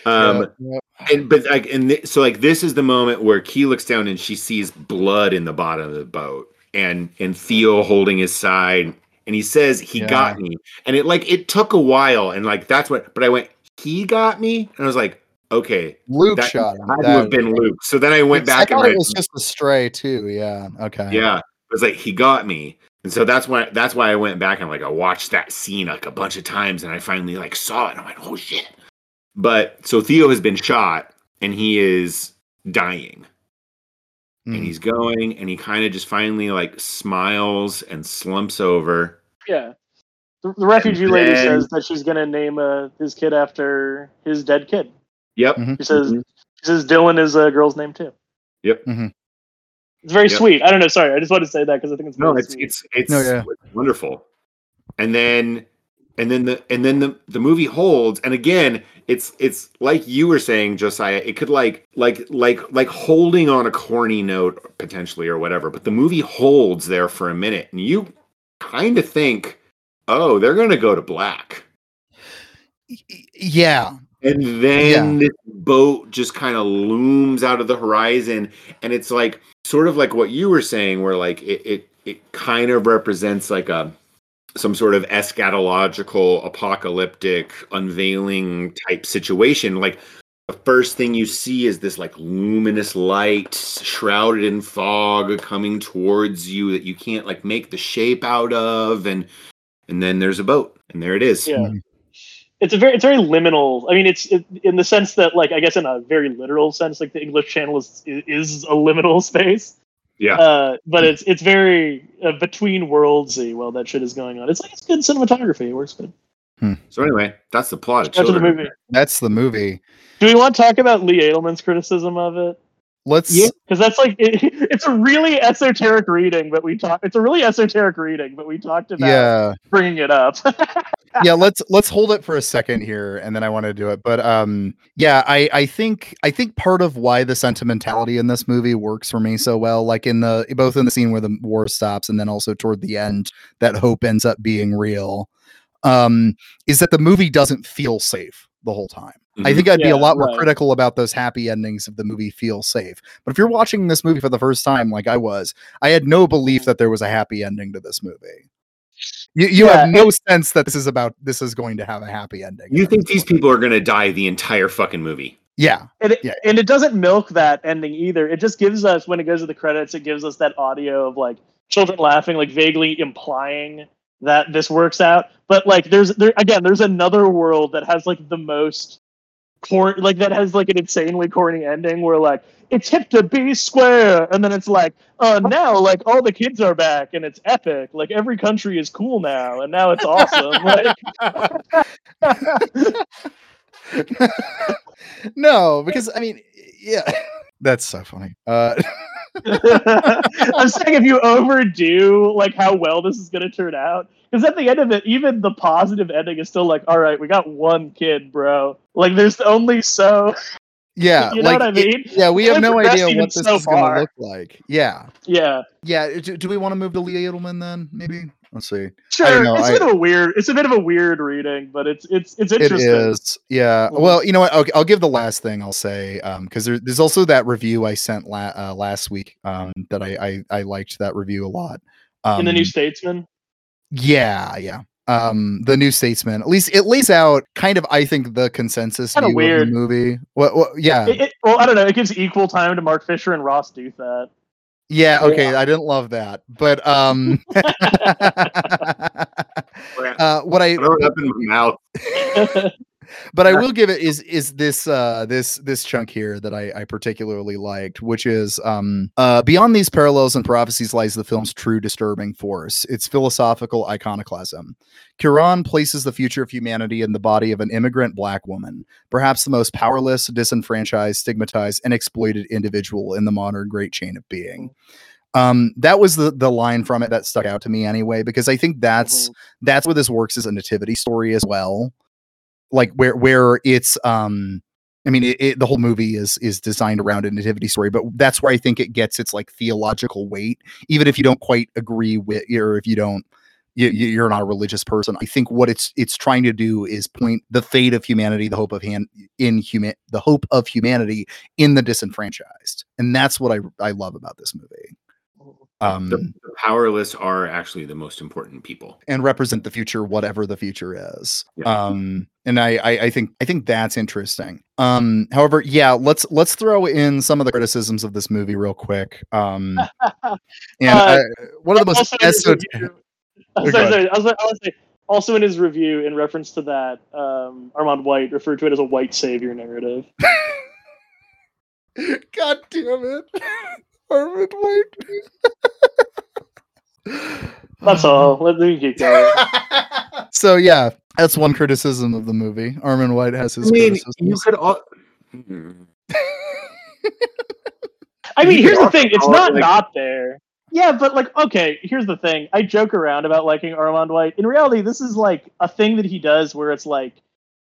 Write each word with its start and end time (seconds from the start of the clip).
Um 0.05 0.47
Yeah, 0.59 0.79
and 1.11 1.27
but 1.29 1.43
like 1.49 1.71
and 1.71 1.89
th- 1.89 2.07
so 2.07 2.21
like 2.21 2.39
this 2.41 2.63
is 2.63 2.73
the 2.75 2.83
moment 2.83 3.23
where 3.23 3.39
Kee 3.41 3.65
looks 3.65 3.83
down 3.85 4.07
and 4.07 4.19
she 4.19 4.35
sees 4.35 4.71
blood 4.71 5.33
in 5.33 5.45
the 5.45 5.53
bottom 5.53 5.89
of 5.89 5.95
the 5.95 6.05
boat 6.05 6.47
and 6.73 7.09
and 7.19 7.35
Theo 7.37 7.83
holding 7.83 8.17
his 8.17 8.33
side 8.33 8.93
and 9.25 9.35
he 9.35 9.41
says 9.41 9.79
he 9.81 9.99
Yeah. 9.99 10.07
got 10.07 10.39
me 10.39 10.55
and 10.85 10.95
it 10.95 11.05
like 11.05 11.29
it 11.29 11.47
took 11.47 11.73
a 11.73 11.79
while 11.79 12.31
and 12.31 12.45
like 12.45 12.67
that's 12.67 12.89
what 12.89 13.13
but 13.13 13.23
I 13.23 13.29
went 13.29 13.49
he 13.77 14.05
got 14.05 14.39
me 14.39 14.69
and 14.77 14.83
I 14.83 14.87
was 14.87 14.95
like 14.95 15.21
okay 15.51 15.97
Luke 16.07 16.37
that 16.37 16.51
shot 16.51 16.75
him. 16.77 16.87
Had 16.87 17.01
to 17.03 17.07
have 17.09 17.29
been 17.29 17.53
Luke 17.55 17.81
so 17.83 17.97
then 17.97 18.13
I 18.13 18.21
went 18.23 18.43
I 18.43 18.45
back 18.45 18.71
and 18.71 18.79
thought 18.79 18.85
read 18.85 18.93
it 18.93 18.97
was 18.97 19.13
just 19.15 19.29
a 19.35 19.39
stray 19.39 19.89
too. 19.89 20.27
Yeah. 20.27 20.69
Okay. 20.79 21.09
yeah 21.11 21.37
it 21.37 21.43
was 21.71 21.81
like 21.81 21.95
he 21.95 22.11
got 22.11 22.45
me 22.47 22.77
and 23.03 23.13
so 23.13 23.23
that's 23.25 23.47
why 23.47 23.69
that's 23.71 23.95
why 23.95 24.11
I 24.11 24.15
went 24.15 24.39
back 24.39 24.59
and 24.59 24.69
like 24.69 24.81
I 24.81 24.89
watched 24.89 25.31
that 25.31 25.51
scene 25.51 25.87
like 25.87 26.05
a 26.05 26.11
bunch 26.11 26.35
of 26.37 26.43
times 26.43 26.83
and 26.83 26.91
I 26.91 26.99
finally 26.99 27.35
like 27.37 27.55
saw 27.55 27.87
it 27.87 27.91
and 27.91 27.99
I'm 27.99 28.05
like 28.05 28.17
oh 28.25 28.35
shit 28.35 28.67
but 29.35 29.85
so 29.87 30.01
Theo 30.01 30.29
has 30.29 30.41
been 30.41 30.55
shot 30.55 31.13
and 31.41 31.53
he 31.53 31.77
is 31.79 32.33
dying 32.71 33.25
Mm. 34.47 34.55
and 34.55 34.65
he's 34.65 34.79
going 34.79 35.37
and 35.37 35.49
he 35.49 35.57
kind 35.57 35.83
of 35.83 35.91
just 35.91 36.07
finally 36.07 36.49
like 36.51 36.79
smiles 36.79 37.81
and 37.83 38.05
slumps 38.05 38.61
over 38.61 39.21
Yeah. 39.45 39.73
The, 40.41 40.53
the 40.57 40.65
refugee 40.65 41.03
And 41.03 41.11
lady 41.11 41.35
says 41.35 41.67
that 41.69 41.83
she's 41.83 42.01
gonna 42.01 42.25
name 42.25 42.57
uh, 42.57 42.87
his 42.97 43.13
kid 43.13 43.33
after 43.33 44.09
his 44.23 44.45
dead 44.45 44.69
kid. 44.69 44.89
Yep 45.37 45.55
Mhm. 45.55 45.77
She 45.77 45.83
says 45.85 46.11
Mhm. 46.11 46.23
she 46.59 46.65
says 46.65 46.85
Dylan 46.85 47.17
is 47.17 47.35
a 47.35 47.49
girl's 47.49 47.77
name 47.77 47.93
too. 47.93 48.11
Yep. 48.63 48.83
Mhm. 48.85 49.13
It's 50.03 50.11
very 50.13 50.27
Yep. 50.27 50.37
sweet. 50.37 50.61
I 50.63 50.69
don't 50.71 50.79
know. 50.81 50.87
Sorry, 50.89 51.13
I 51.13 51.19
just 51.19 51.31
wanted 51.31 51.45
to 51.45 51.51
say 51.51 51.63
that 51.63 51.75
because 51.75 51.91
I 51.93 51.95
think 51.95 52.09
it's 52.09 52.17
no 52.19 52.35
it's 52.35 52.51
sweet. 52.53 52.63
it's 52.65 52.83
it's 52.93 53.09
No, 53.11 53.21
yeah. 53.21 53.43
wonderful 53.73 54.25
and 54.97 55.13
then 55.15 55.65
and 56.17 56.29
then 56.31 56.45
the 56.45 56.61
and 56.69 56.83
then 56.83 56.99
the 56.99 57.17
the 57.27 57.39
movie 57.39 57.65
holds 57.65 58.19
and 58.21 58.33
again 58.33 58.81
it's 59.07 59.33
it's 59.39 59.69
like 59.79 60.07
you 60.07 60.27
were 60.27 60.39
saying 60.39 60.75
josiah 60.77 61.21
it 61.23 61.35
could 61.37 61.49
like 61.49 61.87
like 61.95 62.25
like 62.29 62.59
like 62.71 62.87
holding 62.87 63.49
on 63.49 63.67
a 63.67 63.71
corny 63.71 64.23
note 64.23 64.75
potentially 64.79 65.27
or 65.27 65.37
whatever 65.37 65.69
but 65.69 65.83
the 65.83 65.91
movie 65.91 66.21
holds 66.21 66.87
there 66.87 67.07
for 67.07 67.29
a 67.29 67.35
minute 67.35 67.67
and 67.71 67.79
you 67.81 68.11
kind 68.59 68.97
of 68.97 69.07
think 69.07 69.59
oh 70.07 70.39
they're 70.39 70.55
gonna 70.55 70.75
go 70.77 70.95
to 70.95 71.01
black 71.01 71.63
Yeah. 73.35 73.97
And 74.23 74.63
then 74.63 75.19
this 75.19 75.29
boat 75.45 76.09
just 76.09 76.33
kind 76.33 76.55
of 76.55 76.65
looms 76.65 77.43
out 77.43 77.61
of 77.61 77.67
the 77.67 77.77
horizon, 77.77 78.51
and 78.81 78.91
it's 78.91 79.11
like 79.11 79.39
sort 79.63 79.87
of 79.87 79.95
like 79.95 80.15
what 80.15 80.31
you 80.31 80.49
were 80.49 80.61
saying, 80.61 81.03
where 81.03 81.15
like 81.15 81.41
it 81.43 81.61
it, 81.65 81.89
it 82.05 82.31
kind 82.31 82.71
of 82.71 82.87
represents 82.87 83.49
like 83.51 83.69
a 83.69 83.91
some 84.55 84.73
sort 84.73 84.95
of 84.95 85.03
eschatological, 85.05 86.43
apocalyptic, 86.43 87.53
unveiling 87.71 88.73
type 88.87 89.05
situation. 89.05 89.75
Like 89.75 89.99
the 90.47 90.53
first 90.53 90.97
thing 90.97 91.13
you 91.13 91.27
see 91.27 91.67
is 91.67 91.79
this 91.79 91.99
like 91.99 92.17
luminous 92.17 92.95
light 92.95 93.53
shrouded 93.53 94.43
in 94.43 94.61
fog 94.61 95.39
coming 95.41 95.79
towards 95.79 96.49
you 96.49 96.71
that 96.71 96.83
you 96.83 96.95
can't 96.95 97.27
like 97.27 97.45
make 97.45 97.69
the 97.69 97.77
shape 97.77 98.23
out 98.23 98.51
of, 98.51 99.05
and 99.05 99.27
and 99.89 100.01
then 100.01 100.17
there's 100.17 100.39
a 100.39 100.43
boat, 100.43 100.79
and 100.89 101.03
there 101.03 101.15
it 101.15 101.21
is. 101.21 101.47
Yeah. 101.47 101.57
Mm-hmm. 101.57 101.77
It's 102.59 102.73
a 102.73 102.77
very 102.77 102.93
it's 102.93 103.03
very 103.03 103.17
liminal. 103.17 103.85
I 103.89 103.93
mean, 103.93 104.05
it's 104.05 104.25
it, 104.27 104.45
in 104.63 104.75
the 104.75 104.83
sense 104.83 105.15
that 105.15 105.35
like 105.35 105.51
I 105.51 105.59
guess 105.59 105.77
in 105.77 105.85
a 105.85 105.99
very 105.99 106.29
literal 106.29 106.71
sense, 106.71 106.99
like 106.99 107.13
the 107.13 107.21
English 107.21 107.47
Channel 107.49 107.77
is 107.77 108.03
is 108.05 108.63
a 108.63 108.71
liminal 108.71 109.21
space. 109.31 109.75
Yeah. 110.17 110.37
Uh, 110.37 110.77
but 110.87 111.03
it's 111.03 111.21
it's 111.27 111.41
very 111.41 112.03
uh, 112.23 112.31
between 112.33 112.87
worldsy 112.87 113.53
while 113.53 113.71
that 113.73 113.87
shit 113.87 114.01
is 114.01 114.13
going 114.13 114.39
on. 114.39 114.49
It's 114.49 114.61
like 114.61 114.73
it's 114.73 114.85
good 114.85 114.99
cinematography. 114.99 115.69
It 115.69 115.73
works 115.73 115.93
good. 115.93 116.11
So 116.89 117.03
anyway, 117.03 117.35
that's 117.51 117.69
the 117.69 117.77
plot. 117.77 118.17
Of 118.17 118.33
the 118.33 118.39
movie. 118.39 118.69
That's 118.89 119.19
the 119.19 119.29
movie. 119.29 119.81
Do 120.19 120.25
we 120.25 120.35
want 120.35 120.55
to 120.55 120.61
talk 120.61 120.79
about 120.79 121.03
Lee 121.03 121.21
Edelman's 121.21 121.61
criticism 121.61 122.17
of 122.17 122.37
it? 122.37 122.59
Let's 123.07 123.33
Yeah. 123.33 123.47
Because 123.65 123.79
that's 123.79 123.97
like 123.97 124.15
it, 124.19 124.43
it's 124.71 124.85
a 124.85 124.93
really 124.93 125.41
esoteric 125.41 126.07
reading, 126.07 126.49
but 126.49 126.63
we 126.63 126.77
talked 126.77 127.05
It's 127.05 127.15
a 127.15 127.21
really 127.21 127.41
esoteric 127.41 127.97
reading, 127.97 128.35
but 128.35 128.45
we 128.45 128.57
talked 128.57 128.91
about 128.91 129.07
yeah. 129.07 129.53
bringing 129.69 129.97
it 129.97 130.11
up. 130.11 130.37
yeah 131.23 131.33
let's 131.33 131.61
let's 131.69 131.89
hold 131.89 132.11
it 132.11 132.23
for 132.23 132.35
a 132.35 132.41
second 132.41 132.81
here 132.81 133.17
and 133.17 133.35
then 133.35 133.43
i 133.43 133.49
want 133.49 133.65
to 133.65 133.73
do 133.73 133.89
it 133.89 134.03
but 134.03 134.19
um 134.19 134.73
yeah 134.95 135.23
i 135.25 135.49
i 135.51 135.65
think 135.65 136.15
i 136.23 136.29
think 136.29 136.55
part 136.55 136.81
of 136.81 136.97
why 136.97 137.23
the 137.23 137.35
sentimentality 137.35 138.17
in 138.17 138.27
this 138.27 138.47
movie 138.47 138.75
works 138.75 139.09
for 139.09 139.19
me 139.19 139.37
so 139.37 139.57
well 139.57 139.83
like 139.83 140.05
in 140.05 140.19
the 140.19 140.45
both 140.55 140.77
in 140.77 140.85
the 140.85 140.91
scene 140.91 141.11
where 141.11 141.21
the 141.21 141.35
war 141.41 141.67
stops 141.67 142.09
and 142.09 142.19
then 142.19 142.29
also 142.29 142.53
toward 142.53 142.81
the 142.81 142.97
end 142.97 143.31
that 143.59 143.75
hope 143.75 144.03
ends 144.03 144.25
up 144.25 144.37
being 144.41 144.75
real 144.75 145.29
um 145.83 146.35
is 146.67 146.79
that 146.79 146.91
the 146.91 146.99
movie 146.99 147.29
doesn't 147.29 147.65
feel 147.65 147.99
safe 147.99 148.47
the 148.63 148.73
whole 148.73 148.87
time 148.87 149.13
I 149.45 149.51
Mhm. 149.51 149.55
think 149.55 149.69
I'd 149.69 149.79
be 149.81 149.89
a 149.89 149.97
lot 149.97 150.17
more 150.17 150.27
right. 150.27 150.37
critical 150.37 150.71
about 150.71 150.95
those 150.95 151.13
happy 151.13 151.49
endings 151.49 151.87
if 151.87 151.95
the 151.95 152.03
movie 152.03 152.31
feels 152.31 152.67
safe. 152.67 153.01
But 153.23 153.31
if 153.31 153.37
you're 153.37 153.47
watching 153.47 153.87
this 153.87 154.03
movie 154.03 154.19
for 154.19 154.29
the 154.29 154.39
first 154.39 154.65
time, 154.65 154.89
like 154.89 155.07
I 155.07 155.17
was, 155.17 155.53
I 155.81 155.89
had 155.89 156.07
no 156.07 156.27
belief 156.27 156.65
that 156.65 156.77
there 156.77 156.89
was 156.89 157.01
a 157.01 157.07
happy 157.09 157.43
ending 157.43 157.71
to 157.73 157.79
this 157.79 158.01
movie. 158.01 158.49
You, 159.35 159.47
you 159.47 159.67
have 159.67 159.89
Yeah, 159.93 160.03
no 160.03 160.09
sense 160.27 160.53
that 160.53 160.65
this 160.65 160.73
is 160.75 160.87
about 160.87 161.13
this 161.21 161.41
is 161.41 161.53
going 161.53 161.77
to 161.77 161.85
have 161.85 162.01
a 162.01 162.07
happy 162.07 162.43
ending. 162.43 162.67
You 162.71 162.87
think 162.87 163.05
these 163.05 163.23
people 163.23 163.49
are 163.49 163.57
gonna 163.57 163.79
die 163.79 164.11
the 164.11 164.27
entire 164.27 164.69
fucking 164.69 165.01
movie? 165.03 165.37
Yeah, 165.55 165.87
and 166.01 166.13
it, 166.13 166.19
Yeah. 166.23 166.33
and 166.43 166.57
it 166.57 166.65
doesn't 166.67 166.93
milk 166.95 167.29
that 167.29 167.61
ending 167.63 167.93
either. 167.93 168.27
It 168.27 168.39
just 168.39 168.57
gives 168.59 168.85
us 168.85 169.07
when 169.07 169.19
it 169.19 169.23
goes 169.25 169.41
to 169.41 169.45
the 169.47 169.53
credits, 169.53 169.93
it 169.93 170.03
gives 170.03 170.23
us 170.23 170.37
that 170.37 170.57
audio 170.57 171.07
of 171.07 171.17
like 171.17 171.37
children 171.69 171.99
laughing, 171.99 172.37
like 172.37 172.49
vaguely 172.49 172.99
implying 172.99 173.85
that 174.21 174.51
this 174.51 174.69
works 174.69 174.99
out. 175.01 175.25
But 175.47 175.67
like 175.67 175.85
there's 175.91 176.15
there 176.15 176.33
again, 176.37 176.63
there's 176.63 176.81
another 176.81 177.29
world 177.29 177.71
that 177.73 177.83
has 177.85 178.07
like 178.07 178.27
the 178.29 178.37
most 178.37 178.99
cor- 179.61 179.97
like 179.97 180.17
that 180.17 180.31
has 180.31 180.53
like 180.53 180.69
an 180.69 180.77
insanely 180.77 181.27
corny 181.27 181.65
ending 181.65 182.01
where 182.01 182.17
like 182.17 182.43
it's 182.69 182.89
hip 182.89 183.09
to 183.09 183.23
be 183.23 183.53
square 183.53 184.27
and 184.33 184.43
then 184.43 184.51
it's 184.51 184.67
like 184.67 184.93
uh 185.19 185.39
now 185.43 185.77
like 185.77 186.01
all 186.05 186.21
the 186.21 186.31
kids 186.31 186.59
are 186.59 186.75
back 186.75 187.13
and 187.13 187.23
it's 187.23 187.39
epic. 187.45 187.89
Like 187.93 188.11
every 188.11 188.37
country 188.37 188.77
is 188.79 188.89
cool 188.89 189.19
now 189.19 189.61
and 189.61 189.71
now 189.71 189.91
it's 189.91 190.05
awesome. 190.05 190.63
Like 190.63 190.95
no, 195.35 195.83
because 195.83 196.09
I 196.13 196.19
mean, 196.19 196.41
yeah, 196.79 197.09
that's 197.61 197.85
so 197.85 198.03
funny. 198.03 198.35
Uh, 198.45 198.81
I'm 200.55 200.69
saying 200.69 200.95
if 200.95 201.03
you 201.03 201.19
overdo 201.21 202.31
like 202.33 202.55
how 202.55 202.75
well 202.75 203.01
this 203.01 203.17
is 203.17 203.29
going 203.29 203.41
to 203.43 203.49
turn 203.49 203.75
out, 203.75 204.09
because 204.31 204.43
at 204.45 204.55
the 204.55 204.69
end 204.69 204.79
of 204.79 204.91
it, 204.91 205.05
even 205.05 205.41
the 205.41 205.51
positive 205.51 206.09
ending 206.11 206.39
is 206.39 206.49
still 206.49 206.65
like, 206.65 206.83
all 206.87 206.99
right, 206.99 207.19
we 207.19 207.27
got 207.27 207.47
one 207.49 207.91
kid, 207.91 208.31
bro. 208.31 208.77
Like, 208.93 209.15
there's 209.15 209.39
only 209.41 209.81
so. 209.81 210.35
yeah, 210.95 211.31
You 211.33 211.43
know 211.43 211.51
like 211.51 211.59
what 211.59 211.67
I 211.67 211.71
mean? 211.71 212.03
it- 212.05 212.11
yeah, 212.17 212.29
we 212.29 212.45
have 212.45 212.59
no 212.59 212.77
idea 212.79 213.09
what 213.11 213.33
this 213.33 213.45
so 213.45 213.55
is 213.55 213.65
going 213.65 213.83
to 213.83 213.89
look 213.89 214.09
like. 214.17 214.61
Yeah, 214.67 215.07
Yeah, 215.25 215.63
yeah. 215.83 216.19
Do, 216.19 216.37
do 216.37 216.49
we 216.49 216.57
want 216.57 216.71
to 216.71 216.75
move 216.75 216.93
to 216.93 216.99
Lee 216.99 217.13
Edelman 217.15 217.59
then? 217.59 217.89
Maybe. 217.91 218.31
Let's 218.57 218.69
see. 218.69 218.89
sure. 219.09 219.43
know, 219.43 219.55
it's 219.55 219.63
I- 219.67 219.69
a 219.69 219.73
bit 219.73 219.81
of 219.83 219.89
a 219.89 219.95
weird. 219.95 220.33
It's 220.35 220.49
a 220.49 220.53
bit 220.53 220.65
of 220.65 220.71
a 220.71 220.79
weird 220.79 221.19
reading, 221.19 221.69
but 221.71 221.87
it's 221.87 222.05
it's 222.09 222.37
it's 222.39 222.51
interesting. 222.51 222.89
is, 222.89 223.37
yeah. 223.49 223.89
Well, 223.91 224.23
you 224.23 224.31
know 224.31 224.39
what? 224.41 224.53
I'll, 224.53 224.65
I'll 224.75 224.83
give 224.83 224.99
the 224.99 225.07
last 225.07 225.41
thing 225.43 225.61
I'll 225.61 225.71
say 225.73 226.19
because 226.43 226.65
there, 226.65 226.79
there's 226.79 226.99
also 226.99 227.23
that 227.25 227.45
review 227.45 227.85
I 227.85 227.93
sent 227.93 228.25
la- 228.27 228.53
uh, 228.55 228.73
last 228.75 229.11
week 229.11 229.37
um, 229.43 229.71
that 229.89 230.01
I, 230.03 230.17
I 230.49 230.59
I 230.59 230.61
liked 230.63 230.97
that 230.99 231.15
review 231.15 231.45
a 231.45 231.49
lot. 231.49 231.79
Um, 232.23 232.39
In 232.41 232.45
the 232.45 232.53
New 232.53 232.65
Statesman. 232.65 233.27
yeah, 233.91 234.57
yeah. 234.57 234.81
Um, 235.09 235.61
the 235.65 235.77
New 235.77 235.91
Statesman 235.91 236.41
at 236.41 236.49
least 236.49 236.69
it 236.75 236.83
lays 236.83 237.09
out 237.09 237.43
kind 237.55 237.77
of 237.77 237.85
I 237.89 238.03
think 238.03 238.33
the 238.33 238.49
consensus 238.49 239.15
view 239.15 239.33
weird. 239.33 239.61
of 239.61 239.67
the 239.69 239.73
movie. 239.73 240.19
What? 240.33 240.53
what 240.53 240.71
yeah, 240.77 241.07
It, 241.07 241.21
it, 241.21 241.33
well, 241.43 241.57
I 241.59 241.65
don't 241.65 241.75
know. 241.75 241.85
It 241.85 241.95
gives 241.95 242.17
equal 242.17 242.45
time 242.49 242.75
to 242.75 242.81
Mark 242.81 243.05
Fisher 243.05 243.33
and 243.33 243.41
Ross 243.41 243.71
Douthat. 243.71 244.27
Yeah. 244.89 245.19
Okay, 245.21 245.53
I 245.53 245.65
didn't 245.65 245.83
love 245.83 246.09
that, 246.11 246.43
but 246.49 246.85
um, 246.87 247.43
uh, 250.19 250.41
what 250.41 250.61
I 250.61 250.75
Throw 250.75 250.95
it 250.95 251.03
up 251.03 251.13
in 251.17 251.27
my 251.27 251.33
mouth. 251.45 251.75
but 253.33 253.47
I 253.47 253.53
will 253.53 253.71
give 253.71 253.89
it 253.89 254.01
is 254.01 254.21
is 254.21 254.53
this 254.53 254.87
uh 254.87 255.25
this 255.27 255.55
this 255.57 255.83
chunk 255.83 256.09
here 256.09 256.39
that 256.39 256.53
I, 256.53 256.71
I 256.75 256.85
particularly 256.85 257.57
liked, 257.57 258.01
which 258.01 258.25
is 258.25 258.59
um 258.63 259.11
uh 259.17 259.41
beyond 259.41 259.75
these 259.75 259.89
parallels 259.89 260.35
and 260.35 260.45
prophecies 260.45 260.93
lies 260.93 261.15
the 261.15 261.23
film's 261.23 261.53
true 261.53 261.79
disturbing 261.79 262.33
force, 262.33 262.85
its 262.85 263.07
philosophical 263.07 263.85
iconoclasm. 263.87 264.75
Cuaron 265.19 265.65
places 265.65 266.03
the 266.03 266.11
future 266.11 266.43
of 266.43 266.49
humanity 266.49 267.01
in 267.01 267.11
the 267.11 267.19
body 267.19 267.51
of 267.51 267.59
an 267.59 267.71
immigrant 267.71 268.15
black 268.15 268.47
woman, 268.47 268.85
perhaps 269.09 269.43
the 269.43 269.49
most 269.49 269.73
powerless, 269.73 270.27
disenfranchised, 270.27 271.19
stigmatized, 271.19 271.81
and 271.83 271.93
exploited 271.93 272.45
individual 272.47 273.13
in 273.13 273.25
the 273.25 273.31
modern 273.31 273.67
great 273.67 273.91
chain 273.91 274.15
of 274.17 274.27
being. 274.29 274.69
Um, 275.33 275.73
that 275.77 275.99
was 275.99 276.15
the 276.15 276.31
the 276.31 276.51
line 276.51 276.83
from 276.83 277.03
it 277.03 277.09
that 277.09 277.25
stuck 277.25 277.45
out 277.45 277.61
to 277.61 277.69
me 277.69 277.85
anyway, 277.85 278.23
because 278.23 278.47
I 278.47 278.57
think 278.57 278.79
that's 278.79 279.29
that's 279.61 279.85
where 279.85 279.93
this 279.93 280.09
works 280.09 280.37
as 280.37 280.45
a 280.45 280.51
nativity 280.51 280.95
story 280.95 281.35
as 281.35 281.45
well 281.45 281.93
like 282.71 282.91
where 282.95 283.15
where 283.15 283.59
it's 283.63 283.97
um 284.03 284.61
i 285.05 285.09
mean 285.09 285.23
it, 285.23 285.37
it, 285.39 285.59
the 285.59 285.65
whole 285.65 285.77
movie 285.77 286.15
is 286.15 286.37
is 286.39 286.59
designed 286.61 286.99
around 286.99 287.25
a 287.25 287.31
nativity 287.31 287.67
story 287.67 287.89
but 287.89 288.03
that's 288.15 288.41
where 288.41 288.51
i 288.51 288.57
think 288.57 288.79
it 288.79 288.93
gets 288.93 289.19
its 289.19 289.33
like 289.33 289.51
theological 289.51 290.27
weight 290.27 290.61
even 290.89 291.07
if 291.07 291.17
you 291.17 291.23
don't 291.23 291.39
quite 291.41 291.69
agree 291.75 292.17
with 292.17 292.43
or 292.53 292.77
if 292.77 292.85
you 292.87 292.95
don't 292.95 293.25
you, 293.75 293.89
you- 293.89 294.07
you're 294.07 294.29
not 294.29 294.41
a 294.41 294.45
religious 294.45 294.83
person. 294.83 295.15
I 295.21 295.25
think 295.25 295.51
what 295.51 295.69
it's 295.69 295.93
it's 295.95 296.17
trying 296.17 296.41
to 296.43 296.51
do 296.53 296.83
is 296.85 297.05
point 297.05 297.43
the 297.51 297.61
fate 297.61 297.93
of 297.93 298.03
humanity 298.03 298.47
the 298.47 298.55
hope 298.55 298.71
of 298.71 298.81
hand 298.81 299.07
in 299.37 299.59
human 299.59 299.93
the 300.11 300.19
hope 300.19 300.47
of 300.51 300.67
humanity 300.67 301.27
in 301.57 301.75
the 301.75 301.83
disenfranchised 301.83 302.85
and 302.97 303.15
that's 303.15 303.39
what 303.39 303.51
i 303.51 303.59
i 303.85 303.91
love 303.91 304.15
about 304.15 304.37
this 304.37 304.55
movie 304.55 304.96
um 305.81 306.09
The, 306.09 306.17
the 306.17 306.33
powerless 306.57 307.13
are 307.15 307.45
actually 307.47 307.85
the 307.85 307.95
most 307.95 308.19
important 308.21 308.63
people. 308.63 308.99
and 309.07 309.23
represent 309.23 309.63
the 309.63 309.71
future 309.71 310.03
whatever 310.03 310.45
the 310.47 310.57
future 310.57 310.95
is 311.19 311.45
Yeah. 311.55 311.65
um 311.87 312.27
and 312.45 312.59
I, 312.59 312.77
I 312.77 312.89
i 313.03 313.09
think 313.09 313.31
i 313.41 313.45
think 313.45 313.65
that's 313.65 313.97
interesting 313.97 314.61
um 314.77 315.27
however 315.31 315.61
yeah 315.61 315.91
let's 315.91 316.25
let's 316.31 316.55
throw 316.55 316.85
in 316.87 317.21
some 317.21 317.39
of 317.41 317.45
the 317.45 317.51
criticisms 317.51 318.03
of 318.03 318.13
this 318.13 318.29
movie 318.29 318.55
real 318.55 318.73
quick 318.73 319.23
um 319.31 319.77
and 320.23 320.39
Uh, 320.99 321.19
I, 321.19 321.19
one 321.63 321.77
of 321.77 321.81
the 321.81 321.85
most 321.85 322.13
Also 322.13 322.17
in 322.21 322.27
his 322.27 322.45
review- 322.73 322.95
Oh, 323.55 323.69
sorry, 323.71 323.91
sorry, 323.91 324.09
I 324.09 324.17
was, 324.17 324.25
I 324.27 324.45
was 324.45 324.59
say, 324.63 324.71
also 325.09 325.35
in 325.35 325.41
his 325.41 325.57
review, 325.57 326.05
in 326.05 326.13
reference 326.15 326.51
to 326.51 326.61
that, 326.63 326.99
um, 327.13 327.71
Armond 327.75 328.03
White 328.03 328.31
referred 328.31 328.59
to 328.59 328.67
it 328.67 328.73
as 328.73 328.77
a 328.79 328.83
white 328.83 329.13
savior 329.15 329.53
narrative. 329.55 330.05
god 332.35 332.57
damn 332.69 333.03
it 333.03 333.25
Armond 334.11 334.53
White. 334.53 334.95
That's 337.81 338.03
all. 338.03 338.37
Let 338.41 338.57
me 338.57 338.79
keep 338.79 338.97
going. 338.97 339.33
so 340.31 340.55
yeah 340.55 340.89
that's 341.17 341.37
one 341.37 341.53
criticism 341.53 342.13
of 342.13 342.25
the 342.25 342.33
movie 342.33 342.73
Armond 342.73 343.15
White 343.15 343.33
has 343.33 343.55
his 343.55 343.69
I 343.69 343.71
mean, 343.71 343.89
criticisms. 343.91 344.15
you 344.19 344.35
could 344.43 344.55
all. 344.55 344.81
I 348.37 348.45
mean, 348.45 348.61
here's 348.61 348.77
the 348.77 348.89
thing. 348.91 349.07
It's 349.11 349.27
not 349.27 349.53
like- 349.53 349.61
not 349.61 349.93
there. 349.93 350.39
Yeah, 350.71 350.91
but 350.91 351.15
like, 351.15 351.35
okay, 351.37 351.79
here's 351.81 352.05
the 352.05 352.17
thing. 352.17 352.49
I 352.51 352.61
joke 352.61 352.93
around 352.93 353.25
about 353.25 353.45
liking 353.45 353.73
Armond 353.73 354.09
White. 354.09 354.35
In 354.37 354.45
reality, 354.45 354.81
this 354.81 354.99
is 354.99 355.15
like 355.15 355.45
a 355.59 355.67
thing 355.67 355.95
that 355.95 356.05
he 356.05 356.19
does 356.19 356.53
where 356.53 356.71
it's 356.71 356.85
like, 356.85 357.13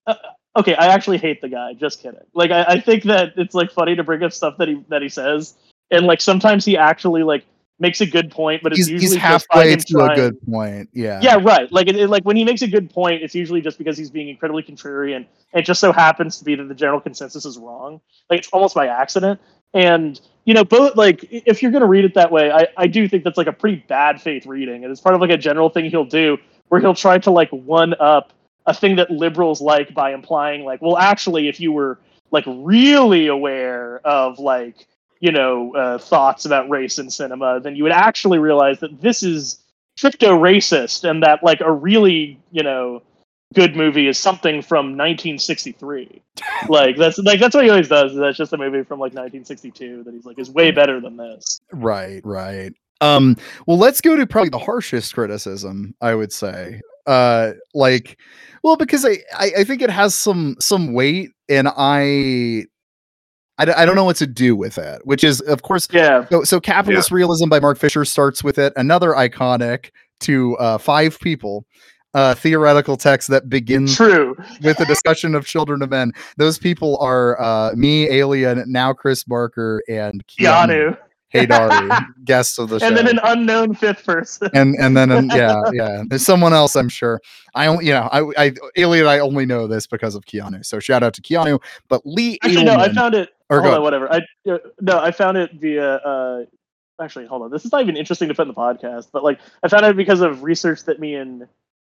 uh, 0.08 0.16
okay, 0.58 0.76
I 0.76 0.88
actually 0.88 1.18
hate 1.18 1.42
the 1.42 1.48
guy. 1.48 1.74
Just 1.74 2.02
kidding. 2.02 2.20
Like, 2.34 2.52
I, 2.52 2.64
I 2.64 2.80
think 2.82 3.04
that 3.04 3.34
it's 3.38 3.56
like 3.56 3.72
funny 3.72 3.96
to 3.96 4.04
bring 4.04 4.22
up 4.24 4.34
stuff 4.34 4.58
that 4.58 4.68
he 4.68 4.84
that 4.90 5.02
he 5.02 5.10
says, 5.10 5.56
and 5.92 6.06
like 6.06 6.22
sometimes 6.22 6.66
he 6.66 6.78
actually 6.78 7.24
like 7.24 7.46
makes 7.80 8.00
a 8.00 8.06
good 8.06 8.30
point, 8.30 8.62
but 8.62 8.72
it's 8.72 8.80
he's, 8.80 8.90
usually 8.90 9.16
he's 9.16 9.22
halfway 9.22 9.76
to 9.76 10.00
a 10.02 10.16
good 10.16 10.42
point 10.46 10.88
yeah 10.94 11.20
Yeah, 11.22 11.40
right. 11.42 11.72
Like, 11.72 11.88
it, 11.88 11.96
it- 11.96 12.10
like 12.10 12.24
when 12.24 12.36
he 12.36 12.44
makes 12.44 12.62
a 12.62 12.68
good 12.68 12.90
point, 12.92 13.24
it's 13.24 13.34
usually 13.34 13.60
just 13.60 13.78
because 13.80 13.98
he's 13.98 14.12
being 14.12 14.30
incredibly 14.30 14.62
contrarian. 14.64 15.26
And 15.54 15.62
it 15.62 15.66
just 15.66 15.80
so 15.82 15.92
happens 15.92 16.38
to 16.38 16.46
be 16.46 16.56
that 16.56 16.68
the 16.68 16.76
general 16.76 17.02
consensus 17.02 17.44
is 17.46 17.58
wrong. 17.58 18.00
Like 18.30 18.40
it's 18.40 18.50
almost 18.50 18.76
by 18.76 18.88
accident. 18.88 19.40
And 19.74 20.20
you 20.46 20.54
know, 20.54 20.64
both 20.64 20.96
like 20.96 21.26
if 21.32 21.62
you're 21.62 21.72
gonna 21.72 21.88
read 21.88 22.06
it 22.06 22.14
that 22.16 22.32
way, 22.32 22.52
I 22.52 22.68
I 22.78 22.88
do 22.88 23.08
think 23.08 23.24
that's 23.24 23.38
like 23.38 23.48
a 23.48 23.54
pretty 23.54 23.84
bad 23.88 24.22
faith 24.22 24.46
reading, 24.46 24.84
and 24.84 24.92
it's 24.92 25.02
part 25.02 25.16
of 25.16 25.22
like 25.22 25.30
a 25.30 25.38
general 25.38 25.70
thing 25.70 25.90
he'll 25.90 26.06
do 26.06 26.38
where 26.70 26.82
he'll 26.82 26.94
try 26.96 27.18
to 27.18 27.32
like 27.32 27.50
one 27.52 27.94
up 28.00 28.34
a 28.66 28.74
thing 28.74 28.96
that 28.98 29.10
liberals 29.10 29.60
like 29.62 29.94
by 29.94 30.14
implying 30.14 30.64
like, 30.64 30.82
well, 30.82 30.98
actually, 30.98 31.48
if 31.48 31.60
you 31.60 31.72
were 31.72 32.00
like 32.32 32.44
really 32.48 33.28
aware 33.28 34.00
of 34.06 34.40
like 34.40 34.88
you 35.22 35.32
know 35.32 35.74
uh, 35.76 35.98
thoughts 35.98 36.46
about 36.46 36.70
race 36.70 37.00
in 37.00 37.10
cinema, 37.10 37.60
then 37.62 37.76
you 37.76 37.84
would 37.84 37.94
actually 37.94 38.40
realize 38.40 38.80
that 38.80 39.02
this 39.02 39.24
is 39.24 39.64
crypto 40.00 40.38
racist 40.38 41.10
and 41.10 41.24
that 41.24 41.44
like 41.44 41.62
a 41.62 41.72
really 41.72 42.38
you 42.52 42.64
know 42.64 43.02
good 43.54 43.76
movie 43.76 44.08
is 44.08 44.18
something 44.18 44.62
from 44.62 44.98
1963 44.98 46.22
like 46.70 46.96
that's 46.96 47.18
like 47.20 47.38
that's 47.38 47.54
what 47.54 47.66
he 47.66 47.70
always 47.70 47.90
does 47.90 48.16
that's 48.16 48.38
just 48.38 48.54
a 48.54 48.58
movie 48.58 48.82
from 48.82 48.98
like 48.98 49.14
1962 49.14 50.04
that 50.04 50.14
he's 50.14 50.26
like 50.26 50.40
is 50.40 50.50
way 50.50 50.72
better 50.72 51.02
than 51.02 51.18
this 51.18 51.60
Right, 51.74 52.22
right. 52.24 52.74
Um, 53.02 53.36
well, 53.66 53.78
let's 53.78 54.02
go 54.02 54.16
to 54.16 54.28
probably 54.28 54.50
the 54.50 54.60
harshest 54.60 55.14
criticism, 55.14 55.96
I 56.02 56.14
would 56.16 56.32
say. 56.32 56.82
Uh, 57.08 57.54
like, 57.74 58.18
well, 58.64 58.78
because 58.78 59.06
I, 59.06 59.18
I, 59.36 59.52
I 59.60 59.64
think 59.64 59.82
it 59.82 59.90
has 59.90 60.14
some 60.14 60.56
some 60.60 60.94
weight, 60.94 61.32
and 61.50 61.68
I, 61.68 62.66
I, 63.62 63.66
d- 63.66 63.72
I 63.74 63.86
don't 63.86 63.96
know 63.96 64.06
what 64.06 64.16
to 64.18 64.28
do 64.28 64.56
with 64.56 64.78
it. 64.78 65.06
Which 65.06 65.24
is, 65.24 65.40
of 65.42 65.62
course, 65.62 65.88
yeah 65.92 66.28
so, 66.30 66.44
so 66.44 66.60
capitalist 66.60 67.12
realism 67.12 67.48
by 67.48 67.60
Mark 67.60 67.78
Fisher 67.78 68.04
starts 68.06 68.44
with 68.44 68.58
it. 68.58 68.74
Another 68.76 69.12
iconic 69.12 69.92
to 70.22 70.58
uh, 70.58 70.78
five 70.78 71.20
people. 71.20 71.66
Uh, 72.14 72.36
theoretical 72.36 72.98
text 72.98 73.30
that 73.30 73.48
begins 73.48 73.96
true 73.96 74.36
with 74.64 74.78
a 74.82 74.86
discussion 74.86 75.34
of 75.34 75.46
children 75.46 75.82
of 75.82 75.90
men. 75.90 76.12
Those 76.36 76.58
people 76.58 76.98
are 76.98 77.42
uh, 77.42 77.72
me, 77.74 78.10
Alien, 78.10 78.66
now 78.68 78.92
Chris 78.92 79.24
Barker, 79.24 79.82
and 79.88 80.22
keanu 80.28 80.98
Haydari, 81.34 82.06
guests 82.26 82.58
of 82.60 82.70
the 82.70 82.80
show. 82.80 82.86
and 82.88 82.98
then 82.98 83.08
an 83.08 83.20
unknown 83.24 83.74
fifth 83.74 84.06
person 84.06 84.50
and 84.54 84.76
and 84.80 84.96
then 84.98 85.12
an- 85.12 85.30
yeah, 85.30 85.62
yeah. 85.74 86.04
There's 86.08 86.26
someone 86.26 86.54
else, 86.54 86.76
I'm 86.76 86.90
sure. 86.90 87.20
I 87.56 87.68
only, 87.68 87.86
you 87.88 87.94
know, 87.94 88.08
I, 88.12 88.46
I, 88.46 88.54
Alien, 88.78 89.08
I 89.08 89.20
only 89.20 89.46
know 89.46 89.68
this 89.68 89.86
because 89.88 90.16
of 90.16 90.26
Keanu. 90.26 90.66
So 90.66 90.80
shout 90.80 91.04
out 91.04 91.14
to 91.16 91.22
Keanu. 91.22 91.62
But 91.90 92.02
Lee 92.06 92.38
actually 92.44 92.64
no 92.64 92.76
i 92.76 92.92
found 92.94 93.14
it 93.16 93.30
or 93.50 93.62
hold 93.62 93.74
on 93.76 93.82
whatever 93.82 94.12
i 94.12 94.22
uh, 94.50 94.58
no 94.80 95.00
i 95.00 95.12
found 95.12 95.38
it 95.38 95.52
via 95.54 95.96
uh 95.96 96.46
actually 97.02 97.26
hold 97.26 97.42
on 97.42 97.52
this 97.52 97.66
is 97.66 97.72
not 97.72 97.82
even 97.82 97.98
interesting 97.98 98.28
to 98.30 98.34
put 98.34 98.44
in 98.44 98.48
the 98.48 98.54
podcast 98.54 99.08
but 99.12 99.24
like 99.24 99.40
i 99.64 99.68
found 99.68 99.86
it 99.86 99.96
because 99.98 100.22
of 100.22 100.44
research 100.44 100.84
that 100.86 101.00
me 101.00 101.16
and 101.16 101.48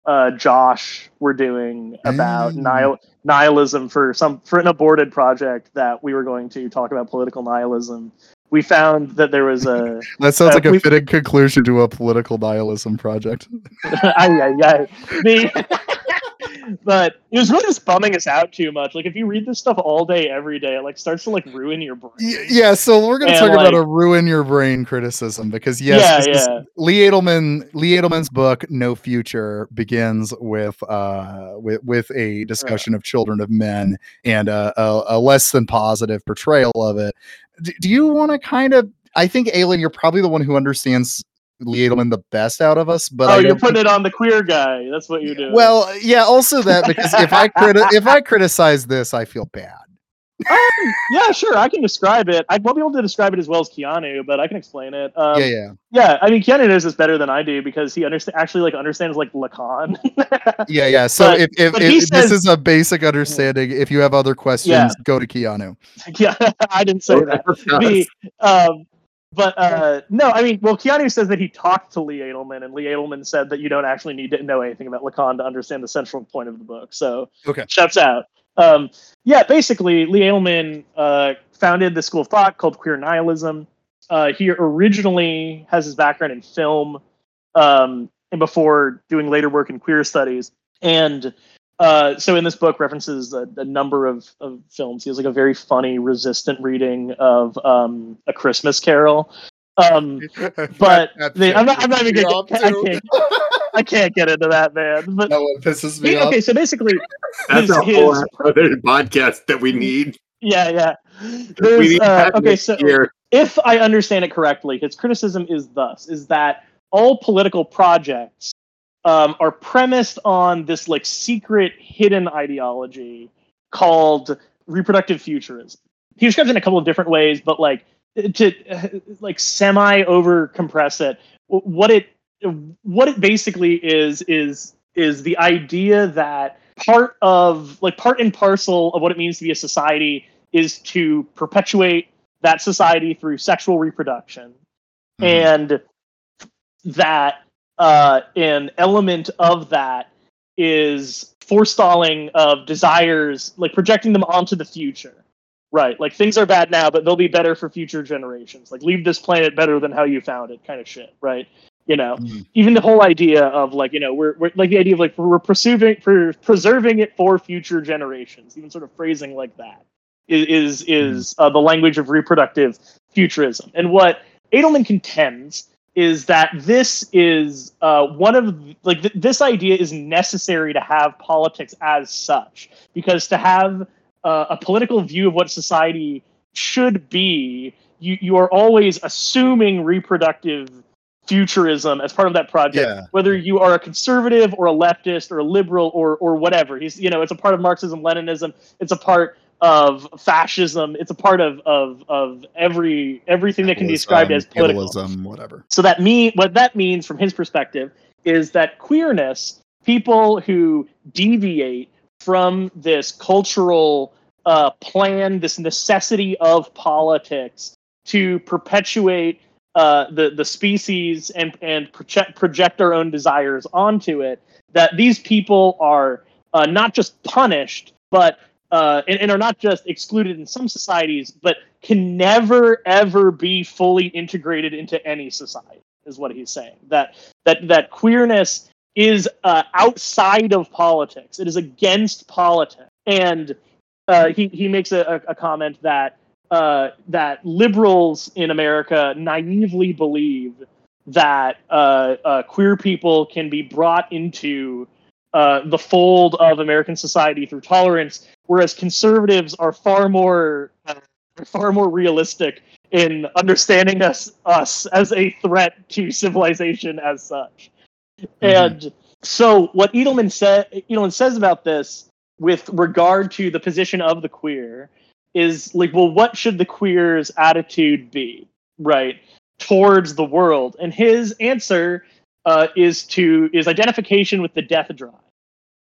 uh 0.05 0.31
josh 0.33 1.09
were 1.21 1.33
doing 1.33 1.97
about 2.05 2.53
Mm. 2.55 2.57
nihil- 2.63 2.99
nihilism 3.25 3.89
for 3.89 4.13
some 4.13 4.41
for 4.41 4.59
an 4.59 4.67
aborted 4.67 5.11
project 5.13 5.71
that 5.75 6.03
we 6.03 6.13
were 6.13 6.25
going 6.25 6.49
to 6.51 6.69
talk 6.69 6.91
about 6.93 7.09
political 7.11 7.43
nihilism 7.43 8.13
we 8.51 8.63
found 8.63 9.11
that 9.13 9.31
there 9.31 9.45
was 9.45 9.67
a 9.67 10.01
that 10.21 10.35
sounds 10.35 10.53
uh, 10.53 10.55
like 10.55 10.65
a 10.67 10.81
fitting 10.81 11.07
conclusion 11.07 11.65
to 11.65 11.83
a 11.83 11.89
political 11.89 12.39
nihilism 12.39 12.97
project. 12.97 13.49
ay, 13.85 14.29
ay, 14.41 14.55
ay. 14.63 14.87
the 15.23 15.67
but 16.85 17.17
it 17.31 17.39
was 17.39 17.51
really 17.51 17.65
just 17.65 17.85
bumming 17.85 18.15
us 18.17 18.27
out 18.27 18.53
too 18.53 18.73
much. 18.73 18.95
Like 18.95 19.07
if 19.07 19.15
you 19.15 19.27
read 19.27 19.47
this 19.47 19.59
stuff 19.59 19.79
all 19.79 20.05
day, 20.05 20.29
every 20.29 20.59
day, 20.59 20.77
it 20.77 20.83
like 20.83 20.99
starts 20.99 21.25
to 21.25 21.31
like 21.31 21.47
ruin 21.47 21.81
your 21.81 21.95
brain. 21.95 22.13
Y- 22.21 22.47
Yeah, 22.49 22.75
so 22.75 23.07
we're 23.07 23.19
going 23.19 23.33
to 23.33 23.39
And, 23.39 23.53
talk 23.53 23.61
about 23.61 23.75
a 23.75 23.85
ruin 23.85 24.27
your 24.27 24.45
brain 24.45 24.85
criticism 24.85 25.51
because 25.51 25.81
yes, 25.81 26.27
Yeah, 26.27 26.35
yeah. 26.35 26.61
Lee 26.77 27.01
Edelman 27.01 27.69
Lee 27.75 27.93
Edelman's 27.97 28.29
book 28.29 28.69
No 28.71 28.95
Future 28.95 29.69
begins 29.75 30.33
with 30.41 30.83
uh 30.89 31.53
with 31.57 31.83
with 31.85 32.11
a 32.15 32.45
discussion 32.45 32.95
of 32.95 33.03
Children 33.03 33.41
of 33.41 33.51
Men 33.51 33.97
and 34.25 34.49
a, 34.49 34.73
a, 34.81 35.17
a 35.17 35.19
less 35.19 35.53
than 35.53 35.67
positive 35.67 36.25
portrayal 36.25 36.73
of 36.77 36.99
it. 36.99 37.15
Do 37.63 37.89
you 37.89 38.07
want 38.09 38.33
to 38.33 38.39
kind 38.39 38.75
of 38.75 38.91
I 39.17 39.27
think 39.27 39.49
Alien, 39.55 39.81
you're 39.81 39.91
probably 39.91 40.21
the 40.21 40.29
one 40.29 40.43
who 40.43 40.57
understands 40.57 41.25
Lee 41.61 41.89
Edelman 41.89 42.11
the 42.11 42.23
best 42.31 42.61
out 42.61 42.77
of 42.77 42.91
us, 42.91 43.09
but 43.09 43.31
oh, 43.31 43.39
you're 43.39 43.57
putting 43.59 43.81
it 43.81 43.87
on 43.87 44.03
the 44.03 44.11
queer 44.11 44.43
guy. 44.43 44.89
That's 44.91 45.09
what 45.09 45.23
you're 45.23 45.35
doing. 45.35 45.53
well, 45.53 45.91
yeah, 46.01 46.23
also 46.23 46.61
that 46.63 46.87
because 46.87 47.15
if 47.15 47.33
I 47.33 47.49
criti- 47.57 47.93
if 47.95 48.07
I 48.07 48.21
criticize 48.21 48.87
this, 48.87 49.15
I 49.15 49.25
feel 49.25 49.47
bad. 49.47 49.73
Um, 50.51 50.95
yeah, 51.13 51.33
sure. 51.33 51.57
I 51.57 51.69
can 51.69 51.81
describe 51.81 52.29
it. 52.29 52.45
I 52.51 52.59
won't 52.59 52.77
be 52.77 52.81
able 52.83 52.93
to 52.93 53.01
describe 53.03 53.33
it 53.33 53.39
as 53.39 53.49
well 53.49 53.61
as 53.61 53.71
Keanu, 53.71 54.25
but 54.27 54.39
I 54.39 54.47
can 54.47 54.57
explain 54.59 54.93
it. 54.93 55.13
Um, 55.17 55.41
yeah, 55.41 55.47
yeah, 55.47 55.73
yeah. 55.91 56.19
I 56.21 56.29
mean, 56.31 56.43
Keanu 56.43 56.69
knows 56.69 56.85
this 56.85 56.95
better 56.95 57.17
than 57.17 57.31
I 57.31 57.43
do 57.43 57.63
because 57.63 57.95
he 57.95 58.03
understa- 58.03 58.33
actually 58.35 58.61
like 58.61 58.75
understands 58.75 59.17
like 59.17 59.33
Lacan. 59.33 59.97
yeah, 60.69 60.87
yeah. 60.89 61.07
So 61.07 61.31
But- 61.31 61.41
if, 61.41 61.51
if, 61.59 61.73
but 61.73 61.83
if 61.83 61.91
he 61.91 62.01
this 62.01 62.31
is 62.31 62.47
a 62.47 62.57
basic 62.57 63.03
understanding, 63.03 63.71
if 63.71 63.91
you 63.91 63.99
have 64.01 64.13
other 64.13 64.35
questions, 64.35 64.71
Yeah. 64.73 64.91
go 65.05 65.19
to 65.19 65.27
Keanu. 65.27 65.77
yeah, 66.19 66.35
I 66.71 66.85
didn't 66.85 67.03
say 67.05 67.21
that. 67.21 67.45
The, 67.67 68.07
um, 68.41 68.87
but 69.33 69.55
uh, 69.59 70.01
no, 70.09 70.31
I 70.31 70.43
mean, 70.43 70.59
well, 70.63 70.77
Keanu 70.77 71.11
says 71.13 71.29
that 71.29 71.39
he 71.39 71.49
talked 71.49 71.93
to 71.95 72.01
Lee 72.01 72.19
Edelman, 72.21 72.65
and 72.65 72.73
Lee 72.73 72.85
Edelman 72.85 73.27
said 73.27 73.51
that 73.51 73.61
you 73.61 73.69
don't 73.69 73.85
actually 73.85 74.15
need 74.15 74.31
to 74.31 74.43
know 74.43 74.61
anything 74.63 74.87
about 74.87 75.03
Lacan 75.03 75.37
to 75.39 75.45
understand 75.45 75.83
the 75.83 75.89
central 75.89 76.25
point 76.25 76.49
of 76.49 76.59
the 76.59 76.65
book. 76.65 76.93
So, 76.95 77.29
Okay. 77.47 77.65
shouts 77.69 77.97
out. 77.97 78.27
Um, 78.57 78.91
yeah, 79.25 79.43
basically, 79.43 80.07
Lee 80.07 80.21
Edelman 80.21 80.85
uh, 80.97 81.35
founded 81.53 81.95
the 81.95 82.03
school 82.03 82.23
of 82.23 82.29
thought 82.29 82.59
called 82.59 82.79
Queer 82.79 82.97
Nihilism. 82.97 83.67
Uh, 84.09 84.33
he 84.33 84.51
originally 84.51 85.67
has 85.71 85.85
his 85.85 85.95
background 85.95 86.33
in 86.33 86.43
film, 86.43 87.01
um, 87.55 88.09
and 88.31 88.39
before 88.39 89.03
doing 89.09 89.29
later 89.29 89.49
work 89.49 89.69
in 89.69 89.79
queer 89.79 90.05
studies, 90.05 90.53
and 90.81 91.35
uh, 91.79 92.19
so 92.19 92.37
in 92.37 92.45
this 92.45 92.57
book 92.57 92.81
references 92.81 93.33
a, 93.35 93.49
a 93.57 93.65
number 93.65 94.07
of, 94.07 94.31
of 94.41 94.61
films. 94.71 95.05
He 95.05 95.11
has 95.11 95.17
like 95.17 95.27
a 95.27 95.33
very 95.33 95.55
funny, 95.55 95.99
resistant 95.99 96.61
reading 96.61 97.13
of 97.19 97.59
um, 97.65 98.17
A 98.27 98.33
Christmas 98.33 98.81
Carol. 98.81 99.31
Um, 99.77 100.21
but 100.79 101.11
they, 101.35 101.55
I'm 101.55 101.67
not. 101.67 101.83
I'm 101.83 101.91
not 101.91 102.07
even 102.07 102.23
gonna. 102.23 102.45
I 102.53 102.71
can't. 102.71 103.05
I 103.75 103.83
can't 103.83 104.15
get 104.15 104.29
into 104.29 104.49
that, 104.49 104.75
man. 104.75 105.05
But 105.09 105.31
That 105.31 105.41
one 105.41 105.57
pisses 105.61 106.01
me 106.01 106.11
he- 106.11 106.17
off. 106.17 106.27
okay, 106.29 106.41
so 106.41 106.55
basically, 106.55 106.95
That's 107.49 107.63
his, 107.63 107.71
a 107.71 107.83
whole 107.83 108.15
his 108.15 108.25
other 108.45 108.77
podcast 108.77 109.47
that 109.47 109.61
we 109.61 109.73
need. 109.73 110.19
yeah, 110.41 110.69
yeah. 110.69 110.95
we 111.61 111.89
need 111.89 112.01
uh, 112.03 112.31
okay, 112.35 112.57
so 112.57 112.77
year. 112.79 113.13
if 113.31 113.59
I 113.65 113.79
understand 113.79 114.25
it 114.25 114.31
correctly, 114.31 114.79
his 114.79 114.95
criticism 114.95 115.47
is 115.49 115.69
thus: 115.69 116.09
is 116.09 116.27
that 116.29 116.65
all 116.91 117.19
political 117.19 117.65
projects 117.65 118.53
um, 119.05 119.35
are 119.41 119.53
premised 119.53 120.19
on 120.25 120.65
this 120.65 120.89
like 120.89 121.07
secret, 121.07 121.73
hidden 121.79 122.29
ideology 122.29 123.31
called 123.73 124.39
reproductive 124.67 125.21
futurism. 125.23 125.81
He 126.17 126.27
describes 126.27 126.49
it 126.49 126.53
in 126.53 126.57
a 126.57 126.61
couple 126.61 126.79
of 126.79 126.85
different 126.85 127.11
ways, 127.11 127.41
but 127.41 127.61
like 127.61 127.85
to 128.35 128.69
uh, 128.71 128.89
like 129.21 129.39
semi 129.39 130.03
over 130.05 130.49
compress 130.49 131.01
it, 131.01 131.19
what 131.49 131.91
it 131.91 132.09
what 132.83 133.09
it 133.09 133.21
basically 133.21 133.75
is 133.75 134.23
is 134.23 134.75
is 134.95 135.23
the 135.23 135.37
idea 135.39 136.07
that 136.09 136.61
part 136.77 137.17
of 137.23 137.81
like 137.83 137.97
part 137.97 138.21
and 138.21 138.33
parcel 138.33 138.93
of 138.95 139.03
what 139.03 139.13
it 139.13 139.19
means 139.19 139.39
to 139.39 139.45
be 139.45 139.51
a 139.51 139.55
society 139.55 140.27
is 140.53 140.79
to 140.81 141.25
perpetuate 141.35 142.09
that 142.43 142.61
society 142.61 143.15
through 143.15 143.39
sexual 143.39 143.79
reproduction. 143.79 144.55
Mhm. 145.21 145.27
and 145.27 145.83
that 146.85 147.43
uh, 147.79 148.21
an 148.37 148.71
element 148.77 149.31
of 149.39 149.71
that 149.71 150.11
is 150.59 151.35
forestalling 151.41 152.29
of 152.35 152.67
desires 152.67 153.55
like 153.57 153.73
projecting 153.73 154.13
them 154.13 154.25
onto 154.25 154.57
the 154.57 154.65
future. 154.65 155.25
Right 155.73 155.99
like 155.99 156.15
things 156.15 156.39
are 156.39 156.47
bad 156.47 156.71
now 156.71 156.91
but 156.91 157.05
they'll 157.05 157.17
be 157.17 157.29
better 157.29 157.55
for 157.55 157.69
future 157.71 158.03
generations. 158.03 158.71
Like 158.71 158.83
leave 158.83 159.05
this 159.05 159.19
planet 159.19 159.57
better 159.57 159.81
than 159.81 159.91
how 159.91 160.05
you 160.05 160.21
found 160.21 160.51
it 160.51 160.61
kind 160.67 160.81
of 160.81 160.87
shit 160.89 161.15
right 161.21 161.49
you 161.87 161.97
know 161.97 162.17
Mhm. 162.17 162.47
even 162.55 162.75
the 162.75 162.81
whole 162.81 163.03
idea 163.03 163.45
of 163.45 163.75
like 163.75 163.93
you 163.93 164.01
know 164.01 164.13
we're, 164.15 164.35
we're 164.39 164.51
like 164.55 164.71
the 164.71 164.79
idea 164.79 164.95
of 164.95 165.01
like 165.01 165.17
we're 165.17 165.39
preserving 165.39 165.97
for 166.03 166.33
preserving 166.35 166.99
it 167.01 167.17
for 167.17 167.39
future 167.39 167.81
generations 167.81 168.57
even 168.59 168.71
sort 168.71 168.85
of 168.85 168.93
phrasing 168.93 169.35
like 169.35 169.57
that 169.57 169.85
is 170.29 170.47
is, 170.47 170.85
is 170.89 171.35
uh, 171.39 171.49
the 171.51 171.59
language 171.61 171.99
of 171.99 172.11
reproductive 172.11 172.79
futurism 173.11 173.71
and 173.75 173.91
what 173.91 174.21
edelman 174.53 174.85
contends 174.87 175.69
is 175.95 176.27
that 176.27 176.51
this 176.55 177.09
is 177.13 177.73
uh, 177.81 178.07
one 178.07 178.35
of 178.35 178.55
like 178.85 179.01
th- 179.03 179.15
this 179.15 179.41
idea 179.41 179.77
is 179.77 179.93
necessary 179.93 180.73
to 180.75 180.81
have 180.81 181.19
politics 181.19 181.75
as 181.81 182.11
such 182.11 182.71
because 182.95 183.29
to 183.29 183.37
have 183.39 183.87
uh, 184.25 184.47
a 184.51 184.57
political 184.57 185.01
view 185.03 185.29
of 185.29 185.35
what 185.35 185.51
society 185.51 186.23
should 186.53 187.09
be 187.09 187.75
you, 187.99 188.19
you 188.21 188.37
are 188.37 188.51
always 188.53 188.99
assuming 189.03 189.85
reproductive 189.85 190.69
futurism 191.27 192.01
as 192.01 192.13
part 192.13 192.29
of 192.29 192.35
that 192.35 192.49
project 192.51 192.89
Yeah. 192.89 193.07
whether 193.11 193.37
you 193.37 193.59
are 193.59 193.75
a 193.75 193.79
conservative 193.79 194.55
or 194.55 194.67
a 194.67 194.73
leftist 194.73 195.31
or 195.31 195.39
a 195.39 195.45
liberal 195.45 195.91
or 195.95 196.17
or 196.17 196.37
whatever 196.37 196.79
he's 196.79 197.01
you 197.01 197.11
know 197.11 197.23
it's 197.23 197.33
a 197.33 197.37
part 197.37 197.55
of 197.55 197.61
marxism 197.61 198.01
leninism 198.03 198.53
it's 198.81 198.93
a 198.93 198.97
part 198.97 199.37
of 199.61 200.07
fascism 200.19 200.97
it's 201.01 201.11
a 201.11 201.15
part 201.15 201.41
of 201.41 201.61
of 201.67 202.03
of 202.09 202.45
every 202.57 203.23
everything 203.27 203.67
that 203.67 203.77
can 203.77 203.87
be 203.87 203.95
described 203.95 204.31
as 204.31 204.45
political 204.47 204.87
whatever. 205.23 205.65
so 205.69 205.81
that 205.83 206.01
mean 206.01 206.31
what 206.35 206.55
that 206.55 206.77
means 206.77 207.07
from 207.07 207.19
his 207.19 207.33
perspective 207.33 207.91
is 208.27 208.51
that 208.51 208.79
queerness, 208.79 209.61
people 209.85 210.41
who 210.41 210.87
deviate 211.13 211.89
from 212.21 212.71
this 212.75 213.13
cultural 213.13 214.13
uh, 214.45 214.71
plan, 214.81 215.41
this 215.41 215.59
necessity 215.59 216.37
of 216.39 216.73
politics 216.75 217.75
to 218.05 218.39
perpetuate 218.41 219.41
uh, 219.77 220.11
the 220.11 220.31
the 220.31 220.45
species 220.45 221.29
and 221.31 221.57
and 221.61 221.93
project 221.93 222.35
project 222.35 222.81
our 222.81 222.95
own 222.95 223.11
desires 223.11 223.67
onto 223.75 224.23
it, 224.23 224.43
that 224.73 224.97
these 224.97 225.19
people 225.19 225.77
are 225.79 226.25
uh, 226.55 226.65
not 226.65 226.95
just 226.95 227.23
punished, 227.25 227.93
but 228.11 228.39
uh, 228.73 229.03
and, 229.07 229.21
and 229.21 229.31
are 229.31 229.39
not 229.39 229.59
just 229.59 229.87
excluded 229.87 230.39
in 230.39 230.47
some 230.47 230.67
societies, 230.67 231.31
but 231.31 231.59
can 231.83 232.17
never 232.17 232.81
ever 232.87 233.31
be 233.31 233.63
fully 233.63 234.07
integrated 234.07 234.73
into 234.73 235.05
any 235.07 235.29
society. 235.29 235.83
Is 236.07 236.19
what 236.19 236.31
he's 236.31 236.51
saying. 236.51 236.77
That 236.89 237.15
that 237.45 237.69
that 237.69 237.91
queerness 237.91 238.71
is 238.95 239.29
uh, 239.45 239.65
outside 239.75 240.55
of 240.55 240.71
politics. 240.71 241.39
It 241.39 241.49
is 241.49 241.57
against 241.57 242.27
politics, 242.29 242.89
and 243.05 243.55
uh, 244.09 244.29
he 244.29 244.49
he 244.49 244.69
makes 244.69 244.93
a, 244.93 245.01
a, 245.27 245.33
a 245.33 245.35
comment 245.35 245.77
that 245.83 246.17
uh, 246.51 246.91
that 247.09 247.45
liberals 247.45 248.31
in 248.35 248.51
America 248.51 249.15
naively 249.17 249.93
believe 249.93 250.55
that 251.07 251.59
uh, 251.71 252.17
uh, 252.25 252.43
queer 252.43 252.77
people 252.77 253.27
can 253.27 253.49
be 253.49 253.63
brought 253.63 254.11
into 254.13 254.89
uh, 255.33 255.61
the 255.67 255.79
fold 255.79 256.35
of 256.37 256.59
American 256.59 256.97
society 256.97 257.47
through 257.47 257.61
tolerance, 257.61 258.27
whereas 258.47 258.75
conservatives 258.75 259.55
are 259.55 259.73
far 259.73 260.09
more 260.09 260.73
uh, 260.87 260.95
far 261.45 261.73
more 261.73 261.91
realistic 261.91 262.63
in 262.93 263.27
understanding 263.37 264.03
us 264.03 264.33
us 264.47 264.87
as 264.87 265.13
a 265.13 265.31
threat 265.43 265.89
to 265.91 266.11
civilization 266.11 266.99
as 266.99 267.23
such. 267.23 267.71
And 268.41 268.93
so 269.23 269.69
what 269.73 269.93
Edelman 269.93 270.33
said 270.33 270.85
Edelman 270.91 271.13
says 271.13 271.37
about 271.37 271.65
this 271.65 272.09
with 272.39 272.69
regard 272.71 273.31
to 273.33 273.51
the 273.51 273.61
position 273.61 274.01
of 274.01 274.23
the 274.23 274.29
queer 274.29 274.91
is 275.37 275.75
like, 275.75 275.93
well, 275.93 276.11
what 276.11 276.35
should 276.35 276.57
the 276.57 276.65
queer's 276.65 277.31
attitude 277.37 278.11
be, 278.11 278.49
right, 278.79 279.17
towards 279.59 280.15
the 280.15 280.25
world? 280.25 280.77
And 280.81 280.95
his 280.95 281.33
answer 281.41 282.07
uh, 282.47 282.69
is 282.75 283.05
to 283.09 283.51
is 283.53 283.69
identification 283.69 284.41
with 284.41 284.55
the 284.55 284.63
death 284.63 284.91
drive, 284.97 285.13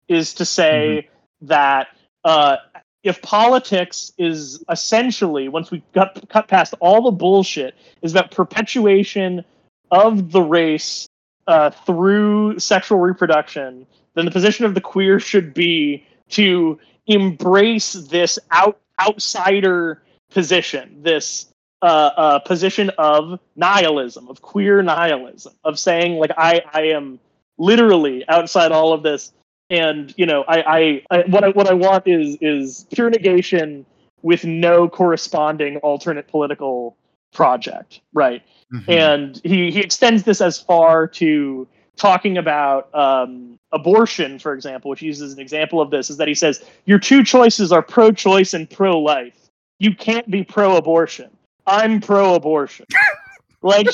is 0.07 0.33
to 0.35 0.45
say 0.45 1.09
that 1.41 1.89
uh, 2.25 2.59
if 3.03 3.21
politics 3.21 4.13
is 4.17 4.63
essentially 4.71 5.49
once 5.49 5.73
we 5.73 5.83
got 5.93 6.29
cut 6.29 6.47
past 6.47 6.75
all 6.79 7.03
the 7.03 7.11
bullshit, 7.11 7.75
is 8.01 8.13
about 8.13 8.31
perpetuation 8.31 9.45
of 9.91 10.31
the 10.31 10.41
race 10.41 11.09
uh, 11.49 11.71
through 11.71 12.61
sexual 12.61 13.01
reproduction, 13.01 13.89
then 14.15 14.25
the 14.25 14.31
position 14.31 14.65
of 14.65 14.75
the 14.75 14.81
queer 14.81 15.19
should 15.19 15.53
be 15.53 16.07
to 16.29 16.79
embrace 17.09 17.95
this 17.95 18.39
out 18.53 18.79
outsider 19.07 20.03
position, 20.31 21.03
this 21.03 21.47
uh, 21.83 22.11
uh, 22.17 22.39
position 22.41 22.91
of 22.99 23.41
nihilism, 23.57 24.29
of 24.29 24.41
queer 24.41 24.83
nihilism, 24.83 25.53
of 25.65 25.79
saying 25.79 26.19
like 26.19 26.31
I 26.37 26.63
I 26.73 26.83
am 26.99 27.19
literally 27.59 28.25
outside 28.29 28.73
all 28.73 28.93
of 28.93 29.03
this, 29.03 29.33
and 29.71 30.15
you 30.17 30.27
know, 30.27 30.45
I, 30.49 31.03
I, 31.11 31.19
I 31.19 31.25
what 31.29 31.45
I 31.45 31.49
what 31.51 31.67
I 31.67 31.75
want 31.75 32.07
is 32.07 32.37
is 32.41 32.87
pure 32.93 33.11
negation 33.11 33.85
with 34.23 34.45
no 34.45 34.89
corresponding 34.89 35.79
alternate 35.79 36.29
political 36.29 36.97
project, 37.33 38.01
right? 38.13 38.43
Mhm. 38.73 38.89
and 38.89 39.41
he 39.45 39.71
he 39.71 39.81
extends 39.81 40.23
this 40.23 40.41
as 40.41 40.59
far 40.59 41.07
to 41.07 41.67
talking 41.97 42.39
about 42.39 42.95
um, 42.95 43.59
abortion, 43.73 44.39
for 44.39 44.55
example, 44.55 44.91
which 44.91 45.01
he 45.01 45.07
uses 45.07 45.33
an 45.33 45.41
example 45.41 45.81
of 45.81 45.91
this, 45.91 46.11
is 46.11 46.17
that 46.17 46.29
he 46.29 46.35
says 46.35 46.65
your 46.85 46.99
two 46.99 47.23
choices 47.23 47.73
are 47.73 47.83
pro-choice 47.83 48.55
and 48.55 48.69
pro-life. 48.69 49.51
You 49.79 49.95
can't 49.95 50.31
be 50.31 50.43
pro-abortion. 50.43 51.31
I'm 51.67 52.01
pro-abortion. 52.01 52.87
like 53.63 53.87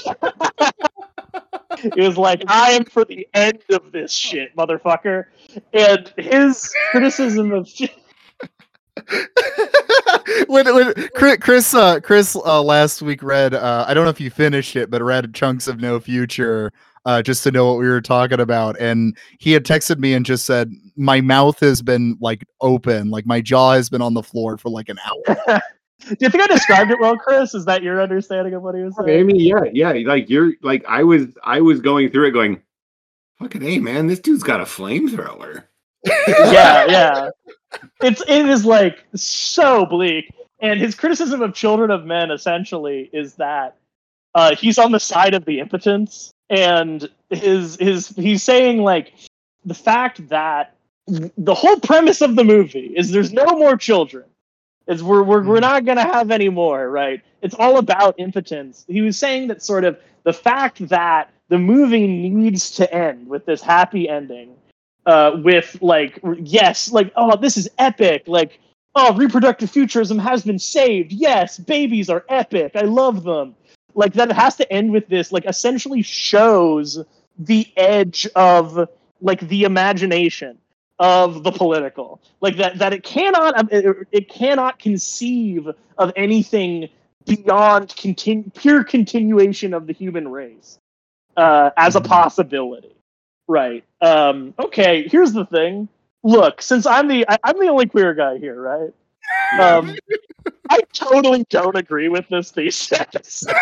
it 1.82 1.96
was 1.96 2.16
like 2.16 2.42
I 2.46 2.72
am 2.72 2.84
for 2.84 3.04
the 3.04 3.28
end 3.34 3.62
of 3.70 3.92
this 3.92 4.12
shit, 4.12 4.54
motherfucker. 4.56 5.26
And 5.72 6.12
his 6.16 6.70
criticism 6.90 7.52
of 7.52 7.68
when, 10.48 10.74
when 10.74 10.92
Chris 11.14 11.38
Chris, 11.40 11.74
uh, 11.74 12.00
Chris 12.00 12.36
uh, 12.36 12.62
last 12.62 13.02
week 13.02 13.22
read 13.22 13.54
uh, 13.54 13.84
I 13.86 13.94
don't 13.94 14.04
know 14.04 14.10
if 14.10 14.20
you 14.20 14.30
finished 14.30 14.76
it, 14.76 14.90
but 14.90 15.02
read 15.02 15.34
chunks 15.34 15.68
of 15.68 15.80
No 15.80 16.00
Future 16.00 16.72
uh, 17.08 17.22
just 17.22 17.42
to 17.42 17.50
know 17.50 17.64
what 17.66 17.78
we 17.78 17.88
were 17.88 18.02
talking 18.02 18.38
about, 18.38 18.78
and 18.78 19.16
he 19.38 19.52
had 19.52 19.64
texted 19.64 19.98
me 19.98 20.12
and 20.12 20.26
just 20.26 20.44
said 20.44 20.70
my 20.94 21.22
mouth 21.22 21.58
has 21.60 21.80
been 21.80 22.18
like 22.20 22.44
open, 22.60 23.10
like 23.10 23.24
my 23.24 23.40
jaw 23.40 23.72
has 23.72 23.88
been 23.88 24.02
on 24.02 24.12
the 24.12 24.22
floor 24.22 24.58
for 24.58 24.68
like 24.68 24.90
an 24.90 24.98
hour. 25.06 25.60
Do 26.06 26.16
you 26.20 26.28
think 26.28 26.44
I 26.44 26.46
described 26.46 26.90
it 26.90 27.00
well, 27.00 27.16
Chris? 27.16 27.54
Is 27.54 27.64
that 27.64 27.82
your 27.82 28.02
understanding 28.02 28.52
of 28.52 28.62
what 28.62 28.74
he 28.74 28.82
was 28.82 28.94
saying? 28.94 29.08
I 29.08 29.12
saying? 29.12 29.26
mean, 29.26 29.36
yeah, 29.40 29.64
yeah. 29.72 30.06
Like 30.06 30.28
you're 30.28 30.52
like 30.60 30.84
I 30.86 31.02
was 31.02 31.24
I 31.42 31.62
was 31.62 31.80
going 31.80 32.10
through 32.10 32.26
it 32.28 32.32
going, 32.32 32.60
fucking 33.38 33.62
hey 33.62 33.78
man, 33.78 34.06
this 34.06 34.20
dude's 34.20 34.42
got 34.42 34.60
a 34.60 34.64
flamethrower. 34.64 35.64
yeah, 36.04 36.84
yeah. 36.86 37.30
It's 38.02 38.22
it 38.28 38.46
is 38.48 38.66
like 38.66 39.04
so 39.14 39.86
bleak. 39.86 40.30
And 40.60 40.78
his 40.78 40.94
criticism 40.94 41.40
of 41.40 41.54
Children 41.54 41.90
of 41.90 42.04
Men 42.04 42.30
essentially 42.30 43.08
is 43.14 43.34
that 43.36 43.76
uh, 44.34 44.54
he's 44.54 44.78
on 44.78 44.92
the 44.92 45.00
side 45.00 45.34
of 45.34 45.44
the 45.46 45.58
impotence, 45.58 46.32
and 46.50 47.08
his 47.30 47.76
his 47.76 48.08
he's 48.08 48.42
saying 48.42 48.82
like 48.82 49.12
the 49.64 49.74
fact 49.74 50.28
that 50.28 50.74
the 51.06 51.54
whole 51.54 51.78
premise 51.80 52.20
of 52.20 52.36
the 52.36 52.44
movie 52.44 52.92
is 52.96 53.10
there's 53.10 53.32
no 53.32 53.46
more 53.46 53.76
children. 53.76 54.24
Is 54.86 55.02
we're 55.02 55.22
we're, 55.22 55.44
we're 55.44 55.60
not 55.60 55.84
gonna 55.84 56.02
have 56.02 56.30
any 56.30 56.48
more, 56.48 56.90
right? 56.90 57.22
It's 57.42 57.54
all 57.54 57.78
about 57.78 58.14
impotence. 58.18 58.84
He 58.88 59.02
was 59.02 59.18
saying 59.18 59.48
that 59.48 59.62
sort 59.62 59.84
of 59.84 59.98
the 60.24 60.32
fact 60.32 60.88
that 60.88 61.30
the 61.48 61.58
movie 61.58 62.06
needs 62.06 62.70
to 62.72 62.92
end 62.92 63.28
with 63.28 63.46
this 63.46 63.62
happy 63.62 64.08
ending 64.08 64.56
uh, 65.06 65.40
with 65.42 65.78
like 65.80 66.20
yes, 66.42 66.92
like 66.92 67.12
oh 67.16 67.36
this 67.36 67.56
is 67.56 67.68
epic, 67.78 68.24
like 68.26 68.60
oh 68.94 69.14
reproductive 69.14 69.70
futurism 69.70 70.18
has 70.18 70.44
been 70.44 70.58
saved. 70.58 71.12
Yes, 71.12 71.58
babies 71.58 72.10
are 72.10 72.24
epic. 72.28 72.72
I 72.74 72.82
love 72.82 73.24
them. 73.24 73.54
Like 73.98 74.12
that 74.12 74.30
it 74.30 74.36
has 74.36 74.54
to 74.56 74.72
end 74.72 74.92
with 74.92 75.08
this. 75.08 75.32
Like 75.32 75.44
essentially 75.44 76.02
shows 76.02 77.02
the 77.36 77.66
edge 77.76 78.28
of 78.36 78.88
like 79.20 79.40
the 79.48 79.64
imagination 79.64 80.56
of 81.00 81.42
the 81.42 81.50
political. 81.50 82.20
Like 82.40 82.56
that 82.58 82.78
that 82.78 82.92
it 82.92 83.02
cannot 83.02 83.58
um, 83.58 83.68
it, 83.72 84.28
cannot 84.28 84.78
conceive 84.78 85.68
of 85.98 86.12
anything 86.14 86.88
beyond 87.26 87.88
continu- 87.88 88.54
pure 88.54 88.84
continuation 88.84 89.74
of 89.74 89.88
the 89.88 89.92
human 89.92 90.28
race 90.28 90.78
uh, 91.36 91.70
as 91.76 91.96
a 91.96 92.00
possibility. 92.00 92.94
Right. 93.48 93.82
Um, 94.00 94.54
okay. 94.60 95.08
Here's 95.08 95.32
the 95.32 95.44
thing. 95.46 95.88
Look, 96.22 96.62
since 96.62 96.86
I'm 96.86 97.08
the 97.08 97.28
I, 97.28 97.36
I'm 97.42 97.58
the 97.58 97.66
only 97.66 97.86
queer 97.86 98.14
guy 98.14 98.38
here, 98.38 98.60
right? 98.60 98.94
Um, 99.60 99.96
I 100.70 100.80
totally 100.92 101.44
don't 101.50 101.76
agree 101.76 102.08
with 102.08 102.28
this 102.28 102.50
thesis. 102.50 103.44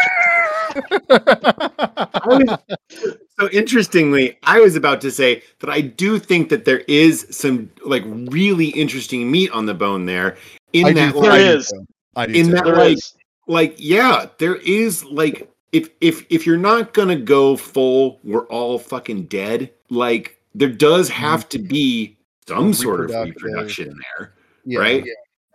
I 1.11 2.21
was, 2.27 2.59
so 3.39 3.49
interestingly, 3.51 4.39
I 4.43 4.61
was 4.61 4.77
about 4.77 5.01
to 5.03 5.11
say 5.11 5.43
that 5.61 5.71
I 5.71 5.81
do 5.81 6.19
think 6.19 6.49
that 6.51 6.65
there 6.65 6.81
is 6.89 7.27
some 7.31 7.71
like 7.85 8.05
really 8.07 8.69
interesting 8.69 9.31
meat 9.31 9.51
on 9.53 9.67
the 9.67 9.75
bone 9.75 10.07
there. 10.07 10.37
In 10.73 10.87
I 10.87 10.93
that, 10.93 11.13
think- 11.13 11.25
There 11.25 11.33
like, 11.33 11.41
is. 11.41 11.73
I 12.17 12.27
do 12.27 12.33
In 12.35 12.51
that- 12.51 12.65
There 12.65 12.77
like- 12.77 12.97
is. 12.97 13.15
like 13.47 13.75
yeah, 13.79 14.27
there 14.39 14.57
is 14.57 15.05
like 15.05 15.51
if 15.73 15.91
if 16.01 16.25
if 16.31 16.47
you're 16.47 16.57
not 16.57 16.95
gonna 16.95 17.17
go 17.17 17.57
full, 17.57 18.21
we're 18.25 18.47
all 18.47 18.79
fucking 18.79 19.25
dead. 19.25 19.71
Like 19.91 20.37
there 20.55 20.71
does 20.71 21.09
have 21.11 21.49
to 21.51 21.59
mm-hmm. 21.59 21.69
be 21.69 22.17
some 22.49 22.73
sort 22.73 23.11
of 23.11 23.11
reproduction 23.11 23.99
there. 24.19 24.35
Yeah. 24.65 24.79
right? 24.81 25.05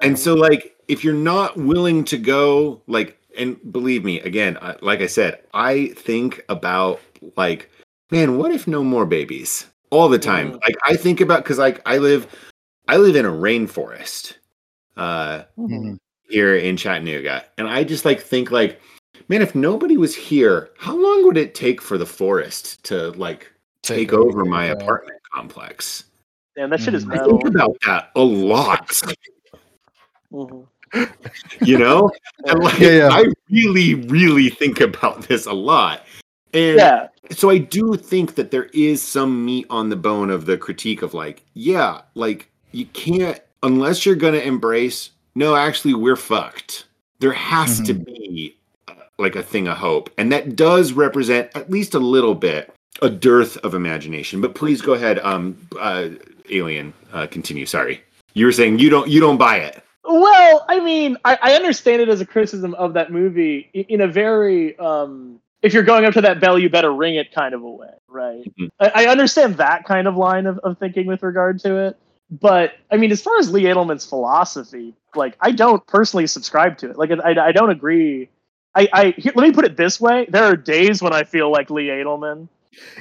And 0.02 0.18
so, 0.18 0.34
like, 0.34 0.76
if 0.88 1.03
you're 1.03 1.14
not 1.14 1.57
willing 1.57 2.03
to 2.06 2.18
go, 2.18 2.81
like, 2.88 3.19
and 3.38 3.58
believe 3.72 4.03
me, 4.03 4.20
again, 4.22 4.58
I, 4.62 4.76
like 4.82 5.02
I 5.02 5.08
said, 5.08 5.40
I 5.53 5.88
think 5.98 6.44
about, 6.49 6.99
like, 7.38 7.70
man, 8.12 8.38
what 8.38 8.52
if 8.52 8.68
no 8.68 8.84
more 8.84 9.06
babies 9.06 9.66
all 9.90 10.10
the 10.10 10.20
time? 10.20 10.52
Mhm. 10.53 10.62
Like, 10.62 10.76
I 10.86 10.95
think 10.95 11.22
about 11.22 11.44
because, 11.44 11.58
like, 11.58 11.82
I 11.86 11.98
live, 11.98 12.28
I 12.88 12.98
live 12.98 13.16
in 13.16 13.26
a 13.26 13.32
rainforest, 13.32 14.36
uh, 14.98 15.44
Mhm. 15.58 15.98
here 16.30 16.56
in 16.56 16.78
Chattanooga, 16.78 17.45
and 17.58 17.68
I 17.68 17.84
just 17.84 18.06
like 18.06 18.22
think, 18.22 18.52
like, 18.52 18.82
man, 19.28 19.41
if 19.41 19.56
nobody 19.56 19.98
was 19.98 20.16
here, 20.16 20.70
how 20.78 20.95
long 20.95 21.26
would 21.26 21.38
it 21.38 21.56
take 21.56 21.82
for 21.82 21.98
the 21.98 22.06
forest 22.06 22.84
to 22.86 23.12
like 23.12 23.52
take, 23.84 24.14
over 24.14 24.45
my 24.45 24.66
yeah. 24.68 24.72
apartment 24.74 25.20
complex? 25.34 26.06
Damn, 26.56 26.70
that 26.70 26.82
shit 26.82 26.94
is 26.94 27.06
Mhm. 27.06 27.20
I 27.20 27.26
think 27.26 27.45
about 27.45 27.78
that 27.86 28.12
a 28.16 28.22
lot. 28.22 28.88
Mhm. 30.32 30.68
you 31.61 31.77
know? 31.77 32.11
And 32.45 32.59
like 32.63 32.80
Yeah, 32.80 32.89
yeah. 32.89 33.09
i 33.11 33.26
really 33.49 33.95
really 33.95 34.49
think 34.49 34.81
about 34.81 35.23
this 35.23 35.45
a 35.45 35.53
lot. 35.53 36.05
And 36.53 36.77
Yeah. 36.77 37.07
so 37.31 37.49
i 37.49 37.57
do 37.57 37.95
think 37.95 38.35
that 38.35 38.51
there 38.51 38.65
is 38.73 39.01
some 39.01 39.45
meat 39.45 39.65
on 39.69 39.89
the 39.89 39.95
bone 39.95 40.30
of 40.30 40.45
the 40.45 40.57
critique 40.57 41.01
of 41.01 41.13
like 41.13 41.43
yeah 41.53 42.01
like 42.15 42.49
you 42.72 42.85
can't 42.88 43.39
unless 43.63 44.05
you're 44.05 44.15
gonna 44.15 44.38
embrace 44.39 45.11
no 45.35 45.55
actually 45.55 45.93
we're 45.93 46.15
fucked. 46.18 46.85
There 47.19 47.31
has 47.31 47.80
to 47.81 47.93
be 47.93 48.57
uh, 48.88 48.93
like 49.19 49.35
a 49.35 49.43
thing 49.43 49.68
of 49.68 49.77
hope. 49.77 50.09
And 50.18 50.31
that 50.31 50.55
does 50.55 50.91
represent 50.93 51.49
at 51.55 51.69
least 51.69 51.93
a 51.93 51.99
little 51.99 52.34
bit 52.35 52.73
a 53.01 53.09
dearth 53.09 53.55
of 53.57 53.73
imagination. 53.76 54.41
But 54.41 54.55
please 54.55 54.81
go 54.81 54.93
ahead 54.93 55.19
um 55.19 55.55
uh 55.80 56.09
alien 56.49 56.93
uh 57.13 57.27
continue. 57.27 57.65
Sorry. 57.65 58.01
You 58.34 58.45
were 58.45 58.51
saying 58.51 58.80
you 58.80 58.89
don't 58.89 59.07
you 59.07 59.19
don't 59.22 59.38
buy 59.38 59.57
it 59.57 59.84
Well, 60.03 60.65
I 60.68 60.80
mean, 60.80 61.18
I, 61.23 61.38
I 61.41 61.53
understand 61.53 62.02
it 62.02 62.10
as 62.10 62.22
a 62.22 62.26
criticism 62.26 62.73
of 62.76 62.94
that 62.95 63.11
movie 63.11 63.69
in 63.73 64.02
a 64.02 64.07
very 64.07 64.78
um, 64.80 65.40
if 65.61 65.73
you're 65.73 65.84
going 65.84 66.06
up 66.06 66.14
to 66.15 66.22
that 66.22 66.40
bell, 66.41 66.57
you 66.57 66.69
better 66.69 66.91
ring 66.91 67.15
it 67.15 67.32
kind 67.34 67.53
of 67.53 67.61
a 67.61 67.69
way, 67.69 67.90
right? 68.07 68.44
Mhm. 68.60 68.69
I, 68.80 69.06
I 69.06 69.07
understand 69.07 69.57
that 69.57 69.86
kind 69.86 70.07
of 70.07 70.18
line 70.18 70.48
of, 70.48 70.57
of 70.60 70.80
thinking 70.80 71.06
with 71.06 71.22
regard 71.23 71.60
to 71.61 71.78
it. 71.88 71.98
But 72.32 72.73
I 72.91 72.98
mean, 72.98 73.11
as 73.11 73.22
far 73.22 73.38
as 73.40 73.52
Lee 73.52 73.64
Edelman's 73.64 74.06
philosophy, 74.06 74.95
like 75.15 75.38
I 75.40 75.52
don't 75.52 75.86
personally 75.86 76.28
subscribe 76.28 76.78
to 76.80 76.90
it. 76.91 76.98
Like 76.98 77.11
I, 77.11 77.48
I 77.48 77.52
don't 77.52 77.69
agree. 77.69 78.30
I, 78.73 78.90
I 78.94 79.06
here, 79.18 79.34
let 79.36 79.44
me 79.48 79.52
put 79.53 79.65
it 79.65 79.78
this 79.78 80.02
way: 80.02 80.26
there 80.30 80.45
are 80.45 80.56
days 80.56 81.02
when 81.03 81.14
I 81.14 81.23
feel 81.23 81.52
like 81.52 81.69
Lee 81.69 81.88
Edelman. 81.88 82.48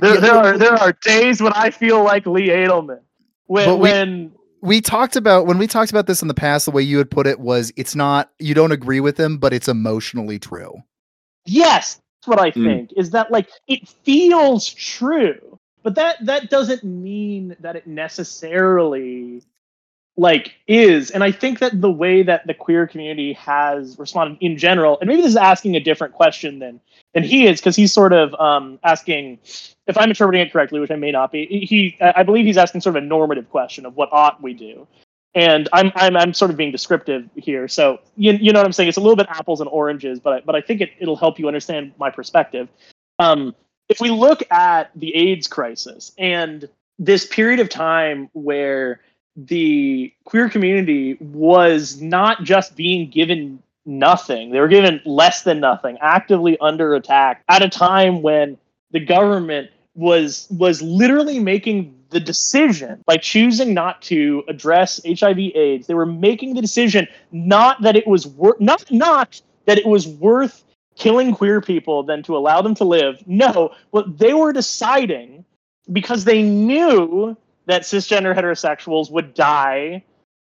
There, 0.01 0.21
there 0.21 0.35
are 0.35 0.59
there 0.59 0.75
are 0.75 0.93
days 1.03 1.41
when 1.41 1.53
I 1.55 1.71
feel 1.71 2.03
like 2.05 2.27
Lee 2.27 2.49
Edelman. 2.49 3.01
When 3.47 3.79
we- 3.79 3.91
when 3.91 4.33
we 4.63 4.81
talked 4.81 5.17
about 5.17 5.47
when 5.47 5.59
we 5.59 5.67
talked 5.67 5.91
about 5.91 6.07
this 6.07 6.23
in 6.23 6.29
the 6.29 6.35
past 6.35 6.67
the 6.67 6.71
way 6.71 6.83
you 6.83 6.99
had 6.99 7.11
put 7.11 7.27
it 7.27 7.41
was 7.41 7.73
it's 7.77 7.95
not 7.95 8.31
you 8.39 8.55
don't 8.55 8.73
agree 8.73 9.01
with 9.01 9.19
him 9.19 9.39
but 9.39 9.53
it's 9.53 9.69
emotionally 9.69 10.39
true 10.39 10.83
Yes, 11.47 12.01
that's 12.21 12.29
what 12.29 12.41
I 12.41 12.51
Mm. 12.51 12.65
think. 12.65 12.93
Is 12.97 13.11
that 13.11 13.31
like 13.31 13.49
it 13.67 13.89
feels 13.89 14.69
true, 14.69 15.59
but 15.83 15.95
that 15.95 16.25
that 16.27 16.51
doesn't 16.51 16.85
mean 16.85 17.57
that 17.61 17.77
it 17.77 17.87
necessarily 17.87 19.43
like 20.17 20.55
is. 20.67 21.11
And 21.11 21.25
I 21.25 21.33
think 21.33 21.61
that 21.61 21.81
the 21.81 21.91
way 21.91 22.23
that 22.23 22.47
the 22.47 22.55
queer 22.55 22.87
community 22.87 23.33
has 23.35 23.99
responded 23.99 24.39
in 24.41 24.59
general, 24.59 24.99
and 25.01 25.09
maybe 25.09 25.23
this 25.23 25.31
is 25.31 25.37
asking 25.37 25.77
a 25.77 25.81
different 25.81 26.15
question 26.15 26.59
than 26.59 26.81
than 27.15 27.23
he 27.23 27.47
is, 27.47 27.61
because 27.61 27.77
he's 27.77 27.93
sort 27.93 28.13
of 28.13 28.35
um, 28.35 28.79
asking, 28.85 29.39
if 29.87 29.99
I'm 29.99 30.09
interpreting 30.09 30.47
it 30.47 30.53
correctly, 30.53 30.81
which 30.81 30.91
I 30.91 30.97
may 30.97 31.11
not 31.11 31.33
be. 31.33 31.47
He, 31.47 31.97
I 32.01 32.15
I 32.17 32.23
believe 32.23 32.47
he's 32.47 32.57
asking 32.57 32.83
sort 32.83 32.97
of 32.97 33.03
a 33.03 33.07
normative 33.07 33.51
question 33.51 33.87
of 33.87 33.97
what 33.97 34.09
ought 34.13 34.43
we 34.43 34.55
do. 34.55 34.87
And 35.35 35.69
I'm, 35.73 35.93
I'm, 35.95 36.17
I'm 36.17 36.35
sort 36.35 36.51
of 36.51 36.57
being 36.57 36.73
descriptive 36.73 37.29
here. 37.37 37.69
So 37.69 38.01
you, 38.17 38.33
you 38.33 38.53
know 38.53 38.59
what 38.59 38.67
I'm 38.67 38.73
saying? 38.73 38.89
It's 38.89 38.99
a 38.99 39.01
little 39.01 39.17
bit 39.17 39.27
apples 39.29 39.61
and 39.61 39.69
oranges, 39.71 40.19
but 40.19 40.33
I, 40.33 40.41
but 40.41 40.55
I 40.57 40.61
think 40.61 40.81
it, 40.81 40.91
it'll 40.99 41.17
help 41.17 41.39
you 41.39 41.47
understand 41.47 41.93
my 41.99 42.11
perspective. 42.11 42.69
Um, 43.21 43.55
if 43.89 44.01
we 44.01 44.11
look 44.11 44.43
at 44.51 44.91
the 44.97 45.15
AIDS 45.15 45.47
crisis 45.47 46.13
and 46.19 46.69
this 46.99 47.27
period 47.27 47.61
of 47.61 47.69
time 47.69 48.29
where 48.33 49.01
the 49.37 50.13
queer 50.25 50.49
community 50.49 51.15
was 51.21 52.01
not 52.01 52.43
just 52.43 52.77
being 52.77 53.09
given 53.09 53.63
nothing, 53.91 54.51
they 54.51 54.61
were 54.61 54.69
given 54.69 55.01
less 55.05 55.43
than 55.43 55.61
nothing, 55.61 55.99
actively 56.01 56.59
under 56.61 56.95
attack 56.95 57.43
at 57.49 57.63
a 57.63 57.69
time 57.69 58.23
when 58.23 58.57
the 58.93 59.01
government 59.01 59.71
was 59.95 60.47
was 60.51 60.81
literally 60.81 61.39
making 61.39 61.95
the 62.11 62.21
decision 62.21 63.03
by 63.07 63.17
choosing 63.17 63.75
not 63.75 64.03
to 64.03 64.43
address 64.49 65.01
HIV 65.07 65.39
AIDS, 65.55 65.87
they 65.87 65.95
were 65.95 66.07
making 66.07 66.55
the 66.55 66.61
decision 66.61 67.07
not 67.33 67.83
that 67.83 67.97
it 67.97 68.07
was 68.07 68.27
worth 68.27 68.61
not 68.61 68.91
not 68.91 69.41
that 69.67 69.79
it 69.79 69.87
was 69.87 70.07
worth 70.07 70.65
killing 70.97 71.35
queer 71.35 71.61
people 71.61 72.03
than 72.03 72.23
to 72.23 72.37
allow 72.37 72.61
them 72.61 72.75
to 72.75 72.85
live. 72.85 73.23
No, 73.27 73.73
what 73.91 74.19
they 74.19 74.35
were 74.35 74.53
deciding 74.53 75.45
because 75.93 76.25
they 76.25 76.43
knew 76.43 77.37
that 77.67 77.83
cisgender 77.83 78.35
heterosexuals 78.35 79.11
would 79.11 79.35
die 79.35 80.05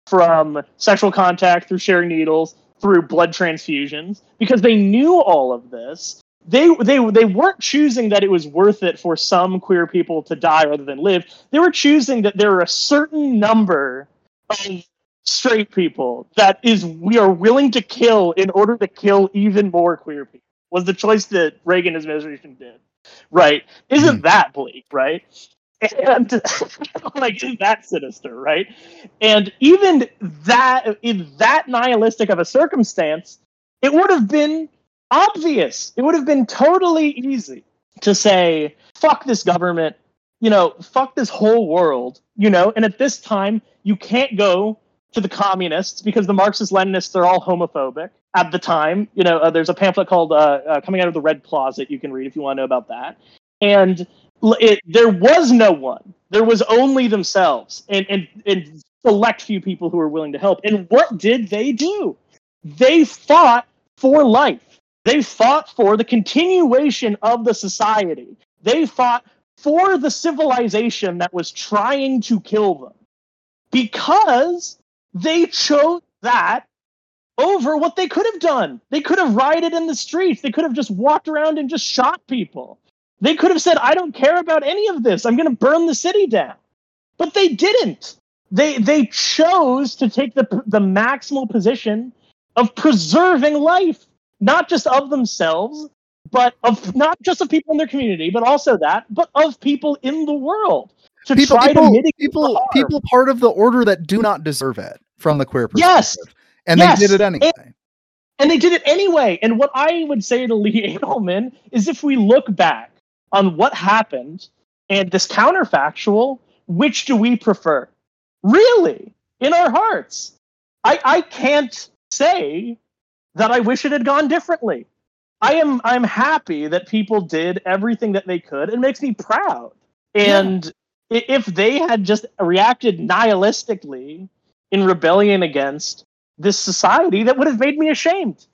from 0.07 0.61
sexual 0.77 1.11
contact 1.11 1.67
through 1.67 1.77
sharing 1.77 2.09
needles 2.09 2.55
through 2.83 3.01
blood 3.01 3.31
transfusions 3.31 4.21
because 4.37 4.61
they 4.61 4.75
knew 4.75 5.21
all 5.21 5.53
of 5.53 5.71
this 5.71 6.21
they 6.45 6.75
they 6.81 6.99
they 7.11 7.23
weren't 7.25 7.59
choosing 7.59 8.09
that 8.09 8.23
it 8.23 8.29
was 8.29 8.45
worth 8.45 8.83
it 8.83 8.99
for 8.99 9.15
some 9.15 9.61
queer 9.61 9.87
people 9.87 10.21
to 10.23 10.35
die 10.35 10.65
rather 10.65 10.83
than 10.83 10.97
live. 10.97 11.25
They 11.51 11.59
were 11.59 11.71
choosing 11.71 12.23
that 12.23 12.37
there 12.37 12.51
are 12.51 12.61
a 12.61 12.67
certain 12.67 13.39
number 13.39 14.09
of 14.49 14.83
straight 15.23 15.71
people 15.71 16.27
that 16.35 16.59
is 16.61 16.85
we 16.85 17.17
are 17.17 17.31
willing 17.31 17.71
to 17.71 17.81
kill 17.81 18.33
in 18.33 18.49
order 18.49 18.77
to 18.77 18.87
kill 18.87 19.29
even 19.33 19.71
more 19.71 19.95
queer 19.95 20.25
people. 20.25 20.41
Was 20.69 20.83
the 20.83 20.93
choice 20.93 21.25
that 21.27 21.55
Reagan 21.63 21.95
administration 21.95 22.55
did. 22.55 22.79
Right. 23.31 23.63
Isn't 23.89 24.19
mm. 24.19 24.23
that 24.23 24.53
bleak, 24.53 24.85
right? 24.91 25.23
And 25.83 26.31
like 27.15 27.35
isn't 27.35 27.59
that 27.59 27.85
sinister, 27.85 28.35
right? 28.35 28.67
And 29.21 29.51
even 29.59 30.07
that 30.21 30.97
in 31.01 31.31
that 31.37 31.67
nihilistic 31.67 32.29
of 32.29 32.39
a 32.39 32.45
circumstance, 32.45 33.39
it 33.81 33.93
would 33.93 34.09
have 34.09 34.27
been 34.27 34.69
obvious. 35.11 35.93
It 35.95 36.01
would 36.01 36.15
have 36.15 36.25
been 36.25 36.45
totally 36.45 37.09
easy 37.09 37.63
to 38.01 38.15
say, 38.15 38.75
fuck 38.95 39.25
this 39.25 39.43
government, 39.43 39.95
you 40.39 40.49
know, 40.49 40.75
fuck 40.81 41.15
this 41.15 41.29
whole 41.29 41.67
world, 41.67 42.19
you 42.35 42.49
know, 42.49 42.73
and 42.75 42.85
at 42.85 42.97
this 42.97 43.19
time, 43.19 43.61
you 43.83 43.95
can't 43.95 44.37
go 44.37 44.79
to 45.13 45.21
the 45.21 45.29
communists 45.29 46.01
because 46.01 46.27
the 46.27 46.33
Marxist 46.33 46.71
leninists 46.71 47.11
they're 47.11 47.25
all 47.25 47.39
homophobic 47.39 48.09
at 48.35 48.51
the 48.51 48.59
time. 48.59 49.07
You 49.13 49.23
know, 49.23 49.37
uh, 49.37 49.49
there's 49.49 49.69
a 49.69 49.73
pamphlet 49.73 50.07
called 50.07 50.31
uh, 50.31 50.35
uh, 50.35 50.81
Coming 50.81 51.01
Out 51.01 51.07
of 51.07 51.13
the 51.13 51.21
Red 51.21 51.43
Closet 51.43 51.91
you 51.91 51.99
can 51.99 52.11
read 52.11 52.27
if 52.27 52.35
you 52.35 52.41
want 52.41 52.57
to 52.57 52.61
know 52.61 52.65
about 52.65 52.87
that. 52.87 53.17
And 53.61 54.07
it, 54.43 54.79
there 54.85 55.09
was 55.09 55.51
no 55.51 55.71
one. 55.71 56.13
There 56.29 56.43
was 56.43 56.61
only 56.63 57.07
themselves 57.07 57.83
and, 57.89 58.05
and, 58.09 58.27
and 58.45 58.81
select 59.05 59.41
few 59.41 59.61
people 59.61 59.89
who 59.89 59.97
were 59.97 60.09
willing 60.09 60.33
to 60.33 60.39
help. 60.39 60.61
And 60.63 60.87
what 60.89 61.17
did 61.17 61.49
they 61.49 61.71
do? 61.71 62.17
They 62.63 63.05
fought 63.05 63.67
for 63.97 64.23
life. 64.23 64.79
They 65.05 65.21
fought 65.21 65.69
for 65.69 65.97
the 65.97 66.03
continuation 66.03 67.17
of 67.21 67.45
the 67.45 67.53
society. 67.53 68.37
They 68.63 68.85
fought 68.85 69.25
for 69.57 69.97
the 69.97 70.09
civilization 70.11 71.19
that 71.19 71.33
was 71.33 71.51
trying 71.51 72.21
to 72.21 72.39
kill 72.39 72.75
them 72.75 72.93
because 73.71 74.77
they 75.13 75.45
chose 75.45 76.01
that 76.21 76.65
over 77.37 77.77
what 77.77 77.95
they 77.95 78.07
could 78.07 78.25
have 78.31 78.39
done. 78.41 78.81
They 78.89 79.01
could 79.01 79.19
have 79.19 79.35
rioted 79.35 79.73
in 79.73 79.87
the 79.87 79.95
streets. 79.95 80.41
They 80.41 80.51
could 80.51 80.63
have 80.63 80.73
just 80.73 80.91
walked 80.91 81.27
around 81.27 81.57
and 81.57 81.69
just 81.69 81.85
shot 81.85 82.25
people. 82.27 82.79
They 83.21 83.35
could 83.35 83.51
have 83.51 83.61
said, 83.61 83.77
I 83.77 83.93
don't 83.93 84.13
care 84.13 84.37
about 84.37 84.63
any 84.63 84.87
of 84.89 85.03
this. 85.03 85.25
I'm 85.25 85.35
going 85.35 85.49
to 85.49 85.55
burn 85.55 85.85
the 85.85 85.95
city 85.95 86.27
down. 86.27 86.55
But 87.17 87.33
they 87.33 87.49
didn't. 87.49 88.17
They, 88.51 88.77
they 88.77 89.05
chose 89.07 89.95
to 89.95 90.09
take 90.09 90.35
the, 90.35 90.47
the 90.67 90.79
maximal 90.79 91.49
position 91.49 92.11
of 92.55 92.75
preserving 92.75 93.55
life 93.55 94.05
not 94.39 94.67
just 94.67 94.85
of 94.87 95.09
themselves, 95.09 95.87
but 96.31 96.55
of 96.63 96.95
not 96.95 97.17
just 97.21 97.41
of 97.41 97.49
people 97.49 97.71
in 97.71 97.77
their 97.77 97.87
community, 97.87 98.29
but 98.29 98.43
also 98.43 98.77
that, 98.77 99.05
but 99.09 99.29
of 99.35 99.59
people 99.59 99.97
in 100.01 100.25
the 100.25 100.33
world 100.33 100.91
to 101.25 101.35
people, 101.35 101.57
try 101.57 101.67
people, 101.67 101.85
to 101.85 101.91
mitigate 101.91 102.17
people, 102.17 102.67
people 102.73 103.01
part 103.09 103.29
of 103.29 103.39
the 103.39 103.49
order 103.49 103.85
that 103.85 104.05
do 104.05 104.21
not 104.21 104.43
deserve 104.43 104.77
it 104.77 104.99
from 105.17 105.37
the 105.37 105.45
queer 105.45 105.67
perspective. 105.67 105.95
Yes, 105.95 106.17
and 106.67 106.79
yes. 106.79 106.99
they 106.99 107.07
did 107.07 107.13
it 107.13 107.21
anyway. 107.21 107.51
And, 107.57 107.73
and 108.39 108.51
they 108.51 108.57
did 108.57 108.73
it 108.73 108.81
anyway. 108.85 109.39
And 109.41 109.57
what 109.57 109.71
I 109.73 110.05
would 110.07 110.23
say 110.23 110.45
to 110.47 110.55
Lee 110.55 110.97
Edelman 110.97 111.53
is, 111.71 111.87
if 111.87 112.03
we 112.03 112.17
look 112.17 112.53
back 112.55 112.91
on 113.33 113.57
what 113.57 113.73
happened 113.73 114.47
and 114.89 115.11
this 115.11 115.27
counterfactual, 115.27 116.39
which 116.67 117.05
do 117.05 117.15
we 117.15 117.35
prefer? 117.35 117.89
Really, 118.43 119.13
in 119.39 119.53
our 119.53 119.69
hearts, 119.69 120.33
I 120.83 120.99
I 121.03 121.21
can't 121.21 121.89
say 122.11 122.77
that 123.35 123.51
I 123.51 123.59
wish 123.59 123.83
it 123.83 123.91
had 123.91 124.05
gone 124.05 124.27
differently. 124.27 124.85
I 125.41 125.55
am 125.55 125.81
I'm 125.83 126.03
happy 126.03 126.67
that 126.67 126.87
people 126.87 127.21
did 127.21 127.61
everything 127.65 128.13
that 128.13 128.27
they 128.27 128.39
could. 128.39 128.69
It 128.69 128.79
makes 128.79 129.01
me 129.01 129.13
proud. 129.13 129.73
And 130.15 130.71
yeah. 131.09 131.21
if 131.27 131.45
they 131.45 131.79
had 131.79 132.03
just 132.03 132.25
reacted 132.39 132.99
nihilistically 132.99 134.29
in 134.71 134.85
rebellion 134.85 135.43
against 135.43 136.05
this 136.37 136.57
society, 136.57 137.23
that 137.23 137.37
would 137.37 137.47
have 137.47 137.59
made 137.59 137.77
me 137.77 137.89
ashamed. 137.89 138.45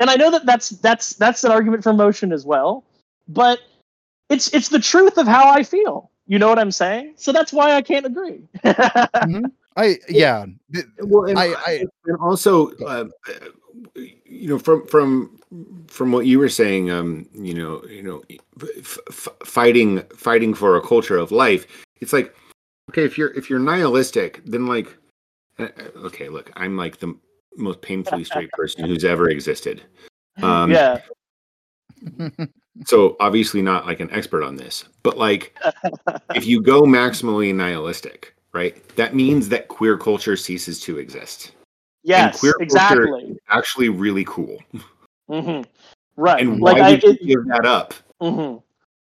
And 0.00 0.10
I 0.10 0.16
know 0.16 0.30
that 0.30 0.46
that's 0.46 0.70
that's 0.70 1.14
that's 1.14 1.44
an 1.44 1.50
argument 1.50 1.82
for 1.82 1.92
motion 1.92 2.32
as 2.32 2.46
well, 2.46 2.84
but 3.26 3.60
it's 4.28 4.52
it's 4.54 4.68
the 4.68 4.78
truth 4.78 5.18
of 5.18 5.26
how 5.26 5.48
I 5.50 5.62
feel. 5.62 6.10
You 6.26 6.38
know 6.38 6.48
what 6.48 6.58
I'm 6.58 6.72
saying? 6.72 7.14
So 7.16 7.32
that's 7.32 7.52
why 7.52 7.72
I 7.72 7.82
can't 7.82 8.04
agree. 8.06 8.42
mm-hmm. 8.64 9.46
I 9.76 9.96
yeah. 10.08 10.44
Well, 11.00 11.30
and, 11.30 11.38
I, 11.38 11.52
I, 11.54 11.84
and 12.06 12.18
also 12.20 12.72
uh, 12.84 13.04
you 13.94 14.48
know 14.48 14.58
from 14.58 14.86
from 14.86 15.38
from 15.86 16.12
what 16.12 16.26
you 16.26 16.38
were 16.38 16.48
saying 16.48 16.90
um 16.90 17.26
you 17.32 17.54
know 17.54 17.82
you 17.88 18.02
know 18.02 18.22
f- 18.60 18.98
f- 19.08 19.28
fighting 19.44 20.02
fighting 20.14 20.54
for 20.54 20.76
a 20.76 20.80
culture 20.80 21.16
of 21.16 21.30
life 21.30 21.66
it's 22.00 22.12
like 22.12 22.34
okay 22.90 23.04
if 23.04 23.16
you're 23.16 23.32
if 23.34 23.48
you're 23.48 23.58
nihilistic 23.58 24.42
then 24.44 24.66
like 24.66 24.96
uh, 25.58 25.68
uh 25.78 25.98
okay 26.06 26.28
look 26.28 26.50
i'm 26.56 26.76
like 26.76 26.98
the 26.98 27.14
most 27.56 27.80
painfully 27.80 28.24
straight 28.24 28.50
person 28.52 28.84
who's 28.84 29.04
ever 29.04 29.28
existed 29.30 29.82
um 30.42 30.70
yeah 30.70 31.00
so 32.86 33.16
obviously 33.20 33.62
not 33.62 33.86
like 33.86 34.00
an 34.00 34.10
expert 34.10 34.42
on 34.42 34.56
this 34.56 34.84
but 35.02 35.18
like 35.18 35.56
if 36.34 36.46
you 36.46 36.62
go 36.62 36.82
maximally 36.82 37.54
nihilistic 37.54 38.34
right 38.52 38.88
that 38.96 39.14
means 39.14 39.48
that 39.48 39.68
queer 39.68 39.96
culture 39.96 40.36
ceases 40.36 40.80
to 40.80 40.98
exist 40.98 41.52
Yes, 42.08 42.42
exactly. 42.60 43.38
actually, 43.50 43.88
really 43.90 44.24
cool. 44.24 44.58
Mm-hmm. 45.28 45.62
Right. 46.16 46.40
And 46.40 46.60
why 46.60 46.72
like, 46.72 47.02
would 47.02 47.04
I, 47.04 47.18
you 47.20 47.26
give 47.26 47.46
that 47.48 47.66
up? 47.66 47.92
Mm-hmm. 48.22 48.58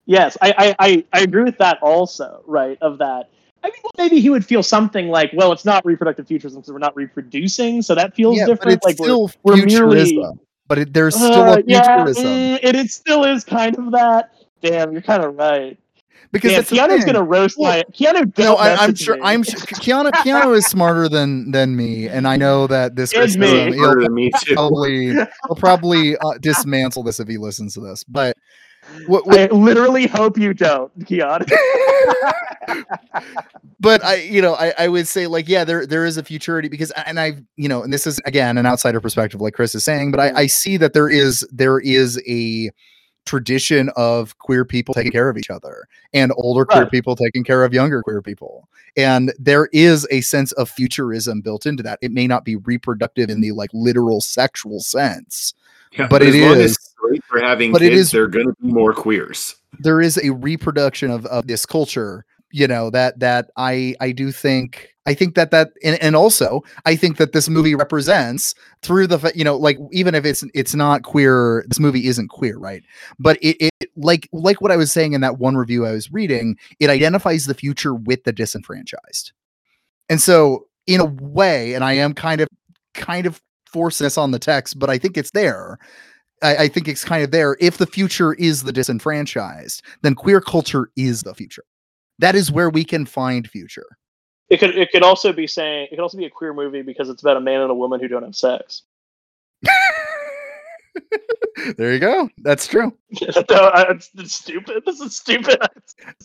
Yes, 0.07 0.37
I, 0.41 0.77
I, 0.79 1.05
I 1.13 1.21
agree 1.21 1.43
with 1.43 1.59
that 1.59 1.79
also. 1.83 2.45
Right. 2.47 2.79
Of 2.81 2.99
that. 2.99 3.31
I 3.65 3.69
mean, 3.69 3.83
maybe 3.97 4.21
he 4.21 4.31
would 4.31 4.45
feel 4.45 4.63
something 4.63 5.09
like, 5.09 5.31
well, 5.35 5.51
it's 5.51 5.65
not 5.65 5.85
reproductive 5.85 6.29
futurism 6.29 6.61
because 6.61 6.73
we're 6.73 6.79
not 6.79 6.95
reproducing, 6.95 7.83
so 7.83 7.95
that 7.95 8.15
feels 8.15 8.37
yeah, 8.37 8.45
different. 8.45 8.63
But 8.63 8.73
it's 8.75 8.85
like 8.85 8.97
still 8.97 9.31
we're, 9.43 9.57
we're 9.57 9.65
merely, 9.65 10.23
but 10.69 10.79
it, 10.79 10.93
there's 10.93 11.15
still 11.15 11.33
uh, 11.33 11.59
a 11.59 11.63
futurism. 11.63 12.25
Yeah, 12.25 12.59
mm, 12.59 12.61
it, 12.63 12.77
it 12.77 12.91
still 12.91 13.25
is 13.25 13.45
kind 13.45 13.77
of 13.79 13.93
that. 13.93 14.31
Damn, 14.63 14.93
you're 14.93 15.03
kind 15.03 15.23
of 15.23 15.37
right 15.37 15.79
because 16.35 16.51
yeah, 16.73 16.87
Keanu's 16.89 17.05
gonna 17.05 17.23
roast 17.23 17.57
well, 17.57 17.77
my 17.77 17.85
Keanu. 17.93 18.37
No, 18.39 18.57
I, 18.57 18.85
am 18.85 18.95
sure. 18.97 19.15
Me. 19.15 19.23
I'm 19.23 19.45
sure 19.45 19.61
Keanu. 19.61 20.11
Keanu 20.11 20.57
is 20.57 20.67
smarter 20.67 21.09
than 21.09 21.53
than 21.53 21.77
me, 21.77 22.09
and 22.09 22.27
I 22.27 22.37
know 22.37 22.67
that 22.67 22.97
this 22.97 23.15
is 23.15 23.39
me. 23.39 23.73
He'll, 23.73 23.95
me 24.11 24.33
too. 24.43 24.55
probably 24.55 25.13
he'll 25.13 25.57
probably 25.57 26.17
uh, 26.17 26.39
dismantle 26.41 27.05
this 27.05 27.21
if 27.21 27.29
he 27.29 27.39
listens 27.39 27.75
to 27.75 27.81
this. 27.81 28.03
But 28.03 28.37
what, 29.07 29.27
what, 29.27 29.39
I 29.39 29.47
literally 29.55 30.07
hope 30.07 30.39
you 30.39 30.55
don't, 30.55 30.97
Keanu. 31.01 31.51
but 33.81 34.05
I, 34.05 34.17
you 34.17 34.41
know, 34.43 34.55
I, 34.55 34.73
I 34.79 34.89
would 34.89 35.09
say 35.09 35.27
like, 35.27 35.49
yeah, 35.49 35.65
there 35.65 35.87
there 35.87 36.05
is 36.05 36.17
a 36.17 36.23
futurity 36.23 36.69
because, 36.69 36.91
and 36.93 37.21
I, 37.21 37.37
you 37.57 37.69
know, 37.69 37.83
and 37.83 37.93
this 37.93 38.07
is 38.07 38.21
again 38.25 38.59
an 38.59 38.67
outsider 38.67 39.01
perspective, 39.01 39.41
like 39.41 39.55
Chris 39.55 39.75
is 39.75 39.85
saying, 39.85 40.11
but 40.11 40.21
I, 40.21 40.33
I 40.41 40.47
see 40.47 40.77
that 40.79 40.93
there 40.93 41.09
is 41.09 41.47
there 41.53 41.79
is 41.79 42.21
a 42.27 42.71
tradition 43.25 43.91
of 43.97 44.37
queer 44.39 44.65
people 44.65 44.95
taking 44.95 45.13
care 45.13 45.29
of 45.29 45.39
each 45.39 45.51
other 45.51 45.89
and 46.13 46.33
older 46.37 46.67
right. 46.69 46.77
queer 46.77 46.87
people 46.87 47.17
taking 47.17 47.43
care 47.43 47.65
of 47.65 47.73
younger 47.73 48.03
queer 48.03 48.21
people 48.21 48.69
and 48.99 49.33
there 49.39 49.69
is 49.73 50.07
a 50.11 50.21
sense 50.21 50.53
of 50.53 50.69
futurism 50.69 51.41
built 51.41 51.65
into 51.65 51.83
that 51.83 51.99
it 52.03 52.13
may 52.13 52.27
not 52.27 52.45
be 52.45 52.57
reproductive 52.57 53.31
in 53.31 53.41
the 53.41 53.51
like 53.53 53.71
literal 53.73 54.21
sexual 54.21 54.79
sense 54.79 55.55
yeah, 55.93 56.03
but, 56.03 56.19
but 56.19 56.23
it 56.23 56.35
is 56.35 56.84
for 57.29 57.41
having 57.41 57.73
but 57.73 57.81
kids, 57.81 57.93
it 57.93 57.99
is 57.99 58.11
they're 58.11 58.27
going 58.27 58.47
to 58.47 58.55
be 58.61 58.73
more 58.73 58.93
queers. 58.93 59.57
There 59.81 60.01
is 60.01 60.19
a 60.23 60.31
reproduction 60.31 61.11
of, 61.11 61.27
of 61.27 61.47
this 61.47 61.67
culture 61.67 62.25
you 62.51 62.69
know 62.69 62.89
that 62.89 63.19
that 63.19 63.51
i 63.57 63.97
i 64.01 64.13
do 64.13 64.31
think 64.31 64.95
I 65.07 65.15
think 65.15 65.35
that 65.35 65.51
that 65.51 65.71
and, 65.83 66.03
and 66.03 66.17
also 66.17 66.63
I 66.87 66.97
think 66.97 67.19
that 67.19 67.33
this 67.33 67.49
movie 67.49 67.75
represents 67.75 68.55
through 68.83 69.07
the 69.09 69.33
you 69.35 69.45
know 69.45 69.57
like 69.57 69.79
even 69.93 70.15
if 70.15 70.25
it's 70.25 70.43
it's 70.55 70.75
not 70.75 71.03
queer 71.03 71.65
this 71.69 71.79
movie 71.79 72.07
isn't 72.07 72.29
queer 72.29 72.57
right? 72.57 72.83
But 73.19 73.37
it, 73.43 73.57
it 73.61 73.91
like 73.97 74.29
like 74.33 74.61
what 74.61 74.73
I 74.73 74.77
was 74.77 74.93
saying 74.93 75.13
in 75.13 75.21
that 75.21 75.39
one 75.39 75.57
review 75.57 75.85
I 75.85 75.93
was 75.93 76.11
reading 76.11 76.57
it 76.81 76.89
identifies 76.89 77.45
the 77.45 77.55
future 77.55 77.95
with 77.95 78.25
the 78.25 78.33
disenfranchised. 78.33 79.33
And 80.09 80.21
so 80.23 80.67
in 80.87 81.01
a 81.01 81.07
way 81.07 81.75
and 81.75 81.85
I 81.85 81.95
am 81.95 82.15
kind 82.15 82.41
of 82.41 82.49
kind 82.95 83.27
of 83.27 83.43
forcing 83.67 84.05
this 84.05 84.17
on 84.17 84.31
the 84.31 84.39
text 84.39 84.79
but 84.79 84.89
I 84.89 84.97
think 84.97 85.19
it's 85.19 85.33
there 85.33 85.79
I, 86.43 86.57
I 86.57 86.69
think 86.69 86.89
it's 86.89 87.05
kind 87.05 87.23
of 87.23 87.31
there 87.31 87.57
if 87.61 87.79
the 87.79 87.87
future 87.87 88.35
is 88.35 88.63
the 88.63 88.73
disenfranchised 88.73 89.83
then 90.03 90.15
queer 90.15 90.41
culture 90.41 90.91
is 90.97 91.23
the 91.23 91.35
future 91.35 91.65
that 92.19 92.35
is 92.35 92.51
where 92.53 92.71
we 92.71 92.85
can 92.85 93.07
find 93.07 93.49
future. 93.49 93.87
It 94.51 94.59
could 94.59 94.77
it 94.77 94.91
could 94.93 95.03
also 95.03 95.33
be 95.33 95.47
saying 95.47 95.89
it 95.91 95.91
could 95.91 96.01
also 96.01 96.19
be 96.19 96.27
a 96.27 96.31
queer 96.31 96.53
movie 96.53 96.83
because 96.83 97.09
it's 97.09 97.23
about 97.23 97.37
a 97.37 97.41
man 97.41 97.63
and 97.63 97.71
a 97.71 97.75
woman 97.75 98.01
who 98.01 98.09
don't 98.09 98.23
have 98.23 98.37
sex. 98.37 98.83
there 101.77 101.93
you 101.93 101.99
go. 101.99 102.29
That's 102.39 102.67
true. 102.67 102.97
no, 103.21 103.57
I, 103.57 103.91
it's, 103.91 104.11
it's 104.15 104.35
stupid. 104.35 104.83
This 104.85 105.01
is 105.01 105.17
stupid. 105.17 105.59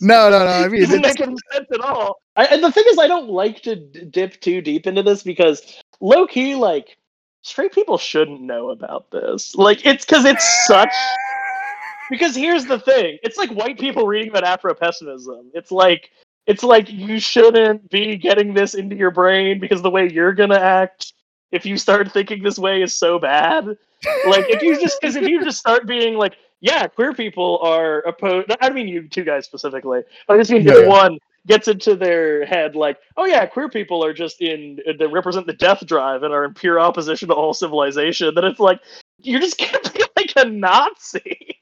No, 0.02 0.30
no, 0.30 0.38
no. 0.38 0.46
I 0.46 0.68
mean, 0.68 0.82
It 0.82 0.86
doesn't 0.86 1.02
make 1.02 1.20
any 1.20 1.36
sense 1.52 1.66
at 1.72 1.80
all. 1.80 2.22
I, 2.36 2.46
and 2.46 2.62
the 2.62 2.72
thing 2.72 2.84
is, 2.88 2.98
I 2.98 3.06
don't 3.06 3.28
like 3.28 3.60
to 3.62 3.76
d- 3.76 4.04
dip 4.06 4.40
too 4.40 4.60
deep 4.62 4.86
into 4.86 5.02
this 5.02 5.22
because 5.22 5.82
low 6.00 6.26
key, 6.26 6.54
like 6.54 6.96
straight 7.42 7.72
people 7.72 7.98
shouldn't 7.98 8.40
know 8.40 8.70
about 8.70 9.10
this. 9.10 9.54
Like 9.54 9.84
it's 9.86 10.04
because 10.04 10.24
it's 10.24 10.66
such. 10.66 10.92
Because 12.10 12.34
here's 12.34 12.64
the 12.66 12.78
thing: 12.78 13.18
it's 13.22 13.36
like 13.36 13.50
white 13.50 13.78
people 13.78 14.06
reading 14.06 14.30
about 14.30 14.44
Afro-pessimism. 14.44 15.50
It's 15.54 15.70
like 15.70 16.10
it's 16.46 16.62
like 16.62 16.90
you 16.90 17.20
shouldn't 17.20 17.88
be 17.90 18.16
getting 18.16 18.52
this 18.54 18.74
into 18.74 18.96
your 18.96 19.10
brain 19.10 19.60
because 19.60 19.82
the 19.82 19.90
way 19.90 20.10
you're 20.10 20.32
gonna 20.32 20.58
act 20.58 21.12
if 21.52 21.64
you 21.66 21.76
start 21.76 22.10
thinking 22.12 22.42
this 22.42 22.58
way 22.58 22.82
is 22.82 22.94
so 22.96 23.18
bad. 23.18 23.66
Like 24.26 24.46
if 24.48 24.62
you 24.62 24.80
just 24.80 25.00
because 25.00 25.16
if 25.16 25.28
you 25.28 25.44
just 25.44 25.58
start 25.58 25.86
being 25.86 26.14
like, 26.16 26.36
yeah, 26.60 26.86
queer 26.86 27.12
people 27.12 27.58
are 27.62 28.00
opposed. 28.00 28.50
I 28.50 28.66
don't 28.66 28.74
mean 28.74 28.88
you 28.88 29.08
two 29.08 29.24
guys 29.24 29.44
specifically. 29.44 30.02
But 30.26 30.34
I 30.34 30.36
just 30.38 30.50
mean 30.50 30.62
Yeah, 30.62 30.78
yeah. 30.80 30.88
one 30.88 31.18
gets 31.46 31.68
into 31.68 31.96
their 31.96 32.44
head 32.44 32.76
like, 32.76 32.98
oh 33.16 33.24
yeah, 33.24 33.46
queer 33.46 33.68
people 33.68 34.04
are 34.04 34.12
just 34.12 34.40
in 34.40 34.78
they 34.98 35.06
represent 35.06 35.46
the 35.46 35.52
death 35.52 35.84
drive 35.86 36.22
and 36.22 36.32
are 36.32 36.44
in 36.44 36.54
pure 36.54 36.78
opposition 36.80 37.28
to 37.28 37.34
all 37.34 37.54
civilization. 37.54 38.34
Then 38.34 38.44
it's 38.44 38.60
like 38.60 38.80
you're 39.18 39.40
just 39.40 39.58
gonna 39.72 39.90
be 39.94 40.04
like 40.16 40.32
a 40.36 40.48
Nazi. 40.48 41.56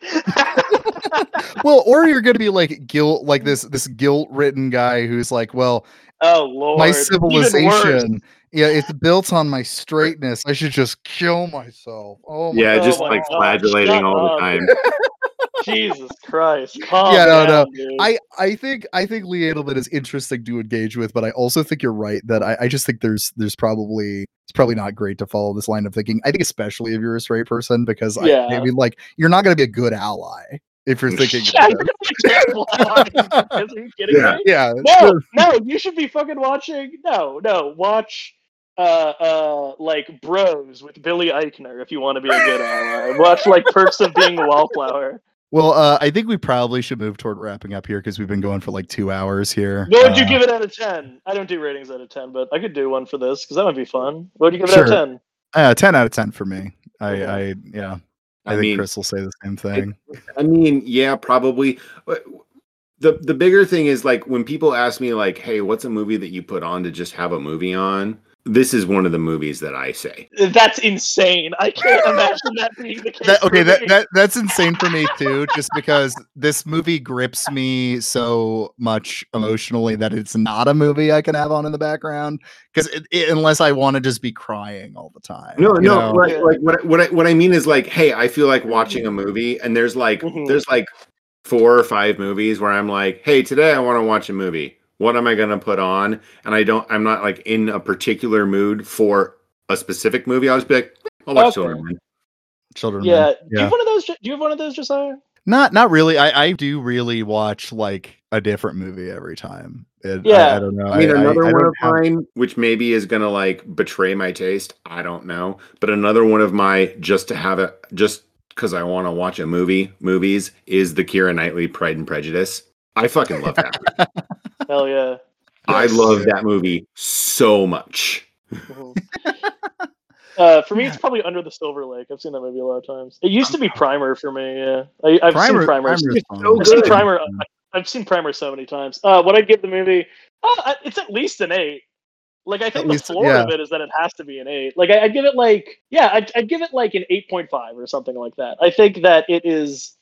well, 1.64 1.82
or 1.86 2.06
you're 2.06 2.20
going 2.20 2.34
to 2.34 2.38
be 2.38 2.48
like 2.48 2.86
guilt, 2.86 3.24
like 3.24 3.44
this 3.44 3.62
this 3.62 3.86
guilt 3.86 4.28
ridden 4.30 4.70
guy 4.70 5.06
who's 5.06 5.30
like, 5.30 5.55
well, 5.55 5.86
oh 6.20 6.44
lord, 6.44 6.78
my 6.78 6.90
civilization, 6.90 8.20
yeah, 8.52 8.66
it's 8.66 8.92
built 8.92 9.32
on 9.32 9.48
my 9.48 9.62
straightness. 9.62 10.42
I 10.46 10.52
should 10.52 10.72
just 10.72 11.02
kill 11.05 11.46
myself. 11.48 12.18
Oh 12.26 12.52
my 12.52 12.62
Yeah, 12.62 12.78
Oh 12.80 12.84
just 12.84 13.00
like 13.00 13.22
God, 13.28 13.38
flagellating 13.38 13.94
shut 13.94 14.05
all 14.05 14.34
the 14.34 14.40
time. 14.40 14.66
Jesus 15.64 16.10
Christ. 16.24 16.80
Calm 16.82 17.14
Yeah, 17.14 17.24
no, 17.26 17.47
no. 17.47 17.66
dude. 17.72 17.93
I, 18.01 18.18
I 18.39 18.55
think 18.55 18.86
I 18.93 19.06
think 19.06 19.24
Lee 19.26 19.43
Edelman 19.43 19.76
is 19.76 19.89
interesting 19.89 20.44
to 20.44 20.60
engage 20.60 20.97
with, 20.97 21.12
but 21.12 21.24
I 21.24 21.30
also 21.32 21.62
think 21.62 21.82
you're 21.82 21.93
right 21.93 22.20
that 22.26 22.43
I, 22.43 22.56
I 22.60 22.68
just 22.68 22.86
think 22.86 23.01
there's 23.01 23.32
there's 23.36 23.56
probably 23.56 24.22
it's 24.44 24.52
probably 24.55 24.74
not 24.74 24.94
great 24.94 25.18
to 25.18 25.26
follow 25.26 25.52
this 25.55 25.68
line 25.68 25.86
of 25.86 25.94
thinking. 25.94 26.20
I 26.24 26.30
think 26.30 26.43
especially 26.43 26.94
if 26.94 27.01
you're 27.01 27.16
a 27.16 27.20
straight 27.20 27.47
person 27.47 27.85
because 27.85 28.16
I, 28.16 28.26
I 28.56 28.60
mean 28.60 28.74
like 28.74 28.98
you're 29.16 29.28
not 29.28 29.44
going 29.44 29.55
to 29.55 29.60
be 29.60 29.64
a 29.64 29.72
good 29.72 29.93
ally 29.93 30.43
if 30.86 31.02
you're 31.02 31.10
thinking. 31.16 31.43
Yeah, 31.52 31.68
you're 31.68 31.78
gonna 31.78 31.90
be 32.02 32.28
terrible 32.28 32.66
at 32.78 33.09
it. 33.14 33.26
Are 33.51 33.66
you 33.80 33.90
kidding 33.97 34.16
Yeah. 34.16 34.36
me? 34.36 34.43
yeah, 34.47 34.72
No, 34.76 35.20
no, 35.35 35.59
you 35.64 35.78
should 35.78 35.97
be 35.97 36.06
fucking 36.09 36.40
watching. 36.40 36.93
No, 37.05 37.40
no, 37.43 37.74
watch 37.76 38.35
uh 38.78 39.12
uh 39.20 39.72
like 39.80 40.20
Bros 40.22 40.82
with 40.85 41.02
Billy 41.02 41.30
Eichner 41.30 41.82
if 41.82 41.90
you 41.90 41.98
want 42.01 42.14
to 42.16 42.20
be 42.22 42.28
a 42.28 42.39
good 42.44 42.60
ally. 42.60 43.18
Watch 43.18 43.44
like 43.44 43.64
Perks 43.66 44.01
of 44.01 44.14
Being 44.14 44.39
a 44.39 44.47
Wallflower. 44.47 45.20
Well, 45.50 45.72
uh, 45.72 45.96
I 46.00 46.10
think 46.10 46.28
we 46.28 46.36
probably 46.36 46.82
should 46.82 46.98
move 46.98 47.16
toward 47.16 47.38
wrapping 47.38 47.72
up 47.72 47.86
here 47.86 48.00
because 48.00 48.18
we've 48.18 48.28
been 48.28 48.42
going 48.42 48.60
for 48.60 48.70
like 48.70 48.86
two 48.88 49.10
hours 49.10 49.50
here. 49.50 49.86
What 49.88 50.08
would 50.10 50.18
you 50.18 50.24
Uh, 50.24 50.28
give 50.28 50.42
it 50.42 50.50
out 50.50 50.62
of 50.62 50.74
ten? 50.74 51.20
I 51.24 51.32
don't 51.32 51.48
do 51.48 51.58
ratings 51.58 51.90
out 51.90 52.02
of 52.02 52.10
ten, 52.10 52.32
but 52.32 52.48
I 52.52 52.58
could 52.58 52.74
do 52.74 52.90
one 52.90 53.06
for 53.06 53.16
this 53.16 53.44
because 53.44 53.56
that 53.56 53.64
might 53.64 53.76
be 53.76 53.86
fun. 53.86 54.30
What 54.34 54.52
would 54.52 54.60
you 54.60 54.66
give 54.66 54.68
it 54.68 54.78
out 54.78 54.84
of 54.84 54.90
ten? 54.90 55.20
Uh, 55.54 55.74
ten 55.74 55.94
out 55.94 56.04
of 56.04 56.12
ten 56.12 56.30
for 56.32 56.44
me. 56.44 56.76
I, 57.00 57.10
Okay. 57.12 57.24
I 57.26 57.54
yeah. 57.64 57.96
I, 58.44 58.52
I 58.52 58.54
think 58.54 58.60
mean, 58.62 58.76
Chris 58.78 58.96
will 58.96 59.04
say 59.04 59.20
the 59.20 59.32
same 59.42 59.56
thing. 59.56 59.96
I 60.36 60.42
mean, 60.42 60.82
yeah, 60.84 61.16
probably. 61.16 61.78
The 63.00 63.12
the 63.22 63.34
bigger 63.34 63.64
thing 63.64 63.86
is 63.86 64.04
like 64.04 64.26
when 64.26 64.42
people 64.44 64.74
ask 64.74 65.00
me 65.00 65.14
like, 65.14 65.38
"Hey, 65.38 65.60
what's 65.60 65.84
a 65.84 65.90
movie 65.90 66.16
that 66.16 66.28
you 66.30 66.42
put 66.42 66.62
on 66.62 66.82
to 66.82 66.90
just 66.90 67.12
have 67.14 67.32
a 67.32 67.38
movie 67.40 67.72
on?" 67.74 68.18
This 68.48 68.72
is 68.72 68.86
one 68.86 69.04
of 69.06 69.12
the 69.12 69.18
movies 69.18 69.60
that 69.60 69.74
I 69.74 69.92
say. 69.92 70.28
That's 70.38 70.78
insane. 70.78 71.52
I 71.58 71.70
can't 71.70 72.04
imagine 72.06 72.54
that 72.56 72.72
being 72.76 73.02
the 73.02 73.10
case. 73.10 73.26
That, 73.26 73.42
okay, 73.44 73.58
for 73.58 73.64
that, 73.64 73.80
me. 73.82 73.86
that 73.88 74.08
that's 74.14 74.36
insane 74.36 74.74
for 74.76 74.88
me 74.88 75.06
too. 75.18 75.46
Just 75.54 75.68
because 75.74 76.14
this 76.34 76.64
movie 76.64 76.98
grips 76.98 77.50
me 77.50 78.00
so 78.00 78.74
much 78.78 79.24
emotionally 79.34 79.96
that 79.96 80.12
it's 80.14 80.34
not 80.34 80.66
a 80.66 80.74
movie 80.74 81.12
I 81.12 81.20
can 81.20 81.34
have 81.34 81.52
on 81.52 81.66
in 81.66 81.72
the 81.72 81.78
background. 81.78 82.40
Because 82.72 82.88
unless 83.12 83.60
I 83.60 83.72
want 83.72 83.94
to 83.96 84.00
just 84.00 84.22
be 84.22 84.32
crying 84.32 84.94
all 84.96 85.10
the 85.14 85.20
time. 85.20 85.54
No, 85.58 85.72
no, 85.72 86.12
like, 86.12 86.38
like 86.38 86.58
what 86.60 86.80
I- 86.82 86.86
what 86.86 87.00
I, 87.00 87.06
what 87.08 87.26
I 87.26 87.34
mean 87.34 87.52
is 87.52 87.66
like, 87.66 87.86
hey, 87.86 88.14
I 88.14 88.28
feel 88.28 88.46
like 88.46 88.64
watching 88.64 89.06
a 89.06 89.10
movie, 89.10 89.60
and 89.60 89.76
there's 89.76 89.94
like 89.94 90.22
Mhm. 90.22 90.46
there's 90.46 90.66
like 90.68 90.86
four 91.44 91.78
or 91.78 91.84
five 91.84 92.18
movies 92.18 92.60
where 92.60 92.72
I'm 92.72 92.88
like, 92.88 93.20
hey, 93.24 93.42
today 93.42 93.72
I 93.74 93.78
want 93.78 93.98
to 93.98 94.02
watch 94.04 94.30
a 94.30 94.32
movie. 94.32 94.77
What 94.98 95.16
am 95.16 95.26
I 95.26 95.34
gonna 95.34 95.58
put 95.58 95.78
on? 95.78 96.20
And 96.44 96.54
I 96.54 96.62
don't, 96.64 96.86
I'm 96.90 97.02
not 97.04 97.22
like 97.22 97.40
in 97.40 97.68
a 97.68 97.80
particular 97.80 98.46
mood 98.46 98.86
for 98.86 99.36
a 99.68 99.76
specific 99.76 100.26
movie. 100.26 100.48
I'll 100.48 100.56
just 100.58 100.68
be 100.68 100.74
like, 100.76 100.96
I'll 101.26 101.34
watch 101.34 101.46
Okay. 101.46 101.54
Children. 101.54 101.84
Man. 101.84 101.98
children. 102.74 103.04
yeah. 103.04 103.20
Man. 103.26 103.34
Do 103.34 103.48
you 103.50 103.58
have 103.60 103.70
one 103.70 103.80
of 103.80 103.86
those? 103.86 104.04
Do 104.06 104.14
you 104.22 104.32
have 104.32 104.40
one 104.40 104.52
of 104.52 104.58
those, 104.58 104.74
Josiah? 104.74 105.14
Not 105.46 105.72
not 105.72 105.90
really. 105.90 106.18
I 106.18 106.44
I 106.46 106.52
do 106.52 106.80
really 106.80 107.22
watch 107.22 107.72
like 107.72 108.20
a 108.32 108.40
different 108.40 108.76
movie 108.76 109.10
every 109.10 109.36
time. 109.36 109.86
It, 110.02 110.26
I- 110.26 110.56
I, 110.56 110.58
don't 110.60 110.76
know. 110.76 110.86
I 110.86 110.98
mean, 110.98 111.10
another 111.10 111.44
I 111.44 111.52
one 111.52 111.62
don't 111.62 111.66
of 111.68 111.74
have- 111.80 111.92
mine, 111.92 112.26
which 112.34 112.56
maybe 112.56 112.92
is 112.92 113.06
gonna 113.06 113.30
like 113.30 113.74
betray 113.74 114.14
my 114.14 114.32
taste. 114.32 114.74
I 114.86 115.02
don't 115.02 115.26
know, 115.26 115.58
but 115.80 115.90
another 115.90 116.24
one 116.24 116.40
of 116.40 116.52
my 116.52 116.94
just 117.00 117.28
to 117.28 117.36
have 117.36 117.58
it, 117.58 117.74
just 117.94 118.22
because 118.50 118.74
I 118.74 118.82
want 118.82 119.06
to 119.06 119.10
watch 119.12 119.38
a 119.38 119.46
movie, 119.46 119.92
movies 120.00 120.50
is 120.66 120.94
the 120.94 121.04
Keira 121.04 121.34
Knightley 121.34 121.68
Pride 121.68 121.96
and 121.96 122.06
Prejudice. 122.06 122.62
I 122.96 123.06
fucking 123.08 123.40
love 123.42 123.54
that. 123.56 124.10
Hell 124.69 124.89
yeah. 124.89 125.16
I 125.66 125.82
Yes. 125.82 125.93
love 125.93 126.24
that 126.24 126.45
movie 126.45 126.86
so 126.95 127.66
much. 127.66 128.27
Mhm. 128.53 128.97
Uh, 130.39 130.62
for 130.62 130.77
me, 130.77 130.86
it's 130.86 130.97
probably 130.97 131.20
Under 131.23 131.43
the 131.43 131.51
Silver 131.51 131.85
Lake. 131.85 132.07
I've 132.12 132.20
seen 132.20 132.31
that 132.32 132.40
movie 132.40 132.61
a 132.61 132.65
lot 132.65 132.77
of 132.77 132.86
times. 132.86 133.19
It 133.23 133.32
used 133.32 133.51
to 133.51 133.59
be 133.59 133.69
Primer 133.70 134.15
for 134.15 134.31
me. 134.31 134.57
Yeah, 134.57 134.85
I, 135.03 135.19
I've 135.20 135.32
Primer, 135.35 135.61
seen 135.61 135.66
Primer. 135.66 135.89
Primer's 135.89 136.07
It's 136.07 136.27
fun. 136.28 136.40
so 136.40 136.61
I've 136.61 136.66
seen. 136.69 136.82
Primer. 136.82 137.20
I- 137.20 137.27
I've 137.74 137.89
seen 137.89 138.05
Primer 138.05 138.32
so 138.32 138.51
many 138.51 138.65
times. 138.65 138.99
Uh, 139.05 139.20
what 139.23 139.35
I'd 139.35 139.47
give 139.49 139.61
the 139.62 139.69
movie, 139.69 140.07
uh, 140.43 140.74
it's 140.85 140.97
at 140.97 141.11
least 141.12 141.40
an 141.43 141.51
eight. 141.53 141.82
Like 142.47 142.62
I 142.62 142.70
think 142.70 142.86
the 142.86 142.93
least- 142.93 143.07
floor 143.07 143.27
yeah. 143.27 143.43
of 143.43 143.51
it 143.51 143.61
is 143.61 143.69
that 143.70 143.81
it 143.82 143.90
has 144.01 144.15
to 144.15 144.24
be 144.24 144.39
an 144.39 144.47
eight. 144.49 144.74
Like 144.77 144.89
I, 144.90 145.01
I'd 145.01 145.12
give 145.12 145.24
it 145.27 145.35
like 145.35 145.82
yeah, 145.90 146.09
I'd, 146.12 146.31
I'd 146.36 146.49
give 146.49 146.62
it 146.62 146.73
like 146.73 146.95
an 146.95 147.05
eight 147.11 147.28
point 147.28 147.51
five 147.51 147.77
or 147.77 147.86
something 147.89 148.15
like 148.16 148.36
that. 148.36 148.57
I 148.62 148.70
think 148.70 149.03
that 149.03 149.27
it 149.28 149.45
is 149.45 149.97
it- 149.97 149.97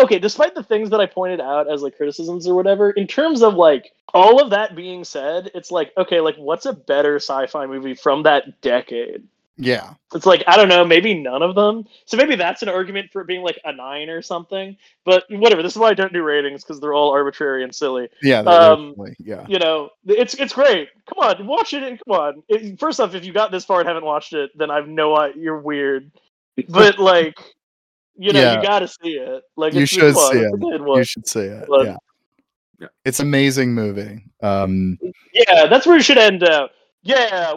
okay, 0.00 0.18
despite 0.18 0.54
the 0.54 0.62
things 0.62 0.90
that 0.90 1.00
I 1.00 1.06
pointed 1.06 1.40
out 1.40 1.70
as 1.72 1.82
like 1.82 1.96
criticisms 1.96 2.46
or 2.46 2.54
whatever. 2.54 2.90
In 2.90 3.06
terms 3.06 3.42
of 3.42 3.54
like 3.54 3.92
all 4.12 4.40
of 4.42 4.50
that 4.50 4.74
being 4.76 5.04
said, 5.04 5.50
it's 5.54 5.70
like 5.70 5.92
okay, 5.96 6.20
like 6.20 6.36
what's 6.36 6.66
a 6.66 6.72
better 6.72 7.16
sci-fi 7.16 7.66
movie 7.66 7.94
from 7.94 8.22
that 8.24 8.60
decade? 8.60 9.24
Yeah. 9.56 9.92
It's 10.14 10.24
like 10.24 10.42
I 10.46 10.56
don't 10.56 10.68
know, 10.70 10.86
maybe 10.86 11.12
none 11.12 11.42
of 11.42 11.54
them. 11.54 11.84
So 12.06 12.16
maybe 12.16 12.34
that's 12.34 12.62
an 12.62 12.70
argument 12.70 13.10
for 13.12 13.20
it 13.20 13.26
being 13.26 13.42
like 13.42 13.58
a 13.64 13.72
nine 13.72 14.08
or 14.08 14.22
something. 14.22 14.76
But 15.04 15.24
whatever. 15.28 15.62
This 15.62 15.72
is 15.72 15.78
why 15.78 15.90
I 15.90 15.94
don't 15.94 16.14
do 16.14 16.22
ratings 16.22 16.62
because 16.64 16.80
they're 16.80 16.94
all 16.94 17.10
arbitrary 17.10 17.62
and 17.62 17.74
silly. 17.74 18.08
Yeah. 18.22 18.38
Um, 18.40 18.90
definitely- 18.92 19.16
yeah. 19.18 19.44
You 19.48 19.58
know, 19.58 19.90
it's 20.06 20.32
it's 20.34 20.54
great. 20.54 20.88
Come 21.06 21.18
on, 21.18 21.46
watch 21.46 21.74
it. 21.74 21.82
and 21.82 22.00
Come 22.06 22.16
on. 22.18 22.42
It, 22.48 22.80
first 22.80 23.00
off, 23.00 23.14
if 23.14 23.24
you 23.24 23.34
got 23.34 23.50
this 23.50 23.64
far 23.66 23.80
and 23.80 23.88
haven't 23.88 24.04
watched 24.04 24.32
it, 24.32 24.50
then 24.56 24.70
I've 24.70 24.88
no 24.88 25.14
idea. 25.16 25.42
You're 25.42 25.60
weird. 25.60 26.10
But 26.68 26.98
like, 26.98 27.38
you 28.16 28.32
know, 28.32 28.40
Yeah. 28.40 28.56
you 28.56 28.62
got 28.66 28.80
to 28.80 28.88
see 28.88 29.12
it. 29.12 29.42
Like 29.56 29.72
You 29.74 29.82
it's, 29.82 29.90
should 29.92 30.14
fun. 30.14 30.32
see 30.32 30.38
It's 30.38 30.54
it. 30.62 30.80
You 30.80 31.04
should 31.04 31.28
see 31.28 31.40
it. 31.40 31.64
But- 31.68 31.86
yeah. 31.86 31.96
Yeah. 32.80 32.88
It's 33.04 33.20
amazing 33.20 33.74
movie. 33.74 34.24
Um, 34.42 34.98
Yeah, 35.34 35.66
that's 35.66 35.86
where 35.86 35.96
you 35.96 36.02
should 36.02 36.16
end 36.18 36.42
up. 36.42 36.70
Yeah, 37.02 37.54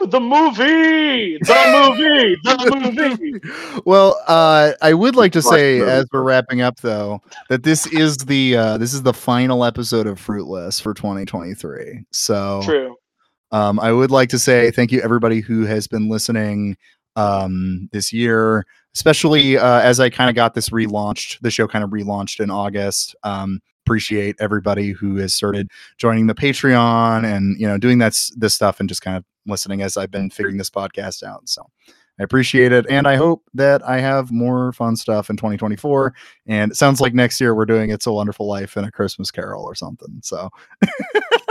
the 0.00 0.20
movie, 0.20 1.38
the 1.38 1.96
movie, 1.98 2.36
the 2.44 2.92
movie. 2.94 3.80
well, 3.86 4.20
uh, 4.28 4.72
I 4.82 4.94
would 4.94 5.16
like 5.16 5.32
to 5.32 5.38
Watch 5.40 5.54
say, 5.54 5.78
movie 5.80 5.90
as 5.90 6.06
we're 6.12 6.22
wrapping 6.22 6.60
up, 6.60 6.78
though, 6.80 7.20
that 7.48 7.62
this 7.64 7.86
is 7.86 8.16
the 8.18 8.56
uh, 8.56 8.78
this 8.78 8.94
is 8.94 9.02
the 9.02 9.12
final 9.12 9.64
episode 9.64 10.06
of 10.06 10.18
Fruitless 10.20 10.80
for 10.80 10.94
2023. 10.94 12.04
So, 12.12 12.60
True. 12.64 12.96
um, 13.50 13.80
I 13.80 13.92
would 13.92 14.10
like 14.12 14.28
to 14.30 14.38
say 14.38 14.70
thank 14.70 14.92
you 14.92 15.00
everybody 15.00 15.40
who 15.40 15.64
has 15.66 15.86
been 15.88 16.08
listening 16.08 16.76
um, 17.16 17.88
this 17.92 18.12
year, 18.12 18.64
especially 18.98 19.56
uh, 19.56 19.78
as 19.78 20.00
I 20.00 20.10
kind 20.10 20.28
of 20.28 20.34
got 20.34 20.54
this 20.54 20.70
relaunched. 20.70 21.38
The 21.40 21.52
show 21.52 21.68
kind 21.68 21.84
of 21.84 21.90
relaunched 21.90 22.40
in 22.40 22.50
August. 22.50 23.14
Um, 23.22 23.60
appreciate 23.86 24.34
everybody 24.40 24.90
who 24.90 25.16
has 25.16 25.32
started 25.32 25.70
joining 25.98 26.26
the 26.26 26.34
Patreon 26.34 27.24
and 27.24 27.58
you 27.60 27.66
know 27.66 27.78
doing 27.78 27.98
that 27.98 28.20
this 28.36 28.54
stuff 28.54 28.80
and 28.80 28.88
just 28.88 29.00
kind 29.00 29.16
of 29.16 29.24
listening 29.46 29.82
as 29.82 29.96
I've 29.96 30.10
been 30.10 30.30
figuring 30.30 30.58
this 30.58 30.70
podcast 30.70 31.22
out. 31.22 31.48
So. 31.48 31.62
I 32.20 32.24
appreciate 32.24 32.72
it, 32.72 32.84
and 32.90 33.06
I 33.06 33.14
hope 33.14 33.44
that 33.54 33.80
I 33.88 34.00
have 34.00 34.32
more 34.32 34.72
fun 34.72 34.96
stuff 34.96 35.30
in 35.30 35.36
2024. 35.36 36.12
And 36.48 36.72
it 36.72 36.74
sounds 36.74 37.00
like 37.00 37.14
next 37.14 37.40
year 37.40 37.54
we're 37.54 37.64
doing 37.64 37.90
"It's 37.90 38.08
a 38.08 38.12
Wonderful 38.12 38.48
Life" 38.48 38.76
and 38.76 38.84
a 38.84 38.90
Christmas 38.90 39.30
Carol 39.30 39.62
or 39.62 39.76
something. 39.76 40.18
So 40.24 40.50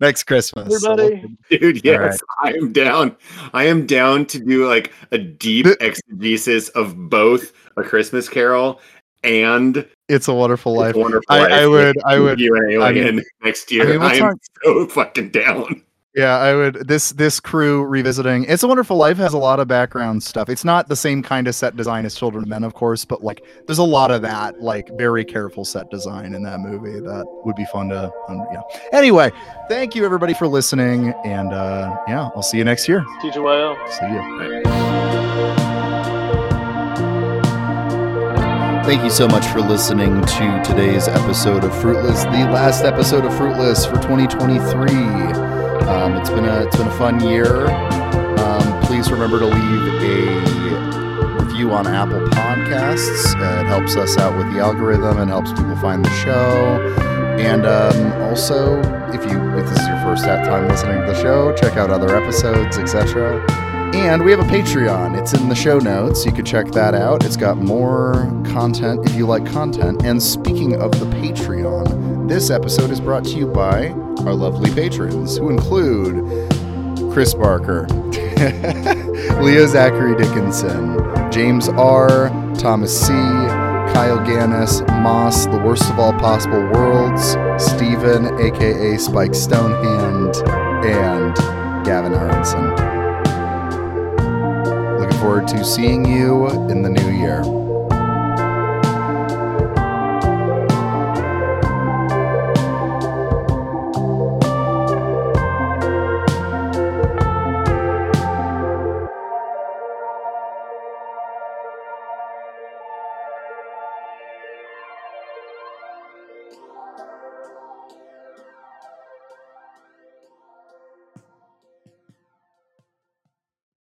next 0.00 0.24
Christmas, 0.24 0.84
Everybody. 0.84 1.36
Dude, 1.50 1.76
All 1.76 1.80
yes, 1.84 2.20
I 2.42 2.52
am 2.52 2.72
down. 2.72 3.16
I 3.52 3.64
am 3.64 3.86
down 3.86 4.26
to 4.26 4.38
do 4.38 4.68
like 4.68 4.92
a 5.10 5.18
deep 5.18 5.66
exegesis 5.80 6.68
of 6.70 7.08
both 7.10 7.52
A 7.76 7.82
Christmas 7.82 8.28
Carol 8.28 8.80
and 9.24 9.86
It's 10.08 10.28
a 10.28 10.34
Wonderful 10.34 10.74
Life. 10.76 10.94
A 10.94 10.98
Wonderful 10.98 11.24
I- 11.28 11.40
Life. 11.40 11.52
I 11.52 11.66
would- 11.66 12.02
I 12.04 12.18
would- 12.18 12.40
You 12.40 12.54
an 12.56 12.62
I 12.82 12.92
mean- 12.92 13.02
alien 13.04 13.24
next 13.44 13.70
year. 13.70 13.82
I 13.82 13.86
I, 13.86 13.90
mean, 13.90 14.00
we'll 14.00 14.10
am 14.10 14.18
talk- 14.18 14.38
so 14.64 14.86
fucking 14.88 15.30
down. 15.30 15.82
Yeah, 16.14 16.36
I 16.36 16.54
would. 16.54 16.86
This 16.86 17.12
this 17.12 17.40
crew 17.40 17.84
revisiting 17.84 18.44
"It's 18.44 18.62
a 18.62 18.68
Wonderful 18.68 18.98
Life" 18.98 19.16
has 19.16 19.32
a 19.32 19.38
lot 19.38 19.60
of 19.60 19.68
background 19.68 20.22
stuff. 20.22 20.50
It's 20.50 20.64
not 20.64 20.88
the 20.88 20.96
same 20.96 21.22
kind 21.22 21.48
of 21.48 21.54
set 21.54 21.74
design 21.74 22.04
as 22.04 22.14
Children 22.14 22.44
of 22.44 22.50
Men, 22.50 22.64
of 22.64 22.74
course, 22.74 23.06
but 23.06 23.24
like 23.24 23.42
there's 23.66 23.78
a 23.78 23.82
lot 23.82 24.10
of 24.10 24.20
that, 24.20 24.60
like 24.60 24.90
very 24.98 25.24
careful 25.24 25.64
set 25.64 25.88
design 25.90 26.34
in 26.34 26.42
that 26.42 26.60
movie 26.60 27.00
that 27.00 27.24
would 27.46 27.56
be 27.56 27.64
fun 27.64 27.88
to. 27.88 28.12
Um, 28.28 28.46
yeah. 28.52 28.60
Anyway, 28.92 29.32
thank 29.70 29.94
you 29.94 30.04
everybody 30.04 30.34
for 30.34 30.46
listening, 30.46 31.14
and 31.24 31.54
uh, 31.54 31.96
yeah, 32.06 32.28
I'll 32.36 32.42
see 32.42 32.58
you 32.58 32.64
next 32.64 32.88
year. 32.88 33.00
TGYL. 33.22 33.88
See 33.88 34.06
you. 34.06 34.62
Thank 38.84 39.02
you 39.02 39.10
so 39.10 39.28
much 39.28 39.46
for 39.46 39.62
listening 39.62 40.20
to 40.20 40.62
today's 40.62 41.08
episode 41.08 41.64
of 41.64 41.74
Fruitless, 41.80 42.24
the 42.24 42.50
last 42.52 42.84
episode 42.84 43.24
of 43.24 43.34
Fruitless 43.34 43.86
for 43.86 43.94
2023. 43.94 45.51
Um, 45.88 46.16
it's 46.16 46.30
been 46.30 46.44
a 46.44 46.64
it's 46.64 46.76
been 46.76 46.88
a 46.88 46.98
fun 46.98 47.20
year. 47.20 47.70
Um, 48.40 48.82
please 48.82 49.10
remember 49.10 49.38
to 49.38 49.46
leave 49.46 50.02
a 50.02 51.44
review 51.44 51.72
on 51.72 51.86
Apple 51.86 52.20
Podcasts. 52.28 53.34
Uh, 53.40 53.60
it 53.60 53.66
helps 53.66 53.96
us 53.96 54.16
out 54.16 54.36
with 54.36 54.52
the 54.52 54.60
algorithm 54.60 55.18
and 55.18 55.30
helps 55.30 55.50
people 55.50 55.76
find 55.76 56.04
the 56.04 56.10
show. 56.10 56.80
And 57.38 57.66
um, 57.66 58.22
also, 58.22 58.78
if 59.12 59.24
you 59.30 59.38
if 59.58 59.68
this 59.68 59.80
is 59.80 59.88
your 59.88 60.00
first 60.02 60.24
time 60.24 60.68
listening 60.68 61.00
to 61.00 61.06
the 61.06 61.20
show, 61.20 61.54
check 61.56 61.76
out 61.76 61.90
other 61.90 62.16
episodes, 62.16 62.78
etc. 62.78 63.40
And 63.94 64.24
we 64.24 64.30
have 64.30 64.40
a 64.40 64.44
Patreon. 64.44 65.20
It's 65.20 65.34
in 65.34 65.48
the 65.50 65.54
show 65.54 65.78
notes. 65.78 66.24
You 66.24 66.32
can 66.32 66.44
check 66.44 66.68
that 66.68 66.94
out. 66.94 67.24
It's 67.24 67.36
got 67.36 67.58
more 67.58 68.14
content 68.46 69.06
if 69.06 69.14
you 69.14 69.26
like 69.26 69.44
content. 69.44 70.02
And 70.04 70.22
speaking 70.22 70.80
of 70.80 70.92
the 70.92 71.04
Patreon, 71.16 72.11
this 72.32 72.48
episode 72.48 72.90
is 72.90 72.98
brought 72.98 73.24
to 73.24 73.36
you 73.36 73.46
by 73.46 73.90
our 74.24 74.32
lovely 74.32 74.72
patrons, 74.74 75.36
who 75.36 75.50
include 75.50 76.24
Chris 77.12 77.34
Barker, 77.34 77.86
Leo 79.42 79.66
Zachary 79.66 80.16
Dickinson, 80.16 80.96
James 81.30 81.68
R., 81.68 82.30
Thomas 82.54 82.98
C., 82.98 83.12
Kyle 83.92 84.18
Gannis, 84.20 84.80
Moss, 85.02 85.44
The 85.44 85.58
Worst 85.58 85.90
of 85.90 85.98
All 85.98 86.14
Possible 86.14 86.62
Worlds, 86.70 87.32
Steven, 87.62 88.40
aka 88.40 88.96
Spike 88.96 89.34
Stonehand, 89.34 90.36
and 90.86 91.36
Gavin 91.84 92.14
Aronson. 92.14 92.70
Looking 94.98 95.18
forward 95.18 95.46
to 95.48 95.62
seeing 95.62 96.06
you 96.06 96.48
in 96.70 96.80
the 96.80 96.88
new 96.88 97.10
year. 97.10 97.61